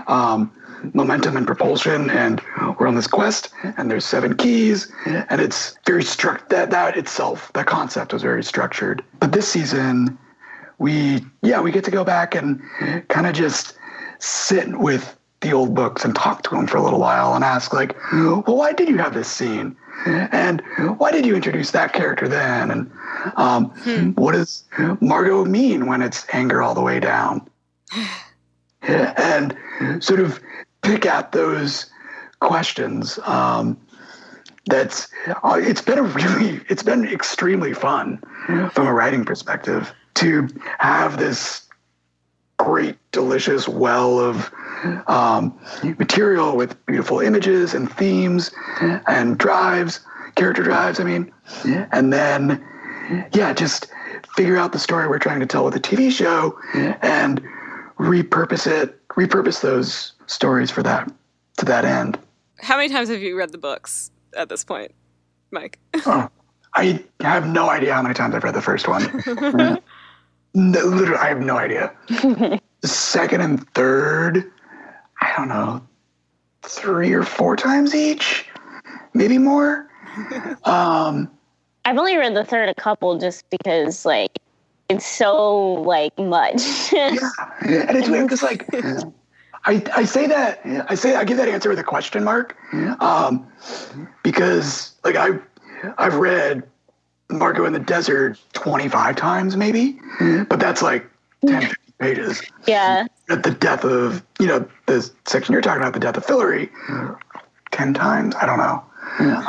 um, 0.07 0.53
momentum 0.93 1.37
and 1.37 1.47
propulsion, 1.47 2.11
and 2.11 2.41
we're 2.79 2.87
on 2.87 2.95
this 2.95 3.07
quest, 3.07 3.51
and 3.77 3.91
there's 3.91 4.05
seven 4.05 4.37
keys, 4.37 4.91
and 5.07 5.41
it's 5.41 5.77
very 5.87 6.03
struct. 6.03 6.49
That 6.49 6.71
that 6.71 6.97
itself, 6.97 7.51
that 7.55 7.67
concept 7.67 8.13
was 8.13 8.23
very 8.23 8.45
structured. 8.45 9.03
But 9.21 9.33
this 9.33 9.49
season, 9.49 10.19
we 10.79 11.25
yeah 11.43 11.61
we 11.61 11.71
get 11.71 11.85
to 11.85 11.91
go 11.91 12.05
back 12.05 12.35
and 12.35 12.61
kind 13.09 13.27
of 13.27 13.35
just 13.35 13.75
sit 14.19 14.77
with 14.79 15.17
the 15.41 15.53
old 15.53 15.75
books 15.75 16.05
and 16.05 16.15
talk 16.17 16.43
to 16.43 16.51
them 16.51 16.67
for 16.67 16.79
a 16.79 16.83
little 16.83 16.99
while 16.99 17.35
and 17.35 17.45
ask 17.45 17.73
like, 17.73 17.95
well, 18.13 18.43
why 18.47 18.73
did 18.73 18.89
you 18.89 18.97
have 18.99 19.15
this 19.15 19.29
scene? 19.29 19.77
And 20.07 20.63
why 20.97 21.13
did 21.13 21.25
you 21.25 21.37
introduce 21.37 21.71
that 21.71 21.93
character 21.93 22.27
then? 22.29 22.71
And 22.71 22.91
um, 23.37 24.15
what 24.17 24.33
does 24.33 24.65
Margot 25.01 25.45
mean 25.45 25.87
when 25.87 26.03
it's 26.03 26.27
anger 26.33 26.63
all 26.63 26.75
the 26.75 26.83
way 26.83 26.99
down? 26.99 27.47
and 28.83 29.57
sort 30.01 30.21
of 30.21 30.41
pick 30.85 31.07
at 31.07 31.33
those 31.33 31.91
questions. 32.41 33.19
Um, 33.25 33.79
that's 34.67 35.09
uh, 35.43 35.61
it's 35.61 35.83
been 35.83 35.99
a 35.99 36.03
really 36.03 36.61
it's 36.69 36.83
been 36.83 37.07
extremely 37.07 37.75
fun 37.75 38.23
from 38.73 38.87
a 38.87 38.95
writing 38.95 39.25
perspective 39.25 39.93
to 40.15 40.49
have 40.79 41.19
this 41.19 41.65
great, 42.57 42.97
delicious 43.13 43.69
well 43.69 44.19
of 44.19 44.51
um, 45.07 45.59
material 45.99 46.57
with 46.57 46.87
beautiful 46.87 47.21
images 47.21 47.75
and 47.75 47.91
themes 47.91 48.53
and 49.07 49.37
drives, 49.39 50.01
character 50.37 50.63
drives. 50.63 50.99
I 51.01 51.05
mean, 51.05 51.33
and 51.93 52.13
then 52.13 52.65
yeah, 53.35 53.53
just 53.53 53.89
figure 54.35 54.57
out 54.57 54.73
the 54.73 54.79
story 54.79 55.09
we're 55.09 55.19
trying 55.19 55.41
to 55.41 55.47
tell 55.47 55.65
with 55.65 55.77
a 55.77 55.81
TV 55.81 56.11
show 56.11 56.59
and 57.03 57.43
repurpose 57.99 58.67
it, 58.67 59.07
repurpose 59.09 59.61
those 59.61 60.14
stories 60.27 60.71
for 60.71 60.83
that 60.83 61.11
to 61.59 61.65
that 61.65 61.85
end. 61.85 62.19
How 62.61 62.77
many 62.77 62.89
times 62.89 63.09
have 63.09 63.21
you 63.21 63.37
read 63.37 63.53
the 63.53 63.59
books 63.59 64.11
at 64.37 64.49
this 64.49 64.65
point, 64.65 64.93
Mike? 65.51 65.79
Oh, 66.07 66.29
I 66.75 67.03
have 67.21 67.47
no 67.47 67.71
idea 67.71 67.95
how 67.95 68.03
many 68.03 68.15
times 68.15 68.35
I've 68.35 68.45
read 68.45 68.55
the 68.55 68.63
first 68.63 68.89
one. 68.89 69.03
no, 70.55 70.81
literally, 70.85 71.17
I 71.17 71.29
have 71.29 71.41
no 71.41 71.57
idea. 71.57 71.93
the 72.09 72.61
second 72.83 73.41
and 73.41 73.69
third, 73.71 74.51
I 75.21 75.33
don't 75.37 75.49
know, 75.49 75.87
three 76.63 77.13
or 77.13 77.23
four 77.23 77.57
times 77.57 77.95
each, 77.95 78.47
maybe 79.13 79.39
more. 79.39 79.89
Um, 80.65 81.29
I've 81.85 81.99
only 81.99 82.17
read 82.17 82.37
the 82.37 82.45
third 82.45 82.69
a 82.69 82.75
couple 82.75 83.19
just 83.19 83.45
because 83.51 84.05
like 84.05 84.39
it's 84.89 85.05
so 85.05 85.73
like 85.83 86.17
much. 86.19 86.93
yeah, 86.93 87.19
and 87.63 87.97
it's 87.99 88.09
weird 88.09 88.27
because 88.29 88.45
like 88.45 88.65
I, 89.67 89.83
I 89.97 90.05
say 90.05 90.27
that 90.27 90.61
I 90.89 90.95
say 90.95 91.17
I 91.17 91.25
give 91.25 91.39
that 91.39 91.49
answer 91.49 91.71
with 91.71 91.79
a 91.79 91.85
question 91.85 92.23
mark, 92.25 92.57
um, 93.01 93.47
because 94.23 94.95
like 95.05 95.17
I 95.17 95.31
I've 95.99 96.17
read 96.17 96.63
Margot 97.31 97.65
in 97.65 97.73
the 97.73 97.79
Desert 97.79 98.39
twenty 98.53 98.89
five 98.89 99.17
times 99.17 99.57
maybe, 99.57 99.99
but 100.49 100.61
that's 100.61 100.83
like 100.83 101.09
10, 101.47 101.73
pages. 101.99 102.43
yeah. 102.67 103.07
At 103.31 103.43
the 103.43 103.53
death 103.53 103.85
of 103.85 104.23
you 104.39 104.47
know 104.47 104.69
the 104.87 105.11
section 105.25 105.53
you're 105.53 105.63
talking 105.63 105.81
about, 105.81 105.95
the 105.95 106.01
death 106.01 106.17
of 106.17 106.27
Fillory, 106.27 106.69
ten 107.71 107.95
times. 107.95 108.35
I 108.37 108.47
don't 108.47 108.59
know. 108.59 108.83
Um, 109.19 109.45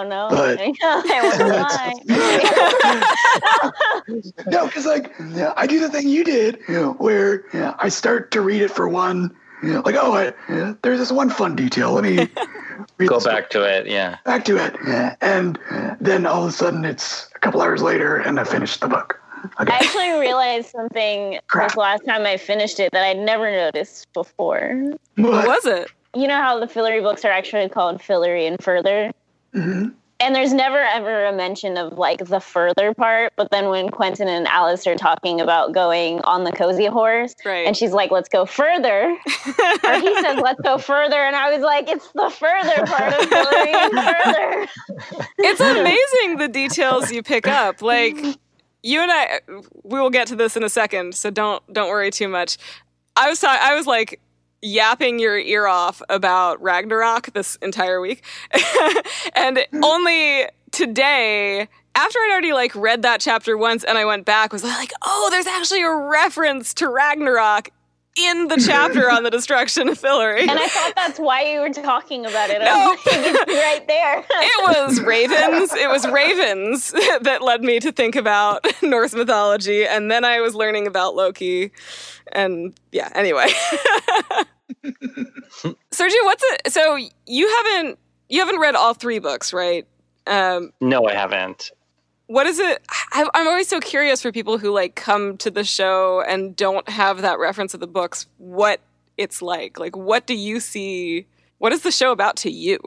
Oh 0.00 0.08
no. 0.08 0.28
but- 0.30 0.58
I 0.60 0.72
no, 4.50 4.66
because 4.66 4.86
like 4.86 5.12
I 5.56 5.66
do 5.66 5.78
the 5.78 5.90
thing 5.90 6.08
you 6.08 6.24
did, 6.24 6.58
where 6.98 7.44
I 7.78 7.88
start 7.88 8.30
to 8.32 8.40
read 8.40 8.62
it 8.62 8.70
for 8.70 8.88
one, 8.88 9.34
like 9.62 9.96
oh, 9.96 10.14
I, 10.14 10.32
there's 10.82 10.98
this 10.98 11.12
one 11.12 11.28
fun 11.28 11.54
detail. 11.54 11.92
Let 11.92 12.04
me 12.04 12.28
read 12.98 13.08
Go 13.08 13.16
this 13.16 13.26
back 13.26 13.50
to 13.50 13.62
it. 13.62 13.86
Yeah. 13.86 14.16
back 14.24 14.44
to 14.46 14.56
it, 14.56 14.74
and 15.20 15.58
then 16.00 16.24
all 16.24 16.44
of 16.44 16.48
a 16.48 16.52
sudden 16.52 16.84
it's 16.84 17.28
a 17.34 17.38
couple 17.40 17.60
hours 17.60 17.82
later, 17.82 18.16
and 18.16 18.40
I 18.40 18.44
finished 18.44 18.80
the 18.80 18.88
book. 18.88 19.20
Okay, 19.60 19.72
I 19.72 19.76
actually 19.76 20.18
realized 20.18 20.70
something 20.70 21.38
Crap. 21.46 21.70
this 21.70 21.76
last 21.76 22.04
time 22.04 22.26
I 22.26 22.36
finished 22.36 22.80
it 22.80 22.92
that 22.92 23.02
I'd 23.02 23.18
never 23.18 23.50
noticed 23.50 24.12
before. 24.12 24.94
What 25.16 25.30
but, 25.30 25.46
was 25.46 25.66
it? 25.66 25.90
You 26.14 26.26
know 26.26 26.38
how 26.38 26.58
the 26.58 26.66
Fillory 26.66 27.02
books 27.02 27.24
are 27.24 27.30
actually 27.30 27.68
called 27.68 28.00
Fillory 28.00 28.46
and 28.46 28.62
Further? 28.62 29.12
Mhm. 29.54 29.94
And 30.22 30.34
there's 30.34 30.52
never 30.52 30.76
ever 30.78 31.24
a 31.24 31.32
mention 31.32 31.78
of 31.78 31.96
like 31.96 32.26
the 32.26 32.40
further 32.40 32.92
part, 32.92 33.32
but 33.36 33.50
then 33.50 33.70
when 33.70 33.88
Quentin 33.88 34.28
and 34.28 34.46
Alice 34.48 34.86
are 34.86 34.94
talking 34.94 35.40
about 35.40 35.72
going 35.72 36.20
on 36.24 36.44
the 36.44 36.52
cozy 36.52 36.84
horse, 36.84 37.34
Right. 37.42 37.66
and 37.66 37.74
she's 37.74 37.92
like, 37.92 38.10
"Let's 38.10 38.28
go 38.28 38.44
further," 38.44 39.16
or 39.84 39.94
he 39.94 40.14
says, 40.20 40.38
"Let's 40.42 40.60
go 40.60 40.76
further," 40.76 41.16
and 41.24 41.34
I 41.34 41.50
was 41.50 41.62
like, 41.62 41.88
"It's 41.88 42.06
the 42.12 42.28
further 42.28 42.84
part 42.84 43.14
of 43.14 43.30
going 43.30 43.90
Further." 44.04 44.68
it's 45.38 45.60
amazing 45.60 46.36
the 46.36 46.48
details 46.48 47.10
you 47.10 47.22
pick 47.22 47.48
up. 47.48 47.80
Like 47.80 48.18
you 48.82 49.00
and 49.00 49.10
I, 49.10 49.40
we 49.84 49.98
will 50.00 50.10
get 50.10 50.26
to 50.28 50.36
this 50.36 50.54
in 50.54 50.62
a 50.62 50.68
second, 50.68 51.14
so 51.14 51.30
don't 51.30 51.62
don't 51.72 51.88
worry 51.88 52.10
too 52.10 52.28
much. 52.28 52.58
I 53.16 53.30
was 53.30 53.40
ta- 53.40 53.58
I 53.58 53.74
was 53.74 53.86
like 53.86 54.20
yapping 54.62 55.18
your 55.18 55.38
ear 55.38 55.66
off 55.66 56.02
about 56.08 56.60
Ragnarok 56.62 57.32
this 57.32 57.56
entire 57.56 58.00
week, 58.00 58.24
and 59.34 59.66
hmm. 59.70 59.84
only 59.84 60.46
today. 60.70 61.68
After 61.96 62.18
I'd 62.20 62.30
already 62.30 62.52
like 62.52 62.74
read 62.76 63.02
that 63.02 63.20
chapter 63.20 63.58
once 63.58 63.82
and 63.82 63.98
I 63.98 64.04
went 64.04 64.24
back, 64.24 64.52
was 64.52 64.62
like, 64.62 64.92
oh, 65.02 65.28
there's 65.30 65.48
actually 65.48 65.82
a 65.82 65.92
reference 65.92 66.72
to 66.74 66.88
Ragnarok 66.88 67.70
in 68.18 68.48
the 68.48 68.56
chapter 68.64 69.10
on 69.10 69.22
the 69.22 69.30
destruction 69.30 69.88
of 69.88 70.00
Fillory. 70.00 70.40
And 70.40 70.50
I 70.50 70.66
thought 70.66 70.92
that's 70.96 71.18
why 71.18 71.42
you 71.42 71.60
were 71.60 71.70
talking 71.70 72.26
about 72.26 72.50
it. 72.50 72.60
I 72.60 72.64
No. 72.64 72.96
like, 73.06 73.46
right 73.46 73.84
there. 73.86 74.24
it 74.28 74.86
was 74.86 75.00
ravens. 75.00 75.72
It 75.72 75.88
was 75.88 76.06
ravens 76.08 76.90
that 77.22 77.42
led 77.42 77.62
me 77.62 77.78
to 77.80 77.92
think 77.92 78.16
about 78.16 78.66
Norse 78.82 79.14
mythology, 79.14 79.86
and 79.86 80.10
then 80.10 80.24
I 80.24 80.40
was 80.40 80.54
learning 80.54 80.86
about 80.86 81.14
Loki, 81.14 81.70
and 82.32 82.74
yeah. 82.92 83.10
Anyway, 83.14 83.46
Sergio, 84.84 86.24
what's 86.24 86.44
it? 86.44 86.72
So 86.72 86.96
you 87.26 87.48
haven't 87.56 87.98
you 88.28 88.40
haven't 88.40 88.60
read 88.60 88.74
all 88.74 88.94
three 88.94 89.18
books, 89.18 89.52
right? 89.52 89.86
Um, 90.26 90.72
No, 90.80 91.06
I 91.06 91.14
haven't. 91.14 91.70
What 92.30 92.46
is 92.46 92.60
it? 92.60 92.80
I'm 93.12 93.48
always 93.48 93.66
so 93.66 93.80
curious 93.80 94.22
for 94.22 94.30
people 94.30 94.56
who 94.56 94.70
like 94.70 94.94
come 94.94 95.36
to 95.38 95.50
the 95.50 95.64
show 95.64 96.22
and 96.22 96.54
don't 96.54 96.88
have 96.88 97.22
that 97.22 97.40
reference 97.40 97.74
of 97.74 97.80
the 97.80 97.88
books. 97.88 98.28
What 98.38 98.78
it's 99.16 99.42
like? 99.42 99.80
Like, 99.80 99.96
what 99.96 100.28
do 100.28 100.34
you 100.34 100.60
see? 100.60 101.26
What 101.60 101.74
is 101.74 101.82
the 101.82 101.92
show 101.92 102.10
about 102.10 102.36
to 102.38 102.50
you? 102.50 102.78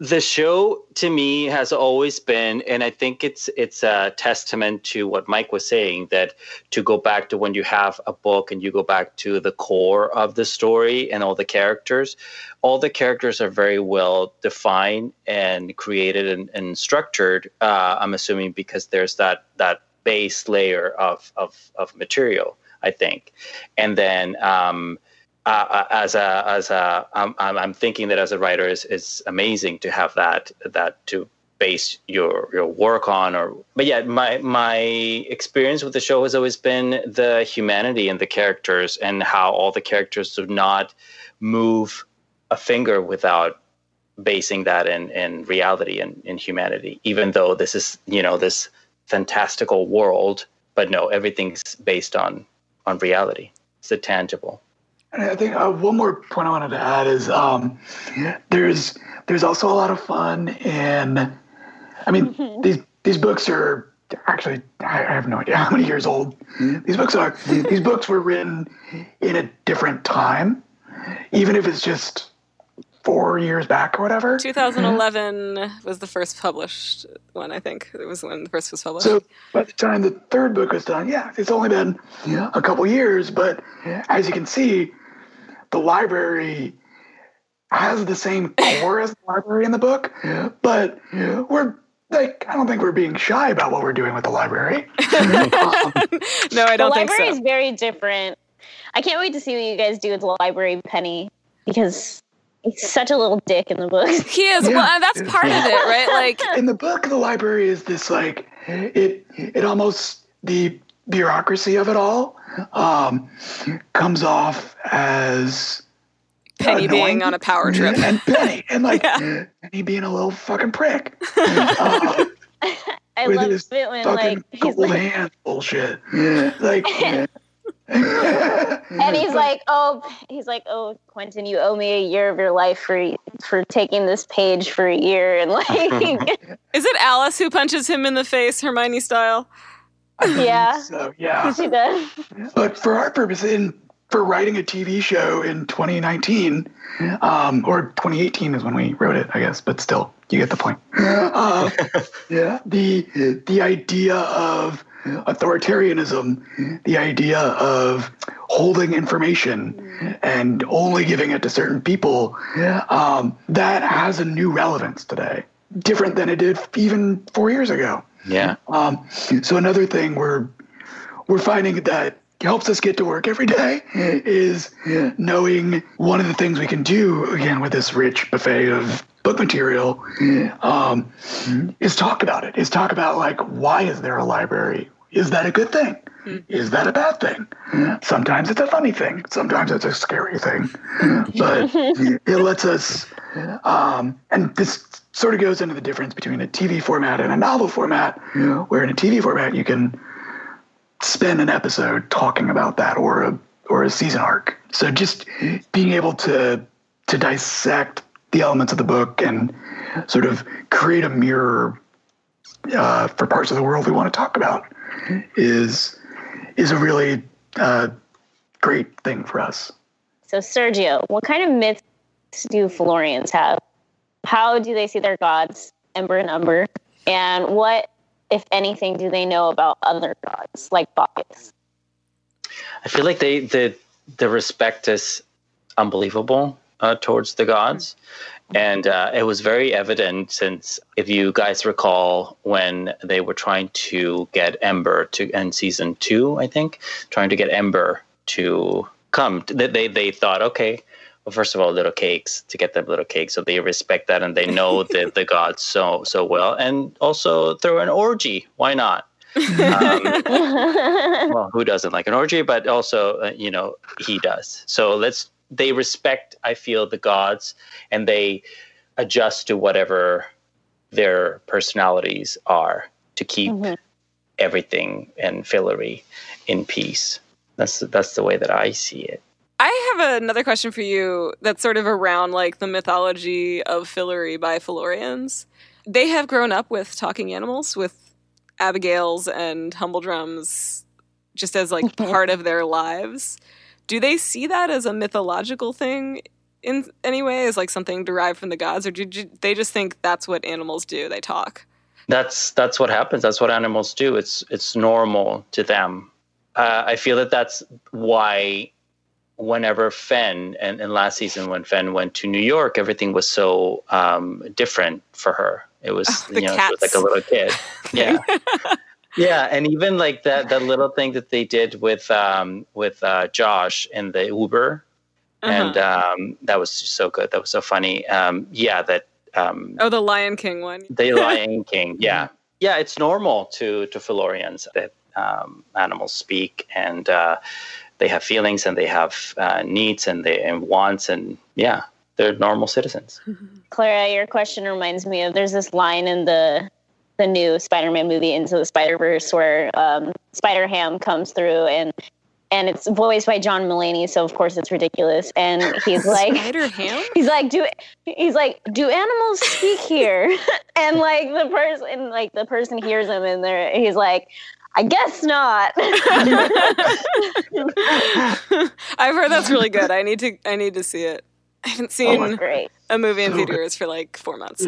The 0.00 0.20
show 0.20 0.84
to 0.96 1.08
me 1.08 1.46
has 1.46 1.72
always 1.72 2.20
been, 2.20 2.60
and 2.68 2.84
I 2.84 2.90
think 2.90 3.24
it's 3.24 3.48
it's 3.56 3.82
a 3.82 4.12
testament 4.18 4.84
to 4.92 5.08
what 5.08 5.28
Mike 5.28 5.50
was 5.50 5.66
saying 5.66 6.08
that 6.10 6.34
to 6.72 6.82
go 6.82 6.98
back 6.98 7.30
to 7.30 7.38
when 7.38 7.54
you 7.54 7.64
have 7.64 7.98
a 8.06 8.12
book 8.12 8.52
and 8.52 8.62
you 8.62 8.70
go 8.70 8.82
back 8.82 9.16
to 9.24 9.40
the 9.40 9.52
core 9.52 10.14
of 10.14 10.34
the 10.34 10.44
story 10.44 11.10
and 11.10 11.24
all 11.24 11.34
the 11.34 11.46
characters, 11.46 12.18
all 12.60 12.78
the 12.78 12.90
characters 12.90 13.40
are 13.40 13.48
very 13.48 13.78
well 13.78 14.34
defined 14.42 15.14
and 15.26 15.74
created 15.76 16.28
and, 16.28 16.50
and 16.52 16.76
structured. 16.76 17.50
Uh, 17.62 17.96
I'm 17.98 18.12
assuming 18.12 18.52
because 18.52 18.88
there's 18.88 19.16
that 19.16 19.44
that 19.56 19.80
base 20.04 20.50
layer 20.50 20.90
of 20.90 21.32
of, 21.34 21.70
of 21.76 21.96
material. 21.96 22.58
I 22.82 22.90
think, 22.90 23.32
and 23.78 23.96
then. 23.96 24.36
Um, 24.42 24.98
uh, 25.46 25.84
as 25.90 26.14
a 26.14 26.44
as 26.46 26.70
a 26.70 27.06
I'm, 27.14 27.34
I'm 27.38 27.74
thinking 27.74 28.08
that 28.08 28.18
as 28.18 28.32
a 28.32 28.38
writer 28.38 28.66
is 28.68 28.84
is 28.84 29.22
amazing 29.26 29.78
to 29.80 29.90
have 29.90 30.14
that 30.14 30.50
that 30.64 31.04
to 31.06 31.28
base 31.58 31.98
your 32.06 32.48
your 32.52 32.66
work 32.66 33.08
on 33.08 33.34
or 33.34 33.56
but 33.74 33.86
yeah 33.86 34.02
my 34.02 34.38
my 34.38 34.76
experience 34.76 35.82
with 35.82 35.92
the 35.92 36.00
show 36.00 36.22
has 36.22 36.34
always 36.34 36.56
been 36.56 36.90
the 37.04 37.42
humanity 37.44 38.08
and 38.08 38.20
the 38.20 38.26
characters 38.26 38.96
and 38.98 39.22
how 39.22 39.50
all 39.50 39.72
the 39.72 39.80
characters 39.80 40.34
do 40.36 40.46
not 40.46 40.94
move 41.40 42.04
a 42.50 42.56
finger 42.56 43.02
without 43.02 43.60
basing 44.22 44.64
that 44.64 44.86
in 44.86 45.10
in 45.10 45.44
reality 45.44 46.00
and 46.00 46.20
in 46.24 46.36
humanity 46.36 47.00
even 47.02 47.32
though 47.32 47.54
this 47.54 47.74
is 47.74 47.98
you 48.06 48.22
know 48.22 48.36
this 48.36 48.68
fantastical 49.06 49.88
world 49.88 50.46
but 50.74 50.90
no 50.90 51.08
everything's 51.08 51.74
based 51.76 52.14
on 52.14 52.46
on 52.86 52.98
reality. 52.98 53.50
It's 53.80 53.92
a 53.92 53.96
tangible 53.96 54.62
And 55.12 55.22
I 55.22 55.36
think 55.36 55.54
uh, 55.54 55.70
one 55.70 55.96
more 55.96 56.22
point 56.30 56.48
I 56.48 56.50
wanted 56.50 56.68
to 56.68 56.78
add 56.78 57.06
is 57.06 57.28
um, 57.28 57.78
there's 58.50 58.96
there's 59.26 59.42
also 59.42 59.68
a 59.68 59.72
lot 59.74 59.90
of 59.90 60.00
fun 60.00 60.48
in. 60.48 61.32
I 62.06 62.10
mean, 62.10 62.60
these 62.62 62.78
these 63.04 63.18
books 63.18 63.48
are 63.48 63.92
actually 64.26 64.60
I 64.80 65.04
I 65.04 65.12
have 65.12 65.28
no 65.28 65.38
idea 65.38 65.56
how 65.56 65.70
many 65.70 65.86
years 65.86 66.06
old. 66.06 66.36
These 66.60 66.96
books 66.96 67.14
are 67.14 67.36
these 67.46 67.80
books 67.80 68.08
were 68.08 68.20
written 68.20 68.68
in 69.20 69.36
a 69.36 69.50
different 69.64 70.04
time, 70.04 70.62
even 71.32 71.56
if 71.56 71.66
it's 71.66 71.82
just 71.82 72.30
four 73.08 73.38
years 73.38 73.66
back 73.66 73.98
or 73.98 74.02
whatever. 74.02 74.38
2011 74.38 75.70
was 75.82 75.98
the 75.98 76.06
first 76.06 76.38
published 76.38 77.06
one, 77.32 77.50
I 77.50 77.58
think. 77.58 77.90
It 77.98 78.04
was 78.04 78.22
when 78.22 78.44
the 78.44 78.50
first 78.50 78.70
was 78.70 78.82
published. 78.82 79.06
So 79.06 79.22
by 79.54 79.62
the 79.62 79.72
time 79.72 80.02
the 80.02 80.10
third 80.30 80.52
book 80.54 80.72
was 80.72 80.84
done, 80.84 81.08
yeah, 81.08 81.32
it's 81.38 81.50
only 81.50 81.70
been 81.70 81.98
a 82.26 82.60
couple 82.60 82.86
years, 82.86 83.30
but 83.30 83.64
as 84.10 84.26
you 84.26 84.34
can 84.34 84.44
see, 84.44 84.92
the 85.70 85.78
library 85.78 86.74
has 87.70 88.04
the 88.04 88.14
same 88.14 88.50
core 88.80 89.00
as 89.00 89.10
the 89.10 89.16
library 89.26 89.64
in 89.64 89.70
the 89.70 89.78
book, 89.78 90.12
but 90.60 91.00
we're 91.12 91.76
like 92.10 92.44
I 92.46 92.54
don't 92.54 92.66
think 92.66 92.82
we're 92.82 92.92
being 92.92 93.14
shy 93.16 93.48
about 93.48 93.72
what 93.72 93.82
we're 93.82 93.94
doing 93.94 94.14
with 94.14 94.24
the 94.24 94.30
library. 94.30 94.86
Um, 95.18 95.30
no, 96.52 96.64
I 96.64 96.76
the 96.76 96.76
don't 96.76 96.92
think 96.92 97.08
The 97.08 97.14
library 97.14 97.28
so. 97.28 97.32
is 97.32 97.38
very 97.38 97.72
different. 97.72 98.38
I 98.92 99.00
can't 99.00 99.18
wait 99.18 99.32
to 99.32 99.40
see 99.40 99.54
what 99.54 99.64
you 99.64 99.76
guys 99.78 99.98
do 99.98 100.10
with 100.10 100.20
the 100.20 100.36
library 100.40 100.82
penny 100.84 101.30
because 101.64 102.22
he's 102.62 102.88
such 102.90 103.10
a 103.10 103.16
little 103.16 103.40
dick 103.46 103.70
in 103.70 103.78
the 103.78 103.88
book. 103.88 104.08
He 104.28 104.48
is. 104.48 104.68
Yeah. 104.68 104.74
Well, 104.76 105.00
that's 105.00 105.22
part 105.22 105.46
of 105.46 105.64
it, 105.64 105.84
right? 105.86 106.08
Like, 106.12 106.40
in 106.58 106.66
the 106.66 106.74
book, 106.74 107.08
the 107.08 107.16
library 107.16 107.68
is 107.68 107.84
this 107.84 108.10
like 108.10 108.48
it 108.66 109.24
it 109.36 109.64
almost 109.64 110.26
the 110.42 110.78
bureaucracy 111.08 111.76
of 111.76 111.88
it 111.88 111.96
all 111.96 112.36
um, 112.72 113.28
comes 113.94 114.22
off 114.22 114.76
as 114.92 115.82
Penny 116.58 116.84
annoying. 116.84 117.04
being 117.04 117.22
on 117.22 117.34
a 117.34 117.38
power 117.38 117.72
trip. 117.72 117.96
and 117.98 118.20
Penny 118.20 118.64
and 118.68 118.82
like 118.82 119.02
Yeah. 119.04 119.44
Penny 119.62 119.82
being 119.82 120.02
a 120.02 120.12
little 120.12 120.30
fucking 120.30 120.72
prick. 120.72 121.16
Uh, 121.36 122.24
I 123.16 123.26
with 123.26 123.36
love 123.36 123.50
his 123.50 123.68
it 123.72 123.88
when 123.88 124.04
fucking 124.04 124.36
like 124.36 124.44
he's 124.52 124.60
gold 124.60 124.78
like, 124.78 124.90
hand 125.00 125.30
bullshit. 125.44 126.00
Like 126.60 126.86
and 128.90 129.16
he's 129.16 129.32
like, 129.32 129.62
"Oh, 129.66 130.02
he's 130.28 130.46
like, 130.46 130.62
oh, 130.66 130.98
Quentin, 131.06 131.46
you 131.46 131.58
owe 131.58 131.74
me 131.74 131.92
a 131.92 132.02
year 132.02 132.28
of 132.28 132.38
your 132.38 132.50
life 132.50 132.78
for 132.78 133.16
for 133.42 133.64
taking 133.64 134.04
this 134.04 134.26
page 134.26 134.70
for 134.70 134.86
a 134.86 134.96
year." 134.96 135.38
And 135.38 135.50
like, 135.50 135.68
Is 136.74 136.84
it 136.84 136.96
Alice 137.00 137.38
who 137.38 137.48
punches 137.48 137.86
him 137.88 138.04
in 138.04 138.12
the 138.14 138.24
face, 138.24 138.60
Hermione 138.60 139.00
style? 139.00 139.48
yeah, 140.26 140.80
So 140.82 141.14
yeah, 141.16 141.52
she 141.54 141.68
does. 141.68 142.10
but 142.54 142.76
for 142.76 142.94
our 142.98 143.10
purpose, 143.10 143.42
in 143.42 143.72
for 144.10 144.22
writing 144.24 144.56
a 144.58 144.62
TV 144.62 145.02
show 145.02 145.42
in 145.42 145.66
2019, 145.66 146.66
um, 147.22 147.64
or 147.66 147.92
2018 147.96 148.54
is 148.54 148.64
when 148.64 148.74
we 148.74 148.94
wrote 148.94 149.16
it, 149.16 149.28
I 149.32 149.40
guess. 149.40 149.60
But 149.60 149.80
still, 149.80 150.12
you 150.30 150.38
get 150.38 150.50
the 150.50 150.56
point. 150.56 150.78
Uh, 150.94 151.70
yeah, 152.28 152.60
the 152.66 153.02
the 153.46 153.62
idea 153.62 154.16
of 154.16 154.84
authoritarianism, 155.04 156.82
the 156.84 156.98
idea 156.98 157.38
of 157.38 158.10
holding 158.48 158.94
information 158.94 160.18
and 160.22 160.64
only 160.64 161.04
giving 161.04 161.30
it 161.30 161.42
to 161.42 161.50
certain 161.50 161.80
people, 161.80 162.36
um, 162.88 163.36
that 163.48 163.82
has 163.82 164.20
a 164.20 164.24
new 164.24 164.50
relevance 164.50 165.04
today, 165.04 165.44
different 165.78 166.16
than 166.16 166.28
it 166.28 166.36
did 166.36 166.58
even 166.76 167.24
four 167.32 167.50
years 167.50 167.70
ago. 167.70 168.02
Yeah. 168.26 168.56
Um, 168.68 169.06
so 169.10 169.56
another 169.56 169.86
thing 169.86 170.14
we're 170.14 170.48
we're 171.28 171.38
finding 171.38 171.76
that 171.76 172.18
helps 172.40 172.68
us 172.68 172.80
get 172.80 172.96
to 172.96 173.04
work 173.04 173.26
every 173.28 173.46
day 173.46 173.82
is 173.94 174.70
knowing 175.18 175.82
one 175.96 176.20
of 176.20 176.26
the 176.26 176.34
things 176.34 176.58
we 176.58 176.66
can 176.66 176.82
do 176.82 177.24
again 177.32 177.60
with 177.60 177.72
this 177.72 177.94
rich 177.94 178.30
buffet 178.30 178.70
of 178.70 179.02
book 179.28 179.38
material 179.38 180.02
um, 180.62 181.12
is 181.80 181.94
talk 181.94 182.22
about 182.22 182.44
it. 182.44 182.56
Is 182.56 182.70
talk 182.70 182.92
about 182.92 183.18
like 183.18 183.38
why 183.40 183.82
is 183.82 184.00
there 184.00 184.16
a 184.16 184.24
library? 184.24 184.88
Is 185.10 185.28
that 185.30 185.44
a 185.44 185.50
good 185.50 185.70
thing? 185.70 185.96
Is 186.48 186.70
that 186.70 186.86
a 186.86 186.92
bad 186.92 187.20
thing? 187.20 187.46
Sometimes 188.02 188.48
it's 188.50 188.60
a 188.60 188.66
funny 188.66 188.92
thing. 188.92 189.24
Sometimes 189.30 189.70
it's 189.70 189.84
a 189.84 189.92
scary 189.92 190.38
thing. 190.38 190.68
But 191.36 191.70
it 192.26 192.38
lets 192.38 192.64
us, 192.64 193.06
um, 193.64 194.18
and 194.30 194.54
this 194.56 194.84
sort 195.12 195.34
of 195.34 195.40
goes 195.40 195.60
into 195.60 195.74
the 195.74 195.80
difference 195.80 196.14
between 196.14 196.40
a 196.40 196.46
TV 196.46 196.82
format 196.82 197.20
and 197.20 197.30
a 197.32 197.36
novel 197.36 197.68
format, 197.68 198.18
where 198.68 198.82
in 198.82 198.88
a 198.90 198.94
TV 198.94 199.22
format 199.22 199.54
you 199.54 199.64
can 199.64 199.98
spend 201.02 201.40
an 201.40 201.48
episode 201.50 202.10
talking 202.10 202.48
about 202.50 202.78
that 202.78 202.96
or 202.96 203.22
a 203.24 203.38
or 203.68 203.84
a 203.84 203.90
season 203.90 204.20
arc. 204.20 204.56
So 204.72 204.90
just 204.90 205.26
being 205.72 205.92
able 205.92 206.14
to 206.14 206.64
to 207.08 207.18
dissect 207.18 208.02
the 208.30 208.40
elements 208.42 208.72
of 208.72 208.78
the 208.78 208.84
book 208.84 209.22
and 209.22 209.54
sort 210.06 210.26
of 210.26 210.44
create 210.70 211.04
a 211.04 211.08
mirror 211.08 211.80
uh, 212.74 213.08
for 213.08 213.26
parts 213.26 213.50
of 213.50 213.56
the 213.56 213.62
world 213.62 213.86
we 213.86 213.92
want 213.92 214.12
to 214.12 214.16
talk 214.16 214.36
about 214.36 214.64
is 215.36 215.98
is 216.56 216.70
a 216.70 216.76
really 216.76 217.22
uh, 217.56 217.88
great 218.60 219.00
thing 219.00 219.24
for 219.24 219.40
us. 219.40 219.72
So, 220.26 220.38
Sergio, 220.38 221.04
what 221.08 221.24
kind 221.24 221.42
of 221.42 221.56
myths 221.56 221.82
do 222.50 222.68
Fillorians 222.68 223.30
have? 223.30 223.58
How 224.24 224.58
do 224.58 224.74
they 224.74 224.86
see 224.86 224.98
their 224.98 225.16
gods, 225.16 225.72
Ember 225.94 226.18
and 226.18 226.28
Umber? 226.28 226.66
And 227.06 227.48
what, 227.48 227.90
if 228.30 228.44
anything, 228.52 228.98
do 228.98 229.08
they 229.08 229.24
know 229.24 229.48
about 229.48 229.78
other 229.82 230.16
gods 230.26 230.68
like 230.70 230.94
Bacchus? 230.94 231.52
I 232.84 232.88
feel 232.88 233.04
like 233.04 233.20
they 233.20 233.40
the 233.40 233.74
the 234.16 234.28
respect 234.28 234.88
is 234.88 235.22
unbelievable 235.76 236.58
uh, 236.80 236.96
towards 237.00 237.34
the 237.34 237.44
gods, 237.44 237.96
and 238.54 238.86
uh, 238.86 239.10
it 239.12 239.24
was 239.24 239.40
very 239.40 239.74
evident 239.74 240.32
since 240.32 240.80
if 240.96 241.08
you 241.08 241.32
guys 241.32 241.66
recall 241.66 242.38
when 242.42 242.94
they 243.04 243.20
were 243.20 243.34
trying 243.34 243.68
to 243.70 244.28
get 244.32 244.56
Ember 244.62 245.06
to 245.06 245.30
in 245.30 245.52
season 245.52 245.96
two, 245.96 246.38
I 246.38 246.46
think, 246.46 246.78
trying 247.10 247.28
to 247.28 247.36
get 247.36 247.50
Ember 247.50 248.02
to 248.26 248.88
come, 249.10 249.44
they 249.48 249.66
they, 249.66 249.88
they 249.88 250.10
thought 250.10 250.42
okay. 250.42 250.82
Well, 251.24 251.32
first 251.32 251.54
of 251.54 251.60
all, 251.60 251.70
little 251.72 251.92
cakes 251.92 252.42
to 252.48 252.56
get 252.56 252.72
them 252.72 252.86
little 252.86 253.04
cakes, 253.04 253.34
so 253.34 253.42
they 253.42 253.60
respect 253.60 254.06
that 254.08 254.22
and 254.22 254.34
they 254.34 254.46
know 254.46 254.82
the 254.84 255.12
the 255.14 255.24
gods 255.24 255.62
so 255.62 256.04
so 256.04 256.24
well, 256.24 256.54
and 256.54 256.96
also 257.00 257.56
through 257.56 257.80
an 257.80 257.88
orgy. 257.90 258.46
Why 258.56 258.74
not? 258.74 259.08
um, 259.36 259.44
well, 261.30 261.50
who 261.52 261.64
doesn't 261.64 261.92
like 261.92 262.06
an 262.06 262.14
orgy? 262.14 262.42
But 262.42 262.66
also, 262.66 263.18
uh, 263.18 263.32
you 263.36 263.50
know, 263.50 263.76
he 264.00 264.18
does. 264.18 264.64
So 264.66 264.96
let's. 264.96 265.30
They 265.50 265.72
respect. 265.72 266.36
I 266.44 266.54
feel 266.54 266.86
the 266.86 266.98
gods, 266.98 267.54
and 267.90 268.06
they 268.06 268.42
adjust 268.96 269.46
to 269.46 269.56
whatever 269.56 270.26
their 270.90 271.40
personalities 271.46 272.38
are 272.46 272.88
to 273.16 273.24
keep 273.24 273.52
mm-hmm. 273.52 273.74
everything 274.38 275.10
and 275.18 275.44
Fillory 275.44 276.02
in 276.46 276.64
peace. 276.64 277.20
That's 277.56 277.80
that's 277.80 278.14
the 278.14 278.22
way 278.22 278.36
that 278.36 278.50
I 278.50 278.70
see 278.70 279.00
it. 279.00 279.22
I 279.60 279.96
have 279.96 280.22
another 280.22 280.44
question 280.44 280.70
for 280.70 280.82
you 280.82 281.34
that's 281.42 281.62
sort 281.62 281.76
of 281.76 281.86
around 281.86 282.30
like 282.30 282.58
the 282.58 282.68
mythology 282.68 283.62
of 283.64 283.88
Fillory 283.88 284.38
by 284.38 284.60
Fillorians. 284.60 285.46
They 285.84 286.08
have 286.08 286.28
grown 286.28 286.52
up 286.52 286.70
with 286.70 286.94
talking 286.94 287.34
animals, 287.34 287.76
with 287.76 288.12
Abigail's 288.60 289.26
and 289.26 289.74
Humbledrums, 289.74 290.84
just 291.34 291.56
as 291.56 291.72
like 291.72 291.96
part 291.96 292.30
of 292.30 292.44
their 292.44 292.64
lives. 292.64 293.38
Do 293.88 293.98
they 293.98 294.16
see 294.16 294.46
that 294.46 294.70
as 294.70 294.86
a 294.86 294.92
mythological 294.92 295.72
thing 295.72 296.22
in 296.62 296.84
any 297.02 297.22
way, 297.22 297.46
as 297.46 297.56
like 297.56 297.70
something 297.70 298.04
derived 298.04 298.38
from 298.38 298.50
the 298.50 298.56
gods, 298.56 298.86
or 298.86 298.90
do 298.92 299.02
you- 299.10 299.30
they 299.40 299.54
just 299.54 299.72
think 299.72 299.96
that's 300.02 300.28
what 300.28 300.44
animals 300.44 300.84
do? 300.84 301.08
They 301.08 301.20
talk. 301.20 301.64
That's 302.06 302.52
that's 302.52 302.78
what 302.80 302.88
happens. 302.90 303.22
That's 303.22 303.40
what 303.40 303.50
animals 303.50 303.92
do. 303.94 304.16
It's 304.16 304.42
it's 304.50 304.74
normal 304.76 305.44
to 305.52 305.62
them. 305.62 306.10
Uh, 306.56 306.84
I 306.86 306.96
feel 306.96 307.16
that 307.16 307.30
that's 307.30 307.62
why 307.90 308.70
whenever 309.36 309.90
Fen 309.90 310.56
and, 310.60 310.80
and 310.80 310.92
last 310.92 311.16
season 311.16 311.48
when 311.48 311.64
Fen 311.64 311.92
went 311.92 312.14
to 312.14 312.26
New 312.26 312.40
York, 312.40 312.76
everything 312.78 313.12
was 313.12 313.28
so 313.28 313.84
um, 313.90 314.42
different 314.56 315.02
for 315.12 315.32
her. 315.32 315.64
It 315.82 315.92
was 315.92 316.08
Oh, 316.08 316.32
you 316.34 316.40
know 316.46 316.56
she 316.56 316.70
was 316.72 316.82
like 316.82 316.94
a 316.94 316.98
little 316.98 317.20
kid. 317.22 317.52
yeah. 317.92 318.18
Yeah, 319.16 319.48
and 319.50 319.66
even 319.66 319.98
like 319.98 320.22
that 320.24 320.48
that 320.50 320.62
little 320.62 320.90
thing 320.90 321.12
that 321.12 321.30
they 321.30 321.44
did 321.44 321.80
with 321.80 322.10
um, 322.10 322.66
with 322.74 323.02
uh, 323.02 323.28
Josh 323.28 323.86
in 323.92 324.12
the 324.12 324.26
Uber, 324.26 324.84
and 325.42 325.76
Uh-huh. 325.76 326.14
um, 326.14 326.36
that 326.42 326.58
was 326.58 326.70
so 326.70 327.08
good. 327.10 327.30
That 327.30 327.40
was 327.40 327.50
so 327.50 327.60
funny. 327.60 328.06
Um, 328.08 328.46
yeah, 328.52 328.82
that 328.82 329.06
um, 329.34 329.76
oh, 329.80 329.88
the 329.88 330.00
Lion 330.00 330.36
King 330.36 330.60
one. 330.60 330.82
the 330.90 331.12
Lion 331.24 331.64
King. 331.64 331.96
Yeah, 331.98 332.28
yeah, 332.60 332.76
it's 332.76 332.98
normal 332.98 333.46
to 333.58 333.86
to 333.86 333.98
Fillorians 333.98 334.68
that 334.74 334.92
um, 335.16 335.64
animals 335.74 336.12
speak 336.12 336.66
and 336.74 337.08
uh, 337.08 337.36
they 337.98 338.08
have 338.08 338.22
feelings 338.22 338.66
and 338.66 338.76
they 338.76 338.86
have 338.86 339.34
uh, 339.38 339.62
needs 339.64 340.06
and 340.06 340.22
they 340.24 340.40
and 340.42 340.62
wants 340.68 341.08
and 341.08 341.36
yeah, 341.56 341.82
they're 342.16 342.36
normal 342.38 342.66
citizens. 342.68 343.20
Clara, 343.70 344.08
your 344.12 344.26
question 344.26 344.64
reminds 344.64 345.06
me 345.06 345.22
of 345.22 345.34
there's 345.34 345.52
this 345.52 345.72
line 345.74 346.06
in 346.06 346.24
the 346.24 346.70
the 347.18 347.26
new 347.26 347.58
Spider-Man 347.58 348.08
movie 348.08 348.32
Into 348.32 348.56
the 348.56 348.64
Spider-Verse 348.64 349.32
where 349.32 349.70
um, 349.78 350.12
Spider-Ham 350.32 350.98
comes 350.98 351.32
through 351.32 351.66
and 351.66 351.92
and 352.50 352.68
it's 352.68 352.88
voiced 352.88 353.26
by 353.26 353.38
John 353.38 353.62
Mulaney, 353.62 354.08
so 354.08 354.24
of 354.24 354.34
course 354.34 354.56
it's 354.56 354.70
ridiculous. 354.72 355.30
And 355.36 355.76
he's 355.84 356.06
like, 356.06 356.34
Spider 356.34 356.68
Ham. 356.68 357.04
he's 357.14 357.26
like, 357.26 357.50
do 357.50 357.66
he's 358.04 358.34
like, 358.34 358.60
do 358.72 358.88
animals 358.88 359.40
speak 359.40 359.80
here? 359.80 360.34
and 360.76 360.96
like 360.96 361.28
the 361.28 361.50
person, 361.50 362.10
like 362.10 362.32
the 362.32 362.46
person 362.46 362.82
hears 362.82 363.06
him, 363.08 363.22
and 363.24 363.44
there 363.44 363.70
he's 363.74 363.94
like, 363.94 364.28
I 364.76 364.82
guess 364.82 365.22
not. 365.22 365.72
I've 368.98 369.14
heard 369.14 369.30
that's 369.30 369.50
really 369.50 369.70
good. 369.70 369.90
I 369.90 370.02
need 370.02 370.18
to. 370.20 370.38
I 370.46 370.56
need 370.56 370.74
to 370.74 370.82
see 370.82 371.04
it. 371.04 371.24
I 371.64 371.70
haven't 371.70 371.92
seen 371.92 372.36
Great. 372.36 372.70
a 372.88 372.98
movie 372.98 373.24
in 373.24 373.32
theaters 373.32 373.74
for 373.74 373.86
like 373.86 374.16
four 374.16 374.36
months. 374.36 374.62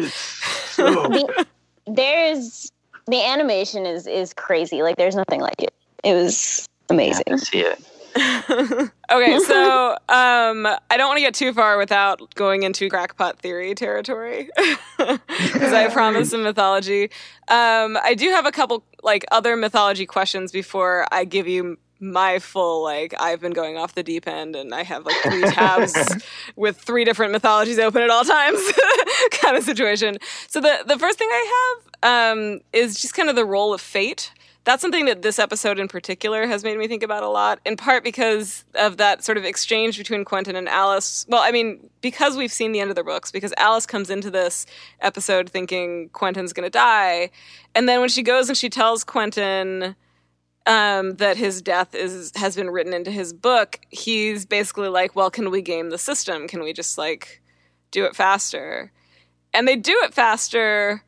So 0.71 0.85
the, 0.85 1.45
there's 1.87 2.71
the 3.07 3.23
animation 3.23 3.85
is 3.85 4.07
is 4.07 4.33
crazy. 4.33 4.81
Like 4.83 4.97
there's 4.97 5.15
nothing 5.15 5.41
like 5.41 5.61
it. 5.61 5.73
It 6.03 6.13
was 6.13 6.67
amazing. 6.89 7.23
I 7.29 7.35
see 7.37 7.59
it. 7.59 7.81
okay, 9.09 9.39
so 9.39 9.91
um, 10.09 10.67
I 10.89 10.97
don't 10.97 11.07
want 11.07 11.17
to 11.17 11.21
get 11.21 11.33
too 11.33 11.53
far 11.53 11.77
without 11.77 12.35
going 12.35 12.63
into 12.63 12.89
crackpot 12.89 13.39
theory 13.39 13.73
territory 13.73 14.49
because 14.97 15.71
I 15.73 15.87
promised 15.89 16.31
some 16.31 16.43
mythology. 16.43 17.05
Um, 17.47 17.97
I 18.03 18.13
do 18.17 18.29
have 18.29 18.45
a 18.45 18.51
couple 18.51 18.83
like 19.01 19.23
other 19.31 19.55
mythology 19.55 20.05
questions 20.05 20.51
before 20.51 21.07
I 21.11 21.23
give 21.23 21.47
you 21.47 21.77
my 22.01 22.39
full 22.39 22.83
like 22.83 23.13
I've 23.19 23.39
been 23.39 23.53
going 23.53 23.77
off 23.77 23.95
the 23.95 24.03
deep 24.03 24.27
end 24.27 24.55
and 24.55 24.73
I 24.73 24.83
have 24.83 25.05
like 25.05 25.15
three 25.17 25.43
tabs 25.43 25.95
with 26.55 26.77
three 26.77 27.05
different 27.05 27.31
mythologies 27.31 27.79
open 27.79 28.01
at 28.01 28.09
all 28.09 28.23
times 28.23 28.59
kind 29.31 29.55
of 29.55 29.63
situation. 29.63 30.17
So 30.47 30.59
the 30.59 30.83
the 30.85 30.97
first 30.97 31.17
thing 31.17 31.29
I 31.31 31.77
have 32.03 32.33
um, 32.33 32.61
is 32.73 32.99
just 32.99 33.13
kind 33.13 33.29
of 33.29 33.35
the 33.35 33.45
role 33.45 33.73
of 33.73 33.79
fate 33.79 34.31
that's 34.63 34.81
something 34.81 35.05
that 35.05 35.23
this 35.23 35.39
episode 35.39 35.79
in 35.79 35.87
particular 35.87 36.45
has 36.45 36.63
made 36.63 36.77
me 36.77 36.87
think 36.87 37.01
about 37.01 37.23
a 37.23 37.27
lot, 37.27 37.59
in 37.65 37.75
part 37.75 38.03
because 38.03 38.63
of 38.75 38.97
that 38.97 39.23
sort 39.23 39.37
of 39.37 39.43
exchange 39.43 39.97
between 39.97 40.23
Quentin 40.23 40.55
and 40.55 40.69
Alice. 40.69 41.25
Well, 41.27 41.41
I 41.43 41.51
mean, 41.51 41.89
because 42.01 42.37
we've 42.37 42.51
seen 42.51 42.71
the 42.71 42.79
end 42.79 42.91
of 42.91 42.95
their 42.95 43.03
books, 43.03 43.31
because 43.31 43.53
Alice 43.57 43.87
comes 43.87 44.11
into 44.11 44.29
this 44.29 44.67
episode 44.99 45.49
thinking 45.49 46.09
Quentin's 46.09 46.53
going 46.53 46.65
to 46.65 46.69
die. 46.69 47.31
And 47.73 47.89
then 47.89 48.01
when 48.01 48.09
she 48.09 48.21
goes 48.21 48.49
and 48.49 48.57
she 48.57 48.69
tells 48.69 49.03
Quentin 49.03 49.95
um, 50.67 51.15
that 51.15 51.37
his 51.37 51.61
death 51.61 51.95
is 51.95 52.31
has 52.35 52.55
been 52.55 52.69
written 52.69 52.93
into 52.93 53.11
his 53.11 53.33
book, 53.33 53.79
he's 53.89 54.45
basically 54.45 54.89
like, 54.89 55.15
"Well, 55.15 55.31
can 55.31 55.49
we 55.49 55.61
game 55.61 55.89
the 55.89 55.97
system? 55.97 56.47
Can 56.47 56.61
we 56.61 56.73
just 56.73 56.97
like 56.97 57.41
do 57.91 58.05
it 58.05 58.15
faster?" 58.15 58.91
And 59.53 59.67
they 59.67 59.75
do 59.75 59.97
it 60.03 60.13
faster, 60.13 61.03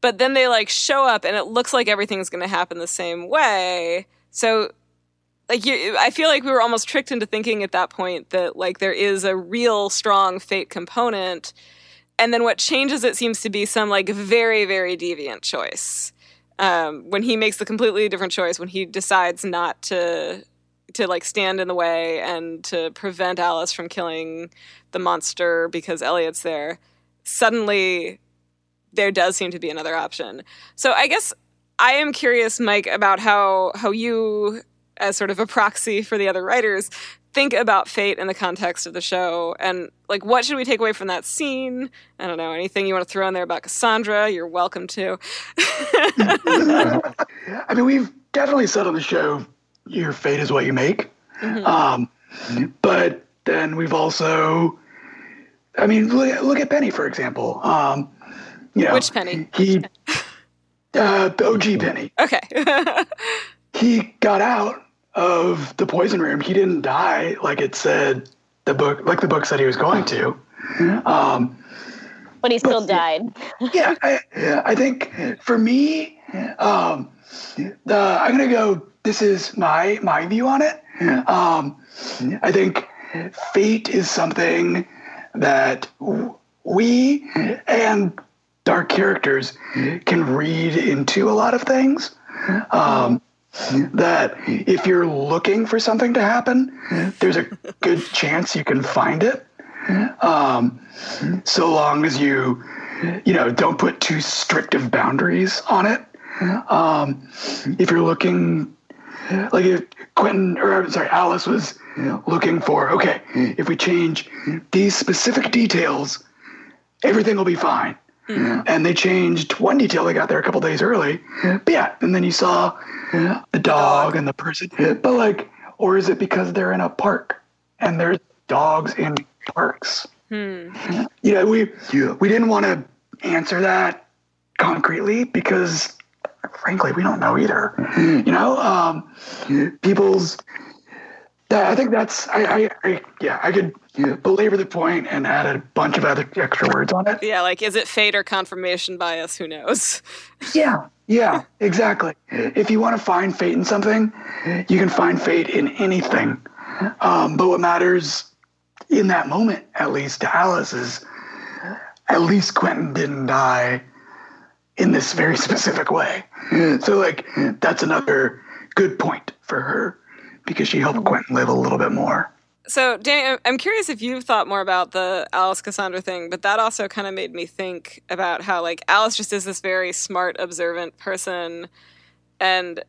but 0.00 0.18
then 0.18 0.34
they 0.34 0.46
like 0.48 0.68
show 0.68 1.04
up, 1.04 1.24
and 1.24 1.36
it 1.36 1.46
looks 1.46 1.72
like 1.72 1.88
everything's 1.88 2.30
going 2.30 2.42
to 2.42 2.48
happen 2.48 2.78
the 2.78 2.86
same 2.86 3.28
way. 3.28 4.06
So, 4.30 4.72
like, 5.48 5.64
you, 5.64 5.96
I 5.98 6.10
feel 6.10 6.28
like 6.28 6.44
we 6.44 6.52
were 6.52 6.62
almost 6.62 6.86
tricked 6.88 7.10
into 7.10 7.26
thinking 7.26 7.62
at 7.62 7.72
that 7.72 7.90
point 7.90 8.30
that 8.30 8.56
like 8.56 8.78
there 8.78 8.92
is 8.92 9.24
a 9.24 9.36
real 9.36 9.90
strong 9.90 10.38
fate 10.38 10.68
component, 10.70 11.54
and 12.18 12.32
then 12.34 12.44
what 12.44 12.58
changes 12.58 13.04
it 13.04 13.16
seems 13.16 13.40
to 13.40 13.50
be 13.50 13.64
some 13.64 13.88
like 13.88 14.10
very 14.10 14.66
very 14.66 14.96
deviant 14.96 15.40
choice 15.42 16.12
um, 16.58 17.08
when 17.10 17.22
he 17.22 17.36
makes 17.36 17.58
the 17.58 17.64
completely 17.64 18.08
different 18.08 18.32
choice 18.32 18.58
when 18.58 18.68
he 18.68 18.84
decides 18.84 19.44
not 19.44 19.80
to 19.82 20.44
to 20.94 21.06
like 21.06 21.24
stand 21.24 21.60
in 21.60 21.68
the 21.68 21.74
way 21.74 22.20
and 22.20 22.64
to 22.64 22.90
prevent 22.92 23.38
Alice 23.38 23.72
from 23.72 23.88
killing 23.88 24.50
the 24.92 24.98
monster 24.98 25.68
because 25.68 26.00
Eliot's 26.02 26.42
there 26.42 26.78
suddenly 27.24 28.18
there 28.92 29.10
does 29.10 29.36
seem 29.36 29.50
to 29.50 29.58
be 29.58 29.68
another 29.68 29.94
option. 29.94 30.42
So 30.76 30.92
I 30.92 31.06
guess 31.06 31.34
I 31.78 31.92
am 31.92 32.12
curious 32.12 32.58
Mike 32.58 32.86
about 32.86 33.20
how 33.20 33.72
how 33.74 33.90
you 33.90 34.62
as 34.96 35.16
sort 35.16 35.30
of 35.30 35.38
a 35.38 35.46
proxy 35.46 36.02
for 36.02 36.18
the 36.18 36.28
other 36.28 36.42
writers 36.42 36.90
think 37.32 37.52
about 37.52 37.88
fate 37.88 38.18
in 38.18 38.26
the 38.26 38.34
context 38.34 38.86
of 38.86 38.94
the 38.94 39.00
show 39.00 39.54
and 39.60 39.90
like 40.08 40.24
what 40.24 40.44
should 40.44 40.56
we 40.56 40.64
take 40.64 40.80
away 40.80 40.92
from 40.92 41.08
that 41.08 41.24
scene 41.24 41.90
i 42.18 42.26
don't 42.26 42.38
know 42.38 42.52
anything 42.52 42.86
you 42.86 42.94
want 42.94 43.06
to 43.06 43.10
throw 43.10 43.28
in 43.28 43.34
there 43.34 43.42
about 43.42 43.62
cassandra 43.62 44.28
you're 44.28 44.46
welcome 44.46 44.86
to 44.86 45.18
I 47.68 47.74
mean, 47.74 47.84
we've 47.84 48.10
definitely 48.32 48.66
said 48.66 48.86
on 48.86 48.94
the 48.94 49.00
show, 49.00 49.44
your 49.86 50.12
fate 50.12 50.40
is 50.40 50.50
what 50.52 50.64
you 50.64 50.72
make. 50.72 51.10
Mm-hmm. 51.42 51.66
Um, 51.66 52.10
but 52.82 53.24
then 53.44 53.76
we've 53.76 53.92
also, 53.92 54.78
I 55.76 55.86
mean, 55.86 56.08
look, 56.08 56.28
at- 56.30 56.44
look 56.44 56.60
at 56.60 56.70
Penny, 56.70 56.90
for 56.90 57.06
example. 57.06 57.60
Um, 57.62 58.10
you 58.74 58.84
know, 58.84 58.94
Which 58.94 59.12
Penny? 59.12 59.48
He, 59.54 59.82
uh, 60.94 61.30
OG 61.42 61.62
Penny. 61.80 62.12
okay 62.18 62.40
He 63.74 64.14
got 64.20 64.40
out 64.40 64.82
of 65.14 65.76
the 65.76 65.86
poison 65.86 66.20
room. 66.20 66.40
He 66.40 66.52
didn't 66.52 66.82
die 66.82 67.36
like 67.42 67.60
it 67.60 67.74
said 67.74 68.28
the 68.64 68.74
book, 68.74 69.04
like 69.04 69.20
the 69.20 69.28
book 69.28 69.46
said 69.46 69.60
he 69.60 69.66
was 69.66 69.76
going 69.76 70.04
to. 70.06 70.38
Um, 71.06 71.58
But 72.40 72.52
he 72.52 72.58
still 72.58 72.86
died. 72.86 73.22
yeah, 73.72 73.94
I, 74.02 74.20
I 74.64 74.74
think 74.74 75.12
for 75.40 75.58
me, 75.58 76.20
um, 76.58 77.10
the 77.84 78.18
I'm 78.20 78.36
gonna 78.36 78.48
go. 78.48 78.86
This 79.02 79.22
is 79.22 79.56
my 79.56 79.98
my 80.02 80.26
view 80.26 80.46
on 80.46 80.62
it. 80.62 80.82
Um, 81.28 81.76
I 82.42 82.52
think 82.52 82.86
fate 83.54 83.88
is 83.88 84.10
something 84.10 84.86
that 85.34 85.88
we 86.64 87.28
and 87.66 88.18
our 88.68 88.84
characters 88.84 89.56
can 90.04 90.26
read 90.26 90.76
into 90.76 91.30
a 91.30 91.32
lot 91.32 91.54
of 91.54 91.62
things. 91.62 92.14
Um, 92.70 93.22
that 93.92 94.36
if 94.46 94.86
you're 94.86 95.06
looking 95.06 95.66
for 95.66 95.78
something 95.78 96.14
to 96.14 96.20
happen, 96.20 96.78
there's 97.20 97.36
a 97.36 97.44
good 97.80 98.04
chance 98.12 98.54
you 98.54 98.64
can 98.64 98.82
find 98.82 99.22
it. 99.22 99.44
Um, 100.22 100.80
so 101.44 101.72
long 101.72 102.04
as 102.04 102.20
you, 102.20 102.62
you 103.24 103.32
know, 103.32 103.50
don't 103.50 103.78
put 103.78 104.00
too 104.00 104.20
strict 104.20 104.74
of 104.74 104.90
boundaries 104.90 105.62
on 105.68 105.86
it. 105.86 106.04
Um, 106.68 107.28
if 107.78 107.90
you're 107.90 108.02
looking, 108.02 108.76
like 109.52 109.64
if 109.64 109.84
Quentin, 110.14 110.58
or 110.58 110.88
sorry, 110.90 111.08
Alice 111.08 111.46
was 111.46 111.78
looking 112.26 112.60
for, 112.60 112.90
okay, 112.90 113.22
if 113.34 113.68
we 113.68 113.76
change 113.76 114.28
these 114.72 114.94
specific 114.94 115.50
details, 115.50 116.22
everything 117.02 117.36
will 117.36 117.44
be 117.44 117.54
fine. 117.54 117.96
And 118.66 118.84
they 118.84 118.94
changed 118.94 119.58
one 119.58 119.78
detail. 119.78 120.04
They 120.04 120.12
got 120.12 120.28
there 120.28 120.38
a 120.38 120.42
couple 120.42 120.60
days 120.60 120.82
early. 120.82 121.20
But 121.42 121.72
yeah, 121.72 121.94
and 122.00 122.14
then 122.14 122.24
you 122.24 122.32
saw 122.32 122.78
the 123.52 123.58
dog 123.58 124.16
and 124.16 124.28
the 124.28 124.34
person. 124.34 124.68
But 125.02 125.12
like, 125.14 125.48
or 125.78 125.96
is 125.96 126.08
it 126.08 126.18
because 126.18 126.52
they're 126.52 126.72
in 126.72 126.80
a 126.80 126.88
park 126.90 127.40
and 127.80 127.98
there's 127.98 128.18
dogs 128.48 128.94
in 128.94 129.14
parks? 129.54 130.06
You 131.22 131.34
know, 131.34 131.46
we 131.46 131.70
we 132.20 132.28
didn't 132.28 132.48
want 132.48 132.64
to 132.66 132.84
answer 133.26 133.60
that 133.62 134.06
concretely 134.58 135.24
because, 135.24 135.96
frankly, 136.60 136.92
we 136.92 137.02
don't 137.02 137.20
know 137.20 137.38
either. 137.38 137.74
You 137.96 138.32
know, 138.32 138.58
um, 138.58 139.10
people's. 139.80 140.36
I 141.50 141.74
think 141.74 141.90
that's 141.90 142.28
I, 142.28 142.44
I, 142.44 142.70
I 142.84 143.00
yeah 143.22 143.40
I 143.42 143.50
could 143.52 143.74
belabor 144.22 144.56
the 144.56 144.66
point 144.66 145.06
and 145.10 145.26
add 145.26 145.46
a 145.46 145.58
bunch 145.74 145.98
of 145.98 146.04
other 146.04 146.28
extra 146.36 146.68
words 146.68 146.92
on 146.92 147.06
it. 147.08 147.18
yeah 147.22 147.42
like 147.42 147.62
is 147.62 147.74
it 147.74 147.88
fate 147.88 148.14
or 148.14 148.22
confirmation 148.22 148.96
bias 148.96 149.36
who 149.36 149.46
knows 149.48 150.02
Yeah, 150.54 150.86
yeah, 151.08 151.44
exactly. 151.60 152.12
If 152.30 152.70
you 152.70 152.80
want 152.80 152.96
to 152.96 153.02
find 153.02 153.36
fate 153.36 153.54
in 153.54 153.64
something, 153.64 154.12
you 154.68 154.78
can 154.78 154.88
find 154.90 155.20
fate 155.20 155.48
in 155.48 155.68
anything. 155.76 156.40
Um, 157.00 157.36
but 157.36 157.48
what 157.48 157.60
matters 157.60 158.30
in 158.90 159.06
that 159.08 159.26
moment, 159.26 159.64
at 159.74 159.90
least 159.90 160.20
to 160.20 160.36
Alice, 160.36 160.72
is 160.74 161.04
at 162.08 162.20
least 162.20 162.54
Quentin 162.54 162.92
didn't 162.92 163.26
die 163.26 163.82
in 164.76 164.92
this 164.92 165.14
very 165.14 165.36
specific 165.48 165.90
way. 165.90 166.24
So, 166.80 166.98
like, 166.98 167.26
that's 167.60 167.82
another 167.82 168.40
good 168.74 168.98
point 168.98 169.32
for 169.40 169.60
her 169.60 169.98
because 170.46 170.68
she 170.68 170.78
helped 170.78 171.04
Quentin 171.04 171.34
live 171.34 171.48
a 171.48 171.52
little 171.54 171.78
bit 171.78 171.90
more. 171.92 172.30
So, 172.68 172.98
Danny, 172.98 173.38
I'm- 173.46 173.56
curious 173.56 173.88
if 173.88 174.02
you've 174.02 174.24
thought 174.24 174.46
more 174.46 174.60
about 174.60 174.92
the 174.92 175.26
Alice 175.32 175.62
Cassandra 175.62 176.02
thing, 176.02 176.28
but 176.28 176.42
that 176.42 176.60
also 176.60 176.86
kind 176.86 177.06
of 177.08 177.14
made 177.14 177.32
me 177.32 177.46
think 177.46 178.02
about 178.10 178.42
how, 178.42 178.60
like, 178.60 178.82
Alice 178.88 179.16
just 179.16 179.32
is 179.32 179.44
this 179.44 179.60
very 179.60 179.90
smart, 179.92 180.36
observant 180.38 180.98
person, 180.98 181.68
and 182.38 182.84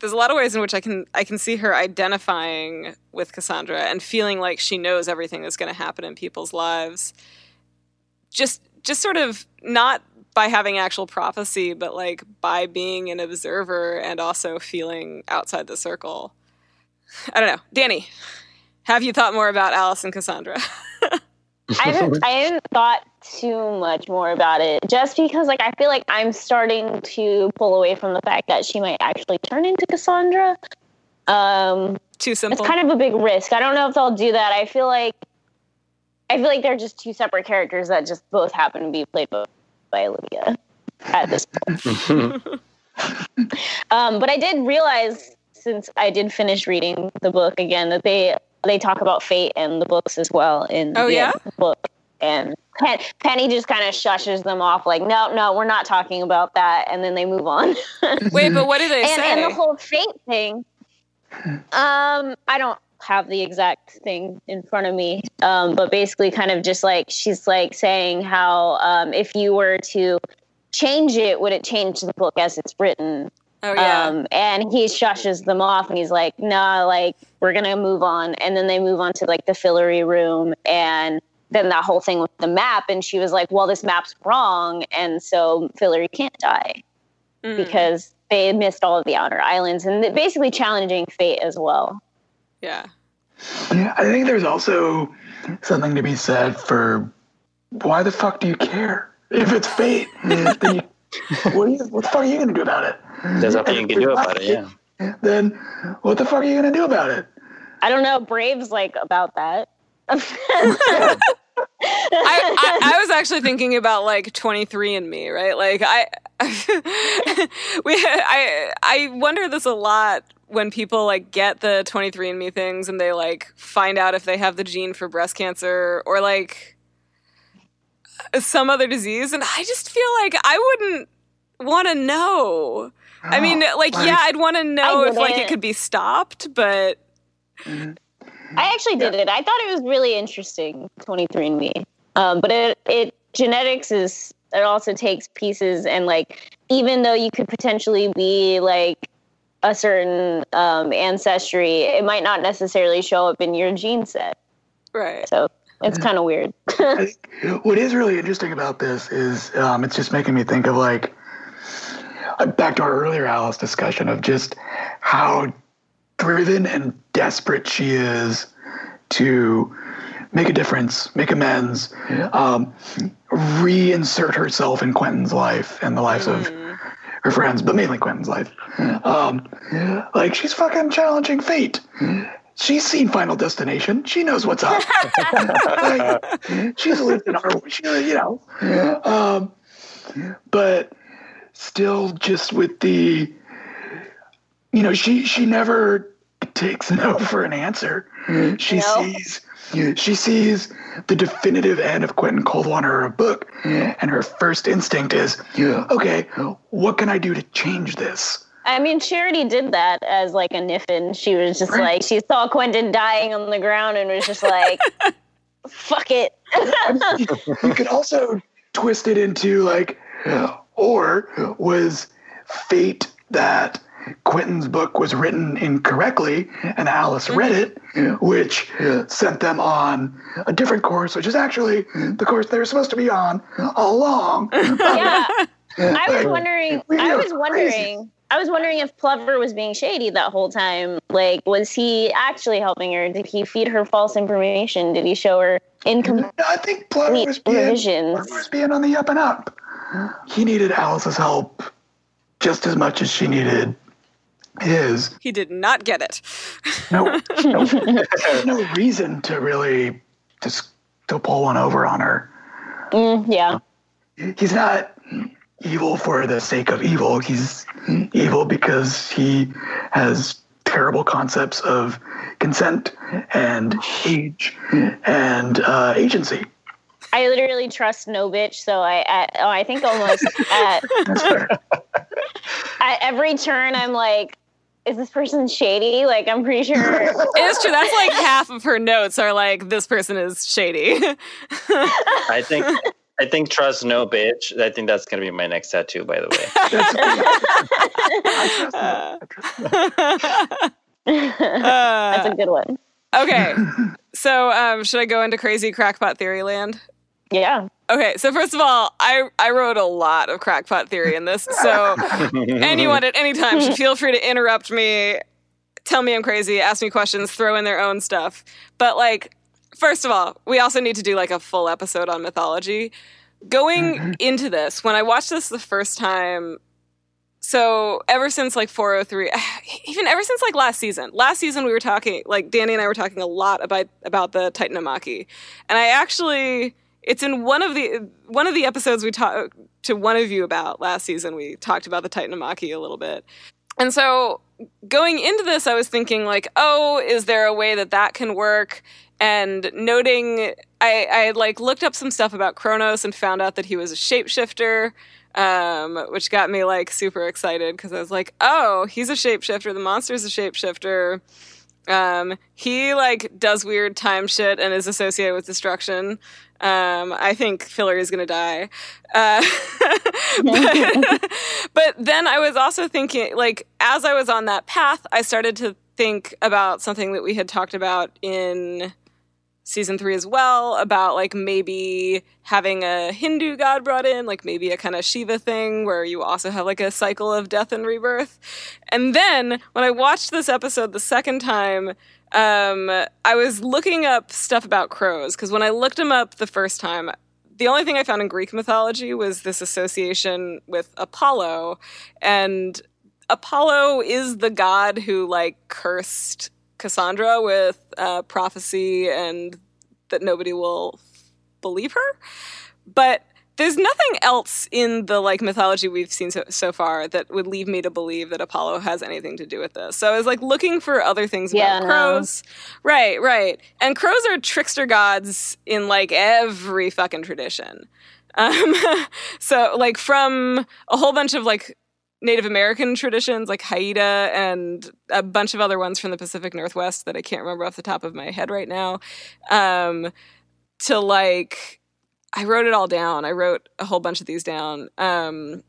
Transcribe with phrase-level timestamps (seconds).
[0.00, 3.32] there's a lot of ways in which I can I can see her identifying with
[3.32, 7.12] Cassandra and feeling like she knows everything that's going to happen in people's lives.
[8.30, 10.02] Just just sort of not
[10.34, 15.76] by having actual prophecy, but like by being an observer and also feeling outside the
[15.76, 16.32] circle.
[17.32, 18.08] I don't know, Danny.
[18.88, 20.56] Have you thought more about Alice and Cassandra?
[21.02, 25.88] I haven't I haven't thought too much more about it just because like I feel
[25.88, 29.84] like I'm starting to pull away from the fact that she might actually turn into
[29.86, 30.56] Cassandra.
[31.26, 32.58] Um Too simple.
[32.58, 33.52] it's kind of a big risk.
[33.52, 34.52] I don't know if they'll do that.
[34.52, 35.14] I feel like
[36.30, 39.28] I feel like they're just two separate characters that just both happen to be played
[39.28, 39.44] by,
[39.90, 40.56] by Olivia
[41.00, 42.42] at this point.
[43.90, 48.34] um, but I did realize since I did finish reading the book again that they
[48.64, 51.32] they talk about fate and the books as well in Oh, the yeah?
[51.58, 51.88] book
[52.20, 56.22] and Pen- Penny just kind of shushes them off like no no we're not talking
[56.22, 57.74] about that and then they move on.
[58.32, 59.32] Wait, but what do they and, say?
[59.32, 60.64] and the whole fate thing
[61.72, 66.50] um i don't have the exact thing in front of me um but basically kind
[66.50, 70.18] of just like she's like saying how um if you were to
[70.72, 73.30] change it would it change the book as it's written
[73.62, 74.04] oh yeah.
[74.06, 78.34] um and he shushes them off and he's like nah like we're gonna move on
[78.34, 81.20] and then they move on to like the Fillory room and
[81.50, 84.84] then that whole thing with the map and she was like well this map's wrong
[84.96, 86.82] and so Fillory can't die
[87.44, 87.56] Mm.
[87.56, 92.00] because they missed all of the outer islands and th- basically challenging fate as well.
[92.62, 92.84] yeah.
[93.70, 95.14] Yeah, I think there's also
[95.62, 97.08] something to be said for
[97.70, 100.08] why the fuck do you care if it's fate?
[100.24, 100.80] then you,
[101.52, 102.96] what, are you, what the fuck are you gonna do about it?
[103.40, 104.42] There's nothing you can do about it.
[104.42, 104.68] Yeah.
[105.22, 105.50] then
[106.02, 107.26] what the fuck are you gonna do about it?
[107.82, 108.20] I don't know.
[108.20, 109.68] Brave's like about that.
[110.08, 111.18] I,
[111.80, 115.56] I, I was actually thinking about like 23andMe, right?
[115.56, 116.06] Like I
[117.84, 123.00] we I I wonder this a lot when people like get the 23andMe things and
[123.00, 126.76] they like find out if they have the gene for breast cancer or like
[128.38, 131.08] some other disease and I just feel like I wouldn't
[131.60, 132.92] want to know.
[133.22, 136.52] I mean, like, like- yeah, I'd want to know if like it could be stopped,
[136.54, 136.98] but
[137.66, 137.94] I
[138.56, 139.28] actually did it.
[139.28, 141.84] I thought it was really interesting, 23andMe.
[142.16, 147.30] Um, but it, it genetics is it also takes pieces and like even though you
[147.30, 149.08] could potentially be like
[149.62, 154.38] a certain um, ancestry, it might not necessarily show up in your gene set.
[154.92, 155.28] right.
[155.28, 155.48] So
[155.82, 156.52] it's kind of weird.
[157.62, 161.14] What is really interesting about this is um, it's just making me think of like
[162.46, 164.54] back to our earlier Alice discussion of just
[165.00, 165.52] how
[166.18, 168.46] driven and desperate she is
[169.10, 169.74] to
[170.32, 171.94] make a difference, make amends,
[172.32, 172.74] um,
[173.30, 176.46] reinsert herself in Quentin's life and the lives of
[177.22, 178.52] her friends, but mainly Quentin's life.
[179.04, 179.48] Um,
[180.14, 181.80] like she's fucking challenging fate.
[182.56, 184.04] She's seen Final Destination.
[184.04, 184.82] She knows what's up.
[185.78, 188.40] Like, she's lived in our, she, you know,
[189.04, 189.52] um,
[190.50, 190.92] but
[191.58, 193.32] still just with the,
[194.72, 196.08] you know, she she never
[196.54, 198.06] takes no for an answer.
[198.26, 198.56] Mm-hmm.
[198.56, 199.02] She No.
[199.02, 199.40] sees
[200.00, 200.72] she sees
[201.08, 206.22] the definitive end of Quentin Coldwater, in her book, and her first instinct is, okay,
[206.70, 208.46] what can I do to change this?
[208.64, 211.14] I mean, she already did that as like a Niffin.
[211.14, 214.80] She was just like, she saw Quentin dying on the ground and was just like,
[215.68, 216.32] fuck it.
[217.62, 218.40] you could also
[218.72, 219.98] twist it into like,
[220.78, 222.06] or was
[222.46, 223.80] fate that
[224.24, 227.52] Quentin's book was written incorrectly and Alice read
[227.94, 228.14] mm-hmm.
[228.14, 228.70] it, which
[229.12, 232.96] sent them on a different course, which is actually the course they were supposed to
[232.96, 233.42] be on
[233.76, 234.50] all along.
[234.54, 235.26] yeah.
[235.78, 236.82] I was Like, wondering.
[236.90, 237.36] I was crazy.
[237.36, 238.10] wondering.
[238.30, 240.98] I was wondering if Plover was being shady that whole time.
[241.08, 243.10] Like, was he actually helping her?
[243.10, 244.92] Did he feed her false information?
[244.92, 248.16] Did he show her incomplete I think Plover was being, revisions?
[248.16, 249.56] Plover was being on the up and up.
[250.26, 251.62] He needed Alice's help
[252.40, 253.74] just as much as she needed
[254.60, 255.16] his.
[255.20, 256.20] He did not get it.
[256.90, 257.64] No, no,
[258.44, 260.00] no reason to really
[260.42, 260.68] just
[261.08, 262.30] to pull one over on her.
[262.92, 263.58] Mm, yeah.
[264.36, 264.92] He's not
[265.62, 267.18] evil for the sake of evil.
[267.18, 267.66] He's
[268.12, 269.52] evil because he
[269.92, 271.98] has terrible concepts of
[272.38, 272.92] consent
[273.32, 273.74] and
[274.04, 274.56] age
[275.04, 276.44] and uh, agency.
[277.12, 278.54] I literally trust no bitch.
[278.54, 280.84] So I, I, oh, I think almost at,
[282.80, 284.38] at every turn, I'm like,
[284.84, 286.06] is this person shady?
[286.06, 286.76] Like, I'm pretty sure.
[286.76, 287.70] It's true.
[287.70, 290.98] That's like half of her notes are like, this person is shady.
[292.30, 292.66] I think
[293.20, 294.58] I think trust no bitch.
[294.58, 296.04] I think that's gonna be my next tattoo.
[296.04, 296.94] By the way, That's,
[298.34, 299.66] I trust him.
[299.66, 300.70] I trust
[301.06, 301.22] him.
[301.32, 302.78] That's a good one.
[303.14, 303.54] okay.
[304.14, 306.80] So, um, should I go into crazy crackpot theory land?
[307.30, 307.68] Yeah.
[307.90, 311.48] Okay, so first of all, I I wrote a lot of crackpot theory in this.
[311.62, 311.96] So
[312.34, 315.18] anyone at any time should feel free to interrupt me,
[315.84, 318.44] tell me I'm crazy, ask me questions, throw in their own stuff.
[318.76, 319.34] But like,
[319.76, 322.92] first of all, we also need to do like a full episode on mythology.
[323.48, 324.12] Going mm-hmm.
[324.18, 326.58] into this, when I watched this the first time,
[327.40, 329.30] so ever since like 403,
[329.86, 332.86] even ever since like last season, last season we were talking, like Danny and I
[332.86, 335.26] were talking a lot about about the Titanomachy,
[335.68, 339.94] and I actually it's in one of the one of the episodes we talked to
[339.94, 341.34] one of you about last season.
[341.34, 343.24] We talked about the Titanomachy a little bit,
[343.78, 344.40] and so
[344.88, 348.34] going into this, I was thinking like, oh, is there a way that that can
[348.34, 348.82] work?
[349.20, 353.66] And noting, I, I like looked up some stuff about Kronos and found out that
[353.66, 354.92] he was a shapeshifter,
[355.34, 359.74] um, which got me like super excited because I was like, oh, he's a shapeshifter.
[359.74, 361.20] The monster's a shapeshifter.
[361.88, 366.18] Um, he like does weird time shit and is associated with destruction.
[366.60, 368.68] Um, I think Fillory is gonna die.
[369.14, 369.44] Uh,
[370.42, 371.30] but,
[371.74, 375.56] but then I was also thinking, like, as I was on that path, I started
[375.56, 378.92] to think about something that we had talked about in
[379.68, 384.70] season three as well about like maybe having a Hindu god brought in, like maybe
[384.70, 387.84] a kind of Shiva thing where you also have like a cycle of death and
[387.84, 388.38] rebirth.
[388.88, 391.92] And then when I watched this episode the second time,
[392.32, 392.90] um,
[393.24, 396.80] I was looking up stuff about crows because when I looked them up the first
[396.80, 397.10] time,
[397.56, 401.78] the only thing I found in Greek mythology was this association with Apollo,
[402.22, 402.80] and
[403.30, 409.58] Apollo is the god who like cursed Cassandra with uh, prophecy and
[410.10, 410.98] that nobody will
[411.60, 412.18] believe her.
[412.86, 413.24] But
[413.58, 417.68] there's nothing else in the like mythology we've seen so, so far that would lead
[417.68, 419.96] me to believe that Apollo has anything to do with this.
[419.96, 421.88] So I was like looking for other things Yeah, about no.
[421.88, 422.42] crows.
[422.84, 423.60] Right, right.
[423.80, 427.88] And crows are trickster gods in like every fucking tradition.
[428.36, 428.74] Um,
[429.40, 431.76] so like from a whole bunch of like
[432.22, 437.06] Native American traditions like Haida and a bunch of other ones from the Pacific Northwest
[437.06, 439.00] that I can't remember off the top of my head right now.
[439.50, 440.12] Um,
[440.80, 441.77] to like
[442.34, 443.24] I wrote it all down.
[443.24, 444.88] I wrote a whole bunch of these down.
[444.98, 445.62] Um,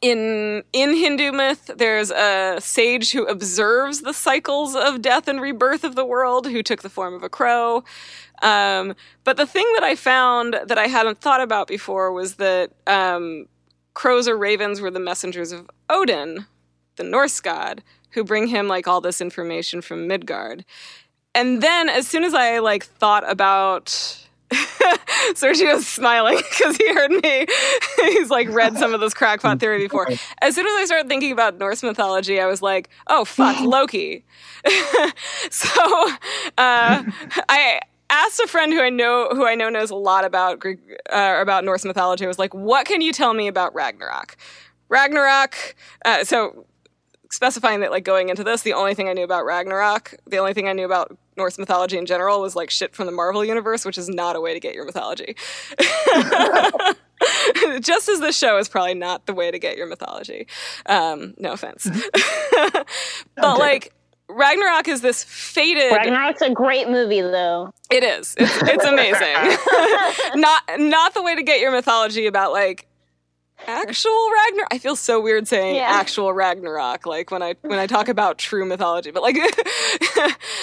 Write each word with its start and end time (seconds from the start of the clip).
in 0.00 0.62
in 0.72 0.96
Hindu 0.96 1.32
myth, 1.32 1.70
there's 1.76 2.10
a 2.10 2.58
sage 2.60 3.12
who 3.12 3.26
observes 3.26 4.00
the 4.00 4.14
cycles 4.14 4.74
of 4.74 5.02
death 5.02 5.28
and 5.28 5.40
rebirth 5.40 5.84
of 5.84 5.94
the 5.94 6.04
world, 6.04 6.46
who 6.46 6.62
took 6.62 6.82
the 6.82 6.88
form 6.88 7.12
of 7.14 7.22
a 7.22 7.28
crow. 7.28 7.84
Um, 8.40 8.94
but 9.24 9.36
the 9.36 9.46
thing 9.46 9.70
that 9.74 9.84
I 9.84 9.94
found 9.94 10.58
that 10.64 10.78
I 10.78 10.86
hadn't 10.86 11.18
thought 11.18 11.42
about 11.42 11.68
before 11.68 12.12
was 12.12 12.36
that 12.36 12.70
um, 12.86 13.46
crows 13.92 14.26
or 14.26 14.38
ravens 14.38 14.80
were 14.80 14.90
the 14.90 15.00
messengers 15.00 15.52
of 15.52 15.68
Odin, 15.90 16.46
the 16.96 17.04
Norse 17.04 17.38
god, 17.40 17.82
who 18.12 18.24
bring 18.24 18.46
him 18.46 18.66
like 18.68 18.88
all 18.88 19.02
this 19.02 19.20
information 19.20 19.82
from 19.82 20.08
Midgard. 20.08 20.64
And 21.34 21.62
then 21.62 21.90
as 21.90 22.08
soon 22.08 22.24
as 22.24 22.32
I 22.32 22.58
like 22.58 22.84
thought 22.84 23.30
about 23.30 24.26
Sergio's 25.34 25.86
smiling 25.86 26.36
because 26.50 26.76
he 26.76 26.92
heard 26.92 27.10
me. 27.10 27.46
He's 28.12 28.30
like 28.30 28.48
read 28.50 28.76
some 28.76 28.94
of 28.94 29.00
this 29.00 29.14
crackpot 29.14 29.60
theory 29.60 29.78
before. 29.78 30.08
As 30.42 30.54
soon 30.54 30.66
as 30.66 30.72
I 30.74 30.84
started 30.86 31.08
thinking 31.08 31.32
about 31.32 31.58
Norse 31.58 31.82
mythology, 31.82 32.40
I 32.40 32.46
was 32.46 32.62
like, 32.62 32.88
oh 33.06 33.24
fuck, 33.24 33.60
Loki. 33.60 34.24
so 35.50 35.68
uh, 36.58 37.04
I 37.48 37.80
asked 38.10 38.40
a 38.40 38.46
friend 38.46 38.72
who 38.72 38.80
I 38.80 38.90
know 38.90 39.28
who 39.30 39.46
I 39.46 39.54
know 39.54 39.68
knows 39.68 39.90
a 39.90 39.96
lot 39.96 40.24
about 40.24 40.58
Greek 40.58 40.78
uh, 41.10 41.38
about 41.40 41.64
Norse 41.64 41.84
mythology. 41.84 42.24
I 42.24 42.28
was 42.28 42.38
like, 42.38 42.52
what 42.54 42.86
can 42.86 43.00
you 43.00 43.12
tell 43.12 43.34
me 43.34 43.46
about 43.46 43.74
Ragnarok? 43.74 44.36
Ragnarok. 44.88 45.76
Uh, 46.04 46.24
so 46.24 46.66
specifying 47.30 47.80
that 47.80 47.90
like 47.90 48.04
going 48.04 48.28
into 48.28 48.44
this 48.44 48.62
the 48.62 48.72
only 48.72 48.94
thing 48.94 49.08
i 49.08 49.12
knew 49.12 49.24
about 49.24 49.44
ragnarok 49.44 50.14
the 50.26 50.38
only 50.38 50.52
thing 50.52 50.68
i 50.68 50.72
knew 50.72 50.84
about 50.84 51.16
norse 51.36 51.58
mythology 51.58 51.96
in 51.96 52.06
general 52.06 52.40
was 52.40 52.56
like 52.56 52.70
shit 52.70 52.94
from 52.94 53.06
the 53.06 53.12
marvel 53.12 53.44
universe 53.44 53.84
which 53.84 53.96
is 53.96 54.08
not 54.08 54.36
a 54.36 54.40
way 54.40 54.52
to 54.52 54.60
get 54.60 54.74
your 54.74 54.84
mythology. 54.84 55.36
Just 57.80 58.08
as 58.08 58.20
this 58.20 58.36
show 58.36 58.58
is 58.58 58.68
probably 58.68 58.94
not 58.94 59.26
the 59.26 59.34
way 59.34 59.50
to 59.50 59.58
get 59.58 59.76
your 59.76 59.86
mythology. 59.86 60.46
Um, 60.86 61.34
no 61.38 61.52
offense. 61.52 61.86
But 63.36 63.58
like 63.58 63.92
ragnarok 64.28 64.88
is 64.88 65.00
this 65.00 65.24
fated 65.24 65.92
Ragnarok's 65.92 66.42
a 66.42 66.50
great 66.50 66.88
movie, 66.88 67.20
though. 67.20 67.72
it 67.90 68.04
is. 68.04 68.34
It's, 68.38 68.56
it's 68.62 68.84
amazing. 68.94 70.40
Not 70.40 70.62
not 70.78 71.14
the 71.14 71.22
way 71.22 71.34
to 71.34 71.42
get 71.42 71.60
your 71.60 71.72
mythology 71.72 72.26
about 72.26 72.52
like 72.52 72.86
actual 73.66 74.30
Ragnarok. 74.46 74.68
I 74.72 74.78
feel 74.78 74.96
so 74.96 75.20
weird 75.20 75.46
saying 75.48 75.76
Yeah. 75.76 75.86
actual 75.88 76.32
Ragnarok, 76.32 77.06
like 77.06 77.30
when 77.30 77.42
I 77.42 77.54
when 77.62 77.78
I 77.78 77.86
talk 77.86 78.08
about 78.08 78.38
true 78.38 78.64
mythology. 78.64 79.10
But 79.10 79.22
like, 79.22 79.36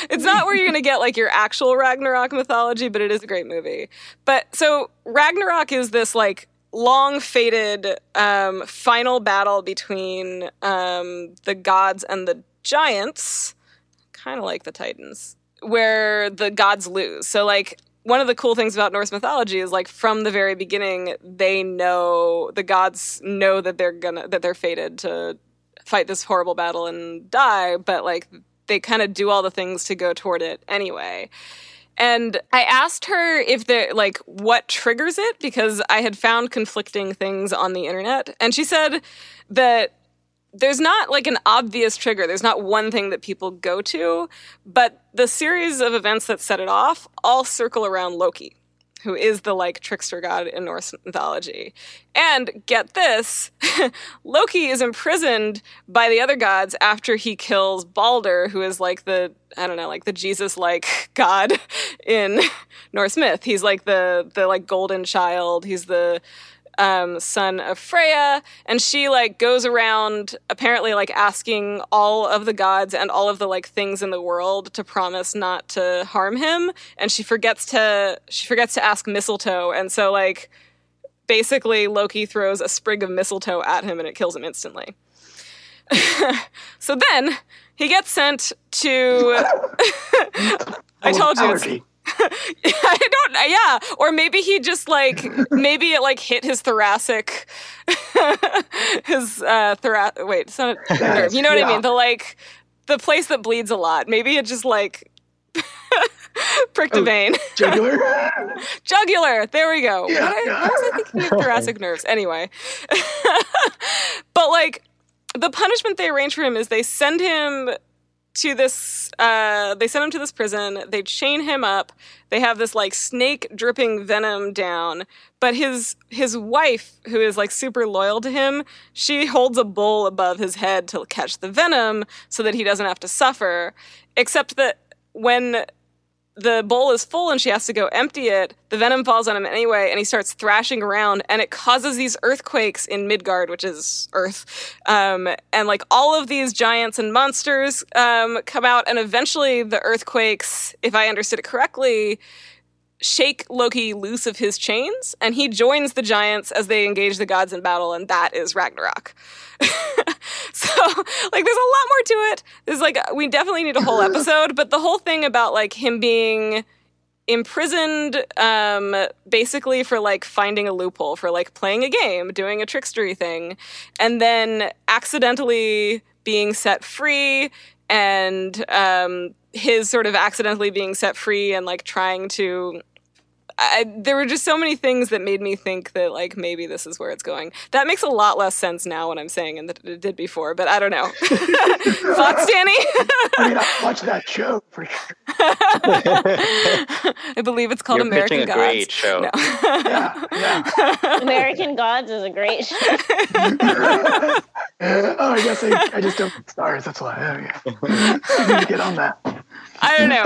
it's 0.10 0.24
not 0.24 0.46
where 0.46 0.56
you're 0.56 0.68
gonna 0.68 0.82
get 0.82 0.98
like 0.98 1.18
your 1.18 1.30
actual 1.30 1.76
Ragnarok 1.76 2.32
mythology, 2.32 2.90
but 2.90 3.02
it 3.02 3.12
is 3.12 3.24
a 3.24 3.28
great 3.28 3.46
movie. 3.48 3.90
But 4.26 4.54
so 4.56 4.90
Ragnarok 5.06 5.72
is 5.72 5.92
this 5.92 6.16
like 6.16 6.48
long 6.74 7.20
fated 7.20 7.88
um, 8.16 8.64
final 8.66 9.20
battle 9.20 9.62
between 9.62 10.50
um, 10.62 11.34
the 11.46 11.56
gods 11.56 12.04
and 12.04 12.28
the 12.28 12.44
giants, 12.64 13.56
kind 14.14 14.38
of 14.38 14.44
like 14.46 14.64
the 14.64 14.72
Titans, 14.72 15.38
where 15.62 16.30
the 16.30 16.52
gods 16.52 16.88
lose. 16.88 17.26
So 17.28 17.46
like 17.46 17.80
one 18.08 18.22
of 18.22 18.28
the 18.28 18.36
cool 18.36 18.56
things 18.56 18.74
about 18.74 18.94
Norse 18.94 19.12
mythology 19.12 19.60
is 19.60 19.74
like 19.74 19.90
from 19.90 20.24
the 20.24 20.32
very 20.32 20.56
beginning 20.56 21.16
they 21.22 21.62
know 21.62 22.52
the 22.56 22.64
gods 22.64 23.22
know 23.22 23.60
that 23.60 23.78
they're 23.78 23.92
gonna 23.92 24.30
that 24.30 24.42
they're 24.42 24.54
fated 24.54 24.98
to 25.00 25.38
fight 25.86 26.08
this 26.08 26.24
horrible 26.24 26.56
battle 26.56 26.88
and 26.88 27.30
die, 27.30 27.76
but 27.76 28.06
like 28.06 28.30
they 28.68 28.80
kind 28.80 29.02
of 29.02 29.14
do 29.14 29.30
all 29.30 29.42
the 29.42 29.52
things 29.52 29.84
to 29.86 29.96
go 29.96 30.14
toward 30.14 30.42
it 30.42 30.64
anyway. 30.70 31.30
And 31.98 32.40
I 32.54 32.64
asked 32.64 33.06
her 33.06 33.42
if 33.42 33.66
the 33.66 33.90
like 33.94 34.20
what 34.20 34.70
triggers 34.70 35.18
it 35.18 35.40
because 35.42 35.82
I 35.90 36.02
had 36.02 36.18
found 36.18 36.50
conflicting 36.50 37.14
things 37.14 37.52
on 37.52 37.74
the 37.74 37.88
internet 37.88 38.38
and 38.40 38.56
she 38.56 38.64
said 38.64 39.02
that 39.50 39.97
there's 40.60 40.80
not 40.80 41.10
like 41.10 41.28
an 41.28 41.38
obvious 41.46 41.98
trigger. 41.98 42.28
There's 42.28 42.44
not 42.44 42.64
one 42.64 42.92
thing 42.92 43.10
that 43.10 43.22
people 43.22 43.52
go 43.52 43.82
to, 43.84 44.30
but 44.66 45.04
the 45.14 45.28
series 45.28 45.82
of 45.82 45.94
events 45.94 46.28
that 46.28 46.40
set 46.42 46.60
it 46.60 46.70
off 46.70 47.08
all 47.24 47.44
circle 47.44 47.86
around 47.86 48.16
Loki, 48.16 48.56
who 49.04 49.16
is 49.16 49.42
the 49.42 49.54
like 49.54 49.80
trickster 49.80 50.22
god 50.22 50.48
in 50.48 50.66
Norse 50.66 50.94
mythology. 51.06 51.74
And 52.16 52.64
get 52.66 52.94
this, 52.94 53.52
Loki 54.24 54.68
is 54.68 54.82
imprisoned 54.82 55.62
by 55.88 56.10
the 56.10 56.20
other 56.20 56.36
gods 56.36 56.76
after 56.82 57.16
he 57.16 57.36
kills 57.36 57.86
Balder, 57.86 58.48
who 58.48 58.62
is 58.62 58.80
like 58.80 59.06
the 59.06 59.34
I 59.58 59.66
don't 59.66 59.78
know, 59.78 59.88
like 59.88 60.06
the 60.06 60.14
Jesus 60.14 60.58
like 60.58 61.10
god 61.14 61.54
in 62.06 62.42
Norse 62.94 63.18
myth. 63.18 63.44
He's 63.44 63.64
like 63.64 63.86
the 63.86 64.30
the 64.34 64.48
like 64.48 64.66
golden 64.66 65.04
child. 65.04 65.66
He's 65.66 65.86
the 65.86 66.22
um, 66.78 67.20
son 67.20 67.60
of 67.60 67.80
Freya, 67.80 68.42
and 68.66 68.82
she 68.82 69.10
like 69.10 69.40
goes 69.40 69.66
around 69.66 70.36
apparently 70.50 70.94
like 70.94 71.12
asking 71.12 71.82
all 71.92 72.28
of 72.28 72.46
the 72.46 72.54
gods 72.54 72.94
and 72.94 73.10
all 73.10 73.30
of 73.30 73.40
the 73.40 73.48
like 73.48 73.68
things 73.68 74.02
in 74.02 74.10
the 74.10 74.22
world 74.22 74.74
to 74.74 74.84
promise 74.84 75.36
not 75.36 75.68
to 75.70 76.06
harm 76.08 76.36
him, 76.36 76.72
and 76.98 77.12
she 77.12 77.24
forgets 77.24 77.66
to 77.68 78.20
she 78.30 78.48
forgets 78.48 78.74
to 78.76 78.84
ask 78.84 79.08
mistletoe, 79.08 79.72
and 79.72 79.92
so 79.92 80.12
like 80.12 80.50
basically 81.28 81.88
Loki 81.88 82.26
throws 82.26 82.62
a 82.62 82.70
sprig 82.70 83.04
of 83.04 83.10
mistletoe 83.10 83.62
at 83.64 83.84
him 83.84 84.00
and 84.00 84.08
it 84.08 84.16
kills 84.16 84.36
him 84.36 84.44
instantly. 84.44 84.96
so 86.80 86.98
then 87.12 87.38
he 87.76 87.88
gets 87.88 88.10
sent 88.10 88.54
to. 88.72 89.36
I 91.04 91.12
told 91.12 91.38
you. 91.38 91.84
I 92.66 92.98
don't. 93.12 93.34
Yeah, 93.50 93.96
or 93.98 94.12
maybe 94.12 94.40
he 94.42 94.60
just 94.60 94.88
like 94.88 95.26
maybe 95.52 95.92
it 95.92 96.02
like 96.02 96.20
hit 96.20 96.44
his 96.44 96.62
thoracic, 96.62 97.48
his 99.06 99.42
uh 99.42 99.76
thoracic. 99.80 100.26
Wait, 100.28 100.48
it's 100.48 100.58
not 100.58 100.78
a 100.90 100.94
nerve. 101.00 101.34
You 101.34 101.42
know 101.42 101.50
what 101.54 101.64
I 101.64 101.68
mean? 101.68 101.82
The 101.82 101.92
like 101.92 102.38
the 102.88 102.98
place 102.98 103.28
that 103.28 103.42
bleeds 103.44 103.72
a 103.72 103.76
lot. 103.76 104.08
Maybe 104.08 104.38
it 104.38 104.46
just 104.46 104.64
like 104.66 105.12
pricked 106.74 106.96
a 106.96 107.00
Oh. 107.00 107.04
vein. 107.04 107.36
Jugular? 107.56 107.98
Jugular. 108.84 109.46
There 109.48 109.70
we 109.70 109.82
go. 109.82 110.08
Yeah, 110.08 110.22
what, 110.30 110.38
I, 110.38 110.44
yeah. 110.46 110.62
what 110.62 110.72
was 110.72 110.84
I 110.94 110.98
thinking 111.12 111.22
of 111.22 111.44
thoracic 111.44 111.80
nerves? 111.82 112.06
Anyway, 112.08 112.50
but 114.34 114.50
like 114.50 114.84
the 115.38 115.50
punishment 115.50 115.98
they 115.98 116.10
arrange 116.10 116.36
for 116.36 116.44
him 116.44 116.56
is 116.56 116.70
they 116.70 116.84
send 116.84 117.20
him 117.20 117.70
to 118.38 118.54
this 118.54 119.10
uh, 119.20 119.76
they 119.76 119.88
send 119.88 120.06
him 120.06 120.12
to 120.12 120.20
this 120.20 120.32
prison. 120.32 120.84
They 120.90 121.02
chain 121.02 121.42
him 121.42 121.64
up. 121.64 121.92
They 122.30 122.40
have 122.40 122.58
this 122.58 122.76
like 122.76 122.94
snake 122.94 123.48
dripping 123.56 124.06
venom 124.06 124.54
down. 124.54 125.04
But 125.40 125.56
his 125.56 125.96
his 126.10 126.38
wife 126.38 126.94
who 127.08 127.20
is 127.20 127.38
like 127.38 127.52
super 127.52 127.88
loyal 127.88 128.22
to 128.22 128.32
him 128.32 128.64
she 128.94 129.26
holds 129.26 129.58
a 129.58 129.64
bowl 129.64 130.08
above 130.08 130.38
his 130.40 130.56
head 130.56 130.88
to 130.90 131.06
catch 131.06 131.40
the 131.40 131.52
venom 131.52 132.06
so 132.30 132.44
that 132.44 132.54
he 132.54 132.64
doesn't 132.64 132.86
have 132.86 133.00
to 133.00 133.08
suffer 133.08 133.74
except 134.16 134.56
that 134.56 134.80
when 135.14 135.66
the 136.38 136.64
bowl 136.66 136.92
is 136.92 137.04
full 137.04 137.32
and 137.32 137.42
she 137.42 137.50
has 137.50 137.66
to 137.66 137.74
go 137.74 137.88
empty 137.88 138.28
it, 138.28 138.54
the 138.70 138.78
venom 138.78 139.04
falls 139.04 139.28
on 139.28 139.36
him 139.36 139.46
anyway, 139.46 139.90
and 139.90 139.98
he 139.98 140.04
starts 140.04 140.34
thrashing 140.34 140.84
around, 140.84 141.24
and 141.30 141.42
it 141.42 141.50
causes 141.50 141.98
these 141.98 142.16
earthquakes 142.22 142.86
in 142.86 143.08
Midgard, 143.08 143.50
which 143.50 143.64
is 143.64 144.08
Earth. 144.14 144.76
Um, 144.86 145.28
and 145.52 145.68
like 145.68 145.84
all 145.90 146.20
of 146.20 146.28
these 146.28 146.54
giants 146.54 147.00
and 147.00 147.12
monsters 147.12 147.84
um, 147.96 148.40
come 148.46 148.66
out, 148.66 148.88
and 148.88 149.00
eventually 149.00 149.64
the 149.64 149.82
earthquakes, 149.84 150.76
if 150.82 150.94
I 150.94 151.08
understood 151.08 151.40
it 151.40 151.46
correctly, 151.46 152.20
shake 153.02 153.46
Loki 153.50 153.94
loose 153.94 154.26
of 154.26 154.38
his 154.38 154.58
chains, 154.58 155.16
and 155.22 155.36
he 155.36 155.48
joins 155.48 155.94
the 155.94 156.02
giants 156.02 156.52
as 156.52 156.68
they 156.68 156.86
engage 156.86 157.18
the 157.18 157.26
gods 157.26 157.54
in 157.54 157.62
battle, 157.62 157.94
and 157.94 158.08
that 158.08 158.34
is 158.34 158.56
Ragnarok. 158.56 159.14
so, 160.54 160.72
like, 161.32 161.46
there's 161.46 161.58
a 161.58 161.70
lot 161.70 161.88
more 161.90 162.04
to 162.06 162.14
it. 162.32 162.44
There's 162.66 162.82
like, 162.82 162.98
we 163.14 163.28
definitely 163.28 163.64
need 163.64 163.78
a 163.78 163.82
whole 163.82 164.02
episode, 164.02 164.56
but 164.56 164.70
the 164.70 164.80
whole 164.80 165.00
thing 165.00 165.24
about 165.24 165.54
like 165.54 165.74
him 165.74 166.00
being 166.00 166.66
imprisoned 167.28 168.26
um, 168.38 168.96
basically 169.28 169.84
for 169.84 170.00
like 170.00 170.24
finding 170.24 170.68
a 170.68 170.72
loophole 170.72 171.18
for 171.18 171.30
like 171.30 171.54
playing 171.54 171.84
a 171.84 171.90
game 171.90 172.32
doing 172.32 172.62
a 172.62 172.66
trickstery 172.66 173.16
thing 173.16 173.58
and 174.00 174.22
then 174.22 174.72
accidentally 174.88 176.02
being 176.24 176.54
set 176.54 176.86
free 176.86 177.52
and 177.90 178.64
um, 178.70 179.34
his 179.54 179.90
sort 179.90 180.06
of 180.06 180.16
accidentally 180.16 180.70
being 180.70 180.94
set 180.94 181.16
free 181.16 181.54
and 181.54 181.66
like 181.66 181.84
trying 181.84 182.30
to 182.30 182.82
I, 183.60 183.86
there 183.98 184.16
were 184.16 184.26
just 184.26 184.44
so 184.44 184.58
many 184.58 184.76
things 184.76 185.10
that 185.10 185.22
made 185.22 185.42
me 185.42 185.56
think 185.56 185.94
that 185.94 186.12
like 186.12 186.38
maybe 186.38 186.68
this 186.68 186.86
is 186.86 187.00
where 187.00 187.10
it's 187.10 187.24
going. 187.24 187.52
That 187.72 187.88
makes 187.88 188.04
a 188.04 188.08
lot 188.08 188.38
less 188.38 188.54
sense 188.54 188.86
now 188.86 189.10
when 189.10 189.18
I'm 189.18 189.30
saying 189.30 189.58
and 189.58 189.68
that 189.70 189.84
it 189.84 190.00
did 190.00 190.16
before, 190.16 190.54
but 190.54 190.68
I 190.68 190.80
don't 190.80 190.92
know. 190.92 191.08
Thoughts, 191.24 192.46
Danny? 192.46 192.76
I 193.38 193.50
mean, 193.50 193.58
I 193.58 193.80
watched 193.84 194.04
that 194.04 194.30
show 194.30 194.62
for 194.70 194.86
sure. 194.86 195.18
I 197.36 197.42
believe 197.44 197.72
it's 197.72 197.82
called 197.82 198.00
You're 198.00 198.08
American 198.08 198.40
pitching 198.40 198.50
a 198.50 198.56
Gods. 198.56 198.72
great 198.74 198.92
show. 198.92 199.20
No. 199.22 199.30
Yeah, 199.34 200.26
yeah. 200.32 201.18
American 201.22 201.76
Gods 201.76 202.12
is 202.12 202.24
a 202.24 202.30
great 202.30 202.66
show. 202.66 202.76
oh, 204.82 205.34
I 205.34 205.42
guess 205.44 205.64
I, 205.64 205.90
I 205.96 206.02
just 206.02 206.18
don't 206.18 206.34
like 206.36 206.50
stars. 206.50 206.86
That's 206.86 207.02
why. 207.02 207.16
Oh, 207.18 207.72
yeah. 207.72 208.20
I 208.30 208.48
need 208.48 208.60
to 208.62 208.68
get 208.68 208.80
on 208.80 208.96
that. 208.96 209.20
I 209.82 209.98
don't 209.98 210.10
know. 210.10 210.24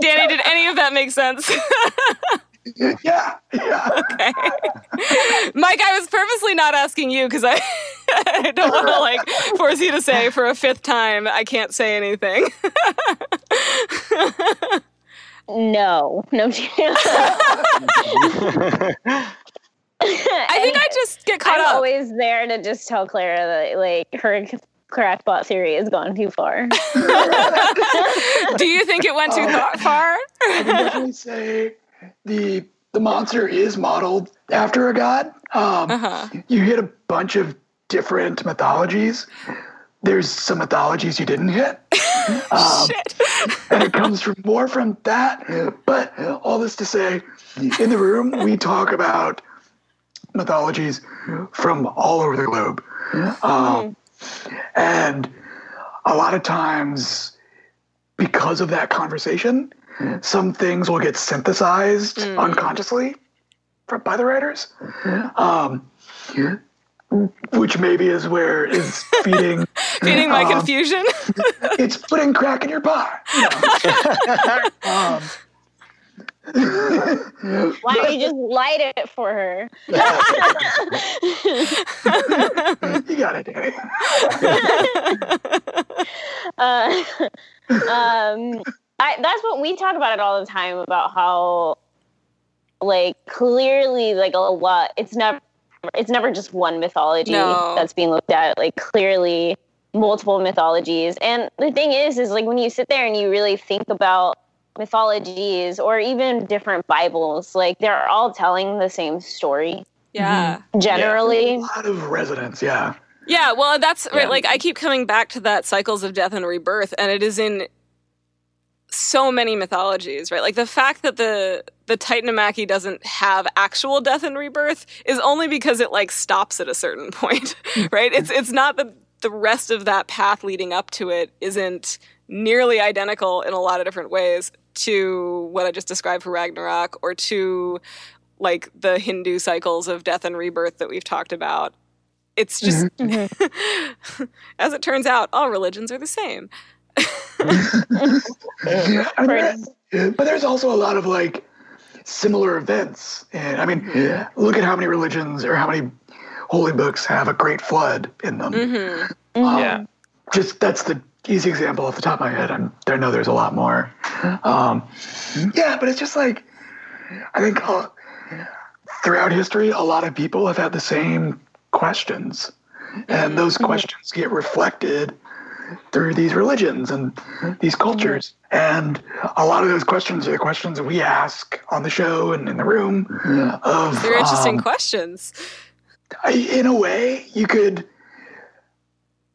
Danny, 0.00 0.26
did 0.28 0.40
any 0.44 0.66
of 0.66 0.76
that 0.76 0.92
make 0.92 1.10
sense? 1.10 1.50
Yeah, 3.04 3.34
yeah. 3.52 3.90
okay. 4.12 4.32
Mike, 5.54 5.80
I 5.80 5.98
was 5.98 6.08
purposely 6.08 6.54
not 6.54 6.74
asking 6.74 7.10
you 7.10 7.26
because 7.26 7.44
I, 7.44 7.54
I 8.10 8.52
don't 8.54 8.70
want 8.70 8.88
to 8.88 8.98
like 8.98 9.20
force 9.56 9.80
you 9.80 9.92
to 9.92 10.02
say 10.02 10.30
for 10.30 10.46
a 10.46 10.54
fifth 10.54 10.82
time 10.82 11.26
I 11.28 11.44
can't 11.44 11.72
say 11.72 11.96
anything. 11.96 12.48
No, 15.48 16.24
no. 16.32 16.46
I 16.46 16.48
think 20.60 20.76
I 20.76 20.88
just 20.92 21.24
get 21.24 21.38
caught 21.40 21.60
I'm 21.60 21.66
up. 21.66 21.74
always 21.76 22.12
there 22.16 22.46
to 22.48 22.60
just 22.62 22.88
tell 22.88 23.06
Clara 23.06 23.36
that 23.36 23.78
like 23.78 24.08
her 24.20 24.44
crackpot 24.88 25.46
theory 25.46 25.74
has 25.76 25.88
gone 25.88 26.14
too 26.16 26.30
far. 26.30 26.66
Do 28.56 28.66
you 28.66 28.84
think 28.84 29.04
it 29.04 29.14
went 29.14 29.32
too 29.34 29.46
th- 29.46 29.80
far? 29.80 30.16
I 30.42 30.62
can 30.62 30.66
definitely 30.66 31.12
say 31.12 31.74
the 32.24 32.64
the 32.92 33.00
monster 33.00 33.46
is 33.46 33.76
modeled 33.76 34.30
after 34.50 34.88
a 34.88 34.94
god. 34.94 35.26
Um, 35.52 35.90
Uh-huh. 35.90 36.28
You 36.48 36.62
hit 36.62 36.78
a 36.78 36.88
bunch 37.08 37.36
of 37.36 37.54
different 37.88 38.44
mythologies. 38.44 39.26
There's 40.02 40.30
some 40.30 40.58
mythologies 40.58 41.20
you 41.20 41.26
didn't 41.26 41.48
hit. 41.48 41.80
Um, 42.50 42.88
and 43.70 43.84
it 43.84 43.92
comes 43.92 44.20
from 44.20 44.34
more 44.44 44.66
from 44.66 44.96
that. 45.04 45.44
But 45.86 46.18
all 46.42 46.58
this 46.58 46.74
to 46.76 46.84
say, 46.84 47.20
in 47.78 47.88
the 47.90 47.98
room, 47.98 48.32
we 48.42 48.56
talk 48.56 48.90
about 48.90 49.40
mythologies 50.34 51.00
from 51.52 51.86
all 51.86 52.20
over 52.22 52.36
the 52.36 52.46
globe. 52.46 52.82
Um, 53.42 53.96
and 54.74 55.30
a 56.04 56.16
lot 56.16 56.34
of 56.34 56.42
times, 56.42 57.36
because 58.16 58.60
of 58.60 58.70
that 58.70 58.90
conversation, 58.90 59.72
some 60.20 60.52
things 60.52 60.90
will 60.90 61.00
get 61.00 61.16
synthesized 61.16 62.18
unconsciously 62.18 63.14
from, 63.86 64.02
by 64.02 64.16
the 64.16 64.24
writers. 64.24 64.72
Um, 65.36 65.90
which 67.52 67.78
maybe 67.78 68.08
is 68.08 68.28
where 68.28 68.64
is 68.64 69.02
feeding 69.22 69.66
Feeding 70.02 70.28
my 70.28 70.42
um, 70.42 70.50
confusion. 70.50 71.04
it's 71.78 71.96
putting 71.96 72.34
crack 72.34 72.64
in 72.64 72.70
your 72.70 72.80
pie. 72.80 73.18
you 73.34 73.42
know. 73.42 73.48
um, 74.90 75.22
Why 77.82 77.94
don't 77.94 78.12
you 78.12 78.20
just 78.20 78.34
light 78.34 78.92
it 78.96 79.08
for 79.08 79.32
her? 79.32 79.68
you 83.08 83.16
got 83.16 83.36
it, 83.36 83.46
Danny. 83.46 83.72
Uh, 86.58 87.04
um, 87.90 88.62
I, 88.98 89.16
that's 89.20 89.42
what 89.42 89.60
we 89.60 89.76
talk 89.76 89.96
about 89.96 90.14
it 90.14 90.20
all 90.20 90.40
the 90.40 90.46
time 90.46 90.78
about 90.78 91.12
how, 91.12 91.78
like, 92.80 93.16
clearly, 93.26 94.14
like 94.14 94.34
a 94.34 94.38
lot. 94.38 94.92
It's 94.96 95.14
never, 95.14 95.40
it's 95.94 96.10
never 96.10 96.32
just 96.32 96.52
one 96.52 96.80
mythology 96.80 97.32
No. 97.32 97.74
that's 97.76 97.92
being 97.92 98.10
looked 98.10 98.30
at. 98.30 98.56
Like, 98.58 98.76
clearly, 98.76 99.56
multiple 99.92 100.40
mythologies. 100.40 101.16
And 101.20 101.50
the 101.58 101.70
thing 101.70 101.92
is, 101.92 102.18
is 102.18 102.30
like 102.30 102.44
when 102.44 102.58
you 102.58 102.70
sit 102.70 102.88
there 102.88 103.06
and 103.06 103.16
you 103.16 103.30
really 103.30 103.56
think 103.56 103.84
about 103.88 104.38
mythologies 104.78 105.78
or 105.78 105.98
even 105.98 106.44
different 106.46 106.86
Bibles, 106.86 107.54
like 107.54 107.78
they're 107.78 108.08
all 108.08 108.32
telling 108.32 108.78
the 108.78 108.88
same 108.90 109.20
story 109.20 109.84
yeah. 110.12 110.56
Mm-hmm. 110.56 110.80
generally. 110.80 111.54
A 111.56 111.58
lot 111.58 111.86
of 111.86 112.04
residents, 112.04 112.62
yeah. 112.62 112.94
Yeah, 113.26 113.52
well, 113.52 113.78
that's 113.78 114.06
right. 114.12 114.22
Yeah. 114.22 114.28
Like, 114.28 114.46
I 114.46 114.56
keep 114.56 114.76
coming 114.76 115.04
back 115.04 115.28
to 115.30 115.40
that 115.40 115.64
cycles 115.64 116.04
of 116.04 116.12
death 116.12 116.32
and 116.32 116.46
rebirth, 116.46 116.94
and 116.96 117.10
it 117.10 117.22
is 117.24 117.38
in 117.40 117.66
so 118.96 119.30
many 119.30 119.56
mythologies, 119.56 120.30
right? 120.30 120.42
Like 120.42 120.54
the 120.54 120.66
fact 120.66 121.02
that 121.02 121.16
the 121.16 121.64
the 121.86 121.96
Titanomachy 121.96 122.66
doesn't 122.66 123.04
have 123.06 123.46
actual 123.56 124.00
death 124.00 124.24
and 124.24 124.36
rebirth 124.36 124.86
is 125.04 125.18
only 125.20 125.46
because 125.46 125.80
it 125.80 125.92
like 125.92 126.10
stops 126.10 126.60
at 126.60 126.68
a 126.68 126.74
certain 126.74 127.10
point, 127.12 127.54
right? 127.92 128.12
It's 128.12 128.30
it's 128.30 128.52
not 128.52 128.76
that 128.76 128.94
the 129.20 129.30
rest 129.30 129.70
of 129.70 129.84
that 129.84 130.06
path 130.08 130.44
leading 130.44 130.72
up 130.72 130.90
to 130.92 131.10
it 131.10 131.30
isn't 131.40 131.98
nearly 132.28 132.80
identical 132.80 133.42
in 133.42 133.52
a 133.52 133.60
lot 133.60 133.80
of 133.80 133.86
different 133.86 134.10
ways 134.10 134.52
to 134.74 135.48
what 135.52 135.66
I 135.66 135.70
just 135.70 135.88
described 135.88 136.22
for 136.22 136.30
Ragnarok 136.30 136.98
or 137.02 137.14
to 137.14 137.80
like 138.38 138.68
the 138.78 138.98
Hindu 138.98 139.38
cycles 139.38 139.88
of 139.88 140.04
death 140.04 140.24
and 140.24 140.36
rebirth 140.36 140.78
that 140.78 140.88
we've 140.88 141.04
talked 141.04 141.32
about. 141.32 141.74
It's 142.36 142.60
just, 142.60 142.86
mm-hmm. 142.98 143.44
Mm-hmm. 143.44 144.24
as 144.58 144.74
it 144.74 144.82
turns 144.82 145.06
out, 145.06 145.30
all 145.32 145.48
religions 145.50 145.90
are 145.90 145.98
the 145.98 146.06
same. 146.06 146.50
I 149.18 149.26
mean, 149.26 150.10
but 150.12 150.24
there's 150.24 150.44
also 150.44 150.72
a 150.72 150.76
lot 150.76 150.96
of 150.96 151.06
like 151.06 151.44
similar 152.04 152.56
events. 152.56 153.26
And 153.32 153.60
I 153.60 153.66
mean, 153.66 153.88
look 154.36 154.56
at 154.56 154.64
how 154.64 154.74
many 154.76 154.86
religions 154.86 155.44
or 155.44 155.54
how 155.54 155.68
many 155.68 155.90
holy 156.48 156.72
books 156.72 157.04
have 157.06 157.28
a 157.28 157.34
great 157.34 157.60
flood 157.60 158.10
in 158.24 158.38
them. 158.38 158.52
hmm 158.52 159.02
Um, 159.34 159.58
Yeah. 159.58 159.84
Just 160.32 160.58
that's 160.60 160.82
the 160.84 161.00
easy 161.28 161.50
example 161.50 161.86
off 161.86 161.96
the 161.96 162.02
top 162.02 162.20
of 162.20 162.26
my 162.26 162.30
head. 162.32 162.50
I'm, 162.50 162.72
I 162.86 162.96
know 162.96 163.10
there's 163.10 163.26
a 163.28 163.32
lot 163.32 163.54
more. 163.54 163.92
Um, 164.44 164.82
yeah, 165.54 165.76
but 165.78 165.88
it's 165.88 165.98
just 165.98 166.16
like, 166.16 166.42
I 167.34 167.40
think 167.40 167.68
uh, 167.68 167.88
throughout 169.04 169.30
history, 169.32 169.70
a 169.70 169.80
lot 169.80 170.04
of 170.04 170.14
people 170.14 170.46
have 170.46 170.56
had 170.56 170.72
the 170.72 170.80
same 170.80 171.40
questions. 171.70 172.50
And 173.08 173.36
those 173.38 173.58
questions 173.58 174.10
get 174.10 174.30
reflected 174.30 175.14
through 175.92 176.14
these 176.14 176.34
religions 176.34 176.90
and 176.90 177.12
these 177.60 177.74
cultures. 177.74 178.34
And 178.50 179.02
a 179.36 179.44
lot 179.44 179.62
of 179.62 179.68
those 179.68 179.84
questions 179.84 180.28
are 180.28 180.32
the 180.32 180.38
questions 180.38 180.78
that 180.78 180.84
we 180.84 181.02
ask 181.02 181.60
on 181.70 181.82
the 181.82 181.90
show 181.90 182.32
and 182.32 182.48
in 182.48 182.56
the 182.56 182.64
room. 182.64 183.06
Of 183.62 184.00
They're 184.02 184.18
interesting 184.18 184.56
um, 184.58 184.62
questions. 184.62 185.32
I- 186.22 186.32
in 186.32 186.66
a 186.66 186.74
way, 186.74 187.26
you 187.34 187.46
could 187.46 187.86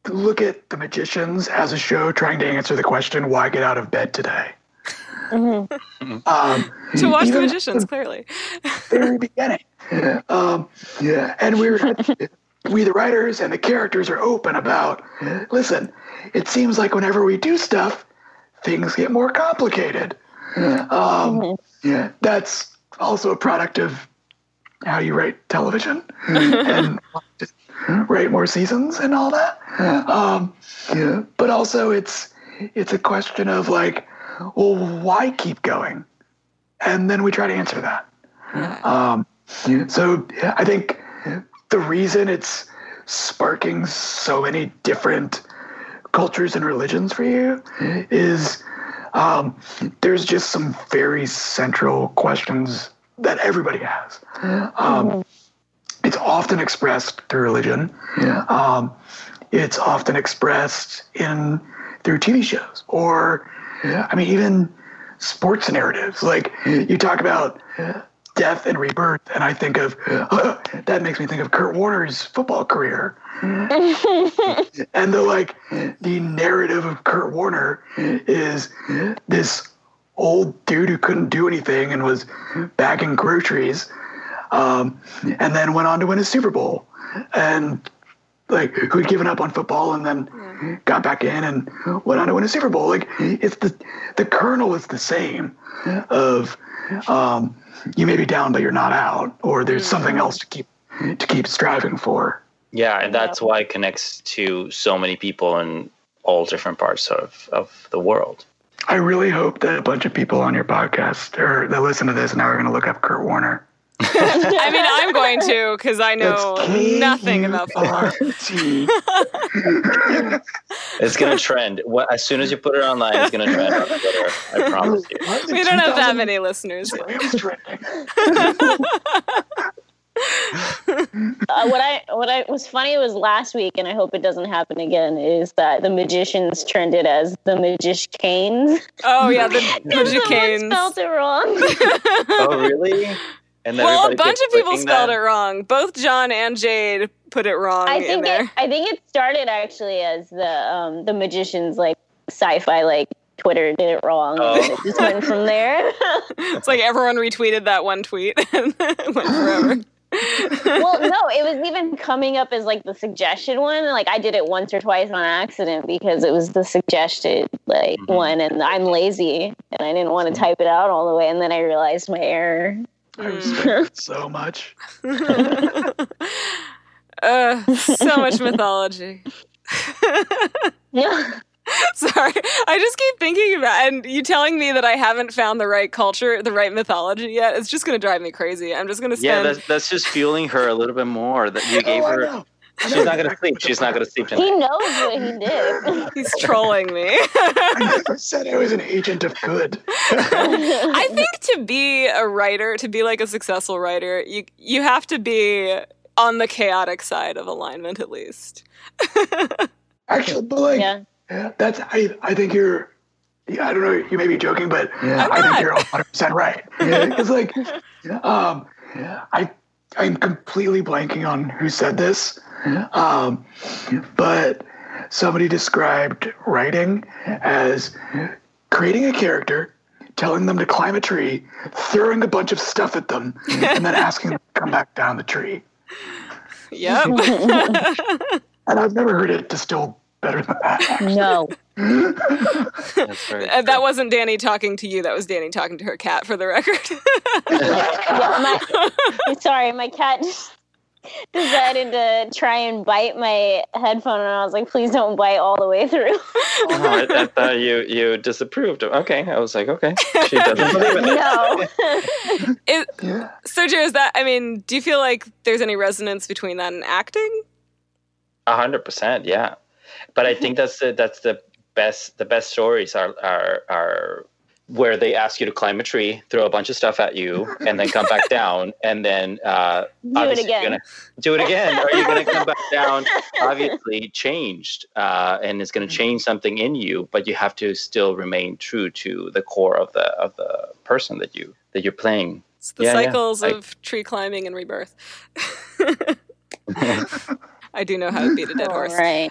look 0.08 0.40
at 0.40 0.68
the 0.70 0.76
magicians 0.76 1.48
as 1.48 1.72
a 1.72 1.78
show 1.78 2.10
trying 2.12 2.38
to 2.40 2.46
answer 2.46 2.74
the 2.74 2.82
question, 2.82 3.28
"Why 3.30 3.48
get 3.48 3.62
out 3.62 3.78
of 3.78 3.90
bed 3.90 4.12
today?" 4.14 4.52
Um, 6.26 6.70
To 6.96 7.08
watch 7.08 7.22
the 7.22 7.28
even 7.28 7.44
at 7.44 7.46
magicians, 7.46 7.84
clearly. 7.86 8.26
very 8.90 9.16
beginning. 9.18 9.60
Um, 10.28 10.68
yeah, 11.00 11.34
and 11.40 11.58
we're 11.58 11.78
we 12.70 12.84
the 12.84 12.92
writers 12.92 13.40
and 13.40 13.52
the 13.52 13.58
characters 13.58 14.08
are 14.08 14.18
open 14.18 14.56
about. 14.56 15.02
Listen, 15.50 15.92
it 16.34 16.48
seems 16.48 16.78
like 16.78 16.94
whenever 16.94 17.24
we 17.24 17.36
do 17.36 17.56
stuff, 17.58 18.04
things 18.64 18.94
get 18.94 19.10
more 19.10 19.30
complicated. 19.30 20.16
Um, 20.90 21.56
yeah, 21.82 22.12
that's 22.20 22.76
also 23.00 23.30
a 23.30 23.36
product 23.36 23.78
of 23.78 24.06
how 24.84 24.98
you 24.98 25.14
write 25.14 25.48
television 25.48 26.02
and 26.28 26.98
write 28.08 28.30
more 28.30 28.46
seasons 28.46 28.98
and 28.98 29.14
all 29.14 29.30
that. 29.30 29.58
Um, 30.08 30.52
yeah, 30.94 31.22
but 31.36 31.50
also 31.50 31.90
it's 31.90 32.32
it's 32.74 32.92
a 32.92 32.98
question 32.98 33.48
of 33.48 33.68
like, 33.68 34.06
well, 34.54 34.76
why 35.02 35.30
keep 35.30 35.62
going? 35.62 36.04
And 36.80 37.08
then 37.10 37.22
we 37.22 37.30
try 37.30 37.46
to 37.46 37.54
answer 37.54 37.80
that. 37.80 38.06
Um, 38.84 39.26
so 39.88 40.26
I 40.42 40.64
think 40.64 41.00
the 41.72 41.78
reason 41.80 42.28
it's 42.28 42.66
sparking 43.06 43.86
so 43.86 44.42
many 44.42 44.70
different 44.84 45.42
cultures 46.12 46.54
and 46.54 46.64
religions 46.64 47.12
for 47.12 47.24
you 47.24 47.62
is 48.10 48.62
um, 49.14 49.56
there's 50.02 50.24
just 50.24 50.50
some 50.50 50.76
very 50.90 51.26
central 51.26 52.08
questions 52.10 52.90
that 53.18 53.38
everybody 53.38 53.78
has. 53.78 54.20
Um, 54.76 55.24
It's 56.04 56.16
often 56.16 56.58
expressed 56.58 57.20
through 57.28 57.42
religion. 57.42 57.90
Um, 58.48 58.92
it's 59.52 59.78
often 59.78 60.14
expressed 60.16 61.04
in 61.14 61.60
through 62.04 62.18
TV 62.18 62.42
shows, 62.42 62.84
or 62.88 63.48
I 64.10 64.14
mean, 64.16 64.28
even 64.28 64.68
sports 65.18 65.70
narratives. 65.70 66.22
Like 66.22 66.52
you 66.66 66.98
talk 66.98 67.20
about 67.20 67.60
death 68.34 68.66
and 68.66 68.78
rebirth, 68.78 69.20
and 69.34 69.44
I 69.44 69.52
think 69.52 69.76
of 69.76 69.96
that 70.06 71.00
makes 71.02 71.20
me 71.20 71.26
think 71.26 71.40
of 71.40 71.50
Kurt 71.50 71.74
Warner's 71.74 72.22
football 72.22 72.64
career. 72.64 73.16
and 73.42 75.12
the 75.12 75.22
like 75.26 75.56
the 76.00 76.20
narrative 76.20 76.84
of 76.84 77.04
Kurt 77.04 77.32
Warner 77.32 77.82
is 77.96 78.68
this 79.28 79.68
old 80.16 80.64
dude 80.66 80.88
who 80.88 80.98
couldn't 80.98 81.30
do 81.30 81.48
anything 81.48 81.92
and 81.92 82.04
was 82.04 82.26
bagging 82.76 83.16
groceries 83.16 83.90
um, 84.52 85.00
and 85.40 85.56
then 85.56 85.72
went 85.72 85.88
on 85.88 85.98
to 86.00 86.06
win 86.06 86.18
a 86.18 86.24
Super 86.24 86.50
Bowl 86.50 86.86
and 87.34 87.90
like 88.48 88.74
who'd 88.74 89.08
given 89.08 89.26
up 89.26 89.40
on 89.40 89.50
football 89.50 89.94
and 89.94 90.04
then 90.04 90.28
yeah. 90.62 90.76
got 90.84 91.02
back 91.02 91.24
in 91.24 91.42
and 91.42 91.70
went 92.04 92.20
on 92.20 92.28
to 92.28 92.34
win 92.34 92.44
a 92.44 92.48
Super 92.48 92.68
Bowl. 92.68 92.88
Like 92.88 93.08
it's 93.18 93.56
the 93.56 93.74
the 94.16 94.24
kernel 94.24 94.74
is 94.74 94.86
the 94.86 94.98
same 94.98 95.56
of 96.10 96.56
um, 97.08 97.56
you 97.96 98.06
may 98.06 98.16
be 98.16 98.26
down 98.26 98.52
but 98.52 98.62
you're 98.62 98.72
not 98.72 98.92
out, 98.92 99.36
or 99.42 99.64
there's 99.64 99.86
something 99.86 100.16
else 100.16 100.38
to 100.38 100.46
keep 100.46 100.66
to 101.00 101.26
keep 101.26 101.46
striving 101.46 101.96
for. 101.96 102.42
Yeah, 102.70 102.98
and 102.98 103.14
that's 103.14 103.40
why 103.40 103.60
it 103.60 103.68
connects 103.68 104.20
to 104.22 104.70
so 104.70 104.98
many 104.98 105.16
people 105.16 105.58
in 105.58 105.90
all 106.22 106.44
different 106.44 106.78
parts 106.78 107.08
of, 107.08 107.48
of 107.52 107.88
the 107.90 107.98
world. 107.98 108.44
I 108.88 108.96
really 108.96 109.30
hope 109.30 109.60
that 109.60 109.78
a 109.78 109.82
bunch 109.82 110.04
of 110.04 110.14
people 110.14 110.40
on 110.40 110.54
your 110.54 110.64
podcast 110.64 111.38
or 111.38 111.68
that 111.68 111.82
listen 111.82 112.06
to 112.08 112.12
this 112.12 112.34
now 112.34 112.44
are 112.44 112.54
going 112.54 112.66
to 112.66 112.72
look 112.72 112.86
up 112.86 113.00
Kurt 113.00 113.24
Warner. 113.24 113.64
I 114.04 114.70
mean, 114.70 114.84
I'm 114.86 115.12
going 115.12 115.40
to 115.40 115.76
because 115.76 116.00
I 116.00 116.14
know 116.14 116.54
nothing 116.98 117.44
about 117.44 117.70
football. 117.72 118.10
it's 121.00 121.16
going 121.16 121.36
to 121.36 121.42
trend. 121.42 121.82
What, 121.84 122.12
as 122.12 122.24
soon 122.24 122.40
as 122.40 122.50
you 122.50 122.56
put 122.56 122.74
it 122.74 122.82
online, 122.82 123.14
it's 123.16 123.30
going 123.30 123.46
to 123.46 123.54
trend 123.54 123.74
on 123.74 123.86
Twitter. 123.86 124.30
I 124.54 124.70
promise 124.70 125.04
you. 125.10 125.18
We 125.54 125.64
don't 125.64 125.78
have 125.78 125.96
that 125.96 126.16
many 126.16 126.38
listeners. 126.38 126.92
uh, 130.88 131.68
what 131.68 131.80
I 131.80 132.02
what 132.10 132.28
I 132.28 132.44
was 132.48 132.66
funny 132.66 132.98
was 132.98 133.14
last 133.14 133.54
week, 133.54 133.78
and 133.78 133.88
I 133.88 133.94
hope 133.94 134.14
it 134.14 134.22
doesn't 134.22 134.44
happen 134.44 134.78
again. 134.78 135.16
Is 135.16 135.52
that 135.54 135.82
the 135.82 135.90
magicians 135.90 136.64
trended 136.64 137.06
as 137.06 137.34
the 137.44 137.56
magicians? 137.56 138.80
Oh 139.04 139.30
yeah, 139.30 139.48
the 139.48 139.80
magicians 139.84 140.72
spelled 140.72 140.98
it 140.98 141.06
wrong. 141.06 141.44
oh 142.30 142.58
really? 142.60 143.06
And 143.64 143.76
well, 143.76 144.10
a 144.10 144.16
bunch 144.16 144.38
of 144.44 144.52
people 144.52 144.76
spelled 144.76 145.10
that? 145.10 145.14
it 145.14 145.18
wrong. 145.18 145.62
Both 145.62 145.94
John 145.94 146.32
and 146.32 146.56
Jade 146.56 147.10
put 147.30 147.46
it 147.46 147.54
wrong. 147.54 147.88
I 147.88 148.00
think 148.00 148.26
it, 148.26 148.48
I 148.56 148.66
think 148.66 148.92
it 148.92 149.00
started 149.08 149.48
actually 149.48 150.00
as 150.00 150.30
the 150.30 150.46
um, 150.46 151.04
the 151.04 151.12
magicians 151.12 151.76
like 151.76 151.96
sci-fi 152.28 152.82
like 152.82 153.08
Twitter 153.38 153.72
did 153.74 153.88
it 153.88 154.00
wrong. 154.04 154.38
Oh. 154.40 154.54
And 154.54 154.72
it 154.72 154.78
just 154.84 155.00
went 155.00 155.24
from 155.24 155.46
there. 155.46 155.92
it's 156.38 156.68
like 156.68 156.80
everyone 156.80 157.16
retweeted 157.16 157.64
that 157.64 157.84
one 157.84 158.02
tweet 158.02 158.38
and 158.52 158.74
it 158.78 159.14
went 159.14 159.28
forever. 159.28 159.80
well, 160.64 161.00
no, 161.00 161.20
it 161.30 161.42
was 161.42 161.66
even 161.66 161.96
coming 161.96 162.36
up 162.36 162.52
as 162.52 162.64
like 162.64 162.82
the 162.82 162.94
suggestion 162.94 163.60
one. 163.60 163.86
Like 163.86 164.08
I 164.08 164.18
did 164.18 164.34
it 164.34 164.46
once 164.46 164.74
or 164.74 164.80
twice 164.80 165.10
on 165.10 165.24
accident 165.24 165.86
because 165.86 166.22
it 166.22 166.32
was 166.32 166.50
the 166.52 166.64
suggested 166.64 167.48
like 167.66 167.98
mm-hmm. 168.00 168.12
one, 168.12 168.40
and 168.40 168.62
I'm 168.62 168.84
lazy 168.84 169.54
and 169.72 169.80
I 169.80 169.92
didn't 169.92 170.10
want 170.10 170.32
to 170.32 170.38
type 170.38 170.60
it 170.60 170.66
out 170.66 170.90
all 170.90 171.08
the 171.08 171.16
way, 171.16 171.28
and 171.28 171.40
then 171.40 171.50
I 171.50 171.60
realized 171.60 172.10
my 172.10 172.18
error. 172.18 172.78
I 173.18 173.26
respect 173.26 173.66
it 173.66 173.96
so 174.00 174.28
much. 174.28 174.74
uh, 177.22 177.74
so 177.74 178.16
much 178.16 178.40
mythology. 178.40 179.22
yeah. 180.92 181.40
Sorry, 181.94 182.32
I 182.66 182.78
just 182.78 182.98
keep 182.98 183.18
thinking 183.20 183.56
about 183.56 183.86
and 183.86 184.04
you 184.04 184.22
telling 184.22 184.58
me 184.58 184.72
that 184.72 184.84
I 184.84 184.92
haven't 184.92 185.32
found 185.32 185.60
the 185.60 185.68
right 185.68 185.90
culture, 185.90 186.42
the 186.42 186.50
right 186.50 186.72
mythology 186.72 187.28
yet. 187.28 187.56
It's 187.56 187.68
just 187.68 187.86
going 187.86 187.98
to 187.98 188.04
drive 188.04 188.20
me 188.20 188.32
crazy. 188.32 188.74
I'm 188.74 188.88
just 188.88 189.00
going 189.00 189.10
to 189.10 189.16
spend. 189.16 189.46
Yeah, 189.46 189.52
that's, 189.52 189.66
that's 189.66 189.88
just 189.88 190.08
fueling 190.08 190.48
her 190.48 190.66
a 190.68 190.74
little 190.74 190.94
bit 190.94 191.06
more. 191.06 191.50
That 191.50 191.64
you 191.70 191.82
gave 191.82 192.02
oh, 192.02 192.08
her. 192.08 192.44
She's 192.80 193.04
not 193.04 193.16
going 193.16 193.30
to 193.30 193.36
sleep. 193.36 193.58
She's 193.60 193.80
not 193.80 193.94
going 193.94 194.04
to 194.04 194.10
sleep 194.10 194.28
tonight. 194.28 194.44
He 194.44 194.50
knows 194.50 194.68
what 194.70 195.12
he 195.12 195.38
did. 195.38 196.10
He's 196.14 196.34
trolling 196.40 196.92
me. 196.92 197.06
I 197.34 197.74
never 197.78 198.18
said 198.18 198.48
I 198.48 198.56
was 198.56 198.72
an 198.72 198.80
agent 198.80 199.22
of 199.24 199.40
good. 199.40 199.80
I 199.88 201.08
think 201.12 201.28
to 201.40 201.64
be 201.64 202.06
a 202.06 202.26
writer, 202.26 202.76
to 202.78 202.88
be 202.88 203.02
like 203.02 203.20
a 203.20 203.26
successful 203.26 203.78
writer, 203.78 204.22
you 204.26 204.44
you 204.58 204.82
have 204.82 205.06
to 205.08 205.18
be 205.18 205.78
on 206.16 206.38
the 206.38 206.48
chaotic 206.48 207.02
side 207.02 207.36
of 207.36 207.46
alignment 207.46 208.00
at 208.00 208.10
least. 208.10 208.64
Actually, 210.08 210.42
but 210.42 210.58
like. 210.58 210.80
Yeah 210.80 211.02
that's 211.58 211.80
I 211.80 212.16
I 212.22 212.34
think 212.34 212.52
you're 212.52 212.90
yeah, 213.48 213.68
I 213.68 213.74
don't 213.74 213.82
know, 213.82 213.92
you 214.10 214.16
may 214.16 214.28
be 214.28 214.36
joking, 214.36 214.68
but 214.68 214.90
yeah. 215.02 215.28
I 215.30 215.42
think 215.42 215.60
you're 215.60 215.74
100 215.74 216.04
percent 216.04 216.34
right. 216.34 216.64
It's 216.80 217.30
like 217.30 217.56
um, 218.24 218.66
I 218.94 219.50
I'm 219.96 220.16
completely 220.16 220.82
blanking 220.82 221.28
on 221.28 221.48
who 221.48 221.68
said 221.68 221.96
this, 221.96 222.38
um, 222.92 223.44
but 224.16 224.64
somebody 225.10 225.48
described 225.48 226.32
writing 226.46 227.04
as 227.26 227.96
creating 228.70 229.04
a 229.06 229.12
character, 229.12 229.74
telling 230.16 230.46
them 230.46 230.58
to 230.58 230.66
climb 230.66 230.94
a 230.94 231.00
tree, 231.00 231.44
throwing 231.72 232.22
a 232.22 232.26
bunch 232.26 232.52
of 232.52 232.60
stuff 232.60 232.96
at 232.96 233.08
them, 233.08 233.34
and 233.50 233.84
then 233.84 233.94
asking 233.94 234.30
them 234.30 234.40
to 234.54 234.60
come 234.60 234.70
back 234.70 234.94
down 234.94 235.16
the 235.16 235.22
tree. 235.22 235.62
Yep. 236.70 237.06
and 238.66 238.80
I've 238.80 238.94
never 238.94 239.10
heard 239.10 239.30
it 239.30 239.48
distilled 239.48 239.94
better 240.20 240.42
than 240.42 240.56
that. 240.62 241.00
No. 241.02 241.48
Uh, 241.76 243.62
that 243.62 243.78
wasn't 243.80 244.10
Danny 244.10 244.36
talking 244.36 244.76
to 244.78 244.88
you. 244.88 245.02
That 245.02 245.14
was 245.14 245.26
Danny 245.26 245.50
talking 245.50 245.78
to 245.78 245.84
her 245.84 245.96
cat, 245.96 246.26
for 246.26 246.36
the 246.36 246.46
record. 246.46 246.78
yeah, 247.50 248.58
my, 249.28 249.34
sorry, 249.40 249.72
my 249.72 249.88
cat 249.88 250.24
decided 251.32 251.92
to 251.92 252.30
try 252.38 252.56
and 252.58 252.84
bite 252.84 253.16
my 253.16 253.64
headphone, 253.74 254.20
and 254.20 254.28
I 254.28 254.44
was 254.44 254.52
like, 254.52 254.70
"Please 254.70 254.90
don't 254.90 255.16
bite 255.16 255.38
all 255.38 255.56
the 255.56 255.68
way 255.68 255.88
through." 255.88 256.14
oh, 256.14 256.68
I, 256.70 257.22
I, 257.22 257.26
thought 257.26 257.58
you 257.58 257.84
you 257.88 258.16
disapproved. 258.16 258.82
Of, 258.82 258.92
okay, 258.92 259.24
I 259.30 259.38
was 259.38 259.54
like, 259.54 259.68
okay, 259.68 259.94
she 260.28 260.36
doesn't 260.36 260.72
believe 260.72 260.96
it. 260.96 261.04
No. 261.04 262.56
it, 262.66 262.88
Sergio, 263.46 263.84
is 263.84 263.92
that? 263.92 264.12
I 264.14 264.24
mean, 264.24 264.60
do 264.66 264.74
you 264.74 264.82
feel 264.82 264.98
like 264.98 265.26
there's 265.44 265.60
any 265.60 265.76
resonance 265.76 266.26
between 266.26 266.56
that 266.58 266.72
and 266.72 266.84
acting? 266.84 267.42
A 268.46 268.56
hundred 268.56 268.84
percent, 268.84 269.24
yeah 269.24 269.54
but 270.14 270.26
I 270.26 270.34
think 270.34 270.56
that's 270.56 270.78
the 270.78 270.92
that's 270.92 271.20
the 271.20 271.40
best 271.74 272.18
the 272.18 272.24
best 272.24 272.50
stories 272.50 272.94
are 272.94 273.14
are 273.22 273.62
are 273.68 274.26
where 274.72 274.96
they 274.96 275.14
ask 275.14 275.38
you 275.38 275.44
to 275.44 275.52
climb 275.52 275.78
a 275.80 275.82
tree, 275.82 276.22
throw 276.30 276.46
a 276.46 276.50
bunch 276.50 276.70
of 276.70 276.76
stuff 276.76 276.98
at 276.98 277.14
you, 277.14 277.54
and 277.66 277.78
then 277.78 277.88
come 277.88 278.06
back 278.06 278.26
down, 278.30 278.72
and 278.82 279.04
then 279.04 279.38
uh, 279.44 279.84
do 280.02 280.22
it 280.22 280.38
again. 280.38 280.62
Gonna, 280.64 280.78
do 281.20 281.34
it 281.34 281.42
again. 281.42 281.78
Are 281.78 281.90
you're 281.92 282.06
going 282.06 282.24
to 282.24 282.32
come 282.32 282.46
back 282.46 282.56
down, 282.72 283.04
obviously 283.42 284.08
changed, 284.08 284.86
uh, 284.96 285.38
and 285.42 285.60
it's 285.60 285.70
going 285.70 285.86
to 285.86 285.94
change 285.94 286.22
something 286.22 286.56
in 286.56 286.74
you, 286.74 287.06
but 287.12 287.26
you 287.26 287.34
have 287.34 287.54
to 287.56 287.74
still 287.74 288.16
remain 288.16 288.56
true 288.56 288.90
to 288.90 289.30
the 289.34 289.42
core 289.42 289.76
of 289.76 289.92
the 289.92 290.06
of 290.18 290.34
the 290.36 290.68
person 290.84 291.18
that 291.18 291.36
you 291.36 291.54
that 291.72 291.84
you're 291.84 291.92
playing. 291.92 292.42
It's 292.56 292.72
the 292.72 292.84
yeah, 292.84 292.94
cycles 292.94 293.42
yeah. 293.42 293.50
of 293.50 293.76
I, 293.78 293.82
tree 293.82 294.02
climbing 294.02 294.46
and 294.46 294.56
rebirth. 294.56 294.94
I 297.74 297.84
do 297.84 297.98
know 297.98 298.10
how 298.10 298.26
to 298.26 298.34
beat 298.34 298.48
a 298.48 298.54
dead 298.54 298.70
horse. 298.70 298.94
Right. 298.94 299.30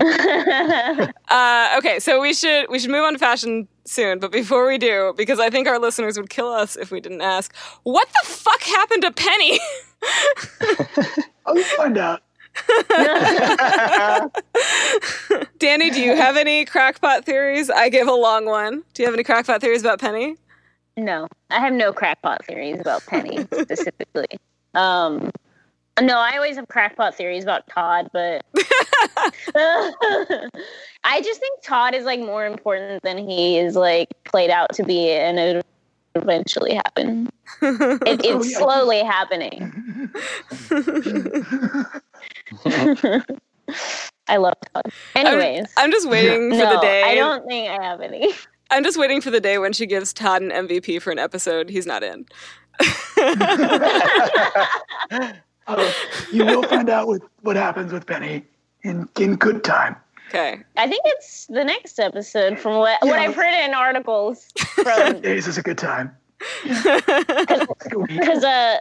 uh, 0.00 1.76
okay, 1.78 2.00
so 2.00 2.20
we 2.20 2.34
should 2.34 2.66
we 2.68 2.78
should 2.80 2.90
move 2.90 3.04
on 3.04 3.12
to 3.12 3.18
fashion 3.18 3.68
soon, 3.84 4.18
but 4.18 4.32
before 4.32 4.66
we 4.66 4.76
do, 4.76 5.14
because 5.16 5.38
I 5.38 5.50
think 5.50 5.68
our 5.68 5.78
listeners 5.78 6.16
would 6.16 6.30
kill 6.30 6.48
us 6.48 6.74
if 6.76 6.90
we 6.90 7.00
didn't 7.00 7.20
ask, 7.20 7.54
what 7.84 8.08
the 8.08 8.28
fuck 8.28 8.62
happened 8.62 9.02
to 9.02 9.12
Penny? 9.12 9.60
I'll 11.46 11.56
find 11.76 11.96
out. 11.96 12.22
Danny, 15.58 15.90
do 15.90 16.00
you 16.00 16.16
have 16.16 16.36
any 16.36 16.64
crackpot 16.64 17.24
theories? 17.24 17.70
I 17.70 17.88
give 17.88 18.08
a 18.08 18.14
long 18.14 18.46
one. 18.46 18.82
Do 18.94 19.02
you 19.02 19.06
have 19.06 19.14
any 19.14 19.24
crackpot 19.24 19.60
theories 19.60 19.82
about 19.82 20.00
Penny? 20.00 20.36
No, 20.96 21.26
I 21.50 21.60
have 21.60 21.72
no 21.72 21.92
crackpot 21.92 22.44
theories 22.46 22.80
about 22.80 23.04
Penny 23.06 23.46
specifically. 23.52 24.26
Um, 24.74 25.30
no, 26.00 26.18
I 26.18 26.36
always 26.36 26.56
have 26.56 26.66
crackpot 26.68 27.14
theories 27.14 27.44
about 27.44 27.66
Todd, 27.68 28.08
but 28.12 28.44
I 29.54 31.20
just 31.22 31.38
think 31.40 31.62
Todd 31.62 31.94
is 31.94 32.04
like 32.04 32.20
more 32.20 32.46
important 32.46 33.02
than 33.02 33.18
he 33.18 33.58
is 33.58 33.76
like 33.76 34.08
played 34.24 34.50
out 34.50 34.72
to 34.74 34.82
be, 34.82 35.10
and 35.10 35.38
it 35.38 35.64
eventually 36.14 36.74
happen. 36.74 37.30
It, 37.62 38.20
it's 38.24 38.26
oh, 38.26 38.42
yeah. 38.42 38.58
slowly 38.58 39.02
happening. 39.02 40.10
I 44.28 44.36
love 44.36 44.54
Todd. 44.74 44.92
Anyways, 45.14 45.66
I'm, 45.76 45.84
I'm 45.84 45.92
just 45.92 46.08
waiting 46.08 46.50
for 46.50 46.56
no, 46.56 46.74
the 46.74 46.80
day. 46.80 47.02
I 47.02 47.14
don't 47.14 47.46
think 47.46 47.70
I 47.70 47.82
have 47.82 48.00
any. 48.00 48.32
I'm 48.70 48.84
just 48.84 48.98
waiting 48.98 49.22
for 49.22 49.30
the 49.30 49.40
day 49.40 49.58
when 49.58 49.72
she 49.72 49.86
gives 49.86 50.12
Todd 50.12 50.42
an 50.42 50.50
MVP 50.50 51.00
for 51.00 51.10
an 51.10 51.18
episode 51.18 51.70
he's 51.70 51.86
not 51.86 52.02
in. 52.02 52.26
Uh, 55.66 55.92
you 56.32 56.44
will 56.44 56.62
find 56.64 56.88
out 56.88 57.08
with 57.08 57.22
what 57.42 57.56
happens 57.56 57.92
with 57.92 58.06
Penny 58.06 58.44
in 58.82 59.08
in 59.18 59.36
good 59.36 59.64
time. 59.64 59.96
Okay. 60.28 60.60
I 60.76 60.88
think 60.88 61.02
it's 61.06 61.46
the 61.46 61.64
next 61.64 61.98
episode 61.98 62.58
from 62.58 62.76
what 62.78 62.98
what 63.02 63.18
I've 63.18 63.34
heard 63.34 63.54
in 63.64 63.74
articles 63.74 64.48
from 64.58 65.20
Days 65.20 65.46
is 65.46 65.58
a 65.58 65.62
good 65.62 65.78
time. 65.78 66.14
because 66.64 68.44
uh 68.44 68.78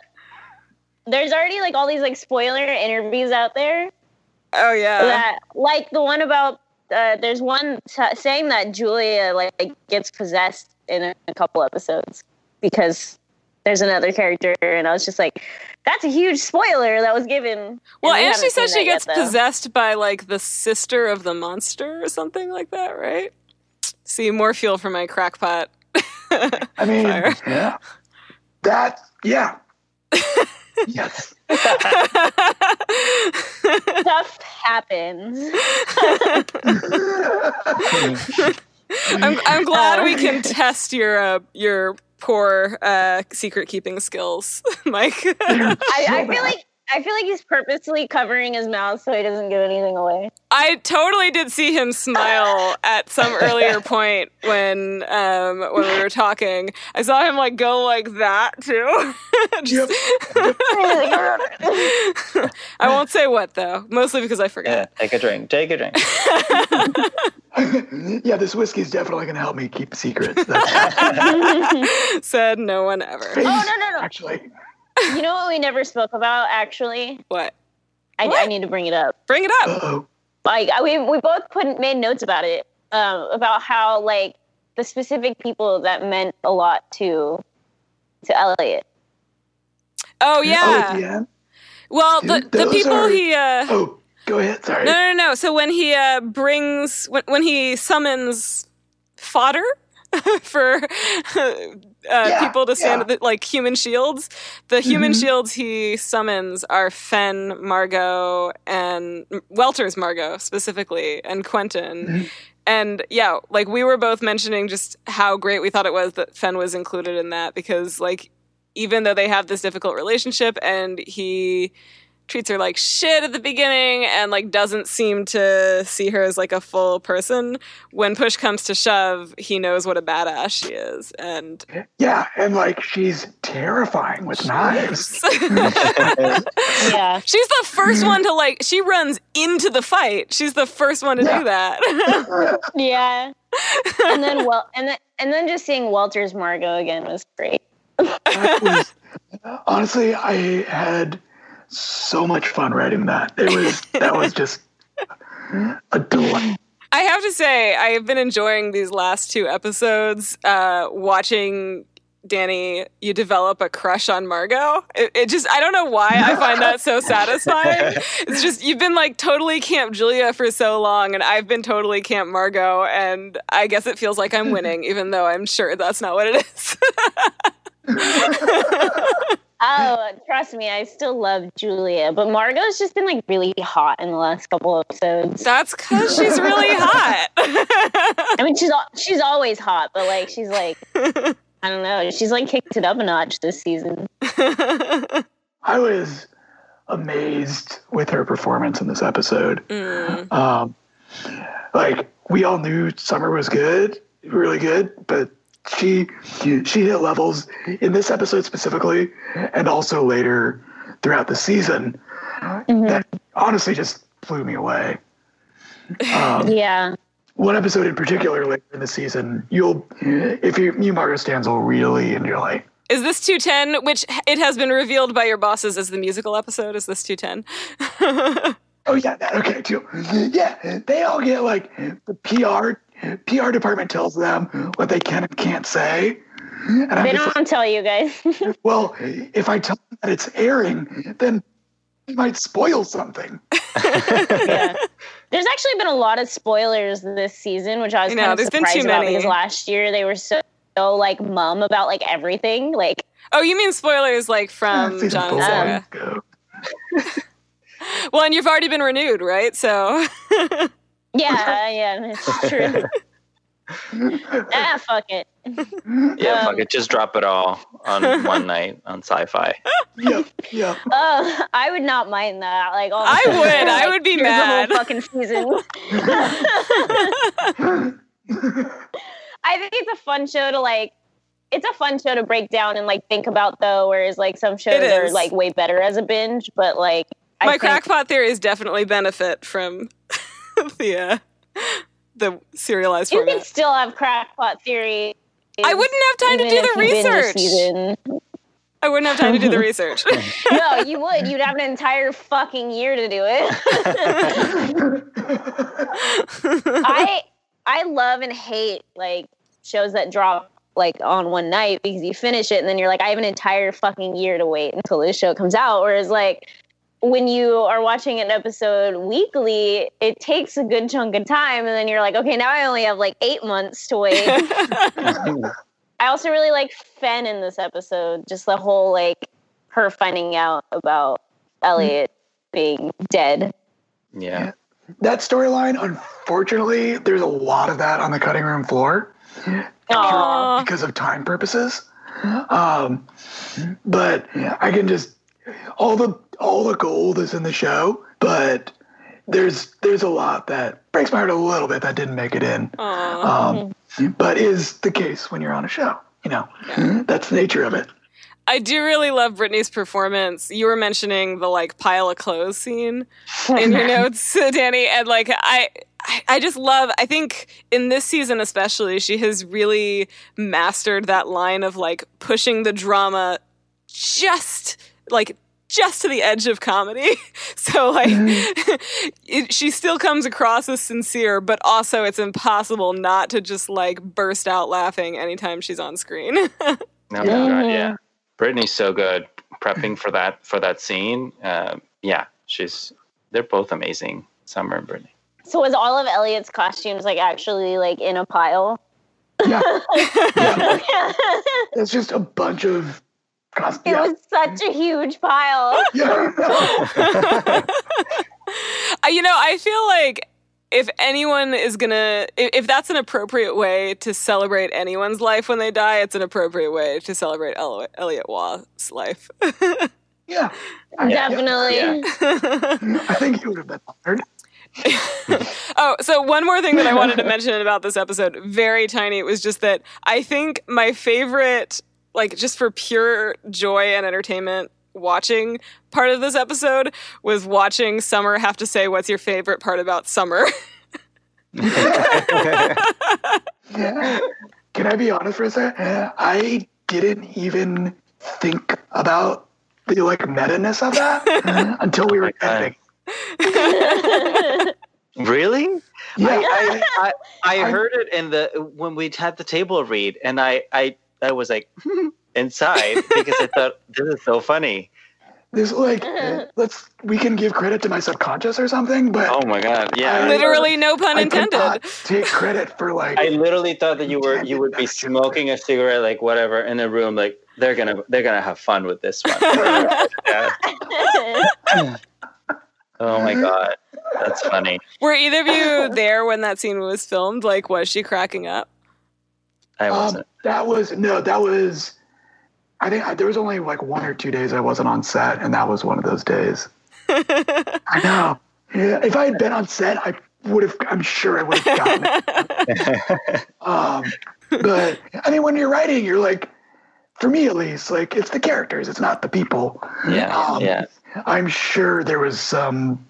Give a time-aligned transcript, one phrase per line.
[1.06, 3.92] there's already like all these like spoiler interviews out there
[4.54, 5.02] Oh yeah.
[5.04, 6.60] that like the one about
[6.94, 12.24] uh, there's one t- saying that Julia like gets possessed in a, a couple episodes
[12.62, 13.18] because
[13.66, 15.42] there's another character and I was just like
[15.86, 17.80] that's a huge spoiler that was given.
[18.02, 19.26] Well, we and haven't she says she that gets yet, though.
[19.26, 23.32] possessed by like the sister of the monster or something like that, right?
[24.06, 25.70] See, more fuel for my crackpot.
[26.32, 27.36] I mean, Fire.
[27.46, 27.78] yeah.
[28.64, 29.58] That, yeah.
[30.88, 31.34] yes.
[34.00, 35.38] Stuff happens.
[39.10, 45.14] I'm, I'm glad we can test your uh, your poor uh, secret keeping skills, Mike.
[45.42, 45.76] I,
[46.08, 49.62] I feel like I feel like he's purposely covering his mouth so he doesn't give
[49.62, 50.30] anything away.
[50.52, 56.10] I totally did see him smile at some earlier point when um, when we were
[56.10, 56.70] talking.
[56.94, 59.14] I saw him like go like that too.
[59.64, 59.92] Just-
[62.80, 64.92] I won't say what though, mostly because I forget.
[65.00, 65.10] Yeah, forgot.
[65.10, 65.50] take a drink.
[65.50, 65.98] Take a drink.
[68.26, 70.44] yeah, this whiskey is definitely going to help me keep secrets.
[72.28, 73.26] Said no one ever.
[73.38, 74.02] Oh no no no!
[74.02, 74.42] actually.
[75.02, 76.48] You know what we never spoke about?
[76.50, 77.54] Actually, What?
[78.20, 79.16] I, I need to bring it up.
[79.28, 80.08] Bring it up.
[80.46, 84.36] Like I- we we both put made notes about it, um, about how like
[84.76, 87.42] the specific people that meant a lot to
[88.26, 88.86] to Eliot.
[90.20, 91.22] Oh Oh, yeah.
[91.90, 94.66] Well, the Dude, the those people are- he uh Oh, go ahead.
[94.66, 94.84] Sorry.
[94.84, 95.36] No, no, no.
[95.36, 98.68] So when he uh, brings, when, when he summons
[99.16, 99.64] fodder
[100.42, 100.80] for
[102.10, 103.16] uh, people to stand yeah.
[103.16, 104.30] the, like human shields,
[104.68, 105.20] the human Mhm.
[105.22, 112.08] shields he summons are Fen, Margot, and Welter's Margot specifically, and Quentin.
[112.08, 112.30] Mhm.
[112.66, 116.36] And yeah, like we were both mentioning just how great we thought it was that
[116.36, 118.30] Fen was included in that because like
[118.76, 121.72] even though they have this difficult relationship and he
[122.28, 126.38] treats her like shit at the beginning and like doesn't seem to see her as
[126.38, 127.58] like a full person
[127.92, 131.66] when push comes to shove he knows what a badass she is and
[132.00, 135.22] Yeah, and like she's terrifying with knives.
[136.90, 141.04] Yeah, she's the first one to like she runs into the fight she's the first
[141.04, 141.38] one to Yeah.
[141.40, 143.32] do that yeah.
[144.06, 147.62] And then well, and then and then just seeing Walter's Margot again was great.
[147.98, 148.94] That was,
[149.68, 151.20] honestly, I had
[151.78, 153.34] so much fun writing that.
[153.38, 154.62] It was that was just
[155.92, 156.58] a delight.
[156.92, 161.86] I have to say, I have been enjoying these last two episodes, uh, watching
[162.26, 164.86] Danny, you develop a crush on Margot.
[164.96, 167.96] It, it just, I don't know why I find that so satisfying.
[168.22, 172.02] It's just, you've been like totally Camp Julia for so long, and I've been totally
[172.02, 176.00] Camp Margot, and I guess it feels like I'm winning, even though I'm sure that's
[176.00, 176.78] not what it is.
[179.62, 184.10] Oh, trust me, I still love Julia, but Margot's just been like really hot in
[184.10, 185.44] the last couple episodes.
[185.44, 187.30] that's because she's really hot.
[187.38, 192.48] I mean, she's she's always hot, but like she's like I don't know, she's like
[192.50, 194.08] kicked it up a notch this season.
[194.22, 196.28] I was
[196.90, 199.66] amazed with her performance in this episode.
[199.70, 200.32] Mm.
[200.34, 200.76] Um,
[201.74, 205.32] like we all knew Summer was good, really good, but
[205.78, 206.08] she
[206.66, 207.48] she hit levels
[207.82, 209.10] in this episode specifically,
[209.54, 210.62] and also later
[211.02, 212.00] throughout the season
[212.68, 214.98] that honestly just blew me away.
[216.14, 216.96] Um, Yeah.
[217.36, 221.62] one episode in particular later in the season, you'll if you you Margot Stans will
[221.62, 222.64] really enjoy.
[222.90, 226.76] Is this 210, which it has been revealed by your bosses as the musical episode?
[226.76, 228.56] Is this 210?
[228.86, 229.88] Oh yeah, that okay too.
[230.34, 231.72] Yeah, they all get like
[232.06, 232.74] the PR
[233.26, 236.18] PR department tells them what they can and can't say.
[236.66, 238.12] And I'm They don't tell you guys.
[238.64, 241.44] well, if I tell them that it's airing, then
[242.08, 243.40] it might spoil something.
[243.84, 244.76] yeah.
[245.30, 248.32] There's actually been a lot of spoilers this season, which I was I know, kind
[248.34, 249.14] of there's been surprised too about many.
[249.14, 250.42] because last year they were so,
[250.78, 252.74] so like mum about like everything.
[252.74, 255.88] Like oh, you mean spoilers like from Season John and Sarah?
[256.02, 256.22] Um,
[258.14, 259.56] well, and you've already been renewed, right?
[259.56, 260.06] So,
[261.14, 262.84] yeah, yeah, it's true.
[264.54, 265.26] ah, fuck it.
[265.46, 266.70] Yeah, Um, fuck it.
[266.70, 269.54] Just drop it all on one night on sci-fi.
[269.98, 270.78] Yep, yep.
[270.92, 272.72] Oh, I would not mind that.
[272.72, 273.48] Like, all of a I sudden, would.
[273.48, 274.70] like, I would be here's the whole mad.
[274.70, 275.46] fucking season.
[279.46, 280.94] I think it's a fun show to like.
[281.52, 284.58] It's a fun show to break down and like think about though, whereas like some
[284.58, 286.50] shows are like way better as a binge.
[286.56, 287.06] But like,
[287.42, 289.90] I my think, crackpot theories definitely benefit from
[290.78, 291.18] the uh,
[292.16, 293.36] the serialized You format.
[293.38, 295.16] could still have crackpot theory.
[295.64, 297.98] I wouldn't have time to do the you binge a research.
[298.82, 300.04] I wouldn't have time to do the research.
[300.52, 301.28] No, you would.
[301.28, 303.50] You'd have an entire fucking year to do it.
[306.86, 307.22] I
[307.66, 309.28] I love and hate like
[309.64, 313.02] shows that drop like on one night because you finish it and then you're like,
[313.02, 315.82] I have an entire fucking year to wait until this show comes out.
[315.82, 316.50] Whereas like
[317.04, 321.76] when you are watching an episode weekly, it takes a good chunk of time, and
[321.76, 324.24] then you're like, okay, now I only have like eight months to wait.
[324.26, 329.28] I also really like Fen in this episode, just the whole like
[329.68, 331.22] her finding out about
[331.62, 332.10] Eliot
[332.54, 333.54] being dead.
[334.18, 334.54] Yeah.
[335.02, 339.14] that storyline, unfortunately, there's a lot of that on the cutting room floor
[339.90, 340.62] Aw.
[340.62, 341.82] because of time purposes.
[342.50, 343.06] Um,
[343.84, 344.26] but
[344.62, 345.18] I can just
[345.78, 348.72] all the all the gold is in the show, but
[349.28, 352.44] there's there's a lot that breaks my heart a little bit that didn't make it
[352.44, 352.70] in.
[352.80, 353.74] Um,
[354.18, 355.98] but is the case when you're on a show.
[356.24, 356.48] You know,
[357.06, 357.88] that's the nature of it.
[358.48, 360.50] I do really love Brittany's performance.
[360.52, 363.06] You were mentioning the like pile of clothes scene
[363.50, 365.36] in your notes, Danny, and like I.
[365.76, 371.30] I- I just love, I think in this season especially, she has really mastered that
[371.30, 373.40] line of like pushing the drama
[373.88, 374.76] just
[375.10, 375.36] like
[375.68, 377.08] just to the edge of comedy.
[377.56, 378.10] So like
[379.26, 384.02] it, she still comes across as sincere, but also it's impossible not to just like
[384.02, 386.36] burst out laughing anytime she's on screen.
[386.60, 386.78] Oh
[387.10, 387.96] my god, yeah.
[388.38, 389.28] Brittany's so good
[389.62, 391.32] prepping for that for that scene.
[391.42, 392.92] Uh, yeah, she's
[393.32, 394.28] they're both amazing.
[394.46, 395.14] Summer and Brittany.
[395.46, 398.80] So was all of Eliot's costumes like actually like in a pile?
[399.46, 399.62] Yeah,
[401.74, 403.02] it's just a bunch of.
[403.56, 405.84] Cost- It Yeah, was such a huge pile.
[409.10, 410.30] You know, I feel like
[410.72, 415.60] if anyone is gonna, if, if that's an appropriate way to celebrate anyone's life when
[415.60, 419.30] they die, it's an appropriate way to celebrate El- Eliot Waugh's life.
[420.28, 420.52] yeah.
[420.98, 421.76] I, Definitely.
[421.78, 422.02] Yeah.
[423.10, 424.22] I think he would have been honored.
[425.78, 429.20] oh, so one more thing that I wanted to mention about this episode, very tiny,
[429.20, 431.82] it was just that I think my favorite,
[432.14, 435.60] like just for pure joy and entertainment, watching
[435.92, 440.08] part of this episode was watching Summer have to say, What's your favorite part about
[440.08, 440.46] Summer?
[441.54, 442.76] Yeah.
[444.74, 446.12] Can I be honest for a second?
[446.18, 449.50] I didn't even think about
[449.88, 452.76] the like meta-ness of that until we were God.
[453.40, 454.74] editing.
[455.18, 455.68] Really?
[456.18, 456.28] Yeah.
[456.30, 457.12] I, I, I,
[457.44, 460.96] I I- heard it in the when we had the table read, and I I,
[461.24, 461.70] I was like
[462.36, 464.92] inside because I thought this is so funny.
[465.54, 466.46] There's like uh-huh.
[466.56, 469.92] let's we can give credit to my subconscious or something, but Oh my god!
[469.96, 471.52] Yeah, I- Literally, no pun I intended.
[471.58, 475.52] not take credit for like I literally thought that you were you would be smoking
[475.52, 479.02] a cigarette like whatever in a room like they're gonna they're gonna have fun with
[479.02, 479.38] this one.
[480.26, 480.50] Yeah.
[483.00, 483.76] Oh my god,
[484.14, 484.80] that's funny.
[485.02, 487.44] Were either of you there when that scene was filmed?
[487.44, 488.70] Like, was she cracking up?
[489.84, 490.28] I um, wasn't.
[490.44, 491.94] that was no, that was
[492.84, 495.42] I think I, there was only like one or two days I wasn't on set,
[495.42, 496.68] and that was one of those days.
[497.10, 498.40] I know.
[498.76, 500.76] Yeah, if I had been on set, I would have.
[500.82, 502.24] I'm sure I would have gotten
[502.68, 503.48] it.
[503.62, 504.04] Um,
[504.50, 506.50] but I mean, when you're writing, you're like,
[507.22, 509.82] for me at least, like it's the characters, it's not the people.
[510.10, 510.86] yeah, um, yeah.
[511.26, 513.04] I'm sure there was some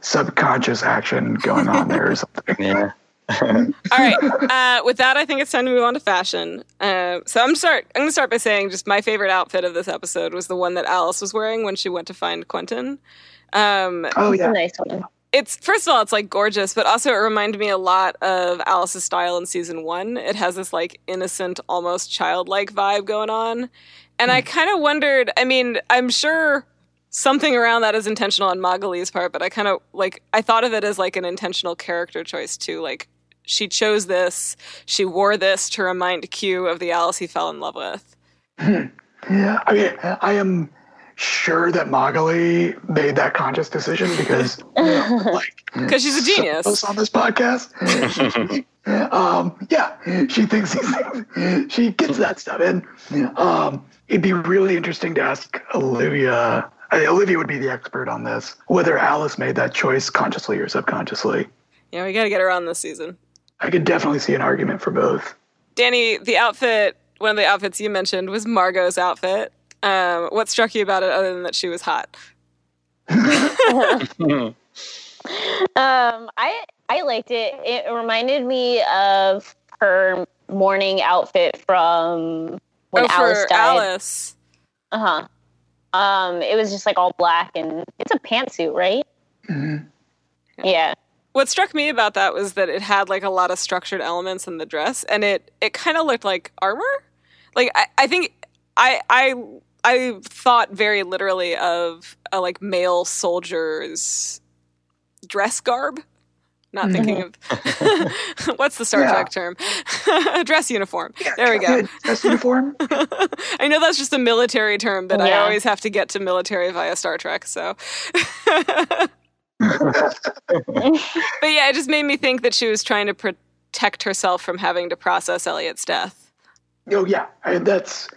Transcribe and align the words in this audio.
subconscious 0.00 0.84
action 0.84 1.34
going 1.34 1.66
on 1.68 1.88
there 1.88 2.12
or 2.12 2.14
something. 2.14 2.56
Yeah. 2.60 2.92
All 3.42 3.72
right. 3.98 4.16
Uh, 4.48 4.82
with 4.84 4.96
that, 4.98 5.16
I 5.16 5.24
think 5.24 5.40
it's 5.40 5.52
time 5.52 5.66
to 5.66 5.70
move 5.70 5.82
on 5.82 5.94
to 5.94 6.00
fashion. 6.00 6.64
Uh, 6.80 7.20
so 7.26 7.42
I'm 7.42 7.54
start. 7.54 7.86
I'm 7.94 8.00
going 8.00 8.08
to 8.08 8.12
start 8.12 8.30
by 8.30 8.38
saying 8.38 8.70
just 8.70 8.86
my 8.86 9.00
favorite 9.00 9.30
outfit 9.30 9.64
of 9.64 9.74
this 9.74 9.88
episode 9.88 10.32
was 10.32 10.46
the 10.46 10.56
one 10.56 10.74
that 10.74 10.86
Alice 10.86 11.20
was 11.20 11.34
wearing 11.34 11.62
when 11.64 11.76
she 11.76 11.88
went 11.88 12.06
to 12.08 12.14
find 12.14 12.48
Quentin. 12.48 12.98
Um, 13.52 14.06
Oh 14.16 14.32
It's 14.32 14.40
yeah, 14.40 14.50
nice 14.50 14.72
one. 14.78 15.04
it's 15.32 15.56
first 15.56 15.86
of 15.86 15.92
all, 15.94 16.00
it's 16.02 16.12
like 16.12 16.30
gorgeous, 16.30 16.72
but 16.74 16.86
also 16.86 17.10
it 17.10 17.16
reminded 17.16 17.58
me 17.58 17.68
a 17.68 17.76
lot 17.78 18.16
of 18.22 18.60
Alice's 18.66 19.04
style 19.04 19.36
in 19.36 19.44
season 19.46 19.82
one. 19.82 20.16
It 20.16 20.36
has 20.36 20.54
this 20.56 20.72
like 20.72 21.00
innocent, 21.06 21.60
almost 21.68 22.10
childlike 22.10 22.72
vibe 22.72 23.04
going 23.04 23.28
on, 23.30 23.68
and 24.18 24.30
I 24.30 24.40
kind 24.40 24.70
of 24.74 24.80
wondered. 24.80 25.30
I 25.36 25.44
mean, 25.44 25.78
I'm 25.90 26.08
sure 26.08 26.64
something 27.10 27.54
around 27.56 27.82
that 27.82 27.94
is 27.94 28.06
intentional 28.06 28.50
on 28.50 28.58
Magali's 28.58 29.10
part, 29.10 29.32
but 29.32 29.42
I 29.42 29.50
kind 29.50 29.68
of 29.68 29.80
like 29.92 30.22
I 30.32 30.40
thought 30.40 30.64
of 30.64 30.72
it 30.72 30.82
as 30.84 30.98
like 30.98 31.16
an 31.16 31.26
intentional 31.26 31.76
character 31.76 32.24
choice 32.24 32.56
too. 32.56 32.80
Like 32.80 33.08
she 33.48 33.66
chose 33.66 34.06
this, 34.06 34.56
she 34.86 35.04
wore 35.04 35.36
this 35.36 35.68
to 35.70 35.82
remind 35.82 36.30
Q 36.30 36.66
of 36.68 36.78
the 36.78 36.92
Alice 36.92 37.16
he 37.18 37.26
fell 37.26 37.50
in 37.50 37.60
love 37.60 37.74
with. 37.74 38.16
yeah. 38.60 39.58
I 39.66 39.72
mean, 39.72 39.92
I 40.20 40.32
am 40.34 40.70
sure 41.16 41.72
that 41.72 41.88
Magali 41.88 42.74
made 42.88 43.16
that 43.16 43.34
conscious 43.34 43.68
decision 43.68 44.08
because, 44.16 44.62
like, 44.76 45.64
Because 45.74 46.02
she's 46.02 46.16
a 46.16 46.22
genius. 46.24 46.66
us 46.66 46.84
on 46.84 46.94
this 46.96 47.10
podcast. 47.10 47.72
um, 49.12 49.56
yeah, 49.70 49.96
she 50.28 50.46
thinks 50.46 50.74
these 50.74 50.94
things. 51.34 51.72
She 51.72 51.90
gets 51.92 52.18
that 52.18 52.38
stuff 52.38 52.60
in. 52.60 52.86
Um, 53.36 53.84
it'd 54.08 54.22
be 54.22 54.32
really 54.32 54.76
interesting 54.76 55.14
to 55.16 55.22
ask 55.22 55.60
Olivia. 55.74 56.70
I 56.90 57.00
mean, 57.00 57.08
Olivia 57.08 57.36
would 57.38 57.48
be 57.48 57.58
the 57.58 57.70
expert 57.70 58.08
on 58.08 58.24
this. 58.24 58.56
Whether 58.68 58.96
Alice 58.98 59.38
made 59.38 59.56
that 59.56 59.74
choice 59.74 60.10
consciously 60.10 60.58
or 60.58 60.68
subconsciously. 60.68 61.48
Yeah, 61.92 62.04
we 62.04 62.12
got 62.12 62.24
to 62.24 62.28
get 62.28 62.40
her 62.40 62.50
on 62.50 62.64
this 62.66 62.78
season. 62.78 63.16
I 63.60 63.70
could 63.70 63.84
definitely 63.84 64.18
see 64.20 64.34
an 64.34 64.40
argument 64.40 64.80
for 64.80 64.90
both. 64.90 65.34
Danny, 65.74 66.18
the 66.18 66.36
outfit, 66.36 66.96
one 67.18 67.30
of 67.30 67.36
the 67.36 67.46
outfits 67.46 67.80
you 67.80 67.90
mentioned 67.90 68.30
was 68.30 68.46
Margot's 68.46 68.98
outfit. 68.98 69.52
Um, 69.82 70.28
what 70.30 70.48
struck 70.48 70.74
you 70.74 70.82
about 70.82 71.02
it 71.02 71.10
other 71.10 71.32
than 71.32 71.44
that 71.44 71.54
she 71.54 71.68
was 71.68 71.82
hot? 71.82 72.16
Um, 75.76 76.30
I 76.36 76.64
I 76.88 77.02
liked 77.02 77.30
it. 77.30 77.54
It 77.64 77.90
reminded 77.92 78.46
me 78.46 78.82
of 78.92 79.54
her 79.80 80.26
mourning 80.48 81.02
outfit 81.02 81.62
from 81.66 82.58
when 82.90 83.04
oh, 83.04 83.08
Alice 83.10 83.44
died. 83.48 83.58
Alice. 83.58 84.36
Uh 84.92 84.98
huh. 84.98 85.98
Um, 85.98 86.42
it 86.42 86.56
was 86.56 86.70
just 86.70 86.86
like 86.86 86.98
all 86.98 87.14
black 87.18 87.50
and 87.54 87.84
it's 87.98 88.12
a 88.14 88.18
pantsuit, 88.18 88.74
right? 88.74 89.04
Mhm. 89.48 89.86
Yeah. 90.64 90.94
What 91.38 91.48
struck 91.48 91.72
me 91.72 91.88
about 91.88 92.14
that 92.14 92.34
was 92.34 92.54
that 92.54 92.68
it 92.68 92.82
had 92.82 93.08
like 93.08 93.22
a 93.22 93.30
lot 93.30 93.52
of 93.52 93.60
structured 93.60 94.00
elements 94.00 94.48
in 94.48 94.58
the 94.58 94.66
dress, 94.66 95.04
and 95.04 95.22
it 95.22 95.52
it 95.60 95.72
kind 95.72 95.96
of 95.96 96.04
looked 96.04 96.24
like 96.24 96.50
armor. 96.60 96.82
Like 97.54 97.70
I, 97.76 97.86
I 97.96 98.06
think 98.08 98.44
I 98.76 99.00
I 99.08 99.34
I 99.84 100.18
thought 100.24 100.72
very 100.72 101.04
literally 101.04 101.54
of 101.54 102.16
a 102.32 102.40
like 102.40 102.60
male 102.60 103.04
soldier's 103.04 104.40
dress 105.28 105.60
garb. 105.60 106.00
Not 106.72 106.86
mm-hmm. 106.86 107.04
thinking 107.04 107.22
of 107.22 108.58
what's 108.58 108.76
the 108.78 108.84
Star 108.84 109.02
Yeah. 109.02 109.12
Trek 109.12 109.30
term? 109.30 109.56
dress 110.44 110.72
uniform. 110.72 111.14
there 111.36 111.52
we 111.52 111.64
go. 111.64 111.86
Dress 112.02 112.24
uniform. 112.24 112.74
I 112.80 113.68
know 113.68 113.78
that's 113.78 113.96
just 113.96 114.12
a 114.12 114.18
military 114.18 114.76
term, 114.76 115.06
but 115.06 115.20
I 115.20 115.38
always 115.38 115.62
have 115.62 115.80
to 115.82 115.88
get 115.88 116.08
to 116.08 116.18
military 116.18 116.72
via 116.72 116.96
Star 116.96 117.16
Trek. 117.16 117.46
So, 117.46 117.76
but 119.58 120.62
yeah, 121.42 121.68
it 121.68 121.74
just 121.74 121.88
made 121.88 122.04
me 122.04 122.16
think 122.16 122.42
that 122.42 122.54
she 122.54 122.68
was 122.68 122.82
trying 122.84 123.06
to 123.06 123.14
protect 123.14 124.02
herself 124.02 124.40
from 124.40 124.58
having 124.58 124.88
to 124.88 124.96
process 124.96 125.46
Eliot's 125.46 125.84
death. 125.84 126.30
oh 126.92 127.04
yeah, 127.04 127.26
and 127.44 127.66
that's. 127.66 128.08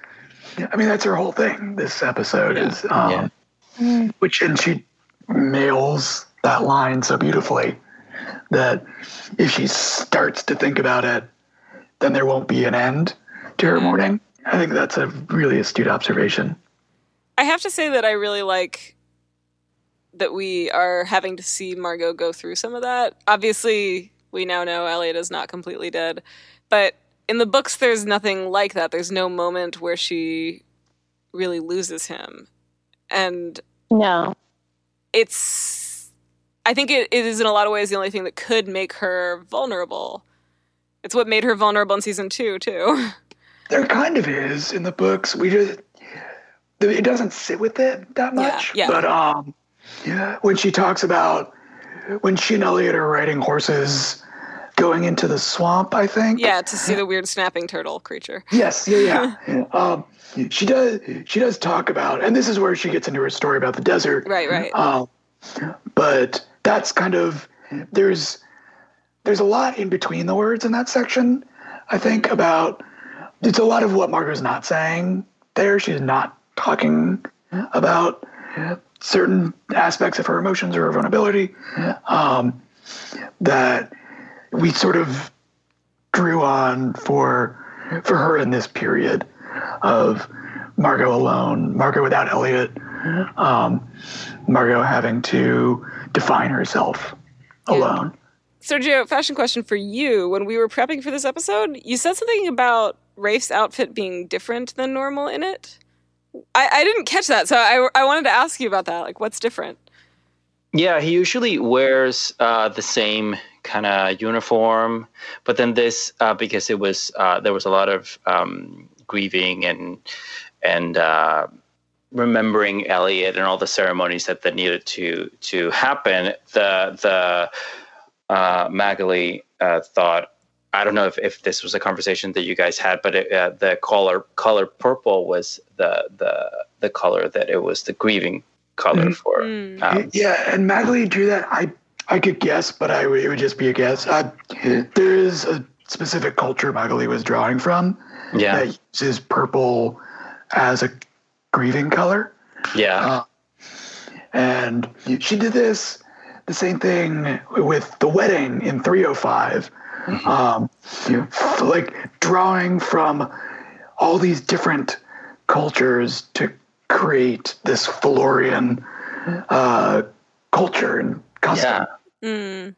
I 0.71 0.75
mean, 0.75 0.87
that's 0.87 1.05
her 1.05 1.15
whole 1.15 1.31
thing. 1.31 1.77
This 1.77 2.03
episode 2.03 2.57
is, 2.57 2.85
um, 2.89 3.31
which 4.19 4.41
and 4.41 4.59
she 4.59 4.85
nails 5.29 6.25
that 6.43 6.63
line 6.63 7.01
so 7.01 7.17
beautifully 7.17 7.77
that 8.49 8.83
if 9.37 9.51
she 9.51 9.65
starts 9.67 10.43
to 10.43 10.55
think 10.55 10.77
about 10.77 11.05
it, 11.05 11.23
then 11.99 12.13
there 12.13 12.25
won't 12.25 12.47
be 12.47 12.65
an 12.65 12.75
end 12.75 13.15
to 13.57 13.65
her 13.67 13.79
mourning. 13.79 14.19
I 14.45 14.57
think 14.57 14.73
that's 14.73 14.97
a 14.97 15.07
really 15.29 15.59
astute 15.59 15.87
observation. 15.87 16.55
I 17.37 17.43
have 17.43 17.61
to 17.61 17.69
say 17.69 17.89
that 17.89 18.05
I 18.05 18.11
really 18.11 18.41
like 18.41 18.95
that 20.13 20.33
we 20.33 20.69
are 20.71 21.03
having 21.05 21.37
to 21.37 21.43
see 21.43 21.75
Margot 21.75 22.13
go 22.13 22.31
through 22.33 22.55
some 22.55 22.75
of 22.75 22.81
that. 22.81 23.15
Obviously, 23.27 24.11
we 24.31 24.45
now 24.45 24.63
know 24.63 24.85
Eliot 24.85 25.15
is 25.15 25.31
not 25.31 25.47
completely 25.47 25.89
dead, 25.89 26.21
but 26.69 26.95
in 27.27 27.37
the 27.37 27.45
books, 27.45 27.77
there's 27.77 28.05
nothing 28.05 28.49
like 28.49 28.73
that. 28.73 28.91
There's 28.91 29.11
no 29.11 29.29
moment 29.29 29.79
where 29.79 29.95
she 29.95 30.63
really 31.33 31.59
loses 31.61 32.07
him. 32.07 32.47
And 33.09 33.59
No. 33.89 34.33
it's 35.13 36.09
I 36.65 36.73
think 36.73 36.91
it, 36.91 37.07
it 37.11 37.25
is 37.25 37.39
in 37.39 37.47
a 37.47 37.51
lot 37.51 37.65
of 37.67 37.73
ways 37.73 37.89
the 37.89 37.95
only 37.95 38.09
thing 38.11 38.23
that 38.25 38.35
could 38.35 38.67
make 38.67 38.93
her 38.93 39.43
vulnerable. 39.49 40.23
It's 41.03 41.15
what 41.15 41.27
made 41.27 41.43
her 41.43 41.55
vulnerable 41.55 41.95
in 41.95 42.01
season 42.01 42.29
two 42.29 42.59
too. 42.59 43.09
There 43.69 43.87
kind 43.87 44.17
of 44.17 44.27
is 44.27 44.73
in 44.73 44.83
the 44.83 44.91
books. 44.91 45.33
We 45.33 45.49
just 45.49 45.79
it 46.81 47.03
doesn't 47.05 47.31
sit 47.31 47.57
with 47.57 47.79
it 47.79 48.15
that 48.15 48.35
much. 48.35 48.75
yeah. 48.75 48.87
But 48.87 49.05
um, 49.05 49.45
yeah, 49.47 49.53
when 50.41 50.55
she 50.55 50.71
talks 50.71 51.03
about 51.03 51.53
when 52.21 52.35
she 52.35 52.55
and 52.55 52.63
Eliot 52.63 52.95
are 52.95 53.07
riding 53.07 53.39
horses 53.39 54.23
going 54.75 55.03
into 55.03 55.27
the 55.27 55.37
swamp, 55.37 55.93
I 55.93 56.07
think. 56.07 56.39
yeah, 56.39 56.61
to 56.61 56.77
see 56.77 56.95
the 56.95 57.05
weird 57.05 57.27
snapping 57.27 57.67
turtle 57.67 57.99
creature. 57.99 58.43
Yes. 58.51 58.87
Yeah. 58.87 59.35
Yeah. 59.47 59.63
um, 59.73 60.03
she 60.49 60.65
does. 60.65 60.99
She 61.25 61.39
does 61.39 61.57
talk 61.57 61.89
about, 61.89 62.23
and 62.23 62.35
this 62.35 62.47
is 62.47 62.59
where 62.59 62.75
she 62.75 62.89
gets 62.89 63.07
into 63.07 63.21
her 63.21 63.29
story 63.29 63.57
about 63.57 63.75
the 63.75 63.81
desert. 63.81 64.27
Right, 64.27 64.49
right. 64.49 64.73
Um, 64.73 65.09
but 65.95 66.45
that's 66.63 66.91
kind 66.91 67.15
of 67.15 67.47
there's 67.91 68.39
there's 69.23 69.39
a 69.39 69.45
lot 69.45 69.77
in 69.77 69.89
between 69.89 70.25
the 70.25 70.35
words 70.35 70.65
in 70.65 70.71
that 70.71 70.89
section. 70.89 71.43
I 71.89 71.97
think 71.97 72.31
about 72.31 72.83
it's 73.41 73.59
a 73.59 73.63
lot 73.63 73.83
of 73.83 73.93
what 73.93 74.09
Margot's 74.09 74.41
not 74.41 74.65
saying 74.65 75.25
there. 75.55 75.79
She's 75.79 76.01
not 76.01 76.37
talking 76.55 77.23
about 77.73 78.25
certain 79.01 79.53
aspects 79.75 80.19
of 80.19 80.27
her 80.27 80.37
emotions 80.37 80.75
or 80.77 80.85
her 80.85 80.91
vulnerability 80.91 81.53
um, 82.07 82.61
that 83.41 83.91
we 84.51 84.71
sort 84.71 84.95
of 84.95 85.31
drew 86.13 86.41
on 86.41 86.93
for 86.93 87.57
for 88.03 88.15
her 88.15 88.37
in 88.37 88.51
this 88.51 88.67
period 88.67 89.25
of 89.81 90.29
Margot 90.77 91.13
alone, 91.13 91.75
Margot 91.75 92.01
without 92.01 92.31
Eliot, 92.31 92.71
um, 93.37 93.85
Margot 94.47 94.81
having 94.81 95.21
to 95.23 95.85
define 96.13 96.49
herself 96.49 97.13
alone. 97.67 98.17
Sergio, 98.61 99.07
fashion 99.07 99.35
question 99.35 99.63
for 99.63 99.75
you. 99.75 100.29
When 100.29 100.45
we 100.45 100.57
were 100.57 100.69
prepping 100.69 101.03
for 101.03 101.11
this 101.11 101.25
episode, 101.25 101.79
you 101.83 101.97
said 101.97 102.15
something 102.15 102.47
about 102.47 102.97
Rafe's 103.15 103.51
outfit 103.51 103.93
being 103.93 104.27
different 104.27 104.75
than 104.75 104.93
normal 104.93 105.27
in 105.27 105.43
it. 105.43 105.79
I, 106.55 106.69
I 106.71 106.83
didn't 106.83 107.05
catch 107.05 107.27
that, 107.27 107.47
so 107.47 107.57
I, 107.57 107.87
I 107.95 108.05
wanted 108.05 108.23
to 108.23 108.29
ask 108.29 108.59
you 108.59 108.67
about 108.67 108.85
that. 108.85 108.99
Like, 108.99 109.19
what's 109.19 109.39
different? 109.39 109.77
Yeah, 110.73 111.01
he 111.01 111.11
usually 111.11 111.59
wears 111.59 112.33
uh, 112.39 112.69
the 112.69 112.81
same 112.81 113.35
kind 113.63 113.85
of 113.85 114.21
uniform, 114.21 115.07
but 115.43 115.57
then 115.57 115.73
this 115.73 116.13
uh, 116.19 116.33
because 116.33 116.69
it 116.69 116.79
was 116.79 117.11
uh, 117.17 117.39
there 117.41 117.53
was 117.53 117.65
a 117.65 117.69
lot 117.69 117.89
of 117.89 118.17
um, 118.25 118.87
grieving 119.07 119.65
and 119.65 119.97
and 120.61 120.97
uh, 120.97 121.47
remembering 122.11 122.87
Eliot 122.87 123.35
and 123.35 123.45
all 123.45 123.57
the 123.57 123.67
ceremonies 123.67 124.25
that, 124.27 124.43
that 124.43 124.55
needed 124.55 124.85
to 124.85 125.29
to 125.41 125.69
happen. 125.71 126.33
The 126.53 126.97
the 127.01 128.33
uh, 128.33 128.69
Magali 128.71 129.43
uh, 129.59 129.81
thought. 129.81 130.31
I 130.73 130.83
don't 130.83 130.95
know 130.95 131.05
if, 131.05 131.17
if 131.17 131.41
this 131.41 131.63
was 131.63 131.73
a 131.73 131.79
conversation 131.79 132.31
that 132.33 132.43
you 132.43 132.55
guys 132.55 132.77
had, 132.77 133.01
but 133.01 133.15
it, 133.15 133.31
uh, 133.31 133.49
the 133.51 133.77
color 133.81 134.25
color 134.35 134.65
purple 134.65 135.27
was 135.27 135.59
the 135.77 136.09
the 136.15 136.49
the 136.79 136.89
color 136.89 137.27
that 137.27 137.49
it 137.49 137.63
was 137.63 137.83
the 137.83 137.93
grieving 137.93 138.43
color 138.77 139.11
for. 139.11 139.41
Mm. 139.41 139.81
Um, 139.81 140.09
Yeah, 140.13 140.51
and 140.51 140.67
Magali 140.67 141.07
drew 141.07 141.25
that. 141.27 141.47
I 141.51 141.71
I 142.07 142.19
could 142.19 142.39
guess, 142.39 142.71
but 142.71 142.89
I 142.89 143.03
it 143.03 143.27
would 143.27 143.39
just 143.39 143.57
be 143.57 143.69
a 143.69 143.73
guess. 143.73 144.07
I, 144.07 144.31
there 144.95 145.15
is 145.15 145.45
a 145.45 145.63
specific 145.87 146.37
culture 146.37 146.71
Magali 146.71 147.07
was 147.07 147.23
drawing 147.23 147.59
from 147.59 147.97
yeah, 148.33 148.55
that 148.55 148.79
uses 148.93 149.19
purple 149.19 149.99
as 150.53 150.83
a 150.83 150.89
grieving 151.51 151.89
color. 151.89 152.31
yeah. 152.75 153.05
Uh, 153.05 153.23
and 154.33 154.89
she 155.19 155.35
did 155.35 155.51
this 155.51 156.01
the 156.45 156.53
same 156.53 156.79
thing 156.79 157.39
with 157.51 157.97
the 157.99 158.07
wedding 158.07 158.61
in 158.61 158.81
305 158.81 159.69
um, 160.25 160.69
like 161.61 162.19
drawing 162.19 162.79
from 162.79 163.31
all 163.97 164.17
these 164.17 164.41
different 164.41 164.97
cultures 165.47 166.23
to 166.33 166.51
create 166.89 167.55
this 167.63 167.85
Fillorian 167.87 168.83
uh, 169.49 170.03
culture 170.51 170.97
and 170.99 171.21
custom. 171.41 171.85
Yeah. 172.21 172.29
Mm. 172.29 172.75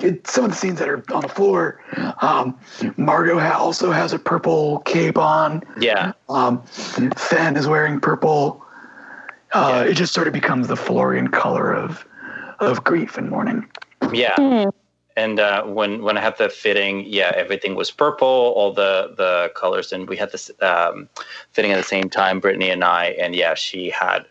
It, 0.00 0.26
some 0.26 0.44
of 0.44 0.50
the 0.50 0.56
scenes 0.56 0.78
that 0.80 0.88
are 0.88 1.02
on 1.14 1.22
the 1.22 1.28
floor, 1.28 1.80
um, 2.20 2.58
Margot 2.96 3.38
ha- 3.38 3.56
also 3.58 3.92
has 3.92 4.12
a 4.12 4.18
purple 4.18 4.80
cape 4.80 5.16
on. 5.16 5.62
Yeah, 5.80 6.12
Um, 6.28 6.62
Fen 6.64 7.56
is 7.56 7.66
wearing 7.68 8.00
purple. 8.00 8.60
Uh, 9.52 9.84
It 9.88 9.94
just 9.94 10.12
sort 10.12 10.26
of 10.26 10.32
becomes 10.32 10.66
the 10.68 10.74
Fillorian 10.74 11.30
color 11.30 11.72
of 11.72 12.04
of 12.60 12.82
grief 12.84 13.16
and 13.18 13.30
mourning. 13.30 13.66
yeah. 14.12 14.34
Hmm. 14.36 14.68
And 15.16 15.38
uh, 15.38 15.62
when 15.64 16.02
when 16.02 16.18
I 16.18 16.20
had 16.20 16.36
the 16.38 16.48
fitting, 16.48 17.04
yeah, 17.06 17.32
everything 17.36 17.76
was 17.76 17.90
purple, 17.90 18.52
all 18.56 18.72
the 18.72 19.14
the 19.16 19.52
colors, 19.54 19.92
and 19.92 20.08
we 20.08 20.16
had 20.16 20.32
this 20.32 20.50
um, 20.60 21.08
fitting 21.52 21.70
at 21.70 21.76
the 21.76 21.84
same 21.84 22.10
time, 22.10 22.40
Brittany 22.40 22.70
and 22.70 22.82
I, 22.82 23.06
and 23.20 23.34
yeah, 23.34 23.54
she 23.54 23.90
had 23.90 24.26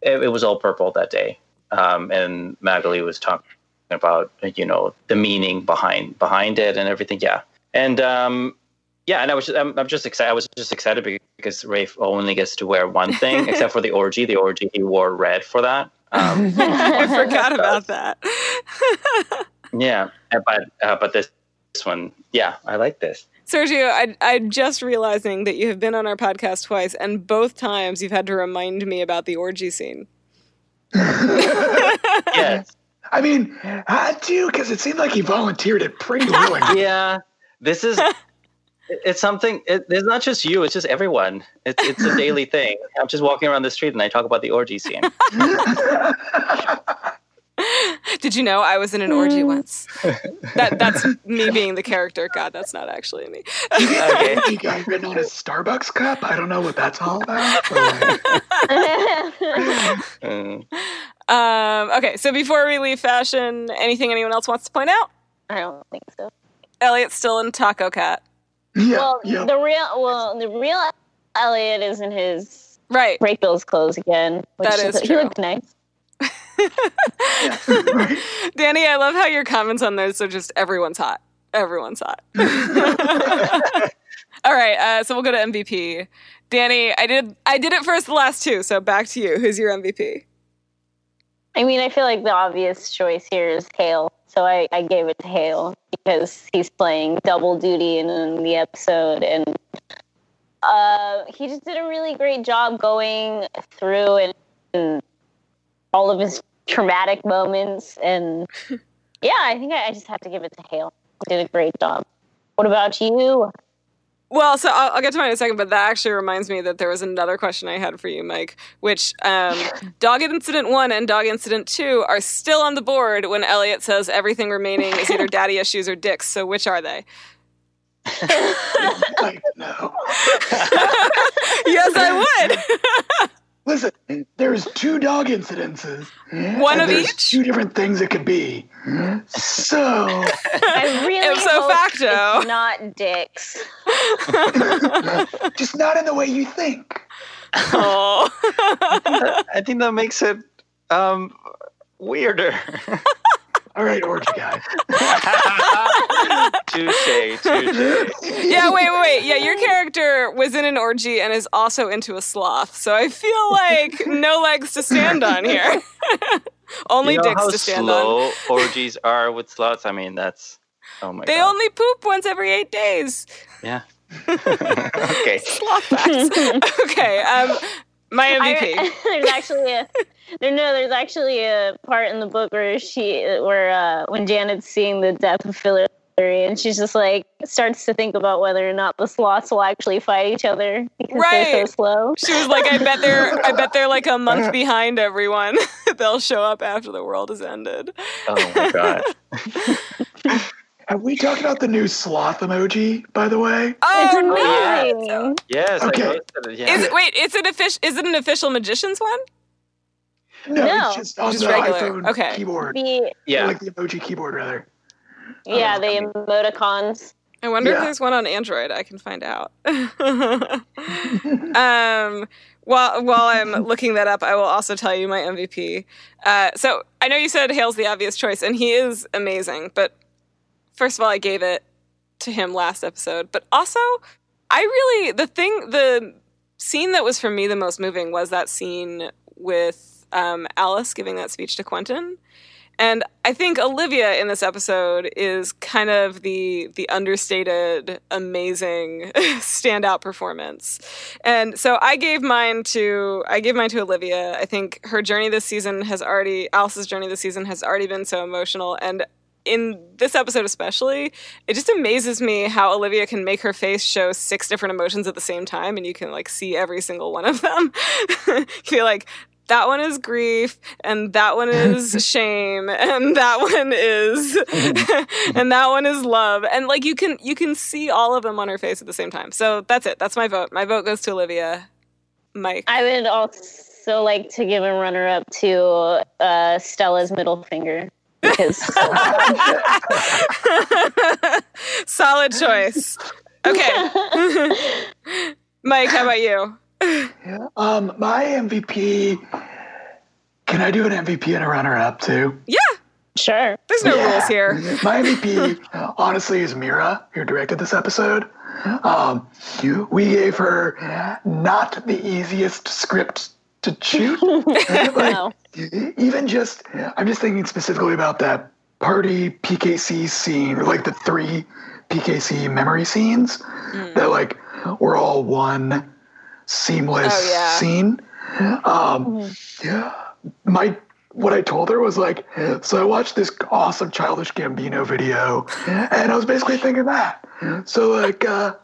it, 0.00 0.22
it 0.22 0.28
was 0.28 0.44
all 0.44 0.56
purple 0.56 0.92
that 0.92 1.10
day, 1.10 1.38
um, 1.72 2.12
and 2.12 2.56
Magali 2.60 3.02
was 3.02 3.18
talking 3.18 3.50
about 3.90 4.30
you 4.54 4.64
know 4.64 4.94
the 5.08 5.16
meaning 5.16 5.62
behind 5.62 6.16
behind 6.20 6.60
it 6.60 6.76
and 6.76 6.88
everything, 6.88 7.18
yeah, 7.20 7.40
and 7.74 8.00
um, 8.00 8.54
yeah, 9.06 9.22
and 9.22 9.30
I 9.30 9.34
was 9.34 9.46
just, 9.46 9.58
I'm, 9.58 9.76
I'm 9.78 9.88
just 9.88 10.06
excited. 10.06 10.30
I 10.30 10.34
was 10.34 10.48
just 10.56 10.72
excited 10.72 11.20
because 11.36 11.64
Rafe 11.64 11.96
only 11.98 12.34
gets 12.34 12.54
to 12.56 12.66
wear 12.66 12.86
one 12.86 13.12
thing, 13.12 13.48
except 13.48 13.72
for 13.72 13.80
the 13.80 13.90
orgy. 13.90 14.24
The 14.24 14.36
orgy 14.36 14.70
he 14.72 14.82
wore 14.82 15.14
red 15.14 15.44
for 15.44 15.60
that. 15.62 15.90
Um, 16.12 16.54
I 16.58 17.06
forgot 17.08 17.52
about 17.52 17.86
that. 17.88 18.18
Yeah, 19.72 20.08
uh, 20.32 20.40
but 20.44 20.60
uh, 20.82 20.96
but 20.96 21.12
this 21.12 21.30
this 21.74 21.86
one, 21.86 22.12
yeah, 22.32 22.56
I 22.66 22.76
like 22.76 23.00
this. 23.00 23.26
Sergio, 23.46 23.90
I, 23.90 24.16
I'm 24.20 24.50
just 24.50 24.82
realizing 24.82 25.44
that 25.44 25.56
you 25.56 25.68
have 25.68 25.80
been 25.80 25.94
on 25.94 26.06
our 26.06 26.16
podcast 26.16 26.64
twice, 26.64 26.94
and 26.94 27.26
both 27.26 27.56
times 27.56 28.02
you've 28.02 28.12
had 28.12 28.26
to 28.26 28.34
remind 28.34 28.86
me 28.86 29.00
about 29.00 29.24
the 29.26 29.36
orgy 29.36 29.70
scene. 29.70 30.06
Yes, 32.34 32.76
I 33.12 33.20
mean, 33.20 33.54
had 33.62 34.22
to 34.22 34.50
because 34.50 34.70
it 34.70 34.80
seemed 34.80 34.98
like 34.98 35.12
he 35.12 35.20
volunteered 35.20 35.82
it 35.82 35.98
pretty 35.98 36.26
willingly. 36.30 36.80
yeah. 36.80 37.18
This 37.60 37.84
is 37.84 38.00
it's 38.88 39.20
something. 39.20 39.62
It, 39.66 39.84
it's 39.88 40.04
not 40.04 40.22
just 40.22 40.44
you; 40.44 40.62
it's 40.62 40.74
just 40.74 40.86
everyone. 40.86 41.44
It's 41.64 41.82
it's 41.84 42.04
a 42.04 42.16
daily 42.16 42.44
thing. 42.44 42.76
I'm 43.00 43.08
just 43.08 43.22
walking 43.22 43.48
around 43.48 43.62
the 43.62 43.70
street 43.70 43.92
and 43.92 44.02
I 44.02 44.08
talk 44.08 44.24
about 44.24 44.42
the 44.42 44.50
orgy 44.50 44.78
scene. 44.78 45.02
Did 48.20 48.34
you 48.34 48.42
know 48.42 48.60
I 48.60 48.78
was 48.78 48.94
in 48.94 49.00
an 49.02 49.12
orgy 49.12 49.40
Hmm. 49.42 49.46
once? 49.48 49.86
That 50.54 50.78
that's 50.78 51.04
me 51.26 51.50
being 51.50 51.74
the 51.74 51.82
character. 51.82 52.28
God, 52.34 52.52
that's 52.52 52.72
not 52.72 52.88
actually 52.88 53.26
me. 53.28 53.42
Okay. 53.72 54.38
He 54.48 54.56
got 54.56 54.86
written 54.86 55.06
on 55.06 55.16
his 55.16 55.28
Starbucks 55.30 55.92
cup. 55.94 56.22
I 56.24 56.36
don't 56.36 56.48
know 56.48 56.60
what 56.60 56.76
that's 56.76 57.00
all 57.00 57.22
about. 57.22 57.62
but, 57.68 58.20
like, 58.20 58.20
Mm. 60.22 60.64
Um, 61.28 61.90
okay, 61.98 62.16
so 62.16 62.32
before 62.32 62.66
we 62.66 62.78
leave 62.78 62.98
fashion, 63.00 63.68
anything 63.78 64.10
anyone 64.10 64.32
else 64.32 64.48
wants 64.48 64.64
to 64.66 64.70
point 64.72 64.90
out? 64.90 65.10
I 65.50 65.60
don't 65.60 65.86
think 65.90 66.02
so. 66.18 66.30
Eliot's 66.80 67.14
still 67.14 67.38
in 67.38 67.52
Taco 67.52 67.90
Cat. 67.90 68.22
yeah, 68.74 68.96
Well, 68.96 69.20
yeah. 69.24 69.44
the 69.44 69.56
real 69.58 70.02
well, 70.02 70.38
the 70.38 70.48
real 70.48 70.80
Eliot 71.36 71.82
is 71.82 72.00
in 72.00 72.10
his 72.10 72.78
Right. 72.90 73.18
Brakebills 73.20 73.64
clothes 73.64 73.96
again. 73.96 74.42
Which 74.56 74.68
That 74.68 74.78
is 74.80 75.00
he 75.00 75.06
true. 75.06 75.22
looks 75.22 75.38
nice. 75.38 75.74
right. 77.94 78.18
Danny, 78.56 78.86
I 78.86 78.96
love 78.96 79.14
how 79.14 79.26
your 79.26 79.44
comments 79.44 79.82
on 79.82 79.96
those 79.96 80.20
are 80.20 80.28
just 80.28 80.52
everyone's 80.56 80.98
hot. 80.98 81.20
Everyone's 81.52 82.00
hot. 82.00 82.22
All 84.44 84.54
right, 84.54 84.76
uh, 84.76 85.04
so 85.04 85.14
we'll 85.14 85.22
go 85.22 85.32
to 85.32 85.38
MVP. 85.38 86.06
Danny, 86.50 86.96
I 86.96 87.06
did 87.06 87.36
I 87.46 87.58
did 87.58 87.72
it 87.72 87.84
first 87.84 88.06
the 88.06 88.14
last 88.14 88.42
two, 88.42 88.62
so 88.62 88.80
back 88.80 89.06
to 89.08 89.20
you. 89.20 89.38
Who's 89.38 89.58
your 89.58 89.70
MVP? 89.70 90.24
I 91.54 91.64
mean, 91.64 91.80
I 91.80 91.88
feel 91.88 92.04
like 92.04 92.24
the 92.24 92.32
obvious 92.32 92.90
choice 92.90 93.26
here 93.30 93.48
is 93.48 93.68
Hale, 93.76 94.10
so 94.26 94.44
I, 94.44 94.68
I 94.72 94.82
gave 94.82 95.06
it 95.08 95.18
to 95.20 95.28
Hale 95.28 95.74
because 95.90 96.46
he's 96.52 96.70
playing 96.70 97.18
double 97.24 97.58
duty 97.58 97.98
in, 97.98 98.08
in 98.08 98.42
the 98.42 98.56
episode, 98.56 99.22
and 99.22 99.56
uh, 100.62 101.24
he 101.28 101.48
just 101.48 101.64
did 101.64 101.76
a 101.76 101.86
really 101.86 102.14
great 102.14 102.42
job 102.42 102.80
going 102.80 103.46
through 103.72 104.16
and, 104.16 104.34
and 104.72 105.02
all 105.92 106.10
of 106.10 106.20
his 106.20 106.42
traumatic 106.66 107.24
moments. 107.24 107.98
And 108.02 108.46
yeah, 109.22 109.32
I 109.42 109.58
think 109.58 109.72
I, 109.72 109.86
I 109.86 109.92
just 109.92 110.06
have 110.06 110.20
to 110.20 110.30
give 110.30 110.42
it 110.42 110.52
to 110.56 110.64
Hale. 110.70 110.92
He 111.28 111.34
did 111.34 111.46
a 111.46 111.48
great 111.48 111.72
job. 111.80 112.04
What 112.56 112.66
about 112.66 113.00
you? 113.00 113.50
Well, 114.32 114.56
so 114.56 114.70
I'll, 114.72 114.92
I'll 114.92 115.02
get 115.02 115.12
to 115.12 115.18
mine 115.18 115.28
in 115.28 115.34
a 115.34 115.36
second, 115.36 115.58
but 115.58 115.68
that 115.68 115.90
actually 115.90 116.12
reminds 116.12 116.48
me 116.48 116.62
that 116.62 116.78
there 116.78 116.88
was 116.88 117.02
another 117.02 117.36
question 117.36 117.68
I 117.68 117.76
had 117.76 118.00
for 118.00 118.08
you, 118.08 118.24
Mike, 118.24 118.56
which 118.80 119.12
um, 119.22 119.58
Dog 120.00 120.22
Incident 120.22 120.70
1 120.70 120.90
and 120.90 121.06
Dog 121.06 121.26
Incident 121.26 121.68
2 121.68 122.06
are 122.08 122.18
still 122.20 122.62
on 122.62 122.74
the 122.74 122.80
board 122.80 123.26
when 123.26 123.44
Eliot 123.44 123.82
says 123.82 124.08
everything 124.08 124.48
remaining 124.48 124.96
is 124.96 125.10
either 125.10 125.26
daddy 125.28 125.58
issues 125.58 125.86
or 125.86 125.94
dicks. 125.94 126.26
So 126.28 126.46
which 126.46 126.66
are 126.66 126.80
they? 126.80 127.04
Like, 129.20 129.42
no. 129.56 129.94
yes, 131.66 131.92
I 131.94 132.24
would. 133.20 133.30
Listen, 133.64 133.92
there's 134.38 134.64
two 134.72 134.98
dog 134.98 135.26
incidences. 135.28 136.06
One 136.60 136.80
of 136.80 136.88
there's 136.88 137.10
each? 137.10 137.30
Two 137.30 137.44
different 137.44 137.74
things 137.74 138.00
it 138.00 138.10
could 138.10 138.24
be. 138.24 138.68
So, 139.28 139.78
I 139.78 141.04
really 141.06 141.26
Ipso 141.28 141.48
hope 141.48 141.70
facto. 141.70 142.38
it's 142.38 142.46
not 142.48 142.96
dicks. 142.96 143.64
just 145.56 145.76
not 145.76 145.96
in 145.96 146.04
the 146.06 146.14
way 146.14 146.26
you 146.26 146.44
think. 146.44 147.00
oh. 147.54 148.28
I 149.54 149.62
think 149.64 149.78
that 149.80 149.94
makes 149.94 150.22
it 150.22 150.38
um, 150.90 151.32
weirder. 151.98 152.58
All 153.74 153.84
right, 153.84 154.02
orgy 154.04 154.26
guy. 154.36 154.60
touche, 156.66 157.40
touche. 157.42 158.12
yeah, 158.44 158.70
wait, 158.70 158.88
wait, 158.90 159.00
wait. 159.00 159.24
Yeah, 159.24 159.36
your 159.36 159.56
character 159.58 160.30
was 160.32 160.54
in 160.54 160.64
an 160.64 160.76
orgy 160.76 161.20
and 161.20 161.32
is 161.32 161.48
also 161.52 161.88
into 161.88 162.16
a 162.16 162.22
sloth. 162.22 162.76
So 162.76 162.94
I 162.94 163.08
feel 163.08 163.50
like 163.50 164.06
no 164.06 164.40
legs 164.42 164.72
to 164.74 164.82
stand 164.82 165.24
on 165.24 165.44
here. 165.44 165.80
only 166.90 167.14
you 167.14 167.18
know 167.18 167.24
dicks 167.24 167.40
how 167.42 167.50
to 167.50 167.58
stand 167.58 167.88
on. 167.88 168.02
slow 168.02 168.30
orgies 168.50 168.98
are 169.04 169.32
with 169.32 169.48
slots? 169.48 169.86
I 169.86 169.92
mean, 169.92 170.14
that's 170.14 170.58
oh 171.00 171.12
my 171.12 171.24
They 171.24 171.36
god. 171.36 171.50
only 171.50 171.68
poop 171.70 172.04
once 172.04 172.26
every 172.26 172.50
eight 172.50 172.70
days. 172.70 173.26
yeah. 173.62 173.82
okay. 174.28 175.38
Sloth 175.42 175.84
facts. 175.84 176.38
okay, 176.84 177.22
um, 177.22 177.56
my 178.10 178.26
MVP. 178.26 178.74
I, 178.76 178.92
there's 179.04 179.30
actually 179.30 179.72
a 179.72 179.88
there 180.40 180.50
no 180.50 180.72
there's 180.72 180.92
actually 180.92 181.44
a 181.44 181.76
part 181.86 182.08
in 182.08 182.20
the 182.20 182.26
book 182.26 182.52
where 182.52 182.78
she 182.78 183.22
where 183.40 183.70
uh, 183.70 184.04
when 184.08 184.26
Janet's 184.26 184.68
seeing 184.68 185.00
the 185.00 185.12
death 185.12 185.44
of 185.44 185.56
Fillory 185.56 185.86
and 186.18 186.58
she's 186.58 186.76
just 186.76 186.94
like 186.94 187.26
starts 187.44 187.84
to 187.86 187.94
think 187.94 188.14
about 188.14 188.40
whether 188.40 188.68
or 188.68 188.72
not 188.72 188.96
the 188.98 189.06
sloths 189.06 189.50
will 189.50 189.62
actually 189.62 189.98
fight 189.98 190.32
each 190.32 190.44
other 190.44 190.86
because 190.98 191.22
they're 191.30 191.66
so 191.66 191.72
slow. 191.72 192.14
She 192.18 192.32
was 192.32 192.48
like, 192.48 192.66
I 192.66 192.78
bet 192.78 193.00
they're 193.00 193.44
I 193.44 193.52
bet 193.52 193.72
they're 193.72 193.88
like 193.88 194.06
a 194.06 194.18
month 194.18 194.52
behind 194.52 194.98
everyone. 194.98 195.56
They'll 195.96 196.20
show 196.20 196.42
up 196.42 196.62
after 196.62 196.90
the 196.92 197.04
world 197.04 197.30
has 197.30 197.42
ended. 197.42 197.92
Oh 198.28 198.52
my 198.54 198.70
god. 198.72 199.02
Have 200.88 201.00
we 201.02 201.16
talked 201.16 201.40
about 201.40 201.60
the 201.60 201.68
new 201.68 201.86
sloth 201.86 202.40
emoji, 202.40 203.10
by 203.12 203.28
the 203.28 203.38
way? 203.38 203.68
It's 203.68 203.76
Oh 203.82 204.20
no! 204.20 205.12
amazing. 205.12 205.36
Yes. 205.48 205.82
Okay. 205.82 206.08
I 206.08 206.12
it. 206.14 206.58
Yeah. 206.58 206.74
Is 206.74 206.84
it, 206.84 206.92
wait, 206.92 207.12
it's 207.14 207.34
an 207.34 207.46
official. 207.46 207.78
Is 207.82 207.96
it 207.96 208.04
an 208.04 208.14
official 208.14 208.50
magician's 208.50 208.98
one? 208.98 209.18
No, 210.48 210.66
No. 210.66 210.88
it's 210.88 210.96
just 210.96 211.18
on 211.18 211.32
Just 211.32 211.44
the 211.44 211.50
regular. 211.50 211.78
iPhone 211.80 212.08
Okay. 212.10 212.32
keyboard. 212.36 212.76
The 212.76 213.12
yeah. 213.26 213.46
Like 213.46 213.60
the 213.60 213.70
emoji 213.70 214.00
keyboard, 214.00 214.34
rather. 214.34 214.66
yeah 215.46 215.76
Oh, 215.76 215.80
the 215.80 215.86
coming. 215.86 216.12
emoticons. 216.52 217.14
I 217.44 217.48
wonder 217.48 217.72
if 217.72 217.80
there's 217.80 217.98
one 218.00 218.12
on 218.12 218.24
Android. 218.26 218.70
I 218.70 218.82
can 218.84 218.98
find 218.98 219.24
out. 219.24 219.50
um, 219.66 219.80
while 222.64 223.04
while 223.04 223.24
I'm 223.26 223.50
looking 223.64 223.94
that 223.94 224.06
up, 224.06 224.22
I 224.22 224.34
will 224.36 224.44
also 224.44 224.76
tell 224.76 224.94
you 224.94 225.08
my 225.08 225.18
MVP. 225.18 225.84
Uh, 226.24 226.50
so 226.54 226.82
I 227.00 227.08
know 227.08 227.16
you 227.16 227.28
said 227.28 227.50
Hale's 227.50 227.74
the 227.76 227.86
obvious 227.86 228.16
choice, 228.16 228.42
and 228.42 228.54
he 228.54 228.72
is 228.72 229.06
amazing. 229.12 229.72
But 229.74 229.96
first 230.74 230.98
of 230.98 231.02
all, 231.02 231.10
I 231.10 231.18
gave 231.18 231.42
it 231.42 231.64
to 232.20 232.30
him 232.30 232.54
last 232.54 232.84
episode. 232.84 233.30
But 233.32 233.44
also, 233.50 233.80
I 234.50 234.60
really 234.60 235.12
the 235.12 235.26
thing 235.26 235.70
the 235.70 236.14
scene 236.58 236.92
that 236.92 237.02
was 237.02 237.18
for 237.18 237.30
me 237.30 237.48
the 237.48 237.56
most 237.56 237.80
moving 237.80 238.12
was 238.12 238.30
that 238.30 238.48
scene 238.48 239.10
with 239.36 239.91
um, 240.12 240.46
Alice 240.56 240.94
giving 240.94 241.16
that 241.16 241.30
speech 241.30 241.56
to 241.56 241.64
Quentin. 241.64 242.18
And 242.78 243.04
I 243.24 243.32
think 243.32 243.58
Olivia 243.58 244.14
in 244.20 244.28
this 244.28 244.42
episode 244.42 245.10
is 245.16 245.52
kind 245.52 245.90
of 245.90 246.22
the 246.22 246.70
the 246.74 246.88
understated, 246.88 248.00
amazing 248.10 249.12
standout 249.38 250.00
performance. 250.00 250.80
And 251.22 251.58
so 251.58 251.78
I 251.80 251.96
gave 251.96 252.22
mine 252.22 252.64
to 252.64 253.24
I 253.28 253.40
gave 253.40 253.54
mine 253.54 253.68
to 253.70 253.80
Olivia. 253.80 254.38
I 254.38 254.46
think 254.46 254.80
her 254.86 255.02
journey 255.02 255.28
this 255.28 255.44
season 255.44 255.82
has 255.82 256.02
already 256.02 256.48
Alice's 256.52 256.86
journey 256.86 257.08
this 257.08 257.20
season 257.20 257.44
has 257.44 257.62
already 257.62 257.86
been 257.86 258.04
so 258.04 258.24
emotional 258.24 258.78
and 258.80 259.04
in 259.44 259.80
this 259.96 260.14
episode 260.14 260.44
especially, 260.44 261.12
it 261.46 261.54
just 261.54 261.68
amazes 261.68 262.20
me 262.20 262.44
how 262.44 262.74
Olivia 262.74 263.06
can 263.06 263.24
make 263.24 263.40
her 263.40 263.52
face 263.52 263.82
show 263.82 264.12
six 264.12 264.48
different 264.48 264.72
emotions 264.72 265.06
at 265.08 265.14
the 265.14 265.20
same 265.20 265.44
time 265.44 265.76
and 265.76 265.86
you 265.86 265.92
can 265.92 266.10
like 266.12 266.28
see 266.28 266.56
every 266.56 266.80
single 266.80 267.12
one 267.12 267.24
of 267.24 267.40
them. 267.40 267.72
you 268.28 268.46
feel 268.64 268.84
like 268.84 269.06
that 269.48 269.66
one 269.66 269.80
is 269.80 269.98
grief 269.98 270.58
and 270.84 271.12
that 271.12 271.36
one 271.36 271.48
is 271.48 272.04
shame 272.06 272.68
and 272.68 273.16
that 273.16 273.40
one 273.40 273.72
is 273.74 274.36
and 275.34 275.52
that 275.52 275.68
one 275.68 275.86
is 275.86 276.04
love. 276.04 276.44
And 276.44 276.66
like 276.66 276.84
you 276.84 276.94
can 276.94 277.18
you 277.22 277.34
can 277.34 277.54
see 277.54 277.90
all 277.90 278.14
of 278.14 278.22
them 278.22 278.38
on 278.38 278.48
her 278.48 278.58
face 278.58 278.80
at 278.80 278.86
the 278.86 278.92
same 278.92 279.10
time. 279.10 279.32
So 279.32 279.62
that's 279.62 279.86
it. 279.86 279.98
That's 279.98 280.16
my 280.16 280.28
vote. 280.28 280.50
My 280.52 280.64
vote 280.64 280.84
goes 280.84 281.00
to 281.02 281.12
olivia. 281.12 281.68
Mike. 282.34 282.64
I 282.66 282.82
would 282.82 283.06
also 283.06 284.02
like 284.02 284.30
to 284.30 284.44
give 284.46 284.62
a 284.62 284.72
runner 284.72 285.06
up 285.06 285.28
to 285.40 286.02
uh, 286.20 286.58
Stella's 286.58 287.12
middle 287.12 287.42
finger 287.42 287.90
because 288.22 288.56
solid 291.86 292.32
choice. 292.32 292.96
Okay. 293.44 293.70
Mike 295.64 295.90
how 295.90 296.04
about 296.04 296.20
you 296.20 296.56
Um, 297.56 297.92
my 297.98 298.24
MVP. 298.24 299.18
Can 300.46 300.60
I 300.60 300.70
do 300.70 300.84
an 300.86 300.92
MVP 301.04 301.34
and 301.34 301.44
a 301.44 301.48
runner-up 301.48 302.00
too? 302.00 302.38
yeah 302.46 302.58
sure. 303.16 303.56
there's 303.68 303.84
no 303.84 303.94
Yeah. 303.94 304.10
rules 304.12 304.26
here 304.28 304.54
My 304.82 305.02
MVP, 305.02 305.94
honestly, 305.98 306.40
is 306.40 306.54
Mira, 306.54 307.04
who 307.12 307.24
directed 307.24 307.58
this 307.58 307.72
episode. 307.74 308.28
Um, 308.84 309.26
you, 309.62 309.88
we 309.90 310.04
gave 310.06 310.36
her 310.36 310.76
not 311.24 311.86
the 311.86 312.04
easiest 312.06 312.68
script 312.68 313.30
to 313.62 313.76
shoot. 313.82 314.20
Like, 314.46 314.96
No. 314.96 315.32
even 315.98 316.26
just, 316.26 316.64
I'm 316.96 317.06
just 317.06 317.20
thinking 317.20 317.44
specifically 317.46 317.94
about 317.94 318.18
that 318.18 318.50
party 318.80 319.30
PKC 319.30 320.08
scene, 320.08 320.56
or 320.58 320.64
like 320.64 320.84
the 320.84 320.92
three 320.92 321.44
PKC 321.90 322.52
memory 322.52 322.84
scenes 322.84 323.38
that 323.94 324.10
like 324.10 324.36
were 324.80 324.96
all 324.96 325.22
one 325.22 325.88
seamless 326.52 327.12
Oh, 327.12 327.30
yeah. 327.30 327.56
scene. 327.56 328.00
Um, 328.64 329.30
yeah, 329.64 329.92
my 330.44 330.76
what 331.12 331.32
I 331.34 331.42
told 331.42 331.68
her 331.68 331.78
was 331.80 331.98
like, 331.98 332.24
so 332.62 332.80
I 332.80 332.84
watched 332.84 333.16
this 333.16 333.30
awesome 333.50 333.90
Childish 333.90 334.32
Gambino 334.32 334.86
video, 334.86 335.46
and 335.66 336.10
I 336.12 336.16
was 336.16 336.24
basically 336.24 336.56
thinking 336.56 336.84
that. 336.86 337.26
So 337.64 337.90
like, 337.90 338.24
uh, 338.24 338.54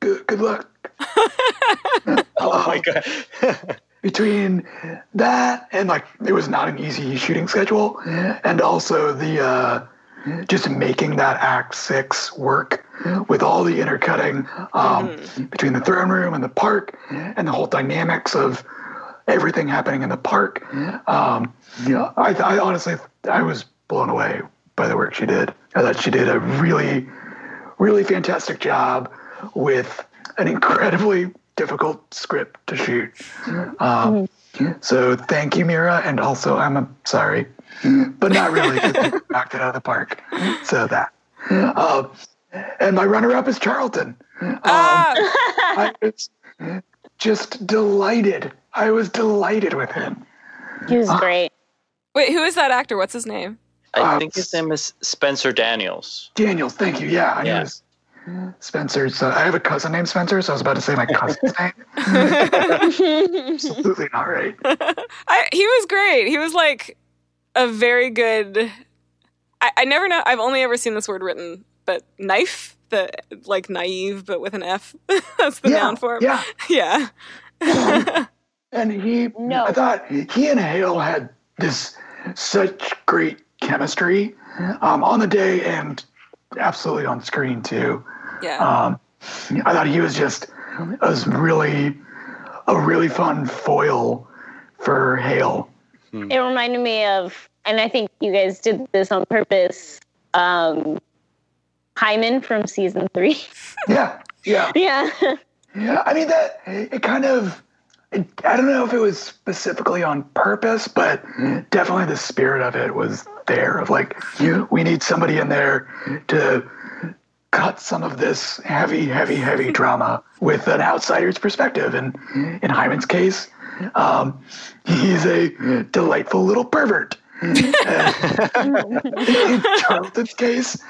good 0.00 0.26
good 0.26 0.40
luck. 0.40 0.68
Oh 2.44 2.64
my 2.66 2.80
god. 2.80 3.04
between 4.02 4.66
that 5.14 5.68
and 5.70 5.88
like 5.88 6.04
it 6.26 6.32
was 6.32 6.48
not 6.48 6.68
an 6.68 6.76
easy 6.78 7.16
shooting 7.16 7.46
schedule, 7.46 8.00
and 8.44 8.60
also 8.60 9.12
the 9.12 9.40
uh, 9.40 9.86
just 10.48 10.68
making 10.70 11.16
that 11.16 11.40
act 11.40 11.74
six 11.74 12.36
work 12.36 12.86
with 13.28 13.42
all 13.42 13.64
the 13.64 13.80
intercutting 13.80 14.46
um, 14.74 15.16
between 15.50 15.72
the 15.72 15.80
throne 15.80 16.10
room 16.10 16.34
and 16.34 16.42
the 16.42 16.48
park 16.48 16.98
and 17.10 17.46
the 17.48 17.52
whole 17.52 17.66
dynamics 17.66 18.34
of 18.34 18.64
everything 19.28 19.68
happening 19.68 20.02
in 20.02 20.08
the 20.08 20.16
park. 20.16 20.64
Um, 21.08 21.52
you 21.84 21.90
know, 21.90 22.12
I, 22.16 22.34
I 22.34 22.58
honestly 22.58 22.94
I 23.30 23.42
was 23.42 23.64
blown 23.88 24.08
away 24.10 24.42
by 24.76 24.88
the 24.88 24.96
work 24.96 25.14
she 25.14 25.26
did. 25.26 25.52
I 25.74 25.82
thought 25.82 26.00
she 26.00 26.10
did 26.10 26.28
a 26.28 26.38
really, 26.40 27.06
really 27.78 28.04
fantastic 28.04 28.60
job 28.60 29.10
with 29.54 30.04
an 30.38 30.48
incredibly 30.48 31.30
difficult 31.56 32.14
script 32.14 32.58
to 32.68 32.76
shoot. 32.76 33.12
Um, 33.80 34.28
so 34.80 35.16
thank 35.16 35.56
you, 35.56 35.64
Mira, 35.64 36.02
and 36.04 36.20
also 36.20 36.56
I'm 36.56 36.76
uh, 36.76 36.84
sorry, 37.04 37.46
but 38.18 38.32
not 38.32 38.52
really. 38.52 38.78
knocked 39.30 39.54
it 39.54 39.60
out 39.60 39.68
of 39.68 39.74
the 39.74 39.80
park. 39.80 40.20
So 40.64 40.86
that. 40.88 41.12
Uh, 41.50 42.04
and 42.80 42.94
my 42.96 43.04
runner-up 43.04 43.48
is 43.48 43.58
Charlton. 43.58 44.16
Um, 44.40 44.60
Ah, 44.64 45.14
I 45.16 45.92
was 46.02 46.28
just 47.18 47.66
delighted. 47.66 48.52
I 48.74 48.90
was 48.90 49.08
delighted 49.08 49.74
with 49.74 49.90
him. 49.92 50.24
He 50.88 50.98
was 50.98 51.10
great. 51.18 51.50
wait, 52.14 52.32
who 52.32 52.42
is 52.42 52.54
that 52.56 52.70
actor? 52.70 52.96
What's 52.96 53.12
his 53.12 53.26
name? 53.26 53.58
I 53.94 54.00
Uh, 54.00 54.18
think 54.18 54.34
his 54.34 54.52
name 54.52 54.70
is 54.72 54.92
Spencer 55.02 55.52
Daniels. 55.52 56.30
Daniels, 56.34 56.74
thank 56.74 57.00
you. 57.00 57.08
Yeah, 57.08 57.32
I 57.32 57.44
Yeah. 57.44 57.58
it 57.58 57.60
was 57.62 57.82
Spencer's. 58.60 59.22
Uh, 59.22 59.28
I 59.34 59.40
have 59.44 59.54
a 59.54 59.60
cousin 59.60 59.92
named 59.92 60.08
Spencer, 60.08 60.40
so 60.42 60.52
I 60.52 60.54
was 60.54 60.60
about 60.60 60.76
to 60.76 60.80
say 60.82 60.94
my 60.94 61.06
cousin's 61.06 61.52
name. 61.58 61.72
Absolutely 63.54 64.08
not 64.12 64.28
right. 64.28 64.56
I, 64.64 65.48
he 65.52 65.64
was 65.66 65.86
great. 65.86 66.28
He 66.28 66.38
was 66.38 66.54
like 66.54 66.96
a 67.54 67.66
very 67.68 68.10
good. 68.10 68.70
I, 69.60 69.70
I 69.76 69.84
never 69.84 70.08
know. 70.08 70.22
I've 70.24 70.38
only 70.38 70.62
ever 70.62 70.76
seen 70.76 70.94
this 70.94 71.08
word 71.08 71.22
written, 71.22 71.64
but 71.84 72.04
knife, 72.18 72.76
the 72.90 73.10
like 73.44 73.68
naive, 73.70 74.24
but 74.26 74.40
with 74.40 74.54
an 74.54 74.62
F. 74.62 74.94
That's 75.38 75.60
the 75.60 75.70
yeah, 75.70 75.78
noun 75.78 75.96
form. 75.96 76.22
yeah. 76.22 76.42
Yeah. 76.68 77.08
And 78.72 78.90
he, 78.90 79.28
No. 79.38 79.66
I 79.66 79.72
thought 79.72 80.06
he 80.10 80.48
and 80.48 80.58
Hale 80.58 80.98
had 80.98 81.28
this 81.58 81.94
such 82.34 82.94
great 83.06 83.42
chemistry 83.60 84.34
um, 84.80 85.04
on 85.04 85.20
the 85.20 85.26
day 85.26 85.62
and 85.64 86.02
absolutely 86.58 87.04
on 87.06 87.22
screen 87.22 87.62
too. 87.62 88.02
Yeah. 88.42 88.58
Um, 88.58 89.00
I 89.64 89.72
thought 89.72 89.86
he 89.86 90.00
was 90.00 90.14
just 90.14 90.46
was 91.00 91.26
really 91.26 91.96
a 92.66 92.80
really 92.80 93.08
fun 93.08 93.46
foil 93.46 94.26
for 94.78 95.16
Hale. 95.16 95.68
It 96.12 96.38
reminded 96.38 96.80
me 96.80 97.06
of, 97.06 97.48
and 97.64 97.80
I 97.80 97.88
think 97.88 98.10
you 98.20 98.32
guys 98.32 98.58
did 98.58 98.86
this 98.92 99.10
on 99.10 99.24
purpose. 99.26 99.98
Um, 100.34 100.98
Hyman 101.96 102.40
from 102.40 102.66
season 102.66 103.08
three. 103.14 103.38
Yeah, 103.88 104.22
yeah. 104.44 104.70
yeah. 104.76 105.10
Yeah, 105.74 106.02
I 106.06 106.14
mean 106.14 106.28
that 106.28 106.60
it 106.66 107.02
kind 107.02 107.24
of 107.24 107.60
it, 108.12 108.26
I 108.44 108.56
don't 108.56 108.66
know 108.66 108.84
if 108.84 108.92
it 108.92 108.98
was 108.98 109.18
specifically 109.18 110.04
on 110.04 110.22
purpose, 110.34 110.86
but 110.86 111.24
definitely 111.70 112.04
the 112.04 112.16
spirit 112.16 112.62
of 112.62 112.76
it 112.76 112.94
was 112.94 113.26
there 113.46 113.78
of 113.78 113.90
like 113.90 114.16
you, 114.38 114.68
we 114.70 114.84
need 114.84 115.02
somebody 115.02 115.38
in 115.38 115.48
there 115.48 115.88
to 116.28 116.62
cut 117.52 117.78
some 117.78 118.02
of 118.02 118.18
this 118.18 118.56
heavy, 118.58 119.06
heavy, 119.06 119.36
heavy 119.36 119.70
drama 119.70 120.22
with 120.40 120.66
an 120.66 120.80
outsider's 120.80 121.38
perspective. 121.38 121.94
And 121.94 122.18
in 122.62 122.70
Hyman's 122.70 123.06
case, 123.06 123.48
um, 123.94 124.42
he's 124.84 125.24
a 125.24 125.84
delightful 125.84 126.44
little 126.44 126.64
pervert. 126.64 127.16
in 127.42 127.72
Charlton's 129.78 130.34
case, 130.34 130.82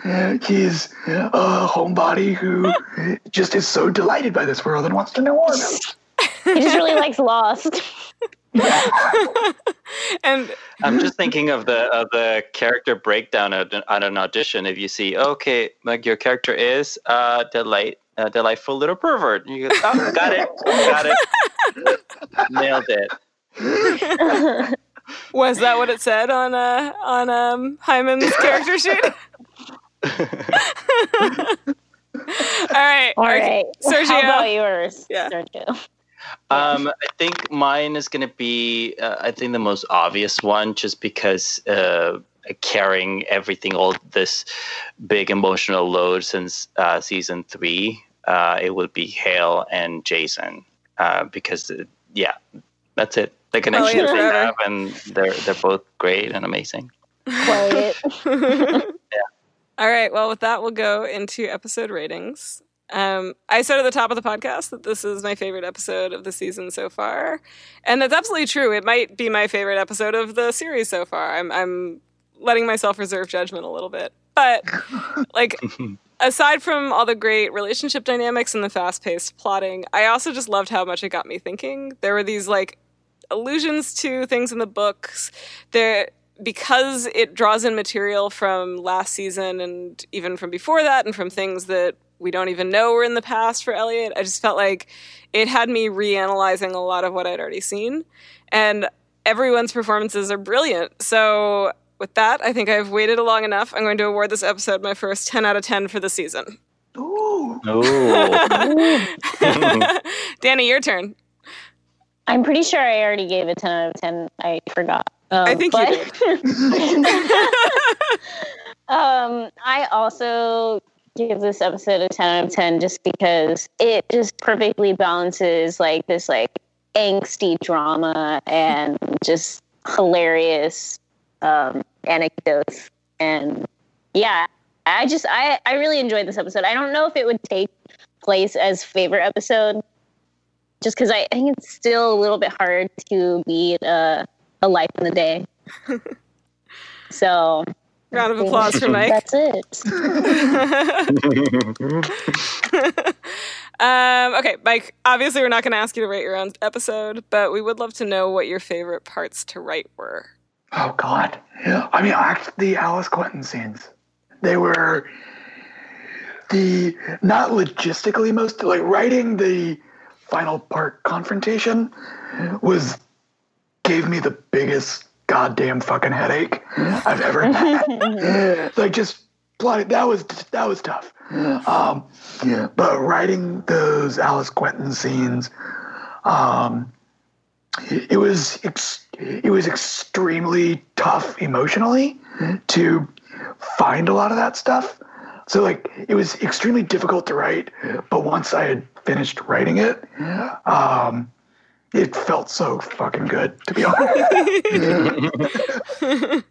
he's 0.46 0.92
a 1.06 1.66
homebody 1.66 2.34
who 2.34 2.72
just 3.30 3.54
is 3.54 3.66
so 3.66 3.90
delighted 3.90 4.32
by 4.32 4.44
this 4.44 4.64
world 4.64 4.84
and 4.84 4.94
wants 4.94 5.12
to 5.12 5.22
know 5.22 5.34
more 5.34 5.54
about 5.54 5.72
it. 5.72 5.96
He 6.44 6.60
just 6.60 6.76
really 6.76 6.94
likes 6.94 7.18
Lost. 7.18 7.82
and 10.24 10.54
I'm 10.82 10.98
just 11.00 11.14
thinking 11.16 11.50
of 11.50 11.66
the 11.66 11.84
of 11.94 12.08
the 12.12 12.44
character 12.52 12.94
breakdown 12.94 13.52
at, 13.52 13.72
an- 13.72 13.82
at 13.88 14.02
an 14.02 14.18
audition. 14.18 14.66
If 14.66 14.76
you 14.78 14.88
see, 14.88 15.16
okay, 15.16 15.70
like 15.84 16.04
your 16.04 16.16
character 16.16 16.52
is 16.54 16.98
uh, 17.06 17.44
delight, 17.52 17.98
a 18.18 18.28
delightful 18.30 18.76
little 18.76 18.96
pervert. 18.96 19.46
You 19.48 19.68
go, 19.68 19.74
oh, 19.84 20.12
got 20.14 20.32
it, 20.32 20.48
got 20.66 21.06
it, 21.06 22.00
nailed 22.50 22.84
it. 22.88 23.10
was 25.32 25.58
that 25.58 25.76
what 25.78 25.90
it 25.90 26.00
said 26.00 26.30
on 26.30 26.54
uh 26.54 26.92
on 27.04 27.28
um 27.30 27.78
Hyman's 27.80 28.34
character 28.36 28.78
sheet? 28.78 29.04
All 29.04 29.12
right, 32.14 33.12
All 33.16 33.24
right. 33.24 33.38
Our- 33.38 33.38
right. 33.38 33.64
Sergio. 33.82 34.06
How 34.06 34.20
about 34.20 34.50
yours? 34.50 35.06
Yeah. 35.10 35.28
Sergio? 35.30 35.86
Um, 36.50 36.88
I 36.88 37.08
think 37.18 37.50
mine 37.50 37.96
is 37.96 38.08
going 38.08 38.26
to 38.28 38.34
be, 38.34 38.94
uh, 39.00 39.16
I 39.20 39.30
think, 39.30 39.52
the 39.52 39.58
most 39.58 39.84
obvious 39.90 40.42
one, 40.42 40.74
just 40.74 41.00
because 41.00 41.66
uh, 41.66 42.18
carrying 42.60 43.24
everything, 43.24 43.74
all 43.74 43.94
this 44.10 44.44
big 45.06 45.30
emotional 45.30 45.90
load 45.90 46.24
since 46.24 46.68
uh, 46.76 47.00
season 47.00 47.44
three, 47.44 48.02
uh, 48.26 48.58
it 48.60 48.74
would 48.74 48.92
be 48.92 49.06
Hale 49.06 49.66
and 49.70 50.04
Jason, 50.04 50.64
uh, 50.98 51.24
because 51.24 51.70
uh, 51.70 51.84
yeah, 52.14 52.34
that's 52.94 53.16
it. 53.16 53.32
The 53.52 53.60
connection 53.60 54.00
yeah, 54.00 54.06
that 54.06 54.12
they 54.12 54.18
forever. 54.18 54.46
have, 54.46 54.54
and 54.64 54.90
they're 55.14 55.32
they're 55.32 55.54
both 55.54 55.82
great 55.98 56.32
and 56.32 56.44
amazing. 56.44 56.90
Quiet. 57.24 57.96
yeah. 58.26 58.80
All 59.78 59.88
right. 59.88 60.12
Well, 60.12 60.28
with 60.28 60.40
that, 60.40 60.62
we'll 60.62 60.70
go 60.70 61.04
into 61.04 61.46
episode 61.46 61.90
ratings. 61.90 62.62
Um, 62.92 63.34
I 63.48 63.62
said 63.62 63.78
at 63.78 63.82
the 63.82 63.90
top 63.90 64.10
of 64.10 64.16
the 64.16 64.22
podcast 64.22 64.70
that 64.70 64.82
this 64.82 65.04
is 65.04 65.22
my 65.22 65.34
favorite 65.34 65.64
episode 65.64 66.12
of 66.12 66.24
the 66.24 66.32
season 66.32 66.70
so 66.70 66.90
far, 66.90 67.40
and 67.84 68.02
that's 68.02 68.12
absolutely 68.12 68.46
true. 68.46 68.72
It 68.72 68.84
might 68.84 69.16
be 69.16 69.28
my 69.28 69.46
favorite 69.46 69.78
episode 69.78 70.14
of 70.14 70.34
the 70.34 70.52
series 70.52 70.88
so 70.88 71.04
far. 71.04 71.34
I'm 71.36 71.50
I'm 71.50 72.00
letting 72.38 72.66
myself 72.66 72.98
reserve 72.98 73.28
judgment 73.28 73.64
a 73.64 73.68
little 73.68 73.88
bit, 73.88 74.12
but 74.34 74.64
like 75.34 75.58
aside 76.20 76.62
from 76.62 76.92
all 76.92 77.06
the 77.06 77.14
great 77.14 77.52
relationship 77.52 78.04
dynamics 78.04 78.54
and 78.54 78.62
the 78.62 78.70
fast-paced 78.70 79.36
plotting, 79.38 79.84
I 79.92 80.06
also 80.06 80.32
just 80.32 80.48
loved 80.48 80.68
how 80.68 80.84
much 80.84 81.02
it 81.02 81.08
got 81.08 81.26
me 81.26 81.38
thinking. 81.38 81.92
There 82.00 82.14
were 82.14 82.22
these 82.22 82.46
like 82.46 82.78
allusions 83.30 83.94
to 83.94 84.26
things 84.26 84.52
in 84.52 84.58
the 84.58 84.66
books. 84.66 85.32
There 85.70 86.10
because 86.42 87.06
it 87.14 87.34
draws 87.34 87.64
in 87.64 87.74
material 87.74 88.30
from 88.30 88.76
last 88.76 89.12
season 89.12 89.60
and 89.60 90.04
even 90.12 90.36
from 90.36 90.50
before 90.50 90.82
that 90.82 91.06
and 91.06 91.14
from 91.14 91.30
things 91.30 91.66
that 91.66 91.94
we 92.22 92.30
don't 92.30 92.48
even 92.48 92.70
know 92.70 92.92
were 92.92 93.04
in 93.04 93.14
the 93.14 93.22
past 93.22 93.64
for 93.64 93.74
Eliot. 93.74 94.12
I 94.16 94.22
just 94.22 94.40
felt 94.40 94.56
like 94.56 94.88
it 95.32 95.48
had 95.48 95.68
me 95.68 95.88
reanalyzing 95.88 96.72
a 96.72 96.78
lot 96.78 97.04
of 97.04 97.12
what 97.12 97.26
I'd 97.26 97.40
already 97.40 97.60
seen. 97.60 98.04
And 98.50 98.88
everyone's 99.26 99.72
performances 99.72 100.30
are 100.30 100.38
brilliant. 100.38 101.02
So 101.02 101.72
with 101.98 102.14
that, 102.14 102.42
I 102.44 102.52
think 102.52 102.68
I've 102.68 102.90
waited 102.90 103.18
long 103.18 103.44
enough. 103.44 103.74
I'm 103.74 103.82
going 103.82 103.98
to 103.98 104.04
award 104.04 104.30
this 104.30 104.42
episode 104.42 104.82
my 104.82 104.94
first 104.94 105.28
10 105.28 105.44
out 105.44 105.56
of 105.56 105.62
10 105.62 105.88
for 105.88 106.00
the 106.00 106.08
season. 106.08 106.58
Ooh. 106.96 107.60
Oh, 107.64 109.16
Danny, 110.40 110.68
your 110.68 110.80
turn. 110.80 111.14
I'm 112.26 112.44
pretty 112.44 112.62
sure 112.62 112.80
I 112.80 113.02
already 113.02 113.26
gave 113.28 113.48
a 113.48 113.54
10 113.54 113.70
out 113.70 113.88
of 113.94 114.00
10. 114.00 114.28
I 114.42 114.60
forgot. 114.74 115.08
Um, 115.30 115.46
I 115.46 115.54
think 115.54 115.72
you 115.74 115.80
you 115.80 117.02
did. 117.02 117.06
um, 118.88 119.50
I 119.64 119.88
also 119.90 120.82
give 121.16 121.40
this 121.40 121.60
episode 121.60 122.00
a 122.00 122.08
10 122.08 122.26
out 122.26 122.44
of 122.44 122.50
10 122.50 122.80
just 122.80 123.02
because 123.02 123.68
it 123.78 124.04
just 124.10 124.38
perfectly 124.38 124.92
balances 124.92 125.78
like 125.78 126.06
this 126.06 126.28
like 126.28 126.50
angsty 126.94 127.58
drama 127.60 128.40
and 128.46 128.98
just 129.24 129.62
hilarious 129.96 130.98
um, 131.42 131.82
anecdotes. 132.04 132.90
And 133.20 133.66
yeah, 134.14 134.46
I 134.86 135.06
just, 135.06 135.26
I, 135.28 135.58
I 135.66 135.74
really 135.74 136.00
enjoyed 136.00 136.26
this 136.26 136.38
episode. 136.38 136.64
I 136.64 136.74
don't 136.74 136.92
know 136.92 137.06
if 137.06 137.16
it 137.16 137.26
would 137.26 137.42
take 137.44 137.70
place 138.22 138.56
as 138.56 138.82
favorite 138.82 139.22
episode 139.22 139.82
just 140.82 140.96
because 140.96 141.10
I 141.10 141.26
think 141.30 141.56
it's 141.56 141.70
still 141.70 142.12
a 142.12 142.18
little 142.18 142.38
bit 142.38 142.52
hard 142.58 142.90
to 143.10 143.42
beat 143.46 143.82
uh, 143.82 144.24
a 144.62 144.68
life 144.68 144.90
in 144.98 145.04
the 145.04 145.10
day. 145.10 145.46
so 147.10 147.64
Round 148.12 148.32
of 148.32 148.40
applause 148.40 148.78
for 148.78 148.88
Mike. 148.88 149.08
That's 149.08 149.32
it. 149.34 149.82
um, 153.80 154.34
okay, 154.34 154.56
Mike. 154.64 154.94
Obviously, 155.06 155.40
we're 155.40 155.48
not 155.48 155.62
going 155.62 155.72
to 155.72 155.78
ask 155.78 155.96
you 155.96 156.02
to 156.02 156.08
rate 156.08 156.22
your 156.22 156.36
own 156.36 156.52
episode, 156.60 157.24
but 157.30 157.52
we 157.52 157.62
would 157.62 157.78
love 157.78 157.94
to 157.94 158.04
know 158.04 158.30
what 158.30 158.46
your 158.46 158.60
favorite 158.60 159.04
parts 159.04 159.44
to 159.46 159.60
write 159.60 159.86
were. 159.96 160.26
Oh 160.72 160.94
God. 160.98 161.38
Yeah. 161.64 161.88
I 161.92 162.02
mean, 162.02 162.12
act 162.12 162.50
the 162.58 162.76
Alice 162.76 163.08
Quentin 163.08 163.42
scenes. 163.42 163.88
They 164.42 164.58
were 164.58 165.08
the 166.50 166.94
not 167.22 167.50
logistically 167.50 168.32
most 168.32 168.62
like 168.62 168.82
writing 168.82 169.38
the 169.38 169.80
final 170.18 170.58
part 170.58 171.02
confrontation 171.02 171.90
was 172.60 172.98
gave 173.84 174.08
me 174.08 174.18
the 174.18 174.30
biggest 174.30 175.04
goddamn 175.32 175.80
fucking 175.80 176.12
headache 176.12 176.62
I've 176.76 177.22
ever 177.22 177.50
had. 177.50 178.76
like 178.76 178.92
just 178.92 179.22
plotting 179.58 179.88
that 179.88 180.06
was 180.06 180.24
that 180.24 180.68
was 180.68 180.82
tough. 180.82 181.10
Um, 181.66 182.04
but 182.76 183.00
writing 183.00 183.62
those 183.62 184.18
Alice 184.18 184.50
Quentin 184.50 184.92
scenes, 184.92 185.48
um, 186.24 186.92
it 187.90 188.18
was 188.18 188.62
ex- 188.62 189.06
it 189.18 189.50
was 189.50 189.66
extremely 189.66 190.84
tough 190.96 191.40
emotionally 191.40 192.18
to 192.66 193.08
find 193.78 194.10
a 194.10 194.14
lot 194.14 194.32
of 194.32 194.36
that 194.36 194.54
stuff. 194.54 195.00
So 195.48 195.62
like 195.62 195.90
it 196.08 196.14
was 196.14 196.34
extremely 196.42 196.82
difficult 196.82 197.26
to 197.28 197.34
write, 197.34 197.70
but 198.10 198.22
once 198.24 198.52
I 198.52 198.64
had 198.64 198.86
finished 199.06 199.40
writing 199.48 199.78
it, 199.78 200.04
um, 200.66 201.32
it 201.94 202.14
felt 202.16 202.48
so 202.50 202.78
fucking 202.80 203.26
good 203.26 203.52
to 203.66 203.74
be 203.74 203.84
honest. 203.84 204.32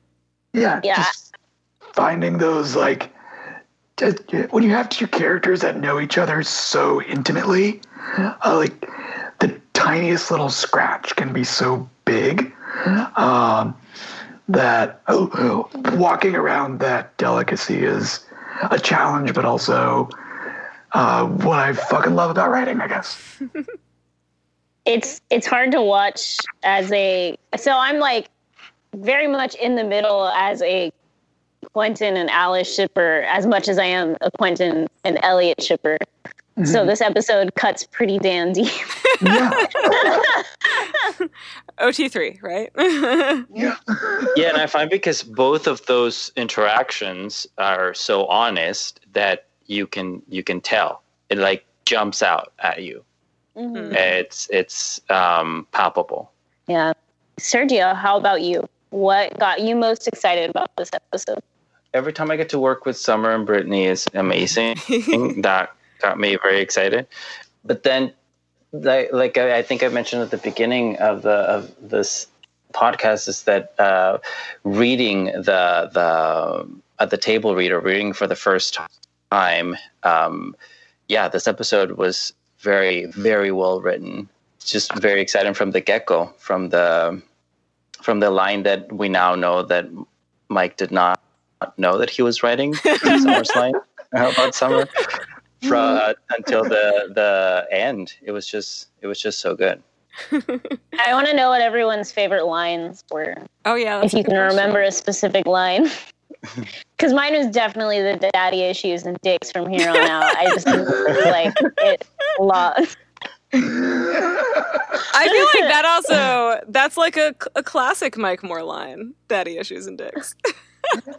yeah, 0.54 0.80
Yeah. 0.84 0.96
just 0.96 1.36
finding 1.94 2.38
those 2.38 2.76
like 2.76 3.10
just- 3.98 4.20
when 4.52 4.64
you 4.64 4.70
have 4.72 4.90
two 4.90 5.08
characters 5.08 5.62
that 5.62 5.80
know 5.80 6.00
each 6.00 6.18
other 6.18 6.44
so 6.44 7.02
intimately, 7.04 7.82
uh, 8.18 8.36
like 8.56 8.88
the 9.40 9.60
tiniest 9.74 10.32
little 10.32 10.50
scratch 10.50 11.16
can 11.16 11.34
be 11.34 11.44
so 11.44 11.88
big 12.06 12.54
um, 13.16 13.76
that 14.48 15.02
oh, 15.08 15.70
walking 15.94 16.36
around 16.36 16.80
that 16.80 17.16
delicacy 17.18 17.84
is 17.84 18.26
a 18.70 18.80
challenge, 18.80 19.34
but 19.34 19.46
also 19.46 20.10
uh, 20.94 21.26
what 21.26 21.60
I 21.60 21.74
fucking 21.74 22.16
love 22.16 22.32
about 22.32 22.50
writing, 22.52 22.82
I 22.82 22.88
guess. 22.88 23.42
it's 24.86 25.22
it's 25.30 25.46
hard 25.48 25.72
to 25.72 25.82
watch 25.82 26.38
as 26.64 26.92
a 26.92 27.38
so 27.58 27.72
I'm 27.72 28.00
like 28.00 28.30
very 28.96 29.28
much 29.28 29.56
in 29.56 29.76
the 29.76 29.84
middle 29.84 30.28
as 30.30 30.62
a 30.62 30.92
Quentin 31.74 32.18
and 32.18 32.30
Alice 32.30 32.74
shipper 32.74 33.22
as 33.30 33.46
much 33.46 33.68
as 33.68 33.78
I 33.78 33.86
am 33.86 34.18
a 34.22 34.32
Quentin 34.32 34.88
and 35.04 35.20
Eliot 35.22 35.62
shipper. 35.62 35.98
So 36.66 36.80
mm-hmm. 36.80 36.88
this 36.88 37.02
episode 37.02 37.56
cuts 37.56 37.86
pretty 37.86 38.20
damn 38.20 38.52
deep. 38.52 38.72
Yeah, 39.22 39.52
OT3, 41.80 42.44
right? 42.44 42.70
yeah. 43.54 43.76
yeah, 44.36 44.50
and 44.50 44.58
I 44.58 44.68
find 44.68 44.90
because 44.90 45.24
both 45.24 45.66
of 45.66 45.86
those 45.86 46.32
interactions 46.36 47.48
are 47.58 47.94
so 47.94 48.26
honest 48.26 49.00
that 49.14 49.48
you 49.68 49.88
can 49.88 50.22
you 50.28 50.44
can 50.44 50.60
tell 50.60 51.02
it 51.30 51.38
like 51.38 51.66
jumps 51.86 52.22
out 52.22 52.52
at 52.60 52.84
you. 52.84 53.04
Mhm. 53.56 53.94
It's 53.94 54.50
it's 54.50 55.02
um, 55.10 55.68
palpable. 55.72 56.32
Yeah. 56.68 56.94
Sergio, 57.40 57.96
how 57.96 58.18
about 58.18 58.42
you? 58.42 58.68
What 58.92 59.38
got 59.40 59.62
you 59.62 59.76
most 59.76 60.08
excited 60.08 60.50
about 60.50 60.76
this 60.78 60.90
episode? 60.94 61.40
Every 61.94 62.14
time 62.14 62.32
I 62.32 62.38
get 62.38 62.50
to 62.50 62.60
work 62.60 62.86
with 62.86 62.98
Summer 62.98 63.32
and 63.32 63.46
Brittany 63.46 63.86
is 63.86 64.08
amazing. 64.14 64.78
that 65.42 65.74
got 66.00 66.20
me 66.20 66.38
very 66.42 66.62
excited. 66.62 67.08
But 67.66 67.84
then, 67.84 68.14
like, 68.72 69.12
like 69.12 69.38
I, 69.38 69.58
I 69.58 69.62
think 69.62 69.84
I 69.84 69.90
mentioned 69.90 70.22
at 70.22 70.32
the 70.32 70.38
beginning 70.38 70.98
of 70.98 71.22
the 71.24 71.32
of 71.32 71.72
this 71.82 72.28
podcast, 72.74 73.28
is 73.28 73.44
that 73.44 73.78
uh, 73.80 74.20
reading 74.64 75.26
the 75.26 75.90
the 75.92 76.68
at 77.00 77.10
the 77.10 77.18
table 77.18 77.56
reader 77.56 77.80
reading 77.80 78.14
for 78.14 78.28
the 78.28 78.36
first 78.36 78.80
time. 79.32 79.76
Um, 80.04 80.56
yeah, 81.08 81.28
this 81.28 81.48
episode 81.48 81.94
was 81.94 82.34
very 82.62 83.06
very 83.06 83.52
well 83.52 83.82
written. 83.82 84.30
It's 84.58 84.70
just 84.70 84.94
very 85.00 85.22
exciting 85.22 85.54
from 85.54 85.72
the 85.72 85.82
get 85.82 86.06
go. 86.06 86.34
From 86.38 86.70
the 86.70 87.22
from 88.02 88.20
the 88.20 88.32
line 88.32 88.64
that 88.64 88.92
we 88.92 89.10
now 89.10 89.36
know 89.36 89.64
that 89.64 89.88
Mike 90.50 90.78
did 90.78 90.92
not 90.92 91.20
know 91.78 91.98
that 91.98 92.10
he 92.10 92.22
was 92.22 92.44
writing 92.44 92.74
Summer's 93.04 93.56
line 93.56 93.76
about 94.14 94.56
Summer 94.56 94.88
from 95.62 95.98
uh, 95.98 96.14
until 96.38 96.64
the 96.64 97.12
the 97.14 97.68
end. 97.72 98.14
It 98.22 98.32
was 98.32 98.48
just 98.48 98.90
it 99.02 99.08
was 99.08 99.20
just 99.20 99.40
so 99.40 99.56
good. 99.56 99.82
I 100.32 101.14
want 101.14 101.28
to 101.28 101.34
know 101.34 101.50
what 101.50 101.62
everyone's 101.62 102.12
favorite 102.12 102.46
lines 102.46 103.04
were. 103.12 103.36
oh, 103.66 103.76
yeah. 103.76 104.02
if 104.04 104.14
you 104.14 104.24
can 104.24 104.34
question. 104.34 104.58
remember 104.58 104.82
a 104.82 104.92
specific 104.92 105.46
line. 105.46 105.90
Because 106.98 107.14
mine 107.14 107.34
was 107.34 107.48
definitely 107.48 108.00
the 108.02 108.30
daddy 108.34 108.62
issues 108.62 109.06
and 109.08 109.20
dicks 109.22 109.52
from 109.52 109.68
here 109.68 109.90
on 109.90 109.98
out. 109.98 110.24
I 110.38 110.46
just 110.46 110.68
like 111.26 111.54
it 111.80 112.08
a 112.40 112.44
lot. 112.44 112.78
I 113.54 115.28
feel 115.30 115.62
like 115.62 115.72
that 115.72 115.84
also, 115.86 116.62
that's 116.70 116.98
like 116.98 117.18
a, 117.18 117.36
a 117.56 117.64
classic 117.64 118.18
Mike 118.18 118.44
Moore 118.44 118.64
line 118.64 119.14
daddy 119.28 119.58
issues 119.58 119.88
and 119.88 119.98
dicks. 119.98 120.36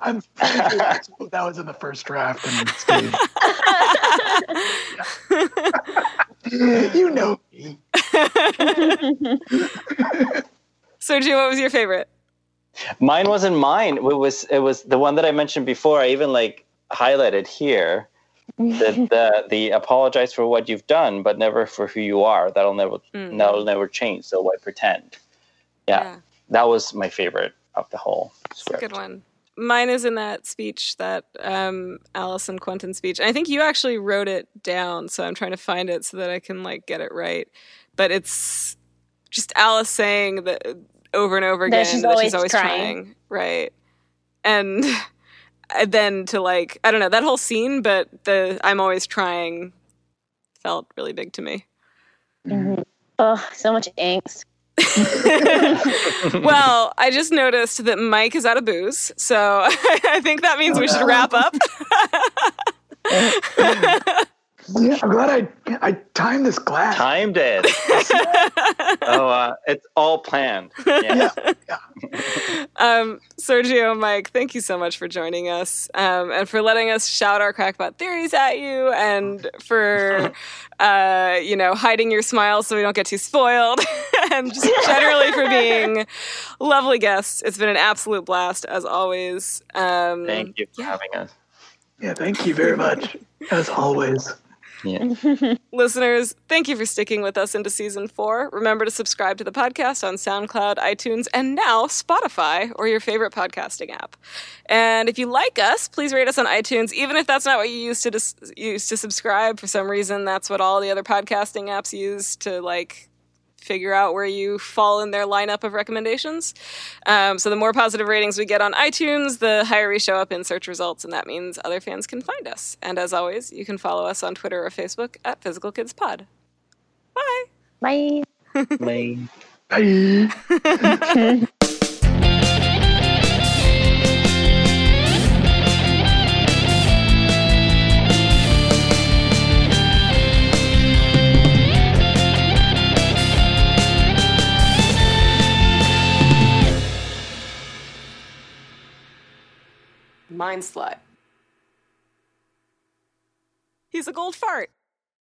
I'm 0.00 0.22
pretty 0.34 0.52
sure 0.54 0.78
that's- 0.78 1.08
that 1.30 1.42
was 1.44 1.58
in 1.58 1.66
the 1.66 1.74
first 1.74 2.04
draft. 2.04 2.46
And 2.46 2.68
Steve. 2.70 3.14
you 6.94 7.10
know 7.10 7.40
me. 7.52 7.78
Sergio, 11.00 11.36
what 11.36 11.50
was 11.50 11.58
your 11.60 11.70
favorite? 11.70 12.08
Mine 13.00 13.28
wasn't 13.28 13.56
mine. 13.56 13.98
It 13.98 14.02
was 14.02 14.44
it 14.44 14.60
was 14.60 14.82
the 14.82 14.98
one 14.98 15.14
that 15.16 15.24
I 15.24 15.30
mentioned 15.30 15.66
before. 15.66 16.00
I 16.00 16.08
even 16.08 16.32
like 16.32 16.64
highlighted 16.90 17.46
here. 17.46 18.08
The 18.70 19.06
the 19.10 19.44
the 19.48 19.70
apologize 19.70 20.32
for 20.32 20.46
what 20.46 20.68
you've 20.68 20.86
done, 20.86 21.22
but 21.22 21.38
never 21.38 21.66
for 21.66 21.86
who 21.86 22.00
you 22.00 22.24
are. 22.24 22.50
That'll 22.50 22.74
never 22.74 22.98
Mm. 23.14 23.38
that'll 23.38 23.64
never 23.64 23.86
change. 23.88 24.24
So 24.24 24.40
why 24.40 24.54
pretend? 24.60 25.16
Yeah, 25.88 26.16
that 26.50 26.68
was 26.68 26.94
my 26.94 27.08
favorite 27.08 27.52
of 27.74 27.88
the 27.90 27.98
whole 27.98 28.32
It's 28.50 28.60
a 28.60 28.64
script. 28.64 28.80
good 28.80 28.92
one. 28.92 29.22
Mine 29.56 29.90
is 29.90 30.04
in 30.06 30.14
that 30.14 30.46
speech, 30.46 30.96
that 30.96 31.24
um, 31.40 31.98
Alice 32.14 32.48
and 32.48 32.58
Quentin 32.60 32.94
speech. 32.94 33.20
I 33.20 33.32
think 33.32 33.48
you 33.48 33.60
actually 33.60 33.98
wrote 33.98 34.28
it 34.28 34.48
down, 34.62 35.08
so 35.08 35.24
I'm 35.24 35.34
trying 35.34 35.50
to 35.50 35.56
find 35.58 35.90
it 35.90 36.04
so 36.06 36.16
that 36.16 36.30
I 36.30 36.38
can 36.38 36.62
like 36.62 36.86
get 36.86 37.00
it 37.02 37.12
right. 37.12 37.46
But 37.96 38.10
it's 38.10 38.76
just 39.30 39.52
Alice 39.56 39.90
saying 39.90 40.44
that 40.44 40.62
over 41.12 41.36
and 41.36 41.44
over 41.44 41.64
again 41.66 41.84
That 41.84 41.86
she's 41.90 42.02
that 42.02 42.18
she's 42.18 42.32
always 42.32 42.34
always 42.34 42.50
trying. 42.50 43.04
trying, 43.04 43.14
right? 43.28 43.72
And 44.44 44.84
and 44.84 44.84
Uh, 45.74 45.86
then 45.86 46.26
to 46.26 46.40
like 46.40 46.78
I 46.84 46.90
don't 46.90 47.00
know 47.00 47.08
that 47.08 47.22
whole 47.22 47.36
scene, 47.36 47.82
but 47.82 48.08
the 48.24 48.58
I'm 48.64 48.80
always 48.80 49.06
trying 49.06 49.72
felt 50.60 50.86
really 50.96 51.12
big 51.12 51.32
to 51.34 51.42
me. 51.42 51.66
Oh, 53.18 53.48
so 53.52 53.72
much 53.72 53.88
angst. 53.98 54.44
well, 56.42 56.92
I 56.98 57.10
just 57.10 57.30
noticed 57.30 57.84
that 57.84 57.98
Mike 57.98 58.34
is 58.34 58.46
out 58.46 58.56
of 58.56 58.64
booze, 58.64 59.12
so 59.16 59.36
I 59.68 60.20
think 60.22 60.42
that 60.42 60.58
means 60.58 60.78
we 60.78 60.88
should 60.88 61.06
wrap 61.06 61.32
up. 61.34 61.54
Yeah, 64.68 64.98
I'm 65.02 65.10
glad 65.10 65.48
I 65.66 65.76
I 65.82 65.92
timed 66.14 66.46
this 66.46 66.58
glass. 66.58 66.96
Timed 66.96 67.36
it. 67.36 67.66
oh, 69.02 69.28
uh, 69.28 69.54
it's 69.66 69.86
all 69.96 70.18
planned. 70.18 70.70
Yeah. 70.86 71.30
um, 72.76 73.20
Sergio, 73.40 73.98
Mike, 73.98 74.30
thank 74.30 74.54
you 74.54 74.60
so 74.60 74.78
much 74.78 74.98
for 74.98 75.08
joining 75.08 75.48
us 75.48 75.90
um, 75.94 76.30
and 76.30 76.48
for 76.48 76.62
letting 76.62 76.90
us 76.90 77.08
shout 77.08 77.40
our 77.40 77.52
crackpot 77.52 77.98
theories 77.98 78.32
at 78.34 78.58
you, 78.58 78.92
and 78.92 79.48
for 79.60 80.32
uh, 80.80 81.38
you 81.42 81.56
know 81.56 81.74
hiding 81.74 82.10
your 82.10 82.22
smile 82.22 82.62
so 82.62 82.76
we 82.76 82.82
don't 82.82 82.96
get 82.96 83.06
too 83.06 83.18
spoiled, 83.18 83.80
and 84.32 84.54
just 84.54 84.86
generally 84.86 85.32
for 85.32 85.48
being 85.48 86.06
lovely 86.60 87.00
guests. 87.00 87.42
It's 87.44 87.58
been 87.58 87.68
an 87.68 87.76
absolute 87.76 88.24
blast 88.24 88.64
as 88.66 88.84
always. 88.84 89.62
Um, 89.74 90.26
Thank 90.26 90.58
you 90.58 90.66
for 90.72 90.82
yeah. 90.82 90.86
having 90.88 91.14
us. 91.14 91.30
Yeah, 92.00 92.14
thank 92.14 92.46
you 92.46 92.54
very 92.54 92.76
much, 92.76 93.16
as 93.52 93.68
always. 93.68 94.34
Yeah. 94.84 95.14
Listeners, 95.72 96.34
thank 96.48 96.68
you 96.68 96.76
for 96.76 96.86
sticking 96.86 97.22
with 97.22 97.38
us 97.38 97.54
into 97.54 97.70
season 97.70 98.08
four. 98.08 98.50
Remember 98.52 98.84
to 98.84 98.90
subscribe 98.90 99.38
to 99.38 99.44
the 99.44 99.52
podcast 99.52 100.06
on 100.06 100.14
SoundCloud, 100.14 100.76
iTunes, 100.76 101.26
and 101.32 101.54
now 101.54 101.86
Spotify 101.86 102.72
or 102.76 102.88
your 102.88 103.00
favorite 103.00 103.32
podcasting 103.32 103.90
app. 103.90 104.16
And 104.66 105.08
if 105.08 105.18
you 105.18 105.26
like 105.26 105.58
us, 105.58 105.88
please 105.88 106.12
rate 106.12 106.28
us 106.28 106.38
on 106.38 106.46
iTunes, 106.46 106.92
even 106.92 107.16
if 107.16 107.26
that's 107.26 107.44
not 107.44 107.58
what 107.58 107.70
you 107.70 107.76
used 107.76 108.02
to 108.02 108.10
dis- 108.10 108.34
use 108.56 108.88
to 108.88 108.96
subscribe. 108.96 109.60
For 109.60 109.66
some 109.66 109.90
reason, 109.90 110.24
that's 110.24 110.50
what 110.50 110.60
all 110.60 110.80
the 110.80 110.90
other 110.90 111.02
podcasting 111.02 111.64
apps 111.64 111.92
use 111.92 112.36
to 112.36 112.60
like 112.60 113.08
figure 113.62 113.92
out 113.92 114.14
where 114.14 114.24
you 114.24 114.58
fall 114.58 115.00
in 115.00 115.10
their 115.10 115.26
lineup 115.26 115.64
of 115.64 115.72
recommendations. 115.72 116.54
Um, 117.06 117.38
so 117.38 117.50
the 117.50 117.56
more 117.56 117.72
positive 117.72 118.08
ratings 118.08 118.38
we 118.38 118.44
get 118.44 118.60
on 118.60 118.72
iTunes, 118.72 119.38
the 119.38 119.64
higher 119.64 119.88
we 119.88 119.98
show 119.98 120.16
up 120.16 120.32
in 120.32 120.44
search 120.44 120.68
results, 120.68 121.04
and 121.04 121.12
that 121.12 121.26
means 121.26 121.58
other 121.64 121.80
fans 121.80 122.06
can 122.06 122.20
find 122.22 122.46
us. 122.48 122.76
And 122.82 122.98
as 122.98 123.12
always, 123.12 123.52
you 123.52 123.64
can 123.64 123.78
follow 123.78 124.04
us 124.06 124.22
on 124.22 124.34
Twitter 124.34 124.64
or 124.64 124.70
Facebook 124.70 125.16
at 125.24 125.42
Physical 125.42 125.72
Kids 125.72 125.92
Pod. 125.92 126.26
Bye. 127.14 127.44
Bye. 127.80 128.22
Lame. 128.80 129.28
Bye. 129.68 131.48
Mind 150.42 150.64
slut. 150.64 150.98
He's 153.90 154.08
a 154.08 154.12
gold 154.12 154.34
fart. 154.34 154.70